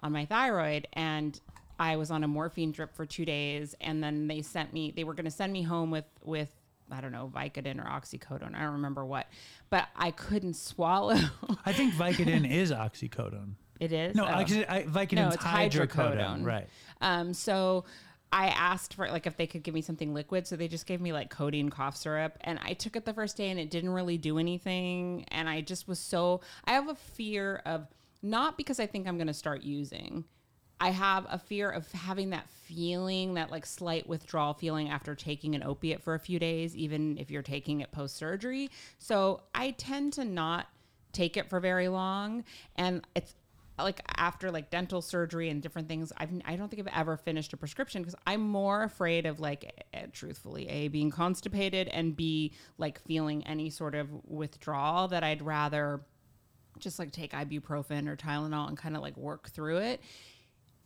on 0.00 0.12
my 0.12 0.24
thyroid 0.26 0.88
and 0.92 1.40
I 1.80 1.96
was 1.96 2.10
on 2.10 2.22
a 2.22 2.28
morphine 2.28 2.70
drip 2.72 2.94
for 2.94 3.06
two 3.06 3.24
days. 3.24 3.74
And 3.80 4.04
then 4.04 4.28
they 4.28 4.42
sent 4.42 4.72
me, 4.74 4.92
they 4.94 5.02
were 5.02 5.14
going 5.14 5.24
to 5.24 5.30
send 5.30 5.50
me 5.52 5.62
home 5.62 5.90
with, 5.90 6.04
with, 6.22 6.50
I 6.92 7.00
don't 7.00 7.10
know, 7.10 7.32
Vicodin 7.34 7.80
or 7.80 7.88
oxycodone. 7.88 8.54
I 8.54 8.60
don't 8.60 8.72
remember 8.74 9.04
what, 9.06 9.26
but 9.70 9.88
I 9.96 10.10
couldn't 10.10 10.54
swallow. 10.54 11.16
I 11.66 11.72
think 11.72 11.94
Vicodin 11.94 12.48
is 12.48 12.70
oxycodone. 12.70 13.54
it 13.80 13.92
is. 13.92 14.14
No, 14.14 14.24
Oh. 14.24 14.28
oxy, 14.28 14.66
I, 14.68 14.82
Vicodin's 14.82 15.14
No, 15.14 15.28
it's 15.30 15.36
hydrocodone. 15.42 16.16
hydrocodone. 16.18 16.44
Right. 16.44 16.68
Um, 17.00 17.32
so 17.32 17.84
I 18.32 18.48
asked 18.48 18.94
for 18.94 19.08
like 19.08 19.26
if 19.26 19.36
they 19.38 19.46
could 19.46 19.62
give 19.62 19.72
me 19.74 19.80
something 19.80 20.12
liquid, 20.12 20.46
so 20.46 20.54
they 20.56 20.68
just 20.68 20.86
gave 20.86 21.00
me 21.00 21.12
like 21.14 21.30
codeine 21.30 21.70
cough 21.70 21.96
syrup, 21.96 22.36
and 22.42 22.58
I 22.62 22.74
took 22.74 22.94
it 22.94 23.04
the 23.06 23.14
first 23.14 23.36
day, 23.38 23.48
and 23.50 23.58
it 23.58 23.70
didn't 23.70 23.90
really 23.90 24.18
do 24.18 24.38
anything, 24.38 25.24
and 25.28 25.48
I 25.48 25.62
just 25.62 25.88
was 25.88 25.98
so 25.98 26.40
I 26.66 26.72
have 26.74 26.88
a 26.88 26.94
fear 26.94 27.62
of 27.64 27.86
not 28.22 28.56
because 28.58 28.78
I 28.78 28.86
think 28.86 29.08
I'm 29.08 29.16
going 29.16 29.26
to 29.28 29.34
start 29.34 29.62
using. 29.62 30.24
I 30.80 30.90
have 30.90 31.26
a 31.28 31.38
fear 31.38 31.70
of 31.70 31.90
having 31.92 32.30
that 32.30 32.48
feeling, 32.48 33.34
that 33.34 33.50
like 33.50 33.66
slight 33.66 34.08
withdrawal 34.08 34.54
feeling 34.54 34.88
after 34.88 35.14
taking 35.14 35.54
an 35.54 35.62
opiate 35.62 36.02
for 36.02 36.14
a 36.14 36.18
few 36.18 36.38
days, 36.38 36.74
even 36.74 37.18
if 37.18 37.30
you're 37.30 37.42
taking 37.42 37.80
it 37.80 37.92
post 37.92 38.16
surgery. 38.16 38.70
So 38.98 39.42
I 39.54 39.72
tend 39.72 40.14
to 40.14 40.24
not 40.24 40.68
take 41.12 41.36
it 41.36 41.50
for 41.50 41.60
very 41.60 41.88
long. 41.88 42.44
And 42.76 43.06
it's 43.14 43.34
like 43.78 44.00
after 44.16 44.50
like 44.50 44.70
dental 44.70 45.02
surgery 45.02 45.50
and 45.50 45.60
different 45.60 45.88
things, 45.88 46.12
I've, 46.16 46.30
I 46.46 46.56
don't 46.56 46.70
think 46.70 46.86
I've 46.86 46.98
ever 46.98 47.16
finished 47.16 47.52
a 47.52 47.56
prescription 47.58 48.02
because 48.02 48.16
I'm 48.26 48.40
more 48.40 48.82
afraid 48.82 49.26
of 49.26 49.38
like, 49.38 49.84
eh, 49.92 50.06
truthfully, 50.12 50.68
A, 50.68 50.88
being 50.88 51.10
constipated 51.10 51.88
and 51.88 52.16
B, 52.16 52.54
like 52.78 53.00
feeling 53.06 53.46
any 53.46 53.68
sort 53.68 53.94
of 53.94 54.08
withdrawal 54.26 55.08
that 55.08 55.22
I'd 55.22 55.42
rather 55.42 56.00
just 56.78 56.98
like 56.98 57.10
take 57.10 57.32
ibuprofen 57.32 58.08
or 58.08 58.16
Tylenol 58.16 58.68
and 58.68 58.78
kind 58.78 58.96
of 58.96 59.02
like 59.02 59.16
work 59.16 59.50
through 59.50 59.78
it. 59.78 60.00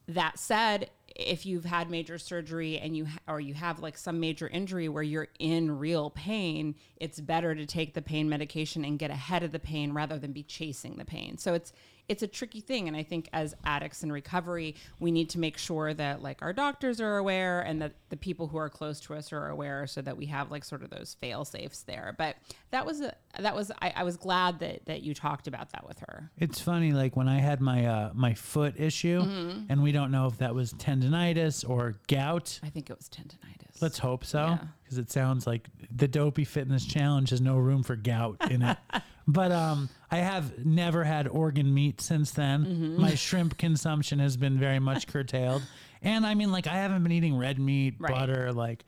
That 0.07 0.39
said, 0.39 0.91
if 1.15 1.47
you've 1.47 1.65
had 1.65 1.91
major 1.91 2.19
surgery 2.19 2.79
and 2.79 2.97
you 2.97 3.07
ha- 3.07 3.19
or 3.29 3.41
you 3.41 3.55
have 3.55 3.81
like 3.81 3.97
some 3.97 4.21
major 4.21 4.49
injury 4.49 4.89
where 4.89 5.03
you're 5.03 5.29
in 5.39 5.79
real 5.79 6.11
pain, 6.11 6.75
it's 6.97 7.21
better 7.21 7.55
to 7.55 7.67
take 7.67 7.95
the 7.95 8.03
pain 8.03 8.29
medication 8.29 8.85
and 8.85 8.99
get 8.99 9.11
ahead 9.11 9.43
of 9.43 9.53
the 9.53 9.59
pain 9.59 9.93
rather 9.93 10.19
than 10.19 10.33
be 10.33 10.43
chasing 10.43 10.97
the 10.97 11.05
pain. 11.05 11.39
So 11.39 11.55
it's 11.55 11.73
it's 12.09 12.23
a 12.23 12.27
tricky 12.27 12.61
thing 12.61 12.87
and 12.89 12.97
I 12.97 13.03
think 13.03 13.29
as 13.33 13.55
addicts 13.65 14.03
in 14.03 14.13
recovery, 14.13 14.75
we 15.01 15.11
need 15.11 15.31
to 15.31 15.39
make 15.39 15.57
sure 15.57 15.95
that 15.95 16.23
like 16.23 16.43
our 16.43 16.53
doctors 16.53 17.01
are 17.01 17.17
aware 17.17 17.63
and 17.63 17.81
that 17.81 17.93
the 18.11 18.17
people 18.17 18.47
who 18.49 18.59
are 18.59 18.69
close 18.69 19.01
to 19.01 19.15
us 19.15 19.33
are 19.33 19.49
aware 19.49 19.87
so 19.87 20.03
that 20.03 20.17
we 20.17 20.27
have 20.27 20.51
like 20.51 20.65
sort 20.65 20.83
of 20.83 20.91
those 20.91 21.17
fail 21.21 21.45
safes 21.45 21.83
there. 21.85 22.15
But 22.19 22.37
that 22.73 22.85
was 22.85 23.01
a 23.01 23.15
that 23.39 23.57
was 23.57 23.73
I, 23.81 23.93
I 23.97 24.03
was 24.05 24.17
glad 24.17 24.59
that 24.59 24.85
that 24.87 25.03
you 25.03 25.15
talked 25.15 25.47
about 25.49 25.71
that 25.73 25.87
with 25.89 25.99
her. 26.01 26.31
It's 26.39 26.61
funny, 26.61 26.93
like 26.93 27.17
when 27.17 27.27
I 27.29 27.41
had 27.41 27.61
my 27.61 27.87
uh, 27.87 28.11
my 28.15 28.35
foot 28.35 28.75
issue, 28.79 29.23
Mm-hmm. 29.23 29.65
and 29.73 29.83
we 29.83 29.91
don't 29.93 30.11
know 30.11 30.27
if 30.27 30.39
that 30.39 30.55
was 30.55 30.73
tendonitis 30.75 31.69
or 31.69 31.99
gout. 32.09 32.61
I 32.63 32.69
think 32.69 32.91
it 32.91 32.97
was 32.97 33.09
tendonitis. 33.09 33.81
Let's 33.81 33.99
hope 33.99 34.25
so, 34.25 34.39
Yeah. 34.47 34.59
because 34.83 34.99
it 34.99 35.11
sounds 35.11 35.47
like 35.47 35.69
the 35.91 36.07
Dopey 36.09 36.45
Fitness 36.45 36.85
Challenge 36.85 37.31
has 37.31 37.41
no 37.41 37.57
room 37.57 37.83
for 37.83 37.97
gout 37.97 38.37
in 38.51 38.63
it. 38.63 38.77
but 39.27 39.51
um, 39.53 39.89
I 40.15 40.19
have 40.19 40.65
never 40.65 41.05
had 41.05 41.27
organ 41.29 41.73
meat 41.75 42.01
since 42.01 42.31
then. 42.31 42.65
Mm-hmm. 42.65 43.01
My 43.01 43.15
shrimp 43.15 43.59
consumption 43.59 44.19
has 44.21 44.37
been 44.37 44.59
very 44.59 44.79
much 44.79 45.07
curtailed, 45.13 45.63
and 46.03 46.27
I 46.27 46.35
mean, 46.35 46.53
like 46.53 46.67
I 46.67 46.75
haven't 46.77 47.03
been 47.03 47.13
eating 47.13 47.37
red 47.37 47.59
meat, 47.59 47.95
Right. 47.99 48.13
butter, 48.13 48.53
like, 48.53 48.85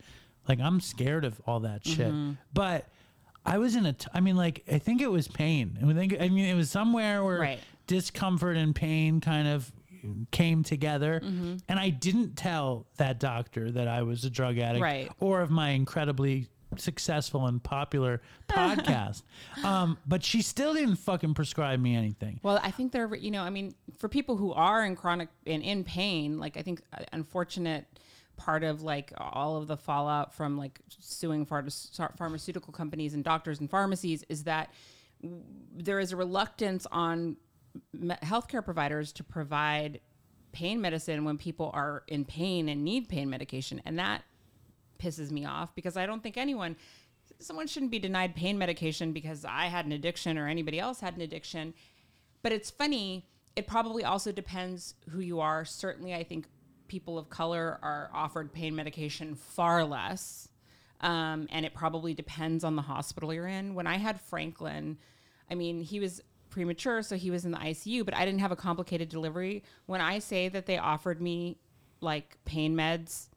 like 0.47 0.59
I'm 0.59 0.79
scared 0.81 1.25
of 1.25 1.39
all 1.45 1.61
that 1.61 1.85
shit. 1.85 2.07
Mm-hmm. 2.07 2.31
But 2.53 2.87
I 3.45 3.57
was 3.57 3.75
in 3.75 3.85
a, 3.85 3.93
t- 3.93 4.07
I 4.13 4.19
mean, 4.19 4.35
like 4.37 4.63
I 4.71 4.77
think 4.79 5.01
it 5.01 5.11
was 5.11 5.27
pain. 5.27 5.77
I 5.85 5.93
think, 5.93 6.15
I 6.19 6.29
mean, 6.29 6.45
it 6.45 6.55
was 6.55 6.69
somewhere 6.69 7.23
where 7.23 7.39
Right. 7.39 7.59
discomfort 7.87 8.55
and 8.57 8.73
pain 8.75 9.19
kind 9.21 9.47
of 9.47 9.71
came 10.31 10.63
together 10.63 11.19
Mm-hmm. 11.21 11.55
and 11.67 11.79
i 11.79 11.89
didn't 11.89 12.37
tell 12.37 12.85
that 12.97 13.19
doctor 13.19 13.69
that 13.71 13.87
i 13.89 14.03
was 14.03 14.23
a 14.23 14.29
drug 14.29 14.57
addict 14.57 14.81
Right. 14.81 15.11
or 15.19 15.41
of 15.41 15.49
my 15.49 15.69
incredibly 15.71 16.47
successful 16.75 17.45
and 17.45 17.63
popular 17.63 18.21
podcast. 18.49 19.23
Um, 19.63 19.97
but 20.05 20.23
she 20.23 20.41
still 20.41 20.73
didn't 20.73 20.97
fucking 20.97 21.33
prescribe 21.33 21.79
me 21.79 21.95
anything. 21.95 22.39
Well, 22.43 22.59
I 22.61 22.71
think 22.71 22.91
there, 22.91 23.13
you 23.15 23.31
know, 23.31 23.41
I 23.41 23.49
mean, 23.49 23.75
for 23.97 24.09
people 24.09 24.37
who 24.37 24.53
are 24.53 24.83
in 24.83 24.95
chronic 24.95 25.29
and 25.45 25.63
in 25.63 25.83
pain, 25.83 26.39
like 26.39 26.57
I 26.57 26.61
think 26.61 26.81
uh, 26.93 27.03
unfortunate 27.13 27.85
part 28.35 28.63
of 28.63 28.83
like 28.83 29.11
all 29.17 29.57
of 29.57 29.67
the 29.67 29.77
fallout 29.77 30.33
from 30.33 30.57
like 30.57 30.79
suing 30.99 31.45
phar- 31.45 31.65
pharmaceutical 32.17 32.71
companies 32.71 33.13
and 33.13 33.23
doctors 33.23 33.59
and 33.59 33.69
pharmacies 33.69 34.23
is 34.29 34.43
that 34.43 34.71
w- 35.23 35.41
there 35.75 35.99
is 35.99 36.11
a 36.11 36.15
reluctance 36.15 36.85
on 36.91 37.37
me- 37.93 38.15
healthcare 38.21 38.63
providers 38.63 39.11
to 39.13 39.23
provide 39.23 39.99
pain 40.51 40.79
medicine 40.79 41.23
when 41.25 41.37
people 41.37 41.71
are 41.73 42.03
in 42.07 42.25
pain 42.25 42.69
and 42.69 42.83
need 42.83 43.09
pain 43.09 43.29
medication, 43.29 43.81
and 43.85 43.97
that 43.99 44.23
pisses 44.97 45.31
me 45.31 45.45
off 45.45 45.73
because 45.75 45.97
I 45.97 46.05
don't 46.05 46.21
think 46.23 46.37
anyone 46.37 46.75
someone 47.39 47.67
shouldn't 47.67 47.91
be 47.91 47.99
denied 47.99 48.35
pain 48.35 48.57
medication 48.57 49.11
because 49.11 49.45
I 49.45 49.65
had 49.65 49.85
an 49.85 49.91
addiction 49.91 50.37
or 50.37 50.47
anybody 50.47 50.79
else 50.79 50.99
had 50.99 51.15
an 51.15 51.21
addiction. 51.21 51.73
But 52.41 52.51
it's 52.51 52.69
funny. 52.69 53.25
It 53.55 53.67
probably 53.67 54.03
also 54.03 54.31
depends 54.31 54.95
who 55.09 55.19
you 55.19 55.39
are. 55.39 55.65
Certainly, 55.65 56.13
I 56.13 56.23
think 56.23 56.47
people 56.87 57.17
of 57.17 57.29
color 57.29 57.79
are 57.81 58.09
offered 58.13 58.53
pain 58.53 58.75
medication 58.75 59.35
far 59.35 59.83
less. 59.83 60.49
Um, 61.01 61.47
and 61.51 61.65
it 61.65 61.73
probably 61.73 62.13
depends 62.13 62.63
on 62.63 62.75
the 62.75 62.81
hospital 62.81 63.33
you're 63.33 63.47
in. 63.47 63.75
When 63.75 63.85
I 63.85 63.97
had 63.97 64.19
Franklin, 64.19 64.97
I 65.49 65.55
mean, 65.55 65.81
he 65.81 65.99
was 65.99 66.21
premature, 66.49 67.03
so 67.03 67.15
he 67.15 67.29
was 67.29 67.45
in 67.45 67.51
the 67.51 67.57
ICU, 67.57 68.03
but 68.03 68.15
I 68.15 68.25
didn't 68.25 68.39
have 68.39 68.51
a 68.51 68.55
complicated 68.55 69.09
delivery. 69.09 69.63
When 69.85 70.01
I 70.01 70.17
say 70.19 70.49
that 70.49 70.65
they 70.65 70.79
offered 70.79 71.21
me 71.21 71.59
like 72.01 72.37
pain 72.45 72.75
meds, 72.75 73.27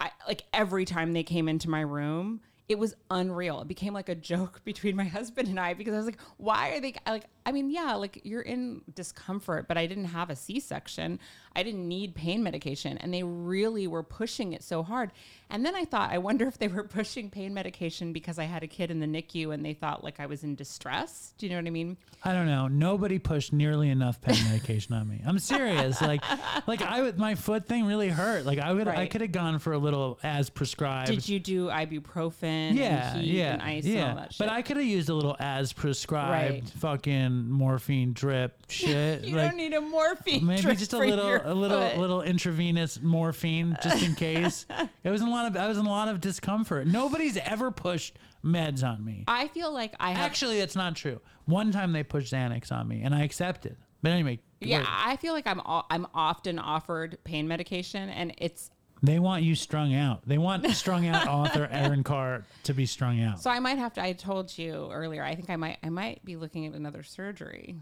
I 0.00 0.10
like 0.26 0.44
every 0.52 0.84
time 0.84 1.12
they 1.12 1.22
came 1.22 1.48
into 1.48 1.68
my 1.68 1.82
room, 1.82 2.40
it 2.68 2.78
was 2.78 2.94
unreal. 3.10 3.60
It 3.60 3.68
became 3.68 3.92
like 3.92 4.08
a 4.08 4.14
joke 4.14 4.62
between 4.64 4.96
my 4.96 5.04
husband 5.04 5.48
and 5.48 5.60
I 5.60 5.74
because 5.74 5.94
I 5.94 5.98
was 5.98 6.06
like, 6.06 6.20
why 6.38 6.70
are 6.70 6.80
they 6.80 6.94
like 7.06 7.24
I 7.46 7.52
mean, 7.52 7.70
yeah, 7.70 7.94
like 7.94 8.20
you're 8.24 8.42
in 8.42 8.82
discomfort, 8.94 9.66
but 9.68 9.78
I 9.78 9.86
didn't 9.86 10.06
have 10.06 10.30
a 10.30 10.36
C-section. 10.36 11.18
I 11.56 11.62
didn't 11.62 11.88
need 11.88 12.14
pain 12.14 12.42
medication 12.42 12.96
and 12.98 13.12
they 13.12 13.22
really 13.22 13.86
were 13.86 14.02
pushing 14.02 14.52
it 14.52 14.62
so 14.62 14.82
hard. 14.82 15.10
And 15.48 15.66
then 15.66 15.74
I 15.74 15.84
thought, 15.84 16.12
I 16.12 16.18
wonder 16.18 16.46
if 16.46 16.58
they 16.58 16.68
were 16.68 16.84
pushing 16.98 17.28
pain 17.28 17.52
medication 17.52 18.12
because 18.12 18.38
I 18.38 18.44
had 18.44 18.62
a 18.62 18.68
kid 18.68 18.90
in 18.90 19.00
the 19.00 19.06
NICU 19.06 19.52
and 19.52 19.64
they 19.64 19.74
thought 19.74 20.04
like 20.04 20.20
I 20.20 20.26
was 20.26 20.44
in 20.44 20.54
distress. 20.54 21.34
Do 21.38 21.46
you 21.46 21.50
know 21.50 21.58
what 21.58 21.66
I 21.66 21.70
mean? 21.70 21.96
I 22.22 22.32
don't 22.32 22.46
know. 22.46 22.68
Nobody 22.68 23.18
pushed 23.18 23.52
nearly 23.52 23.88
enough 23.88 24.20
pain 24.20 24.36
medication 24.48 24.94
on 24.94 25.08
me. 25.08 25.22
I'm 25.26 25.38
serious. 25.38 26.00
Like, 26.00 26.22
like 26.66 26.82
I 26.82 27.02
would, 27.02 27.18
my 27.18 27.34
foot 27.34 27.66
thing 27.66 27.86
really 27.86 28.10
hurt. 28.10 28.44
Like 28.46 28.58
I 28.58 28.72
would, 28.72 28.86
I 28.86 29.06
could 29.06 29.22
have 29.22 29.32
gone 29.32 29.58
for 29.58 29.72
a 29.72 29.78
little 29.78 30.18
as 30.22 30.50
prescribed. 30.50 31.10
Did 31.10 31.28
you 31.28 31.40
do 31.40 31.66
ibuprofen 31.68 32.74
yeah, 32.74 33.14
and 33.14 33.20
heat 33.22 33.34
yeah, 33.34 33.52
and 33.54 33.62
ice 33.62 33.84
yeah. 33.84 34.00
and 34.00 34.10
all 34.10 34.16
that 34.16 34.34
shit? 34.34 34.38
But 34.38 34.50
I 34.50 34.62
could 34.62 34.76
have 34.76 34.86
used 34.86 35.08
a 35.08 35.14
little 35.14 35.36
as 35.40 35.72
prescribed 35.72 36.30
Right. 36.30 36.68
fucking 36.78 37.29
morphine 37.30 38.12
drip 38.12 38.56
shit. 38.68 39.24
you 39.24 39.36
like, 39.36 39.50
don't 39.50 39.56
need 39.56 39.72
a 39.74 39.80
morphine 39.80 40.46
maybe 40.46 40.62
drip 40.62 40.78
just 40.78 40.92
a 40.92 40.98
little, 40.98 41.40
a 41.44 41.54
little, 41.54 41.80
foot. 41.80 41.98
little 41.98 42.22
intravenous 42.22 43.00
morphine 43.00 43.76
just 43.82 44.04
in 44.04 44.14
case. 44.14 44.66
it 45.04 45.10
was 45.10 45.20
a 45.20 45.26
lot 45.26 45.46
of, 45.46 45.56
I 45.56 45.68
was 45.68 45.78
in 45.78 45.86
a 45.86 45.90
lot 45.90 46.08
of 46.08 46.20
discomfort. 46.20 46.86
Nobody's 46.86 47.36
ever 47.38 47.70
pushed 47.70 48.18
meds 48.44 48.82
on 48.84 49.04
me. 49.04 49.24
I 49.28 49.48
feel 49.48 49.72
like 49.72 49.94
I 50.00 50.10
have 50.10 50.24
Actually, 50.24 50.58
that's 50.58 50.76
not 50.76 50.96
true. 50.96 51.20
One 51.46 51.72
time 51.72 51.92
they 51.92 52.02
pushed 52.02 52.32
Xanax 52.32 52.70
on 52.72 52.86
me, 52.88 53.02
and 53.02 53.14
I 53.14 53.22
accepted. 53.22 53.76
But 54.02 54.12
anyway, 54.12 54.40
Yeah, 54.60 54.78
wait. 54.78 54.86
I 54.88 55.16
feel 55.16 55.32
like 55.32 55.46
I'm 55.46 55.60
all, 55.60 55.86
I'm 55.90 56.06
often 56.14 56.58
offered 56.58 57.18
pain 57.24 57.46
medication, 57.48 58.08
and 58.08 58.34
it's 58.38 58.70
they 59.02 59.18
want 59.18 59.42
you 59.42 59.54
strung 59.54 59.94
out. 59.94 60.22
They 60.26 60.38
want 60.38 60.66
strung 60.70 61.06
out 61.06 61.26
author 61.28 61.68
Erin 61.70 62.02
Khar 62.04 62.44
to 62.64 62.74
be 62.74 62.86
strung 62.86 63.20
out. 63.22 63.40
so 63.40 63.50
I 63.50 63.58
might 63.60 63.78
have 63.78 63.92
to. 63.94 64.02
I 64.02 64.12
told 64.12 64.56
you 64.58 64.88
earlier. 64.92 65.22
I 65.24 65.34
think 65.34 65.50
I 65.50 65.56
might 65.56 65.78
I 65.82 65.88
might 65.88 66.24
be 66.24 66.36
looking 66.36 66.66
at 66.66 66.74
another 66.74 67.02
surgery. 67.02 67.76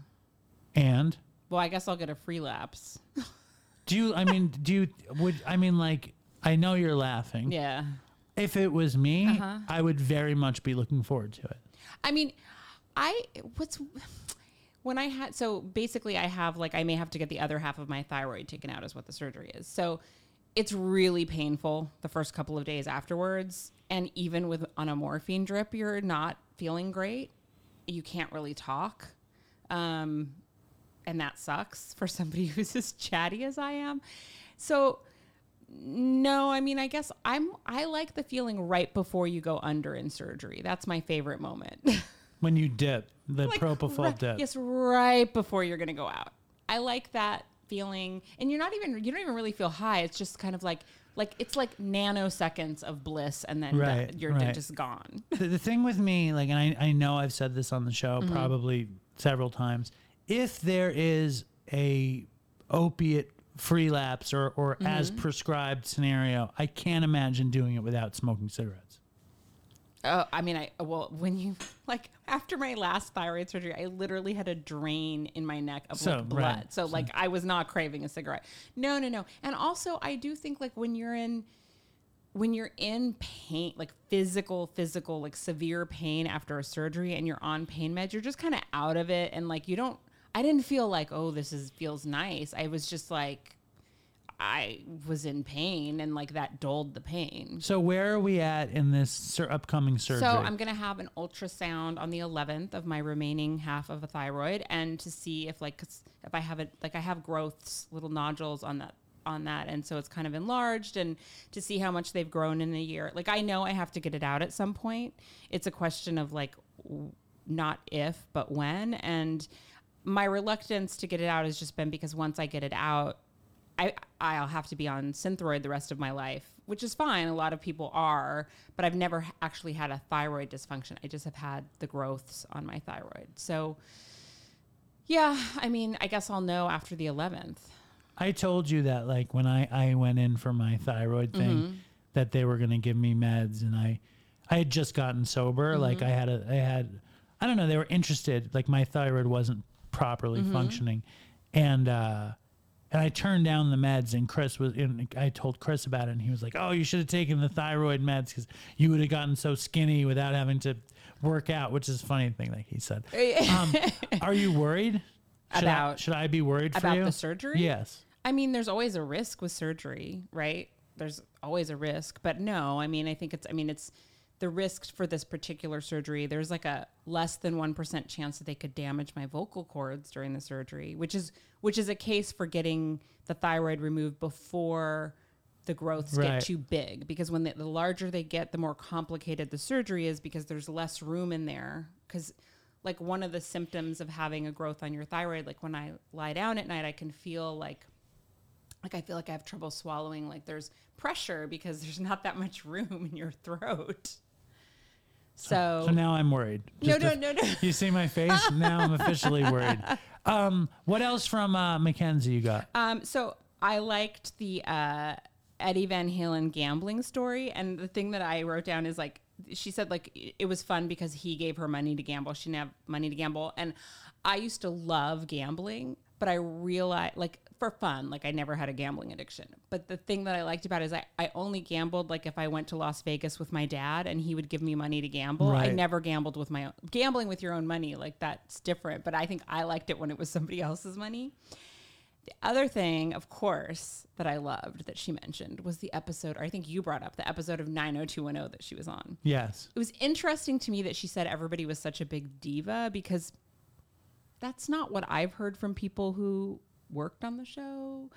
and 0.75 1.17
Well, 1.49 1.59
I 1.59 1.67
guess 1.67 1.87
I'll 1.87 1.97
get 1.97 2.09
a 2.09 2.15
free 2.15 2.39
lapse. 2.39 2.99
do 3.85 3.95
you? 3.95 4.13
I 4.15 4.23
mean, 4.25 4.47
do 4.61 4.73
you? 4.73 4.87
Would 5.19 5.35
I 5.45 5.57
mean 5.57 5.77
like? 5.77 6.13
I 6.43 6.55
know 6.55 6.73
you're 6.75 6.95
laughing. 6.95 7.51
Yeah. 7.51 7.83
If 8.37 8.55
it 8.55 8.71
was 8.71 8.95
me, 8.97 9.27
Uh-huh. 9.27 9.57
I 9.67 9.81
would 9.81 9.99
very 9.99 10.33
much 10.35 10.63
be 10.63 10.73
looking 10.73 11.03
forward 11.03 11.33
to 11.33 11.41
it. 11.43 11.57
I 12.03 12.11
mean, 12.11 12.31
I 12.95 13.23
what's 13.57 13.77
when 14.83 14.97
I 14.97 15.05
had 15.09 15.35
so 15.35 15.59
basically 15.59 16.17
I 16.17 16.27
have 16.27 16.55
like 16.55 16.73
I 16.73 16.83
may 16.85 16.95
have 16.95 17.09
to 17.09 17.17
get 17.19 17.27
the 17.27 17.41
other 17.41 17.59
half 17.59 17.77
of 17.79 17.89
my 17.89 18.03
thyroid 18.03 18.47
taken 18.47 18.69
out 18.69 18.85
is 18.85 18.95
what 18.95 19.05
the 19.05 19.11
surgery 19.11 19.51
is. 19.53 19.67
So 19.67 19.99
it's 20.55 20.73
really 20.73 21.25
painful 21.25 21.91
the 22.01 22.09
first 22.09 22.33
couple 22.33 22.57
of 22.57 22.65
days 22.65 22.87
afterwards 22.87 23.71
and 23.89 24.11
even 24.15 24.47
with 24.47 24.65
on 24.77 24.89
a 24.89 24.95
morphine 24.95 25.45
drip 25.45 25.73
you're 25.73 26.01
not 26.01 26.37
feeling 26.57 26.91
great. 26.91 27.31
You 27.87 28.01
can't 28.01 28.31
really 28.31 28.53
talk. 28.53 29.07
Um 29.69 30.33
and 31.05 31.19
that 31.21 31.39
sucks 31.39 31.93
for 31.95 32.07
somebody 32.07 32.45
who's 32.47 32.75
as 32.75 32.91
chatty 32.93 33.43
as 33.43 33.57
I 33.57 33.71
am. 33.71 34.01
So 34.57 34.99
no, 35.71 36.49
I 36.49 36.61
mean 36.61 36.79
I 36.79 36.87
guess 36.87 37.11
I'm 37.23 37.51
I 37.65 37.85
like 37.85 38.15
the 38.15 38.23
feeling 38.23 38.67
right 38.67 38.93
before 38.93 39.27
you 39.27 39.41
go 39.41 39.59
under 39.61 39.95
in 39.95 40.09
surgery. 40.09 40.61
That's 40.63 40.87
my 40.87 40.99
favorite 40.99 41.39
moment. 41.39 41.87
When 42.39 42.55
you 42.55 42.69
dip, 42.69 43.09
the 43.27 43.47
like 43.49 43.59
propofol 43.59 44.05
right, 44.05 44.19
dip. 44.19 44.39
Yes, 44.39 44.55
right 44.55 45.31
before 45.31 45.63
you're 45.63 45.77
gonna 45.77 45.93
go 45.93 46.07
out. 46.07 46.31
I 46.67 46.77
like 46.79 47.11
that 47.13 47.45
feeling, 47.69 48.21
and 48.39 48.49
you're 48.49 48.59
not 48.59 48.73
even 48.75 49.03
you 49.03 49.11
don't 49.11 49.21
even 49.21 49.35
really 49.35 49.51
feel 49.53 49.69
high. 49.69 49.99
It's 50.01 50.17
just 50.17 50.37
kind 50.39 50.55
of 50.55 50.63
like 50.63 50.79
like 51.15 51.33
it's 51.39 51.55
like 51.55 51.77
nanoseconds 51.77 52.83
of 52.83 53.03
bliss, 53.03 53.43
and 53.45 53.61
then 53.63 53.77
Right, 53.77 54.13
you're 54.15 54.33
right. 54.33 54.53
just 54.53 54.73
gone. 54.75 55.23
the, 55.29 55.47
the 55.47 55.57
thing 55.59 55.83
with 55.83 55.99
me, 55.99 56.33
like, 56.33 56.49
and 56.49 56.57
I, 56.57 56.75
I 56.87 56.91
know 56.91 57.17
I've 57.17 57.33
said 57.33 57.53
this 57.55 57.71
on 57.71 57.85
the 57.85 57.91
show 57.91 58.19
Mm-hmm. 58.21 58.31
probably 58.33 58.87
several 59.17 59.49
times. 59.49 59.91
If 60.27 60.59
there 60.61 60.91
is 60.93 61.45
a 61.71 62.25
opiate 62.69 63.31
free 63.57 63.89
lapse 63.89 64.33
or, 64.33 64.49
or 64.55 64.75
Mm-hmm. 64.75 64.87
as 64.87 65.11
prescribed 65.11 65.85
scenario, 65.85 66.51
I 66.57 66.65
can't 66.65 67.03
imagine 67.03 67.49
doing 67.51 67.75
it 67.75 67.83
without 67.83 68.15
smoking 68.15 68.47
cigarettes. 68.49 68.88
Oh, 70.03 70.23
I 70.31 70.41
mean, 70.41 70.55
I 70.55 70.69
well 70.79 71.11
when 71.17 71.37
you 71.37 71.55
like 71.87 72.09
after 72.27 72.57
my 72.57 72.73
last 72.75 73.13
thyroid 73.13 73.49
surgery, 73.49 73.73
I 73.75 73.85
literally 73.87 74.33
had 74.33 74.47
a 74.47 74.55
drain 74.55 75.25
in 75.35 75.45
my 75.45 75.59
neck 75.59 75.83
of 75.89 75.97
So, 75.97 76.11
like 76.11 76.29
blood. 76.29 76.41
right, 76.41 76.73
So 76.73 76.85
like 76.85 77.09
I 77.13 77.27
was 77.27 77.43
not 77.43 77.67
craving 77.67 78.05
a 78.05 78.09
cigarette. 78.09 78.45
No, 78.75 78.99
no, 78.99 79.09
no. 79.09 79.25
And 79.43 79.55
also, 79.55 79.99
I 80.01 80.15
do 80.15 80.35
think 80.35 80.61
like 80.61 80.71
when 80.75 80.95
you're 80.95 81.15
in 81.15 81.43
when 82.33 82.53
you're 82.53 82.71
in 82.77 83.15
pain, 83.19 83.73
like 83.75 83.91
physical, 84.07 84.67
physical, 84.67 85.19
like 85.19 85.35
severe 85.35 85.85
pain 85.85 86.27
after 86.27 86.59
a 86.59 86.63
surgery 86.63 87.15
and 87.15 87.25
you're 87.27 87.39
on 87.41 87.65
pain 87.65 87.93
meds, 87.93 88.13
you're 88.13 88.21
just 88.21 88.37
kind 88.37 88.53
of 88.53 88.61
out 88.71 88.97
of 88.97 89.09
it. 89.09 89.31
And 89.33 89.47
like, 89.47 89.67
you 89.67 89.75
don't, 89.75 89.97
I 90.35 90.43
didn't 90.43 90.61
feel 90.63 90.87
like, 90.87 91.11
oh, 91.11 91.31
this 91.31 91.51
is, 91.51 91.71
feels 91.71 92.05
nice. 92.05 92.53
I 92.55 92.67
was 92.67 92.85
just 92.87 93.09
like, 93.09 93.57
I 94.39 94.79
was 95.05 95.25
in 95.25 95.43
pain 95.43 95.99
and 95.99 96.15
like 96.15 96.33
that 96.33 96.59
dulled 96.61 96.93
the 96.93 97.01
pain. 97.01 97.59
So 97.61 97.79
where 97.79 98.13
are 98.13 98.19
we 98.19 98.39
at 98.39 98.69
in 98.71 98.91
this 98.91 99.11
sur- 99.11 99.51
upcoming 99.51 99.97
surgery? 99.97 100.21
So 100.21 100.27
I'm 100.37 100.55
going 100.55 100.69
to 100.69 100.73
have 100.73 100.99
an 100.99 101.09
ultrasound 101.17 101.99
on 101.99 102.09
the 102.09 102.19
11th 102.19 102.73
of 102.73 102.85
my 102.85 102.99
remaining 102.99 103.57
half 103.57 103.89
of 103.89 104.03
a 104.03 104.07
thyroid 104.07 104.63
and 104.69 104.97
to 105.01 105.11
see 105.11 105.47
if 105.49 105.61
like 105.61 105.77
'cause 105.77 106.03
if 106.23 106.33
I 106.33 106.39
have 106.39 106.59
it 106.61 106.71
like 106.81 106.95
I 106.95 106.99
have 106.99 107.21
growths, 107.23 107.87
little 107.91 108.09
nodules 108.09 108.63
on 108.63 108.77
that 108.77 108.95
on 109.25 109.43
that 109.43 109.67
and 109.67 109.85
so 109.85 109.97
it's 109.97 110.07
kind 110.07 110.25
of 110.25 110.33
enlarged 110.33 110.95
and 110.95 111.17
to 111.51 111.61
see 111.61 111.77
how 111.77 111.91
much 111.91 112.13
they've 112.13 112.31
grown 112.31 112.61
in 112.61 112.73
a 112.73 112.81
year. 112.81 113.11
Like 113.13 113.27
I 113.27 113.41
know 113.41 113.63
I 113.63 113.71
have 113.71 113.91
to 113.91 113.99
get 113.99 114.15
it 114.15 114.23
out 114.23 114.41
at 114.41 114.53
some 114.53 114.73
point. 114.73 115.13
It's 115.49 115.67
a 115.67 115.71
question 115.71 116.17
of 116.17 116.31
like 116.31 116.55
w- 116.83 117.11
not 117.45 117.79
if 117.91 118.25
but 118.31 118.51
when 118.51 118.93
and 118.93 119.45
my 120.05 120.23
reluctance 120.23 120.95
to 120.97 121.07
get 121.07 121.19
it 121.19 121.25
out 121.27 121.43
has 121.45 121.59
just 121.59 121.75
been 121.75 121.89
because 121.89 122.15
once 122.15 122.39
I 122.39 122.45
get 122.45 122.63
it 122.63 122.73
out 122.73 123.17
I, 123.79 123.93
I'll 124.19 124.47
have 124.47 124.67
to 124.67 124.75
be 124.75 124.87
on 124.87 125.13
Synthroid 125.13 125.63
the 125.63 125.69
rest 125.69 125.91
of 125.91 125.97
my 125.99 126.11
life, 126.11 126.43
which 126.65 126.83
is 126.83 126.93
fine. 126.93 127.27
A 127.29 127.33
lot 127.33 127.53
of 127.53 127.61
people 127.61 127.89
are, 127.93 128.47
but 128.75 128.83
I've 128.85 128.93
never 128.95 129.25
actually 129.41 129.73
had 129.73 129.89
a 129.89 130.01
thyroid 130.09 130.49
dysfunction. 130.49 130.97
I 131.03 131.07
just 131.07 131.23
have 131.25 131.35
had 131.35 131.63
the 131.79 131.87
growths 131.87 132.45
on 132.51 132.65
my 132.65 132.79
thyroid. 132.79 133.27
So, 133.35 133.77
yeah, 135.07 135.37
I 135.57 135.69
mean, 135.69 135.97
I 136.01 136.07
guess 136.07 136.29
I'll 136.29 136.41
know 136.41 136.67
after 136.69 136.95
the 136.95 137.07
11th. 137.07 137.57
I 138.17 138.31
told 138.31 138.69
you 138.69 138.83
that 138.83 139.07
like 139.07 139.33
when 139.33 139.47
I, 139.47 139.67
I 139.71 139.95
went 139.95 140.19
in 140.19 140.35
for 140.37 140.51
my 140.53 140.77
thyroid 140.77 141.33
thing 141.33 141.57
Mm-hmm. 141.63 141.75
that 142.13 142.31
they 142.31 142.43
were 142.43 142.57
going 142.57 142.71
to 142.71 142.77
give 142.77 142.97
me 142.97 143.15
meds 143.15 143.61
and 143.61 143.75
I 143.75 143.99
I 144.51 144.57
had 144.57 144.69
just 144.69 144.93
gotten 144.93 145.23
sober 145.25 145.73
Mm-hmm. 145.73 145.81
like 145.81 146.01
I 146.01 146.09
had 146.09 146.27
a 146.27 146.45
I 146.49 146.55
had 146.55 146.99
I 147.39 147.47
don't 147.47 147.55
know 147.55 147.65
they 147.67 147.77
were 147.77 147.87
interested 147.89 148.49
like 148.53 148.67
my 148.67 148.83
thyroid 148.83 149.25
wasn't 149.25 149.63
properly 149.91 150.41
Mm-hmm. 150.41 150.51
functioning 150.51 151.03
and 151.53 151.87
uh 151.87 152.31
and 152.91 153.01
I 153.01 153.09
turned 153.09 153.45
down 153.45 153.69
the 153.71 153.77
meds 153.77 154.13
and 154.13 154.27
Chris 154.27 154.59
was 154.59 154.73
and 154.73 155.07
I 155.17 155.29
told 155.29 155.59
Chris 155.59 155.85
about 155.85 156.07
it 156.07 156.11
and 156.11 156.21
he 156.21 156.31
was 156.31 156.41
like 156.41 156.55
oh 156.55 156.71
you 156.71 156.83
should 156.83 156.99
have 156.99 157.07
taken 157.07 157.39
the 157.41 157.49
thyroid 157.49 158.01
meds 158.01 158.33
cuz 158.33 158.47
you 158.77 158.89
would 158.91 158.99
have 158.99 159.09
gotten 159.09 159.35
so 159.35 159.55
skinny 159.55 160.05
without 160.05 160.33
having 160.33 160.59
to 160.61 160.75
work 161.21 161.49
out 161.49 161.71
which 161.71 161.89
is 161.89 162.01
a 162.01 162.05
funny 162.05 162.29
thing 162.29 162.51
like 162.51 162.67
he 162.67 162.79
said 162.79 163.03
um, 163.49 163.73
are 164.21 164.33
you 164.33 164.51
worried 164.51 165.01
should 165.55 165.63
I, 165.65 165.71
About- 165.73 165.99
should 165.99 166.13
I 166.13 166.27
be 166.27 166.41
worried 166.41 166.73
for 166.73 166.79
about 166.79 166.97
you 166.97 167.03
the 167.05 167.11
surgery? 167.11 167.59
yes 167.59 168.05
I 168.25 168.31
mean, 168.33 168.51
there's 168.51 168.67
always 168.67 168.95
a 168.95 169.01
risk 169.01 169.41
with 169.41 169.51
surgery, 169.53 170.23
right? 170.33 170.69
There's 170.97 171.21
always 171.41 171.69
a 171.69 171.77
risk, 171.77 172.19
but 172.21 172.39
no, 172.39 172.79
I 172.79 172.85
mean, 172.85 173.07
I 173.07 173.13
think 173.13 173.33
it's, 173.33 173.47
I 173.49 173.53
mean, 173.53 173.69
it's 173.69 173.91
the 174.39 174.49
risk 174.49 174.93
for 174.93 175.07
this 175.07 175.23
particular 175.23 175.79
surgery. 175.79 176.25
There's 176.25 176.51
like 176.51 176.65
a 176.65 176.85
less 177.05 177.37
than 177.37 177.55
1% 177.55 178.07
chance 178.07 178.37
that 178.37 178.43
they 178.45 178.55
could 178.55 178.75
damage 178.75 179.13
my 179.15 179.25
vocal 179.25 179.63
cords 179.63 180.11
during 180.11 180.33
the 180.33 180.41
surgery, 180.41 180.95
which 180.95 181.15
is, 181.15 181.31
which 181.61 181.77
is 181.77 181.89
a 181.89 181.95
case 181.95 182.31
for 182.31 182.45
getting 182.45 182.99
the 183.25 183.33
thyroid 183.33 183.81
removed 183.81 184.19
before 184.19 185.13
the 185.65 185.73
growths 185.73 186.15
Right. 186.15 186.25
get 186.25 186.41
too 186.41 186.57
big. 186.57 187.07
Because 187.07 187.29
when 187.29 187.43
the, 187.43 187.53
the 187.53 187.65
larger 187.67 188.09
they 188.09 188.23
get, 188.23 188.51
the 188.51 188.57
more 188.57 188.73
complicated 188.73 189.51
the 189.51 189.57
surgery 189.57 190.07
is 190.07 190.19
because 190.19 190.45
there's 190.45 190.67
less 190.67 191.01
room 191.01 191.31
in 191.31 191.45
there. 191.45 191.89
Because 192.07 192.33
like 192.83 192.99
one 192.99 193.21
of 193.23 193.31
the 193.31 193.41
symptoms 193.41 194.01
of 194.01 194.09
having 194.09 194.47
a 194.47 194.51
growth 194.51 194.81
on 194.81 194.93
your 194.93 195.05
thyroid, 195.05 195.45
like 195.45 195.61
when 195.61 195.75
I 195.75 195.91
lie 196.13 196.33
down 196.33 196.57
at 196.57 196.67
night, 196.67 196.85
I 196.85 196.91
can 196.91 197.11
feel 197.11 197.55
like 197.57 197.85
like 198.81 198.95
I 198.95 199.01
feel 199.01 199.17
like 199.17 199.27
I 199.27 199.33
have 199.33 199.43
trouble 199.43 199.71
swallowing. 199.71 200.29
Like 200.29 200.45
there's 200.45 200.71
pressure 200.97 201.45
because 201.47 201.81
there's 201.81 201.99
not 201.99 202.23
that 202.23 202.37
much 202.37 202.65
room 202.65 203.09
in 203.11 203.17
your 203.17 203.31
throat. 203.31 204.15
So, 205.41 205.83
So 205.85 205.91
now 205.91 206.11
I'm 206.15 206.29
worried. 206.31 206.61
no, 206.81 206.97
Just 206.99 207.01
no, 207.01 207.11
if 207.11 207.19
no, 207.19 207.31
no. 207.31 207.53
You 207.61 207.71
see 207.71 207.89
my 207.91 208.07
face? 208.07 208.51
now 208.51 208.79
I'm 208.79 208.93
officially 208.93 209.43
worried. 209.43 209.79
Um, 210.25 210.67
what 210.83 211.01
else 211.01 211.25
from 211.25 211.55
uh, 211.55 211.79
Mackenzie 211.79 212.33
you 212.33 212.41
got? 212.41 212.67
Um, 212.75 213.05
so 213.05 213.37
I 213.61 213.79
liked 213.79 214.37
the 214.37 214.61
uh, 214.65 215.15
Eddie 215.61 215.85
Van 215.85 216.11
Halen 216.11 216.51
gambling 216.51 217.01
story, 217.03 217.51
and 217.51 217.79
the 217.79 217.87
thing 217.87 218.11
that 218.11 218.21
I 218.21 218.43
wrote 218.43 218.65
down 218.65 218.85
is 218.85 218.97
like 218.97 219.21
she 219.53 219.71
said 219.71 219.89
like 219.89 220.11
it 220.37 220.45
was 220.45 220.61
fun 220.61 220.89
because 220.89 221.13
he 221.13 221.37
gave 221.37 221.55
her 221.55 221.69
money 221.69 221.95
to 221.95 222.03
gamble. 222.03 222.33
She 222.33 222.49
didn't 222.49 222.59
have 222.59 222.69
money 222.85 223.09
to 223.09 223.15
gamble, 223.15 223.53
and 223.57 223.73
I 224.25 224.35
used 224.35 224.61
to 224.61 224.69
love 224.69 225.25
gambling, 225.25 225.95
but 226.19 226.27
I 226.27 226.33
realized 226.35 227.15
like 227.15 227.39
for 227.59 227.69
fun, 227.69 228.09
like 228.09 228.25
I 228.25 228.31
never 228.31 228.55
had 228.55 228.69
a 228.69 228.73
gambling 228.73 229.11
addiction. 229.11 229.47
But 229.69 229.89
the 229.89 229.97
thing 229.97 230.23
that 230.23 230.35
I 230.35 230.43
liked 230.43 230.65
about 230.65 230.81
it 230.81 230.85
is 230.85 230.93
I, 230.93 231.05
I 231.19 231.29
only 231.35 231.59
gambled 231.59 232.09
like 232.09 232.25
if 232.25 232.37
I 232.37 232.47
went 232.47 232.69
to 232.69 232.77
Las 232.77 233.01
Vegas 233.01 233.37
with 233.37 233.51
my 233.51 233.65
dad 233.65 234.07
and 234.07 234.19
he 234.19 234.33
would 234.33 234.49
give 234.49 234.61
me 234.61 234.75
money 234.75 235.01
to 235.01 235.09
gamble. 235.09 235.49
I 235.51 235.67
never 235.67 235.99
gambled 235.99 236.37
with 236.37 236.49
my 236.49 236.65
own 236.65 236.73
gambling 236.89 237.27
with 237.27 237.43
your 237.43 237.53
own 237.53 237.67
money, 237.67 237.95
like 237.95 238.17
that's 238.19 238.61
different. 238.61 239.03
But 239.03 239.13
I 239.13 239.25
think 239.25 239.41
I 239.47 239.63
liked 239.63 239.89
it 239.89 239.99
when 239.99 240.09
it 240.09 240.17
was 240.17 240.29
somebody 240.29 240.61
else's 240.69 240.97
money. 240.97 241.33
The 242.25 242.33
other 242.47 242.67
thing, 242.67 243.13
of 243.13 243.29
course, 243.29 244.05
that 244.17 244.27
I 244.27 244.37
loved 244.37 244.85
that 244.85 244.97
she 244.97 245.11
mentioned 245.11 245.61
was 245.61 245.79
the 245.79 245.91
episode, 245.93 246.37
or 246.37 246.43
I 246.43 246.49
think 246.49 246.69
you 246.69 246.81
brought 246.81 247.01
up 247.01 247.15
the 247.15 247.27
episode 247.27 247.59
of 247.59 247.67
90210 247.67 248.51
that 248.51 248.63
she 248.63 248.75
was 248.75 248.87
on. 248.87 249.17
Yes. 249.23 249.67
It 249.75 249.79
was 249.79 249.91
interesting 249.99 250.59
to 250.59 250.71
me 250.71 250.83
that 250.83 250.95
she 250.95 251.07
said 251.07 251.27
everybody 251.27 251.65
was 251.65 251.79
such 251.79 252.01
a 252.01 252.05
big 252.05 252.39
diva 252.39 252.89
because 252.93 253.33
that's 254.39 254.69
not 254.69 254.91
what 254.91 255.05
I've 255.07 255.33
heard 255.33 255.57
from 255.57 255.73
people 255.73 256.13
who 256.13 256.59
worked 256.91 257.23
on 257.23 257.37
the 257.37 257.45
show. 257.45 258.09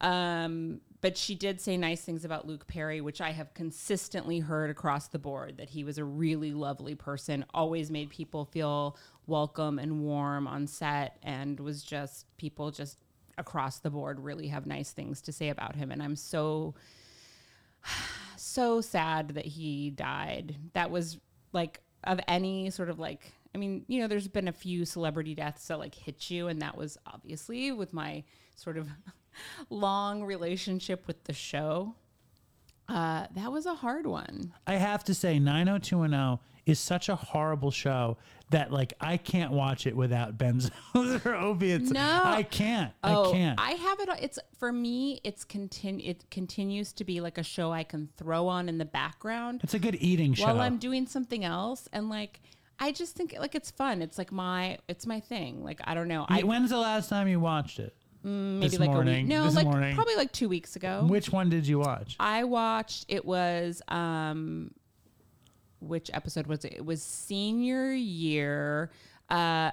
Um, 0.00 0.80
but 1.00 1.16
she 1.16 1.34
did 1.34 1.60
say 1.60 1.76
nice 1.76 2.02
things 2.02 2.24
about 2.24 2.46
Luke 2.46 2.66
Perry, 2.66 3.00
which 3.00 3.20
I 3.20 3.30
have 3.30 3.54
consistently 3.54 4.40
heard 4.40 4.70
across 4.70 5.08
the 5.08 5.18
board 5.18 5.56
that 5.58 5.70
he 5.70 5.84
was 5.84 5.98
a 5.98 6.04
really 6.04 6.52
lovely 6.52 6.94
person, 6.94 7.44
always 7.52 7.90
made 7.90 8.10
people 8.10 8.44
feel 8.44 8.96
welcome 9.26 9.78
and 9.78 10.02
warm 10.02 10.46
on 10.46 10.66
set, 10.66 11.18
and 11.22 11.58
was 11.60 11.82
just 11.82 12.26
people 12.36 12.70
just 12.70 12.98
across 13.36 13.78
the 13.78 13.90
board 13.90 14.18
really 14.18 14.48
have 14.48 14.66
nice 14.66 14.90
things 14.90 15.20
to 15.22 15.32
say 15.32 15.48
about 15.48 15.76
him. 15.76 15.90
And 15.92 16.02
I'm 16.02 16.16
so 16.16 16.74
so 18.36 18.80
sad 18.80 19.30
that 19.30 19.46
he 19.46 19.90
died. 19.90 20.56
That 20.72 20.90
was 20.90 21.18
like 21.52 21.80
of 22.04 22.20
any 22.28 22.70
sort 22.70 22.90
of 22.90 22.98
like 22.98 23.32
I 23.54 23.58
mean, 23.58 23.84
you 23.88 24.00
know, 24.00 24.06
there's 24.08 24.28
been 24.28 24.48
a 24.48 24.52
few 24.52 24.84
celebrity 24.84 25.34
deaths 25.34 25.66
that 25.68 25.78
like 25.78 25.94
hit 25.94 26.30
you 26.30 26.48
and 26.48 26.60
that 26.62 26.76
was 26.76 26.98
obviously 27.06 27.72
with 27.72 27.92
my 27.92 28.24
sort 28.56 28.76
of 28.76 28.88
long 29.70 30.22
relationship 30.22 31.06
with 31.06 31.24
the 31.24 31.32
show. 31.32 31.94
Uh, 32.88 33.26
that 33.34 33.52
was 33.52 33.66
a 33.66 33.74
hard 33.74 34.06
one. 34.06 34.52
I 34.66 34.74
have 34.74 35.04
to 35.04 35.14
say, 35.14 35.38
90210 35.38 36.38
is 36.64 36.78
such 36.78 37.08
a 37.08 37.16
horrible 37.16 37.70
show 37.70 38.16
that 38.50 38.70
like 38.72 38.92
I 39.00 39.16
can't 39.16 39.52
watch 39.52 39.86
it 39.86 39.96
without 39.96 40.38
benzos 40.38 40.70
or 41.26 41.34
opiates. 41.34 41.90
No. 41.90 42.22
I 42.24 42.42
can't. 42.42 42.92
Oh, 43.04 43.30
I 43.30 43.32
can't. 43.32 43.60
I 43.60 43.70
have 43.72 44.00
it. 44.00 44.08
It's 44.20 44.38
for 44.58 44.72
me. 44.72 45.20
It's 45.24 45.44
continu- 45.44 46.06
It 46.06 46.30
continues 46.30 46.92
to 46.94 47.04
be 47.04 47.20
like 47.20 47.38
a 47.38 47.42
show 47.42 47.72
I 47.72 47.84
can 47.84 48.08
throw 48.16 48.48
on 48.48 48.68
in 48.68 48.78
the 48.78 48.84
background 48.84 49.60
it's 49.62 49.74
a 49.74 49.78
good 49.78 49.96
eating 50.00 50.34
show. 50.34 50.44
while 50.46 50.60
I'm 50.60 50.78
doing 50.78 51.06
something 51.06 51.44
else, 51.44 51.88
and 51.92 52.08
like 52.08 52.40
I 52.80 52.92
just 52.92 53.16
think 53.16 53.34
like 53.38 53.54
it's 53.54 53.70
fun. 53.70 54.02
It's 54.02 54.18
like 54.18 54.32
my 54.32 54.78
it's 54.88 55.06
my 55.06 55.20
thing. 55.20 55.64
Like 55.64 55.80
I 55.84 55.94
don't 55.94 56.08
know. 56.08 56.26
I 56.28 56.42
When's 56.42 56.70
the 56.70 56.78
last 56.78 57.08
time 57.08 57.28
you 57.28 57.40
watched 57.40 57.78
it? 57.78 57.94
maybe 58.22 58.68
this 58.68 58.78
like 58.78 58.90
a 58.90 59.00
week. 59.00 59.26
No, 59.26 59.44
this 59.44 59.54
like 59.54 59.66
morning. 59.66 59.94
probably 59.94 60.16
like 60.16 60.32
two 60.32 60.48
weeks 60.48 60.76
ago. 60.76 61.06
Which 61.08 61.30
one 61.30 61.48
did 61.48 61.66
you 61.66 61.78
watch? 61.78 62.16
I 62.18 62.44
watched. 62.44 63.06
It 63.08 63.24
was 63.24 63.82
um, 63.88 64.72
which 65.80 66.10
episode 66.12 66.46
was 66.46 66.64
it? 66.64 66.74
It 66.74 66.84
was 66.84 67.02
senior 67.02 67.92
year. 67.92 68.90
Uh, 69.28 69.70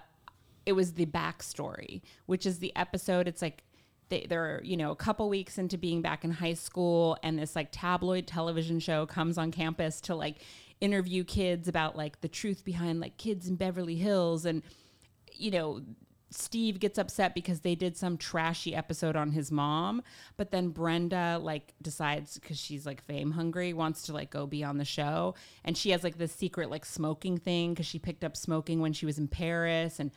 it 0.66 0.74
was 0.74 0.94
the 0.94 1.06
backstory, 1.06 2.02
which 2.26 2.46
is 2.46 2.60
the 2.60 2.76
episode. 2.76 3.28
It's 3.28 3.42
like 3.42 3.64
they, 4.10 4.26
they're 4.28 4.62
you 4.64 4.78
know 4.78 4.92
a 4.92 4.96
couple 4.96 5.30
weeks 5.30 5.58
into 5.58 5.78
being 5.78 6.02
back 6.02 6.24
in 6.24 6.32
high 6.32 6.54
school, 6.54 7.18
and 7.24 7.40
this 7.40 7.56
like 7.56 7.70
tabloid 7.72 8.28
television 8.28 8.80
show 8.80 9.06
comes 9.06 9.38
on 9.38 9.52
campus 9.52 10.02
to 10.02 10.16
like 10.16 10.38
interview 10.82 11.24
kids 11.24 11.68
about 11.68 11.96
like 11.96 12.22
the 12.22 12.28
truth 12.28 12.64
behind 12.66 13.00
like 13.00 13.18
kids 13.18 13.48
in 13.48 13.56
Beverly 13.56 13.96
Hills, 13.96 14.46
and 14.46 14.64
you 15.34 15.52
know. 15.52 15.82
Steve 16.32 16.82
gets 16.82 16.98
upset 16.98 17.34
because 17.34 17.62
they 17.62 17.76
did 17.76 17.96
some 17.96 18.18
trashy 18.18 18.76
episode 18.76 19.16
on 19.16 19.32
his 19.32 19.52
mom, 19.52 20.02
but 20.36 20.52
then 20.52 20.70
Brenda 20.70 21.40
like 21.42 21.74
decides 21.82 22.38
because 22.38 22.60
she's 22.60 22.86
like 22.86 23.02
fame 23.02 23.32
hungry, 23.32 23.72
wants 23.72 24.02
to 24.08 24.14
like 24.14 24.32
go 24.32 24.46
be 24.46 24.62
on 24.62 24.78
the 24.78 24.84
show, 24.84 25.36
and 25.64 25.78
she 25.78 25.92
has 25.92 26.04
like 26.04 26.18
this 26.18 26.34
secret 26.34 26.70
like 26.70 26.84
smoking 26.84 27.38
thing 27.38 27.74
because 27.74 27.86
she 27.86 28.00
picked 28.00 28.26
up 28.26 28.36
smoking 28.36 28.82
when 28.82 28.92
she 28.92 29.06
was 29.06 29.18
in 29.18 29.30
Paris, 29.30 30.00
and 30.00 30.12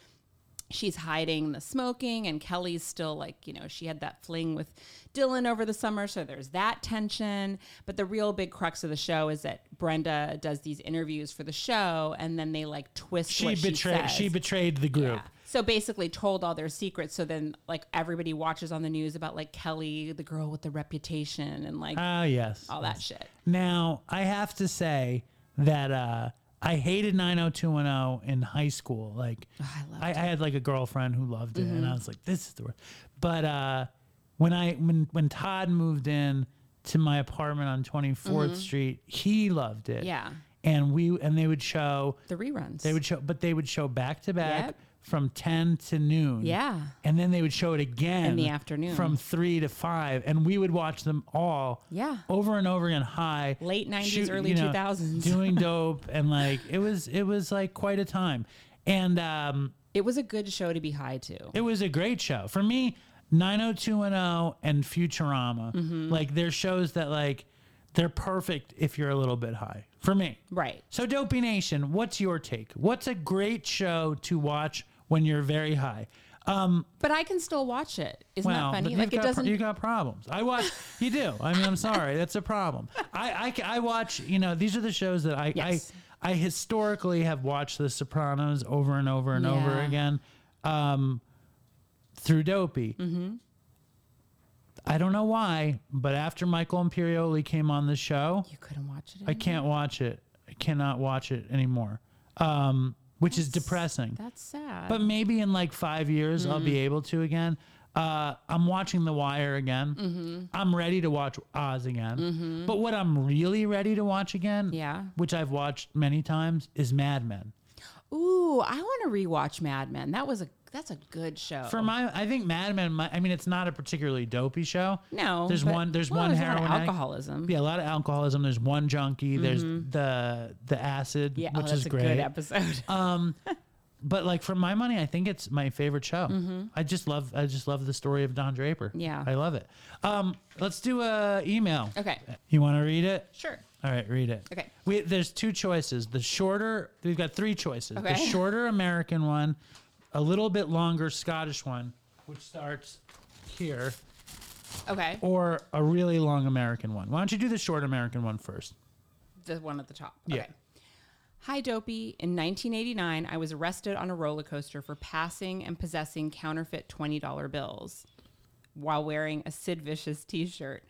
she's 0.71 0.97
hiding 0.97 1.53
the 1.53 1.61
smoking 1.61 2.27
and 2.27 2.41
Kelly's 2.41 2.83
still 2.83 3.17
like, 3.17 3.47
you 3.47 3.53
know, 3.55 3.69
she 3.69 3.87
had 3.87 4.01
that 4.01 4.23
fling 4.25 4.55
with 4.55 4.73
Dylan 5.15 5.51
over 5.51 5.65
the 5.65 5.73
summer, 5.73 6.07
so 6.07 6.25
there's 6.25 6.49
that 6.49 6.83
tension. 6.83 7.59
But 7.87 7.97
the 7.97 8.05
real 8.05 8.33
big 8.35 8.51
crux 8.51 8.85
of 8.85 8.91
the 8.91 8.97
show 8.97 9.31
is 9.31 9.43
that 9.43 9.63
Brenda 9.79 10.39
does 10.41 10.61
these 10.61 10.81
interviews 10.81 11.33
for 11.33 11.43
the 11.43 11.53
show 11.53 12.15
and 12.19 12.39
then 12.39 12.53
they 12.53 12.67
like 12.67 12.93
twist 12.95 13.31
She 13.31 13.47
what 13.47 13.63
betrayed. 13.63 14.11
she 14.11 14.25
She, 14.25 14.29
betrayed 14.29 14.77
the 14.79 14.89
group. 14.91 15.05
Yeah. 15.17 15.23
So 15.47 15.63
basically 15.63 16.11
told 16.11 16.45
all 16.45 16.55
their 16.55 16.69
secrets. 16.69 17.15
So 17.15 17.25
then 17.25 17.57
like 17.67 17.87
everybody 17.95 18.35
watches 18.35 18.71
on 18.71 18.83
the 18.83 18.91
news 18.91 19.17
about 19.17 19.35
like 19.35 19.51
Kelly, 19.53 20.13
the 20.13 20.23
girl 20.23 20.51
with 20.51 20.61
the 20.61 20.71
reputation 20.71 21.65
and 21.65 21.81
like 21.81 21.97
Ah, 21.99 22.25
yes. 22.25 22.67
all 22.69 22.83
that 22.83 23.01
shit. 23.01 23.27
Now 23.47 24.03
I 24.11 24.21
have 24.23 24.55
to 24.57 24.69
say 24.69 25.25
that 25.57 25.91
uh, 25.91 26.29
I 26.61 26.77
hated 26.77 27.15
90210 27.15 28.29
in 28.29 28.43
high 28.43 28.69
school. 28.69 29.13
Like 29.17 29.47
Oh, 29.61 29.65
I 29.65 29.83
Mm-hmm. 29.83 30.05
I, 30.05 30.09
I 30.11 30.13
had 30.27 30.41
like 30.41 30.55
a 30.55 30.61
girlfriend 30.61 31.15
who 31.15 31.25
loved 31.25 31.59
it, 31.59 31.63
and 31.67 31.87
I 31.87 31.93
was 31.93 32.09
like, 32.09 32.23
"This 32.25 32.49
is 32.49 32.55
the 32.55 32.65
worst." 32.65 32.81
But 33.21 33.45
uh, 33.45 33.87
when 34.39 34.53
I 34.53 34.73
when 34.75 35.09
when 35.13 35.29
Todd 35.29 35.69
moved 35.69 36.09
in 36.09 36.47
to 36.85 36.99
my 36.99 37.19
apartment 37.19 37.69
on 37.69 37.85
24th 37.85 38.57
Street, 38.57 39.03
he 39.07 39.51
loved 39.51 39.89
it. 39.89 39.99
Mm-hmm. 39.99 40.07
Yeah. 40.07 40.31
and 40.65 40.93
we 40.93 41.19
and 41.21 41.37
they 41.39 41.47
would 41.47 41.63
show 41.63 42.17
The 42.29 42.37
reruns. 42.37 42.83
they 42.83 42.93
would 42.93 43.05
show, 43.05 43.21
but 43.21 43.41
they 43.41 43.55
would 43.55 43.69
show 43.69 43.87
back 43.89 44.23
to 44.23 44.33
back. 44.35 44.75
From 45.03 45.31
10 45.31 45.77
to 45.89 45.99
noon. 45.99 46.45
Yeah. 46.45 46.81
and 47.05 47.19
then 47.19 47.31
they 47.31 47.41
would 47.41 47.53
show 47.53 47.73
it 47.73 47.81
again 47.81 48.27
In 48.33 48.37
the 48.37 48.49
afternoon. 48.49 48.95
from 48.95 49.17
three 49.17 49.61
to 49.61 49.69
five, 49.69 50.23
and 50.27 50.45
we 50.45 50.59
would 50.59 50.71
watch 50.71 51.03
them 51.05 51.25
all. 51.33 51.85
Yeah. 51.91 52.19
over 52.29 52.59
and 52.59 52.69
over 52.69 52.89
again. 52.89 53.03
High 53.03 53.57
Late 53.61 53.89
90s, 53.89 54.03
shoot- 54.05 54.31
early 54.31 54.51
you 54.51 54.57
know, 54.57 54.71
2000s. 54.73 55.23
doing 55.23 55.55
dope, 55.69 56.05
and 56.13 56.29
like 56.31 56.61
it 56.69 56.79
was 56.79 57.09
it 57.09 57.23
was 57.23 57.51
like 57.51 57.73
quite 57.75 57.99
a 57.99 58.05
time, 58.05 58.45
and 58.87 59.19
um, 59.19 59.73
It 59.95 60.05
was 60.05 60.19
a 60.19 60.23
good 60.23 60.53
show 60.53 60.73
to 60.73 60.81
be 60.81 60.91
high 60.91 61.19
to. 61.19 61.39
it 61.55 61.63
was 61.63 61.81
a 61.81 61.89
great 61.89 62.21
show 62.21 62.47
for 62.49 62.63
me. 62.63 62.97
90210 63.31 64.55
and 64.63 64.85
Futurama, 64.85 65.73
Mm-hmm. 65.75 66.09
like 66.11 66.35
they're 66.35 66.51
shows 66.51 66.93
that 66.93 67.09
like 67.11 67.45
they're 67.95 68.09
perfect 68.09 68.75
if 68.77 68.99
you're 68.99 69.11
a 69.11 69.15
little 69.17 69.37
bit 69.37 69.55
high 69.55 69.85
for 70.01 70.15
me. 70.15 70.39
Right. 70.51 70.83
So, 70.91 71.07
Dopey 71.07 71.41
Nation, 71.41 71.93
what's 71.93 72.21
your 72.21 72.39
take? 72.39 72.73
What's 72.75 73.07
a 73.07 73.15
great 73.15 73.67
show 73.67 74.15
to 74.23 74.39
watch 74.39 74.87
when 75.09 75.25
you're 75.25 75.43
very 75.43 75.75
high? 75.75 76.07
Um, 76.47 76.87
But 77.01 77.11
I 77.11 77.25
can 77.25 77.41
still 77.41 77.67
watch 77.67 77.99
it. 77.99 78.25
Isn't 78.35 78.51
well, 78.51 78.73
that 78.73 78.83
funny? 78.83 78.97
Like 78.97 79.13
it 79.13 79.21
doesn't. 79.21 79.45
you 79.45 79.59
got 79.59 79.77
problems. 79.77 80.27
I 80.31 80.43
watch. 80.43 80.71
You 80.99 81.11
do. 81.11 81.35
I 81.41 81.53
mean, 81.53 81.65
I'm 81.65 81.77
sorry. 81.77 82.17
That's 82.17 82.35
a 82.35 82.43
problem. 82.43 82.89
I, 83.13 83.53
I 83.63 83.77
I 83.77 83.79
watch. 83.81 84.19
You 84.21 84.39
know, 84.39 84.55
these 84.55 84.77
are 84.77 84.81
the 84.81 84.91
shows 84.91 85.23
that 85.25 85.39
I 85.39 85.53
Yes. 85.55 85.93
I 86.23 86.31
I 86.31 86.33
historically 86.35 87.23
have 87.23 87.45
watched 87.45 87.79
The 87.79 87.89
Sopranos 87.89 88.65
over 88.67 88.99
and 88.99 89.09
over 89.09 89.35
and 89.35 89.47
over 89.47 89.81
again, 89.81 90.19
um, 90.65 91.21
through 92.17 92.43
Dopey. 92.43 92.97
Mm-hmm. 92.99 93.35
I 94.89 94.99
don't 94.99 95.13
know 95.13 95.25
why, 95.25 95.81
but 95.93 96.15
after 96.15 96.47
Michael 96.47 96.83
Imperioli 96.85 97.45
came 97.45 97.71
on 97.71 97.87
the 97.87 97.95
show, 97.97 98.45
you 98.51 98.57
couldn't 98.61 98.89
watch 98.89 99.15
it. 99.21 99.23
I 99.27 99.35
can't 99.35 99.65
watch 99.67 100.01
it. 100.01 100.21
I 100.49 100.55
cannot 100.55 100.99
watch 100.99 101.31
it 101.31 101.45
anymore. 101.51 102.01
Um, 102.39 102.95
which 103.19 103.37
is 103.37 103.49
depressing. 103.49 104.17
That's 104.19 104.41
sad. 104.41 104.89
But 104.89 105.01
maybe 105.01 105.41
in 105.41 105.53
like 105.53 105.73
five 105.73 106.09
years, 106.09 106.47
I'll 106.47 106.57
Mm-hmm. 106.57 106.65
be 106.65 106.79
able 106.79 107.03
to 107.03 107.23
again. 107.23 107.59
Uh, 107.97 108.35
I'm 108.49 108.67
watching 108.67 109.05
The 109.05 109.13
Wire 109.13 109.57
again. 109.57 109.97
Mm-hmm. 109.99 110.45
I'm 110.57 110.75
ready 110.75 111.01
to 111.01 111.11
watch 111.11 111.37
Oz 111.53 111.85
again. 111.87 112.65
But 112.67 112.79
what 112.79 112.95
I'm 112.95 113.27
really 113.27 113.67
ready 113.67 113.97
to 113.97 114.05
watch 114.05 114.35
again, 114.35 114.71
Yeah. 114.73 115.03
which 115.17 115.35
I've 115.35 115.51
watched 115.51 115.95
many 115.97 116.23
times, 116.23 116.69
is 116.77 116.93
Mad 116.93 117.27
Men. 117.27 117.53
Ooh, 118.13 118.61
I 118.61 118.77
want 118.77 119.03
to 119.03 119.09
rewatch 119.11 119.61
Mad 119.61 119.91
Men. 119.91 120.13
That 120.13 120.27
was 120.29 120.41
a 120.41 120.49
that's 120.71 120.91
a 120.91 120.99
good 121.11 121.39
show. 121.39 121.65
For 121.65 121.83
my, 121.83 122.11
I 122.15 122.27
think 122.27 122.47
Mad 122.47 122.75
Men. 122.77 122.93
My, 122.93 123.09
I 123.13 123.21
mean, 123.21 123.33
it's 123.33 123.47
not 123.47 123.69
a 123.69 123.73
particularly 123.73 124.27
dopey 124.27 124.65
show. 124.65 124.99
no, 125.13 125.49
there's 125.49 125.65
but- 125.65 125.75
one. 125.75 125.93
There's 125.93 126.11
well, 126.11 126.21
one 126.21 126.31
there's 126.31 126.41
a 126.41 126.45
lot 126.45 126.51
heroin 126.59 126.71
addict. 126.73 126.89
alcoholism. 126.89 127.47
Yeah, 127.51 127.61
a 127.61 127.61
lot 127.61 127.81
of 127.81 127.87
alcoholism. 127.87 128.43
There's 128.43 128.61
one 128.61 128.89
junkie. 128.89 129.37
There's 129.37 129.63
the 129.63 130.55
the 130.67 130.81
acid, 130.83 131.33
Mm-hmm. 131.33 131.41
Yeah, 131.41 131.51
oh, 131.55 131.59
which 131.59 131.67
that's 131.69 131.81
is 131.81 131.87
a 131.87 131.89
great. 131.91 132.03
good 132.03 132.19
episode. 132.21 132.83
Um, 132.89 133.35
but 134.03 134.25
like 134.25 134.43
for 134.43 134.55
my 134.55 134.75
money, 134.77 134.97
I 134.99 135.07
think 135.07 135.27
it's 135.27 135.51
my 135.51 135.71
favorite 135.71 136.05
show. 136.05 136.29
I 136.77 136.85
just 136.85 137.09
love, 137.09 137.33
I 137.35 137.47
just 137.47 137.67
love 137.67 137.85
the 137.85 137.93
story 137.93 138.23
of 138.23 138.33
Don 138.35 138.55
Draper. 138.55 138.91
Mm-hmm. 138.91 139.01
Yeah. 139.01 139.25
I 139.27 139.35
love 139.35 139.55
it. 139.55 139.67
Um, 140.05 140.37
let's 140.61 140.81
do 140.81 141.01
a 141.03 141.43
email. 141.45 141.91
okay, 141.99 142.19
You 142.49 142.61
want 142.61 142.77
to 142.77 142.83
read 142.83 143.05
it? 143.05 143.27
sure. 143.33 143.59
All 143.83 143.91
right, 143.91 144.09
read 144.09 144.31
it. 144.31 144.47
Okay. 144.53 144.67
We, 144.85 145.01
there's 145.01 145.31
two 145.33 145.53
choices. 145.53 146.07
The 146.07 146.21
shorter, 146.21 146.91
we've 147.05 147.17
got 147.17 147.33
three 147.33 147.55
choices. 147.57 147.97
The 148.01 148.15
shorter 148.31 148.67
American 148.69 149.25
one, 149.27 149.57
a 150.13 150.21
little 150.21 150.51
bit 150.51 150.69
longer 150.69 151.11
Scottish 151.11 151.65
one, 151.65 151.93
which 152.27 152.41
starts 152.41 152.99
here, 153.49 153.93
Okay. 154.89 155.19
or 155.21 155.61
a 155.73 155.83
really 155.83 156.19
long 156.19 156.47
American 156.47 156.95
one. 156.95 157.11
Why 157.11 157.21
don't 157.21 157.33
you 157.33 157.39
do 157.39 157.49
the 157.49 157.59
short 157.59 157.85
American 157.85 158.23
one 158.23 158.39
first? 158.39 158.75
The 159.45 159.57
one 159.61 159.81
at 159.81 159.89
the 159.89 159.95
top. 159.95 160.17
Yeah. 160.27 160.43
Okay. 160.43 160.51
Hi, 161.43 161.61
Dopey. 161.61 162.17
In 162.19 162.35
1989, 162.37 163.27
I 163.31 163.37
was 163.37 163.53
arrested 163.53 163.97
on 163.97 164.11
a 164.11 164.15
roller 164.15 164.43
coaster 164.43 164.83
for 164.83 164.97
passing 164.97 165.65
and 165.65 165.79
possessing 165.79 166.31
counterfeit 166.31 166.89
$20 166.89 167.51
bills 167.51 168.07
while 168.75 169.05
wearing 169.05 169.43
a 169.47 169.51
Sid 169.51 169.81
Vicious 169.83 170.25
t 170.25 170.47
shirt. 170.47 170.85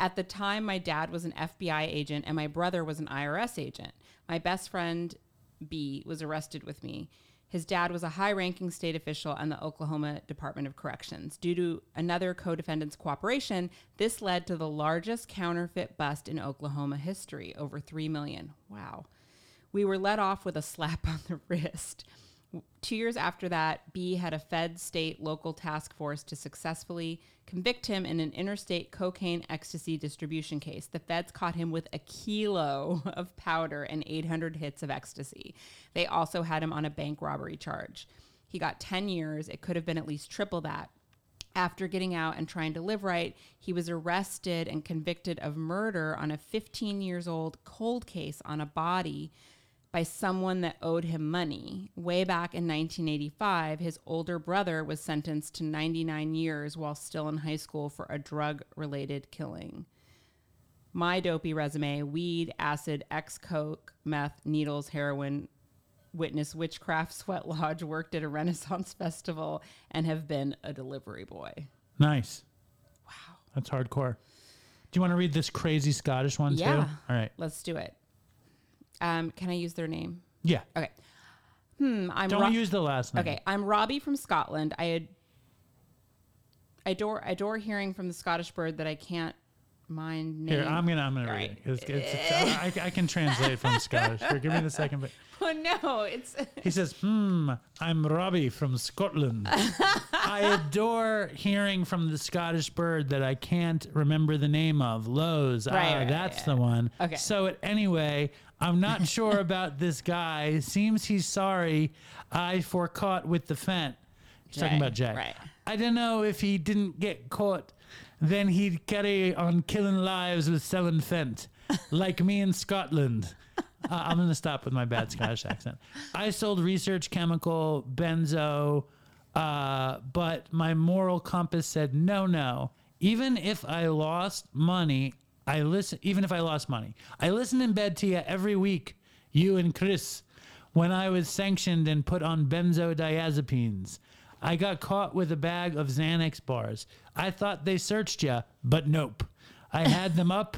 At 0.00 0.16
the 0.16 0.22
time, 0.22 0.64
my 0.64 0.78
dad 0.78 1.10
was 1.10 1.24
an 1.24 1.32
FBI 1.32 1.82
agent 1.82 2.24
and 2.26 2.34
my 2.34 2.46
brother 2.46 2.82
was 2.82 2.98
an 2.98 3.06
IRS 3.08 3.58
agent. 3.62 3.92
My 4.28 4.38
best 4.38 4.70
friend, 4.70 5.14
B, 5.68 6.02
was 6.06 6.22
arrested 6.22 6.64
with 6.64 6.82
me. 6.82 7.10
His 7.50 7.66
dad 7.66 7.90
was 7.90 8.04
a 8.04 8.10
high 8.10 8.30
ranking 8.30 8.70
state 8.70 8.94
official 8.94 9.34
in 9.36 9.48
the 9.48 9.62
Oklahoma 9.62 10.20
Department 10.28 10.68
of 10.68 10.76
Corrections. 10.76 11.36
Due 11.36 11.56
to 11.56 11.82
another 11.96 12.32
co 12.32 12.54
defendant's 12.54 12.94
cooperation, 12.94 13.70
this 13.96 14.22
led 14.22 14.46
to 14.46 14.56
the 14.56 14.68
largest 14.68 15.28
counterfeit 15.28 15.96
bust 15.96 16.28
in 16.28 16.38
Oklahoma 16.38 16.96
history 16.96 17.54
over 17.56 17.80
3 17.80 18.08
million. 18.08 18.54
Wow. 18.68 19.04
We 19.72 19.84
were 19.84 19.98
let 19.98 20.20
off 20.20 20.44
with 20.44 20.56
a 20.56 20.62
slap 20.62 21.06
on 21.08 21.18
the 21.28 21.40
wrist. 21.48 22.06
Two 22.82 22.96
years 22.96 23.16
after 23.16 23.48
that, 23.48 23.92
B 23.92 24.14
had 24.14 24.32
a 24.32 24.38
Fed 24.38 24.78
state 24.80 25.20
local 25.20 25.52
task 25.52 25.94
force 25.94 26.22
to 26.24 26.36
successfully 26.36 27.20
convict 27.50 27.86
him 27.86 28.06
in 28.06 28.20
an 28.20 28.30
interstate 28.30 28.92
cocaine 28.92 29.44
ecstasy 29.50 29.98
distribution 29.98 30.60
case. 30.60 30.86
The 30.86 31.00
feds 31.00 31.32
caught 31.32 31.56
him 31.56 31.72
with 31.72 31.88
a 31.92 31.98
kilo 31.98 33.02
of 33.14 33.36
powder 33.36 33.82
and 33.82 34.04
800 34.06 34.54
hits 34.54 34.84
of 34.84 34.90
ecstasy. 34.90 35.56
They 35.92 36.06
also 36.06 36.42
had 36.42 36.62
him 36.62 36.72
on 36.72 36.84
a 36.84 36.90
bank 36.90 37.20
robbery 37.20 37.56
charge. 37.56 38.06
He 38.46 38.60
got 38.60 38.78
10 38.78 39.08
years. 39.08 39.48
It 39.48 39.62
could 39.62 39.74
have 39.74 39.84
been 39.84 39.98
at 39.98 40.06
least 40.06 40.30
triple 40.30 40.60
that. 40.60 40.90
After 41.56 41.88
getting 41.88 42.14
out 42.14 42.36
and 42.38 42.48
trying 42.48 42.72
to 42.74 42.80
live 42.80 43.02
right, 43.02 43.36
he 43.58 43.72
was 43.72 43.90
arrested 43.90 44.68
and 44.68 44.84
convicted 44.84 45.40
of 45.40 45.56
murder 45.56 46.16
on 46.16 46.30
a 46.30 46.38
15 46.38 47.02
years 47.02 47.26
old 47.26 47.62
cold 47.64 48.06
case 48.06 48.40
on 48.44 48.60
a 48.60 48.66
body 48.66 49.32
by 49.92 50.02
someone 50.02 50.60
that 50.60 50.76
owed 50.82 51.04
him 51.04 51.30
money. 51.30 51.90
Way 51.96 52.24
back 52.24 52.54
in 52.54 52.66
1985, 52.68 53.80
his 53.80 53.98
older 54.06 54.38
brother 54.38 54.84
was 54.84 55.00
sentenced 55.00 55.54
to 55.56 55.64
99 55.64 56.34
years 56.34 56.76
while 56.76 56.94
still 56.94 57.28
in 57.28 57.38
high 57.38 57.56
school 57.56 57.88
for 57.88 58.06
a 58.08 58.18
drug 58.18 58.62
related 58.76 59.30
killing. 59.30 59.86
My 60.92 61.20
dopey 61.20 61.54
resume 61.54 62.02
weed, 62.02 62.52
acid, 62.58 63.04
ex 63.10 63.38
coke, 63.38 63.92
meth, 64.04 64.40
needles, 64.44 64.88
heroin, 64.88 65.48
witnessed 66.12 66.54
witchcraft, 66.54 67.12
sweat 67.12 67.46
lodge, 67.46 67.82
worked 67.82 68.14
at 68.14 68.22
a 68.22 68.28
Renaissance 68.40 68.92
festival, 68.92 69.62
and 69.90 70.06
have 70.06 70.26
been 70.26 70.56
a 70.64 70.72
delivery 70.72 71.24
boy. 71.24 71.52
Nice. 71.98 72.44
Wow. 73.06 73.36
That's 73.54 73.70
hardcore. 73.70 74.16
Do 74.90 74.98
you 74.98 75.00
want 75.00 75.12
to 75.12 75.16
read 75.16 75.32
this 75.32 75.50
crazy 75.50 75.92
Scottish 75.92 76.38
one 76.38 76.56
too? 76.56 76.62
Yeah. 76.62 76.88
All 77.08 77.16
right. 77.16 77.30
Let's 77.36 77.62
do 77.62 77.76
it. 77.76 77.94
Um, 79.00 79.30
can 79.32 79.48
I 79.50 79.54
use 79.54 79.74
their 79.74 79.88
name? 79.88 80.22
Yeah. 80.42 80.60
Okay. 80.76 80.90
Hmm. 81.78 82.10
I'm 82.12 82.28
Don't 82.28 82.42
Ro- 82.42 82.48
use 82.48 82.70
the 82.70 82.80
last 82.82 83.14
name. 83.14 83.20
Okay, 83.22 83.40
I'm 83.46 83.64
Robbie 83.64 83.98
from 83.98 84.14
Scotland. 84.16 84.74
I 84.78 84.90
ad- 84.90 85.08
adore 86.86 87.22
adore 87.24 87.58
hearing 87.58 87.94
from 87.94 88.08
the 88.08 88.14
Scottish 88.14 88.50
bird 88.50 88.78
that 88.78 88.86
I 88.86 88.94
can't 88.94 89.34
mind 89.88 90.44
name. 90.44 90.54
Here, 90.60 90.64
I'm 90.68 90.86
gonna 90.86 91.00
I'm 91.02 91.14
gonna 91.14 91.26
All 91.26 91.32
read 91.34 91.40
right. 91.40 91.58
it. 91.64 91.70
It's, 91.70 91.82
it's, 91.84 92.14
it's- 92.14 92.78
I, 92.78 92.86
I 92.86 92.90
can 92.90 93.06
translate 93.06 93.58
from 93.58 93.78
Scottish. 93.80 94.20
Here, 94.20 94.38
give 94.38 94.52
me 94.52 94.60
the 94.60 94.70
second 94.70 95.00
bit. 95.00 95.10
Oh 95.42 95.52
no, 95.82 96.02
it's 96.02 96.36
He 96.62 96.70
says, 96.70 96.92
"Hmm, 97.00 97.52
I'm 97.80 98.04
Robbie 98.04 98.50
from 98.50 98.76
Scotland. 98.76 99.48
I 100.12 100.40
adore 100.68 101.30
hearing 101.34 101.86
from 101.86 102.10
the 102.10 102.18
Scottish 102.18 102.68
bird 102.68 103.08
that 103.08 103.22
I 103.22 103.36
can't 103.36 103.86
remember 103.94 104.36
the 104.36 104.48
name 104.48 104.82
of. 104.82 105.08
Lowe's. 105.08 105.66
Right, 105.66 105.92
ah, 105.94 105.98
right, 106.00 106.08
that's 106.08 106.40
yeah. 106.40 106.44
the 106.44 106.56
one. 106.60 106.90
Okay. 107.00 107.14
So 107.16 107.46
it, 107.46 107.58
anyway, 107.62 108.32
I'm 108.60 108.80
not 108.80 109.06
sure 109.08 109.38
about 109.38 109.78
this 109.78 110.02
guy. 110.02 110.60
Seems 110.60 111.04
he's 111.04 111.26
sorry. 111.26 111.92
I 112.30 112.60
for 112.60 112.88
caught 112.88 113.26
with 113.26 113.46
the 113.46 113.56
fent. 113.56 113.96
He's 114.48 114.60
talking 114.60 114.76
about 114.78 114.92
Jack. 114.94 115.16
right. 115.16 115.34
I 115.66 115.76
don't 115.76 115.94
know 115.94 116.24
if 116.24 116.40
he 116.40 116.58
didn't 116.58 116.98
get 117.00 117.30
caught. 117.30 117.72
Then 118.20 118.48
he'd 118.48 118.86
carry 118.86 119.34
on 119.34 119.62
killing 119.62 119.96
lives 119.96 120.50
with 120.50 120.62
selling 120.62 121.00
fent, 121.00 121.48
like 121.90 122.22
me 122.22 122.40
in 122.40 122.52
Scotland. 122.52 123.34
Uh, 123.56 123.62
I'm 123.90 124.18
to 124.28 124.34
stop 124.34 124.66
with 124.66 124.74
my 124.74 124.84
bad 124.84 125.10
Scottish 125.10 125.46
accent. 125.46 125.78
I 126.14 126.30
sold 126.30 126.60
research 126.60 127.10
chemical, 127.10 127.86
benzo, 127.94 128.84
uh, 129.34 130.00
but 130.12 130.52
my 130.52 130.74
moral 130.74 131.18
compass 131.18 131.66
said 131.66 131.94
no, 131.94 132.26
no. 132.26 132.72
Even 133.00 133.38
if 133.38 133.64
I 133.64 133.86
lost 133.86 134.46
money, 134.52 135.14
I 135.50 135.62
listen. 135.62 135.98
Even 136.02 136.22
if 136.22 136.30
I 136.30 136.38
lost 136.38 136.68
money, 136.68 136.94
I 137.18 137.30
listened 137.30 137.60
in 137.60 137.72
bed 137.72 137.96
to 137.98 138.06
you 138.06 138.22
every 138.24 138.54
week, 138.54 138.96
you 139.32 139.56
and 139.56 139.74
Chris, 139.74 140.22
when 140.74 140.92
I 140.92 141.08
was 141.08 141.28
sanctioned 141.28 141.88
and 141.88 142.06
put 142.06 142.22
on 142.22 142.46
benzodiazepines. 142.46 143.98
I 144.40 144.54
got 144.54 144.78
caught 144.78 145.12
with 145.12 145.32
a 145.32 145.36
bag 145.36 145.76
of 145.76 145.88
Xanax 145.88 146.44
bars. 146.44 146.86
I 147.16 147.32
thought 147.32 147.64
they 147.64 147.78
searched 147.78 148.22
you, 148.22 148.44
but 148.62 148.86
nope. 148.86 149.24
I 149.72 149.88
had 149.88 150.14
them 150.14 150.30
up. 150.30 150.56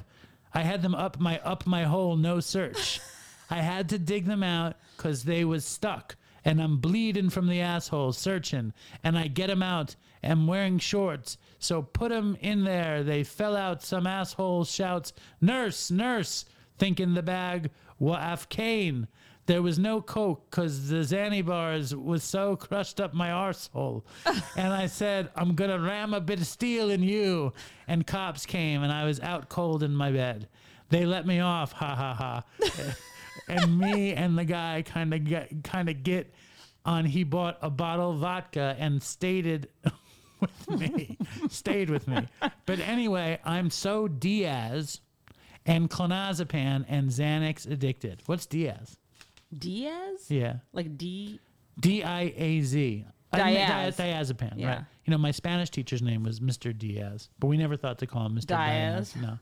I 0.52 0.60
had 0.60 0.82
them 0.82 0.94
up 0.94 1.18
my 1.18 1.40
up 1.40 1.66
my 1.66 1.84
hole, 1.84 2.16
no 2.16 2.40
search. 2.40 3.00
I 3.48 3.62
had 3.62 3.88
to 3.88 3.98
dig 3.98 4.26
them 4.26 4.42
out 4.42 4.76
because 4.96 5.24
they 5.24 5.46
was 5.46 5.64
stuck, 5.64 6.16
and 6.44 6.60
I'm 6.60 6.76
bleeding 6.76 7.30
from 7.30 7.48
the 7.48 7.62
asshole 7.62 8.12
searching, 8.12 8.74
and 9.02 9.16
I 9.16 9.28
get 9.28 9.48
'em 9.48 9.62
out. 9.62 9.96
Am 10.22 10.46
wearing 10.46 10.78
shorts, 10.78 11.36
so 11.58 11.82
put 11.82 12.12
'em 12.12 12.36
in 12.40 12.64
there. 12.64 13.02
They 13.02 13.24
fell 13.24 13.56
out. 13.56 13.82
Some 13.82 14.06
asshole 14.06 14.64
shouts, 14.64 15.12
"Nurse, 15.40 15.90
nurse!" 15.90 16.44
Thinking 16.78 17.14
the 17.14 17.22
bag 17.22 17.70
wa 17.98 18.18
Afghane. 18.18 19.08
There 19.46 19.62
was 19.62 19.78
no 19.78 20.00
coke 20.00 20.50
because 20.50 20.88
the 20.88 20.98
Xanny 20.98 21.44
bars 21.44 21.94
was 21.94 22.22
so 22.22 22.54
crushed 22.54 23.00
up 23.00 23.12
my 23.12 23.30
arsehole. 23.30 24.04
and 24.56 24.72
I 24.72 24.86
said, 24.86 25.30
I'm 25.34 25.54
going 25.56 25.70
to 25.70 25.80
ram 25.80 26.14
a 26.14 26.20
bit 26.20 26.40
of 26.40 26.46
steel 26.46 26.90
in 26.90 27.02
you. 27.02 27.52
And 27.88 28.06
cops 28.06 28.46
came 28.46 28.84
and 28.84 28.92
I 28.92 29.04
was 29.04 29.18
out 29.18 29.48
cold 29.48 29.82
in 29.82 29.94
my 29.96 30.12
bed. 30.12 30.48
They 30.90 31.06
let 31.06 31.26
me 31.26 31.40
off, 31.40 31.72
ha 31.72 31.96
ha 31.96 32.14
ha. 32.14 32.44
and 33.48 33.78
me 33.78 34.12
and 34.12 34.38
the 34.38 34.44
guy 34.44 34.82
kind 34.86 35.12
of 35.12 35.24
get 35.24 35.64
kind 35.64 35.88
of 35.88 36.02
get 36.02 36.32
on 36.84 37.04
he 37.04 37.24
bought 37.24 37.58
a 37.62 37.70
bottle 37.70 38.12
of 38.12 38.18
vodka 38.18 38.76
and 38.78 39.02
stated 39.02 39.68
with 40.42 40.80
me 40.80 41.16
stayed 41.48 41.88
with 41.88 42.06
me 42.06 42.26
but 42.66 42.78
anyway 42.80 43.38
i'm 43.44 43.70
so 43.70 44.06
diaz 44.08 45.00
and 45.64 45.88
clonazepam 45.88 46.84
and 46.88 47.08
xanax 47.08 47.70
addicted 47.70 48.22
what's 48.26 48.44
diaz 48.46 48.98
Diaz. 49.58 50.26
yeah 50.30 50.56
Like 50.72 50.96
D. 50.98 51.38
d-i-a-z 51.80 53.04
I 53.34 53.44
mean, 53.44 53.54
Diaz. 53.54 53.96
di- 53.96 54.02
diazepam 54.02 54.52
Yeah. 54.56 54.68
right 54.68 54.84
you 55.04 55.10
know 55.10 55.18
my 55.18 55.30
spanish 55.30 55.70
teacher's 55.70 56.02
name 56.02 56.22
was 56.22 56.40
mr 56.40 56.76
diaz 56.76 57.28
but 57.38 57.46
we 57.48 57.56
never 57.56 57.76
thought 57.76 57.98
to 57.98 58.06
call 58.06 58.26
him 58.26 58.34
mr 58.36 58.48
diaz, 58.48 59.12
Diaz. 59.12 59.16
no 59.22 59.38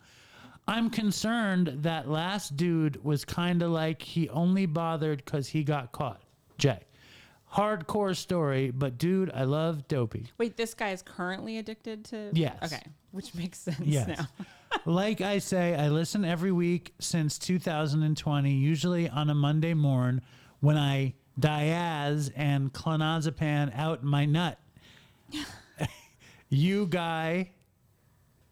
I'm 0.69 0.89
concerned 0.91 1.79
that 1.83 2.09
last 2.09 2.57
dude 2.57 3.03
was 3.03 3.25
kind 3.25 3.61
of 3.63 3.71
like 3.73 4.01
he 4.03 4.29
only 4.29 4.67
bothered 4.67 5.25
because 5.25 5.49
he 5.49 5.65
got 5.65 5.91
caught. 5.91 6.23
Jay. 6.59 6.79
Hardcore 7.53 8.17
story, 8.17 8.71
but 8.71 8.97
dude, 8.97 9.31
I 9.35 9.43
love 9.45 9.89
Dopey. 9.89 10.27
Wait, 10.39 10.57
this 10.57 10.73
guy 10.75 10.91
is 10.91 11.03
currently 11.03 11.59
addicted 11.59 12.05
to. 12.07 12.31
Yes. 12.33 12.57
Okay, 12.73 12.83
which 13.11 13.35
makes 13.35 13.59
sense 13.59 13.81
Yes. 13.83 14.07
now. 14.07 14.27
like 14.87 15.21
I 15.21 15.39
say, 15.39 15.75
I 15.75 15.89
listen 15.89 16.25
every 16.25 16.53
week 16.53 16.95
since 17.01 17.39
2020, 17.39 18.53
usually 18.53 19.09
on 19.09 19.31
a 19.31 19.35
Monday 19.35 19.75
morn 19.75 20.23
when 20.61 20.77
I 20.77 21.15
diaz 21.39 22.31
and 22.37 22.73
clonazepam 22.73 23.77
out 23.77 24.05
my 24.05 24.27
nut. 24.27 24.59
you 26.49 26.87
guy 26.87 27.51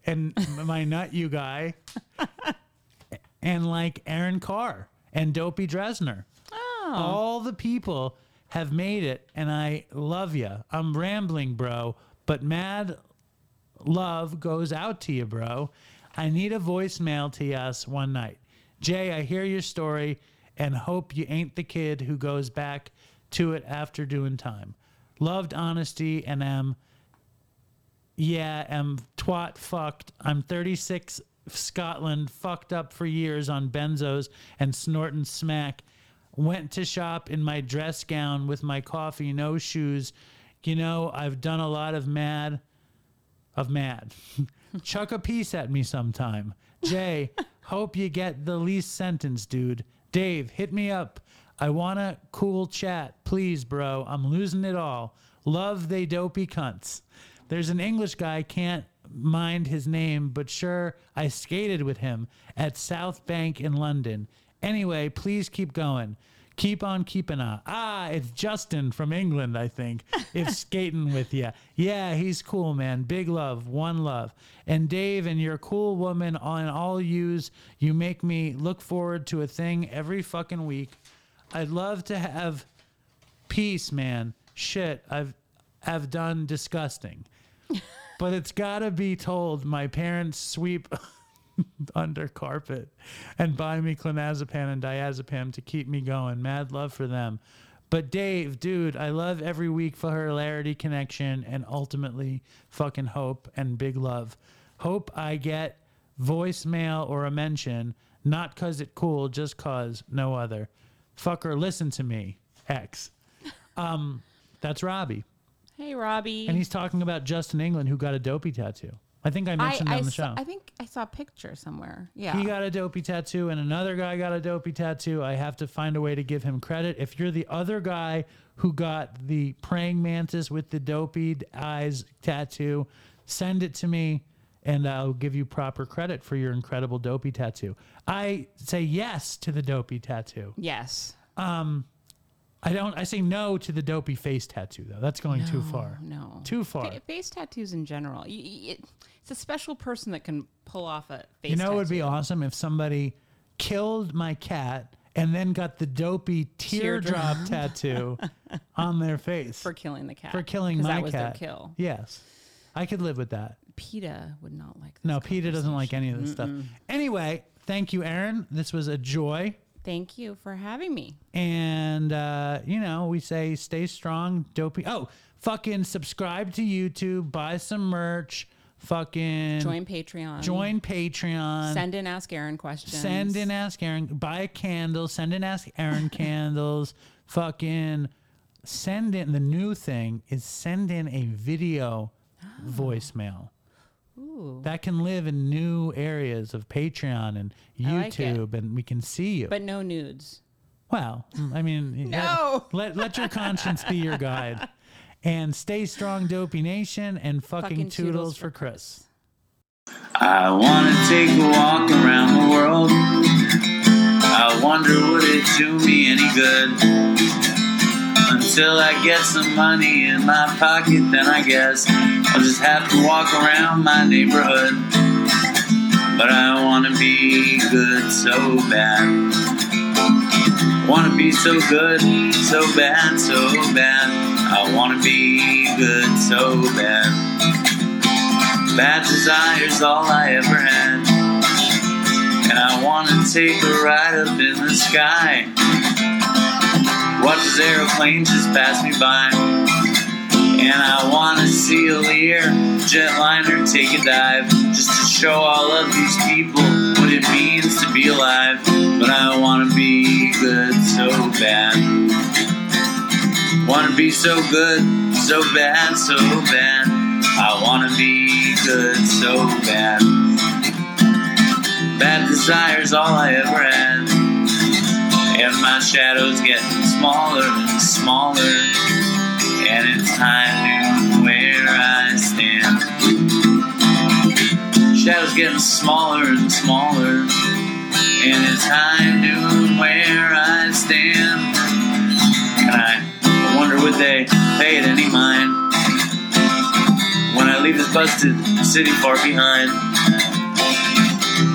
and 0.05 0.33
my 0.65 0.83
nut 0.85 1.13
you 1.13 1.29
guy 1.29 1.73
and 3.41 3.69
like 3.69 4.01
Erin 4.05 4.39
Khar 4.39 4.89
and 5.13 5.33
Dopey 5.33 5.67
Dresner. 5.67 6.25
Oh. 6.51 6.93
All 6.95 7.39
the 7.41 7.53
people 7.53 8.17
have 8.49 8.71
made 8.71 9.03
it 9.03 9.29
and 9.35 9.51
I 9.51 9.85
love 9.93 10.35
you. 10.35 10.51
I'm 10.71 10.97
rambling, 10.97 11.53
bro, 11.53 11.95
but 12.25 12.43
mad 12.43 12.97
love 13.85 14.39
goes 14.39 14.73
out 14.73 15.01
to 15.01 15.13
you, 15.13 15.25
bro. 15.25 15.71
I 16.17 16.29
need 16.29 16.53
a 16.53 16.59
voicemail 16.59 17.31
to 17.33 17.53
us 17.53 17.87
one 17.87 18.13
night. 18.13 18.39
Jay, 18.81 19.11
I 19.11 19.21
hear 19.21 19.43
your 19.43 19.61
story 19.61 20.19
and 20.57 20.75
hope 20.75 21.15
you 21.15 21.25
ain't 21.29 21.55
the 21.55 21.63
kid 21.63 22.01
who 22.01 22.17
goes 22.17 22.49
back 22.49 22.91
to 23.31 23.53
it 23.53 23.63
after 23.67 24.05
doing 24.05 24.37
time. 24.37 24.75
Loved 25.19 25.53
honesty 25.53 26.25
and 26.25 26.43
am, 26.43 26.75
yeah, 28.15 28.65
am 28.69 28.99
twat 29.17 29.57
fucked. 29.57 30.11
I'm 30.21 30.41
36 30.41 31.21
Scotland, 31.47 32.29
fucked 32.29 32.73
up 32.73 32.93
for 32.93 33.05
years 33.05 33.49
on 33.49 33.69
benzos 33.69 34.29
and 34.59 34.73
snorting 34.73 35.25
smack. 35.25 35.83
Went 36.39 36.71
to 36.71 36.85
shop 36.85 37.29
in 37.29 37.43
my 37.43 37.59
dress 37.59 38.05
gown 38.05 38.47
with 38.47 38.63
my 38.63 38.79
coffee, 38.79 39.33
no 39.33 39.57
shoes. 39.57 40.13
You 40.63 40.77
know, 40.77 41.11
I've 41.13 41.41
done 41.41 41.59
a 41.59 41.67
lot 41.67 41.95
of 41.95 42.07
mad, 42.07 42.61
of 43.57 43.69
mad. 43.69 44.15
Chuck 44.81 45.11
a 45.11 45.19
piece 45.19 45.53
at 45.53 45.69
me 45.69 45.83
sometime. 45.83 46.53
Jay, 46.81 47.31
hope 47.63 47.97
you 47.97 48.07
get 48.07 48.45
the 48.45 48.55
least 48.55 48.95
sentence, 48.95 49.45
dude. 49.45 49.83
Dave, 50.13 50.49
hit 50.51 50.71
me 50.71 50.89
up. 50.89 51.19
I 51.59 51.71
want 51.71 51.99
a 51.99 52.17
cool 52.31 52.67
chat. 52.67 53.21
Please, 53.25 53.65
bro. 53.65 54.05
I'm 54.07 54.25
losing 54.25 54.63
it 54.63 54.77
all. 54.77 55.17
Love 55.43 55.89
they 55.89 56.05
dopey 56.05 56.47
cunts. 56.47 57.01
There's 57.49 57.67
an 57.67 57.81
English 57.81 58.15
guy, 58.15 58.43
can't 58.43 58.85
mind 59.13 59.67
his 59.67 59.89
name, 59.89 60.29
but 60.29 60.49
sure, 60.49 60.95
I 61.17 61.27
skated 61.27 61.81
with 61.81 61.97
him 61.97 62.29
at 62.55 62.77
South 62.77 63.25
Bank 63.25 63.59
in 63.59 63.73
London. 63.73 64.29
Anyway, 64.61 65.09
please 65.09 65.49
keep 65.49 65.73
going. 65.73 66.15
Keep 66.59 66.83
on 66.83 67.05
keeping 67.05 67.39
on. 67.39 67.61
Ah, 67.65 68.09
it's 68.09 68.31
Justin 68.31 68.91
from 68.91 69.13
England, 69.13 69.57
I 69.57 69.69
think. 69.69 70.03
If 70.33 70.49
skating 70.57 71.13
with 71.13 71.33
you. 71.33 71.51
Yeah, 71.77 72.15
he's 72.15 72.41
cool, 72.41 72.73
man. 72.73 73.03
Big 73.03 73.29
love, 73.29 73.69
one 73.69 73.99
love. 73.99 74.33
And 74.67 74.89
Dave 74.89 75.25
and 75.25 75.39
your 75.39 75.57
cool 75.57 75.95
woman 75.95 76.35
on 76.35 76.67
all 76.67 76.99
yous, 76.99 77.49
you 77.77 77.93
make 77.93 78.23
me 78.23 78.51
look 78.51 78.81
forward 78.81 79.25
to 79.27 79.41
a 79.41 79.47
thing 79.47 79.89
every 79.89 80.21
fucking 80.21 80.65
week. 80.65 80.91
I'd 81.53 81.69
love 81.69 82.03
to 82.05 82.19
have 82.19 82.65
peace, 83.47 83.93
man. 83.93 84.33
Shit, 84.53 85.05
I've 85.09 85.33
I've 85.87 86.09
done 86.09 86.45
disgusting. 86.45 87.25
but 88.19 88.33
it's 88.33 88.51
got 88.51 88.79
to 88.79 88.91
be 88.91 89.15
told 89.15 89.63
my 89.63 89.87
parents 89.87 90.37
sweep 90.37 90.93
under 91.95 92.27
carpet 92.27 92.89
and 93.37 93.57
buy 93.57 93.79
me 93.79 93.95
clonazepam 93.95 94.73
and 94.73 94.81
diazepam 94.81 95.53
to 95.53 95.61
keep 95.61 95.87
me 95.87 96.01
going. 96.01 96.41
Mad 96.41 96.71
love 96.71 96.93
for 96.93 97.07
them. 97.07 97.39
But 97.89 98.11
Dave, 98.11 98.59
dude, 98.59 98.95
I 98.95 99.09
love 99.09 99.41
every 99.41 99.69
week 99.69 99.95
for 99.95 100.27
hilarity, 100.27 100.75
connection, 100.75 101.43
and 101.49 101.65
ultimately 101.67 102.43
fucking 102.69 103.07
hope 103.07 103.49
and 103.55 103.77
big 103.77 103.97
love. 103.97 104.37
Hope 104.77 105.11
I 105.15 105.37
get 105.37 105.79
voicemail 106.21 107.09
or 107.09 107.25
a 107.25 107.31
mention, 107.31 107.95
not 108.23 108.55
cause 108.55 108.79
it 108.79 108.93
cool, 108.93 109.27
just 109.27 109.57
cause 109.57 110.03
no 110.11 110.35
other. 110.35 110.69
Fucker, 111.17 111.57
listen 111.57 111.89
to 111.91 112.03
me. 112.03 112.37
X. 112.67 113.11
Um, 113.75 114.21
that's 114.61 114.83
Robbie. 114.83 115.23
Hey, 115.75 115.95
Robbie. 115.95 116.47
And 116.47 116.57
he's 116.57 116.69
talking 116.69 117.01
about 117.01 117.23
Justin 117.23 117.61
England, 117.61 117.89
who 117.89 117.97
got 117.97 118.13
a 118.13 118.19
dopey 118.19 118.51
tattoo. 118.51 118.91
I 119.23 119.29
think 119.29 119.49
I 119.49 119.53
I, 119.53 119.55
mentioned 119.57 119.89
it 119.89 119.93
I, 119.93 119.97
on 119.97 120.05
the 120.05 120.11
saw, 120.11 120.27
show. 120.27 120.33
I 120.37 120.43
think 120.43 120.71
I 120.79 120.85
saw 120.85 121.01
a 121.03 121.07
picture 121.07 121.55
somewhere. 121.55 122.09
Yeah. 122.15 122.37
He 122.37 122.45
got 122.45 122.63
a 122.63 122.71
dopey 122.71 123.01
tattoo, 123.01 123.49
and 123.49 123.59
another 123.59 123.95
guy 123.95 124.17
got 124.17 124.31
a 124.31 124.39
dopey 124.39 124.71
tattoo. 124.71 125.21
I 125.23 125.33
have 125.33 125.57
to 125.57 125.67
find 125.67 125.95
a 125.97 126.01
way 126.01 126.15
to 126.15 126.23
give 126.23 126.43
him 126.43 126.59
credit. 126.61 126.95
If 126.99 127.19
you're 127.19 127.31
the 127.31 127.45
other 127.49 127.81
guy 127.81 128.25
who 128.55 128.71
got 128.73 129.27
the 129.27 129.53
praying 129.61 130.01
mantis 130.01 130.49
with 130.49 130.69
the 130.69 130.79
dopey 130.79 131.37
eyes 131.53 132.05
tattoo, 132.21 132.87
send 133.25 133.61
it 133.63 133.73
to 133.75 133.87
me, 133.87 134.23
and 134.63 134.87
I'll 134.87 135.13
give 135.13 135.35
you 135.35 135.45
proper 135.45 135.85
credit 135.85 136.23
for 136.23 136.35
your 136.35 136.53
incredible 136.53 136.99
dopey 136.99 137.31
tattoo. 137.31 137.75
I 138.07 138.47
say 138.55 138.81
yes 138.81 139.35
to 139.37 139.51
the 139.51 139.61
dopey 139.61 139.99
tattoo. 139.99 140.53
yes. 140.57 141.15
Um, 141.37 141.85
I 142.61 142.73
don't. 142.73 142.97
I 142.97 143.03
say 143.03 143.21
no 143.21 143.57
to 143.57 143.71
the 143.71 143.81
dopey 143.81 144.15
face 144.15 144.45
tattoo, 144.45 144.85
though. 144.87 144.99
That's 144.99 145.19
going 145.21 145.45
too 145.45 145.61
far. 145.61 145.97
No. 146.01 146.41
Too 146.43 146.63
far. 146.63 146.91
Fa- 146.91 146.99
face 147.01 147.29
tattoos 147.29 147.73
in 147.73 147.85
general. 147.85 148.25
It's 148.27 149.31
a 149.31 149.35
special 149.35 149.75
person 149.75 150.11
that 150.11 150.23
can 150.25 150.45
pull 150.65 150.85
off 150.85 151.09
a 151.09 151.17
face 151.17 151.25
tattoo. 151.43 151.49
You 151.51 151.55
know, 151.55 151.71
it 151.71 151.75
would 151.75 151.89
be 151.89 152.01
awesome 152.01 152.43
if 152.43 152.53
somebody 152.53 153.15
killed 153.57 154.13
my 154.13 154.33
cat 154.33 154.95
and 155.15 155.33
then 155.33 155.53
got 155.53 155.77
the 155.77 155.85
dopey 155.85 156.49
teardrop 156.57 157.37
tattoo 157.45 158.17
on 158.75 158.99
their 158.99 159.17
face 159.17 159.61
for 159.61 159.73
killing 159.73 160.07
the 160.07 160.15
cat. 160.15 160.31
for 160.31 160.43
killing 160.43 160.81
my 160.81 160.95
that 160.95 161.01
was 161.03 161.11
cat. 161.11 161.35
their 161.39 161.47
kill. 161.49 161.73
Yes, 161.77 162.21
I 162.75 162.85
could 162.85 163.01
live 163.01 163.17
with 163.17 163.29
that. 163.31 163.57
PETA 163.77 164.35
would 164.41 164.51
not 164.53 164.77
like 164.81 164.95
this 164.95 165.05
No, 165.05 165.21
PETA 165.21 165.51
doesn't 165.53 165.73
like 165.73 165.93
any 165.93 166.09
of 166.09 166.19
this 166.21 166.33
stuff. 166.33 166.49
Anyway, 166.89 167.43
thank 167.65 167.93
you, 167.93 168.03
Erin. 168.03 168.45
This 168.51 168.73
was 168.73 168.89
a 168.89 168.97
joy. 168.97 169.55
Thank 169.83 170.17
you 170.17 170.35
for 170.35 170.55
having 170.55 170.93
me. 170.93 171.15
And 171.33 172.11
uh, 172.13 172.59
you 172.65 172.79
know, 172.79 173.07
we 173.07 173.19
say 173.19 173.55
stay 173.55 173.87
strong, 173.87 174.45
dopey. 174.53 174.83
Oh, 174.85 175.09
fucking 175.39 175.83
subscribe 175.85 176.53
to 176.53 176.61
YouTube, 176.61 177.31
buy 177.31 177.57
some 177.57 177.89
merch, 177.89 178.47
fucking 178.79 179.61
Join 179.61 179.85
Patreon. 179.85 180.41
join 180.41 180.81
Patreon. 180.81 181.73
Send 181.73 181.95
in 181.95 182.07
Ask 182.07 182.31
Erin 182.33 182.57
questions. 182.57 182.95
Send 183.01 183.35
in 183.35 183.51
Ask 183.51 183.81
Erin. 183.81 184.05
Buy 184.07 184.41
a 184.41 184.47
candle. 184.47 185.07
Send 185.07 185.33
in 185.33 185.43
Ask 185.43 185.69
Erin 185.77 186.09
candles. 186.11 186.93
Fucking 187.25 188.09
send 188.65 189.15
in. 189.15 189.31
The 189.31 189.39
new 189.39 189.75
thing 189.75 190.23
is 190.29 190.43
send 190.43 190.91
in 190.91 191.07
a 191.07 191.25
video 191.25 192.11
voicemail. 192.65 193.49
Ooh. 194.19 194.61
That 194.63 194.81
can 194.81 194.99
live 195.03 195.27
in 195.27 195.49
new 195.49 195.93
areas 195.95 196.53
of 196.53 196.67
Patreon 196.69 197.39
and 197.39 197.53
I 197.85 197.91
like. 197.93 198.13
YouTube, 198.13 198.53
and 198.53 198.75
we 198.75 198.83
can 198.83 199.01
see 199.01 199.35
you. 199.37 199.47
But 199.47 199.61
no 199.61 199.81
nudes. 199.81 200.41
well, 200.91 201.25
mm, 201.35 201.55
I 201.55 201.61
mean, 201.61 202.09
No. 202.09 202.65
let 202.73 202.95
let 202.97 203.17
your 203.17 203.29
conscience 203.29 203.83
be 203.85 203.95
your 203.97 204.17
guide, 204.17 204.67
and 205.23 205.55
stay 205.55 205.85
strong, 205.85 206.27
Dopey 206.27 206.61
Nation, 206.61 207.17
and 207.17 207.43
fucking, 207.43 207.69
Fucking 207.69 207.89
toodles, 207.89 208.13
toodles 208.13 208.37
for 208.37 208.49
for 208.51 208.51
Chris. 208.51 209.03
I 210.15 210.49
wanna 210.51 210.95
take 211.07 211.29
a 211.29 211.47
walk 211.57 211.89
around 211.91 212.33
the 212.41 212.49
world. 212.53 212.89
I 212.91 214.59
wonder 214.63 214.93
would 215.11 215.23
it 215.23 215.45
do 215.57 215.79
me 215.85 216.11
any 216.11 216.27
good? 216.35 216.69
Until 218.31 218.79
I 218.79 219.01
get 219.03 219.21
some 219.21 219.55
money 219.55 220.07
in 220.07 220.25
my 220.25 220.45
pocket, 220.59 221.09
then 221.11 221.25
I 221.27 221.41
guess 221.43 221.85
I'll 222.31 222.41
just 222.41 222.61
have 222.61 222.87
to 222.91 223.05
walk 223.05 223.33
around 223.33 223.83
my 223.83 224.05
neighborhood. 224.05 224.73
But 226.17 226.29
I 226.29 226.63
wanna 226.63 226.91
be 226.91 227.59
good 227.69 228.11
so 228.11 228.57
bad. 228.69 229.07
Wanna 230.87 231.15
be 231.15 231.31
so 231.31 231.59
good, 231.69 232.01
so 232.33 232.61
bad, 232.75 233.19
so 233.19 233.51
bad. 233.73 234.09
I 234.51 234.71
wanna 234.75 235.01
be 235.01 235.75
good 235.77 236.17
so 236.17 236.61
bad. 236.75 237.09
Bad 238.77 239.07
desire's 239.07 239.81
all 239.81 240.05
I 240.05 240.33
ever 240.33 240.57
had. 240.57 240.99
And 242.49 242.59
I 242.59 242.83
wanna 242.83 243.23
take 243.31 243.61
a 243.63 243.83
ride 243.83 244.15
up 244.15 244.39
in 244.39 244.65
the 244.65 244.75
sky. 244.75 245.47
Watch 247.23 247.43
this 247.43 247.59
aeroplane 247.59 248.23
just 248.25 248.47
pass 248.53 248.83
me 248.83 248.91
by. 248.99 249.68
And 250.61 250.73
I 250.73 251.09
wanna 251.09 251.47
see 251.47 251.87
a 251.87 251.97
Lear 251.97 252.41
jetliner 252.83 253.71
take 253.71 253.97
a 253.97 254.03
dive. 254.03 254.49
Just 254.75 254.89
to 254.89 255.07
show 255.07 255.31
all 255.31 255.71
of 255.71 255.87
these 255.93 256.17
people 256.25 256.61
what 256.99 257.13
it 257.13 257.23
means 257.31 257.81
to 257.81 257.93
be 257.93 258.09
alive. 258.09 258.59
But 258.99 259.09
I 259.09 259.37
wanna 259.37 259.73
be 259.73 260.33
good 260.33 260.73
so 260.83 261.07
bad. 261.39 261.75
Wanna 263.67 263.95
be 263.95 264.11
so 264.11 264.35
good, 264.51 264.81
so 265.15 265.41
bad, 265.53 265.95
so 265.95 266.17
bad. 266.17 266.87
I 266.87 267.61
wanna 267.63 267.95
be 267.95 268.55
good 268.65 268.97
so 269.07 269.47
bad. 269.63 270.01
Bad 271.99 272.27
desire's 272.27 272.91
all 272.91 273.15
I 273.15 273.33
ever 273.33 273.63
had. 273.63 274.09
And 275.39 275.61
my 275.61 275.79
shadow's 275.79 276.41
getting 276.41 276.83
smaller 276.83 277.45
and 277.45 277.81
smaller. 277.81 278.98
And 279.71 279.87
it's 280.01 280.17
time 280.17 281.13
to 281.13 281.23
where 281.23 281.65
I 281.69 282.15
stand. 282.15 282.81
Shadow's 284.97 285.35
getting 285.35 285.59
smaller 285.59 286.23
and 286.25 286.51
smaller. 286.51 287.27
And 288.25 288.45
it's 288.49 288.67
time 288.67 289.21
to 289.21 289.79
where 289.79 290.33
I 290.33 290.71
stand. 290.73 291.55
And 292.65 292.81
I 292.81 293.55
wonder 293.55 293.77
would 293.83 293.93
they 293.93 294.25
pay 294.57 294.77
it 294.77 294.85
any 294.85 295.07
mind 295.09 295.53
when 297.37 297.47
I 297.47 297.59
leave 297.61 297.77
this 297.77 297.93
busted 297.93 298.35
city 298.65 298.91
far 298.91 299.15
behind. 299.23 299.69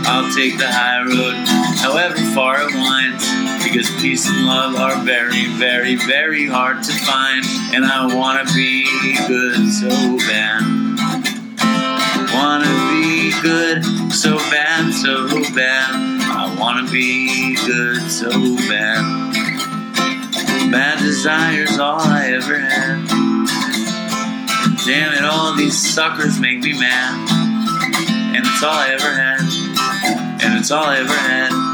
I'll 0.07 0.33
take 0.33 0.57
the 0.57 0.71
high 0.71 1.03
road, 1.03 1.35
however 1.81 2.17
far 2.33 2.61
it 2.61 2.73
winds, 2.75 3.27
because 3.65 3.91
peace 4.01 4.29
and 4.29 4.47
love 4.47 4.77
are 4.77 5.03
very, 5.03 5.47
very, 5.59 5.97
very 5.97 6.47
hard 6.47 6.83
to 6.85 6.93
find. 6.93 7.45
And 7.75 7.85
I 7.85 8.07
wanna 8.15 8.45
be 8.55 8.87
good 9.27 9.69
so 9.73 9.89
bad. 10.29 10.63
Wanna 12.33 12.71
be 12.93 13.33
good 13.43 13.85
so 14.13 14.39
bad, 14.39 14.95
so 14.95 15.27
bad. 15.57 15.91
I 16.23 16.57
wanna 16.57 16.89
be 16.89 17.57
good 17.67 18.01
so 18.09 18.31
bad. 18.69 19.03
Bad 20.71 21.01
desire's 21.01 21.77
all 21.81 21.99
I 22.01 22.29
ever 22.35 22.61
had. 22.61 23.09
Damn 24.87 25.15
it, 25.15 25.25
all 25.25 25.53
these 25.57 25.77
suckers 25.77 26.39
make 26.39 26.61
me 26.61 26.79
mad. 26.79 27.29
And 28.37 28.47
it's 28.47 28.63
all 28.63 28.73
I 28.73 28.91
ever 28.91 29.13
had. 29.13 29.41
and 30.45 30.61
it's 30.61 30.71
all 30.71 30.85
I 30.85 30.99
ever 30.99 31.13
had. 31.13 31.74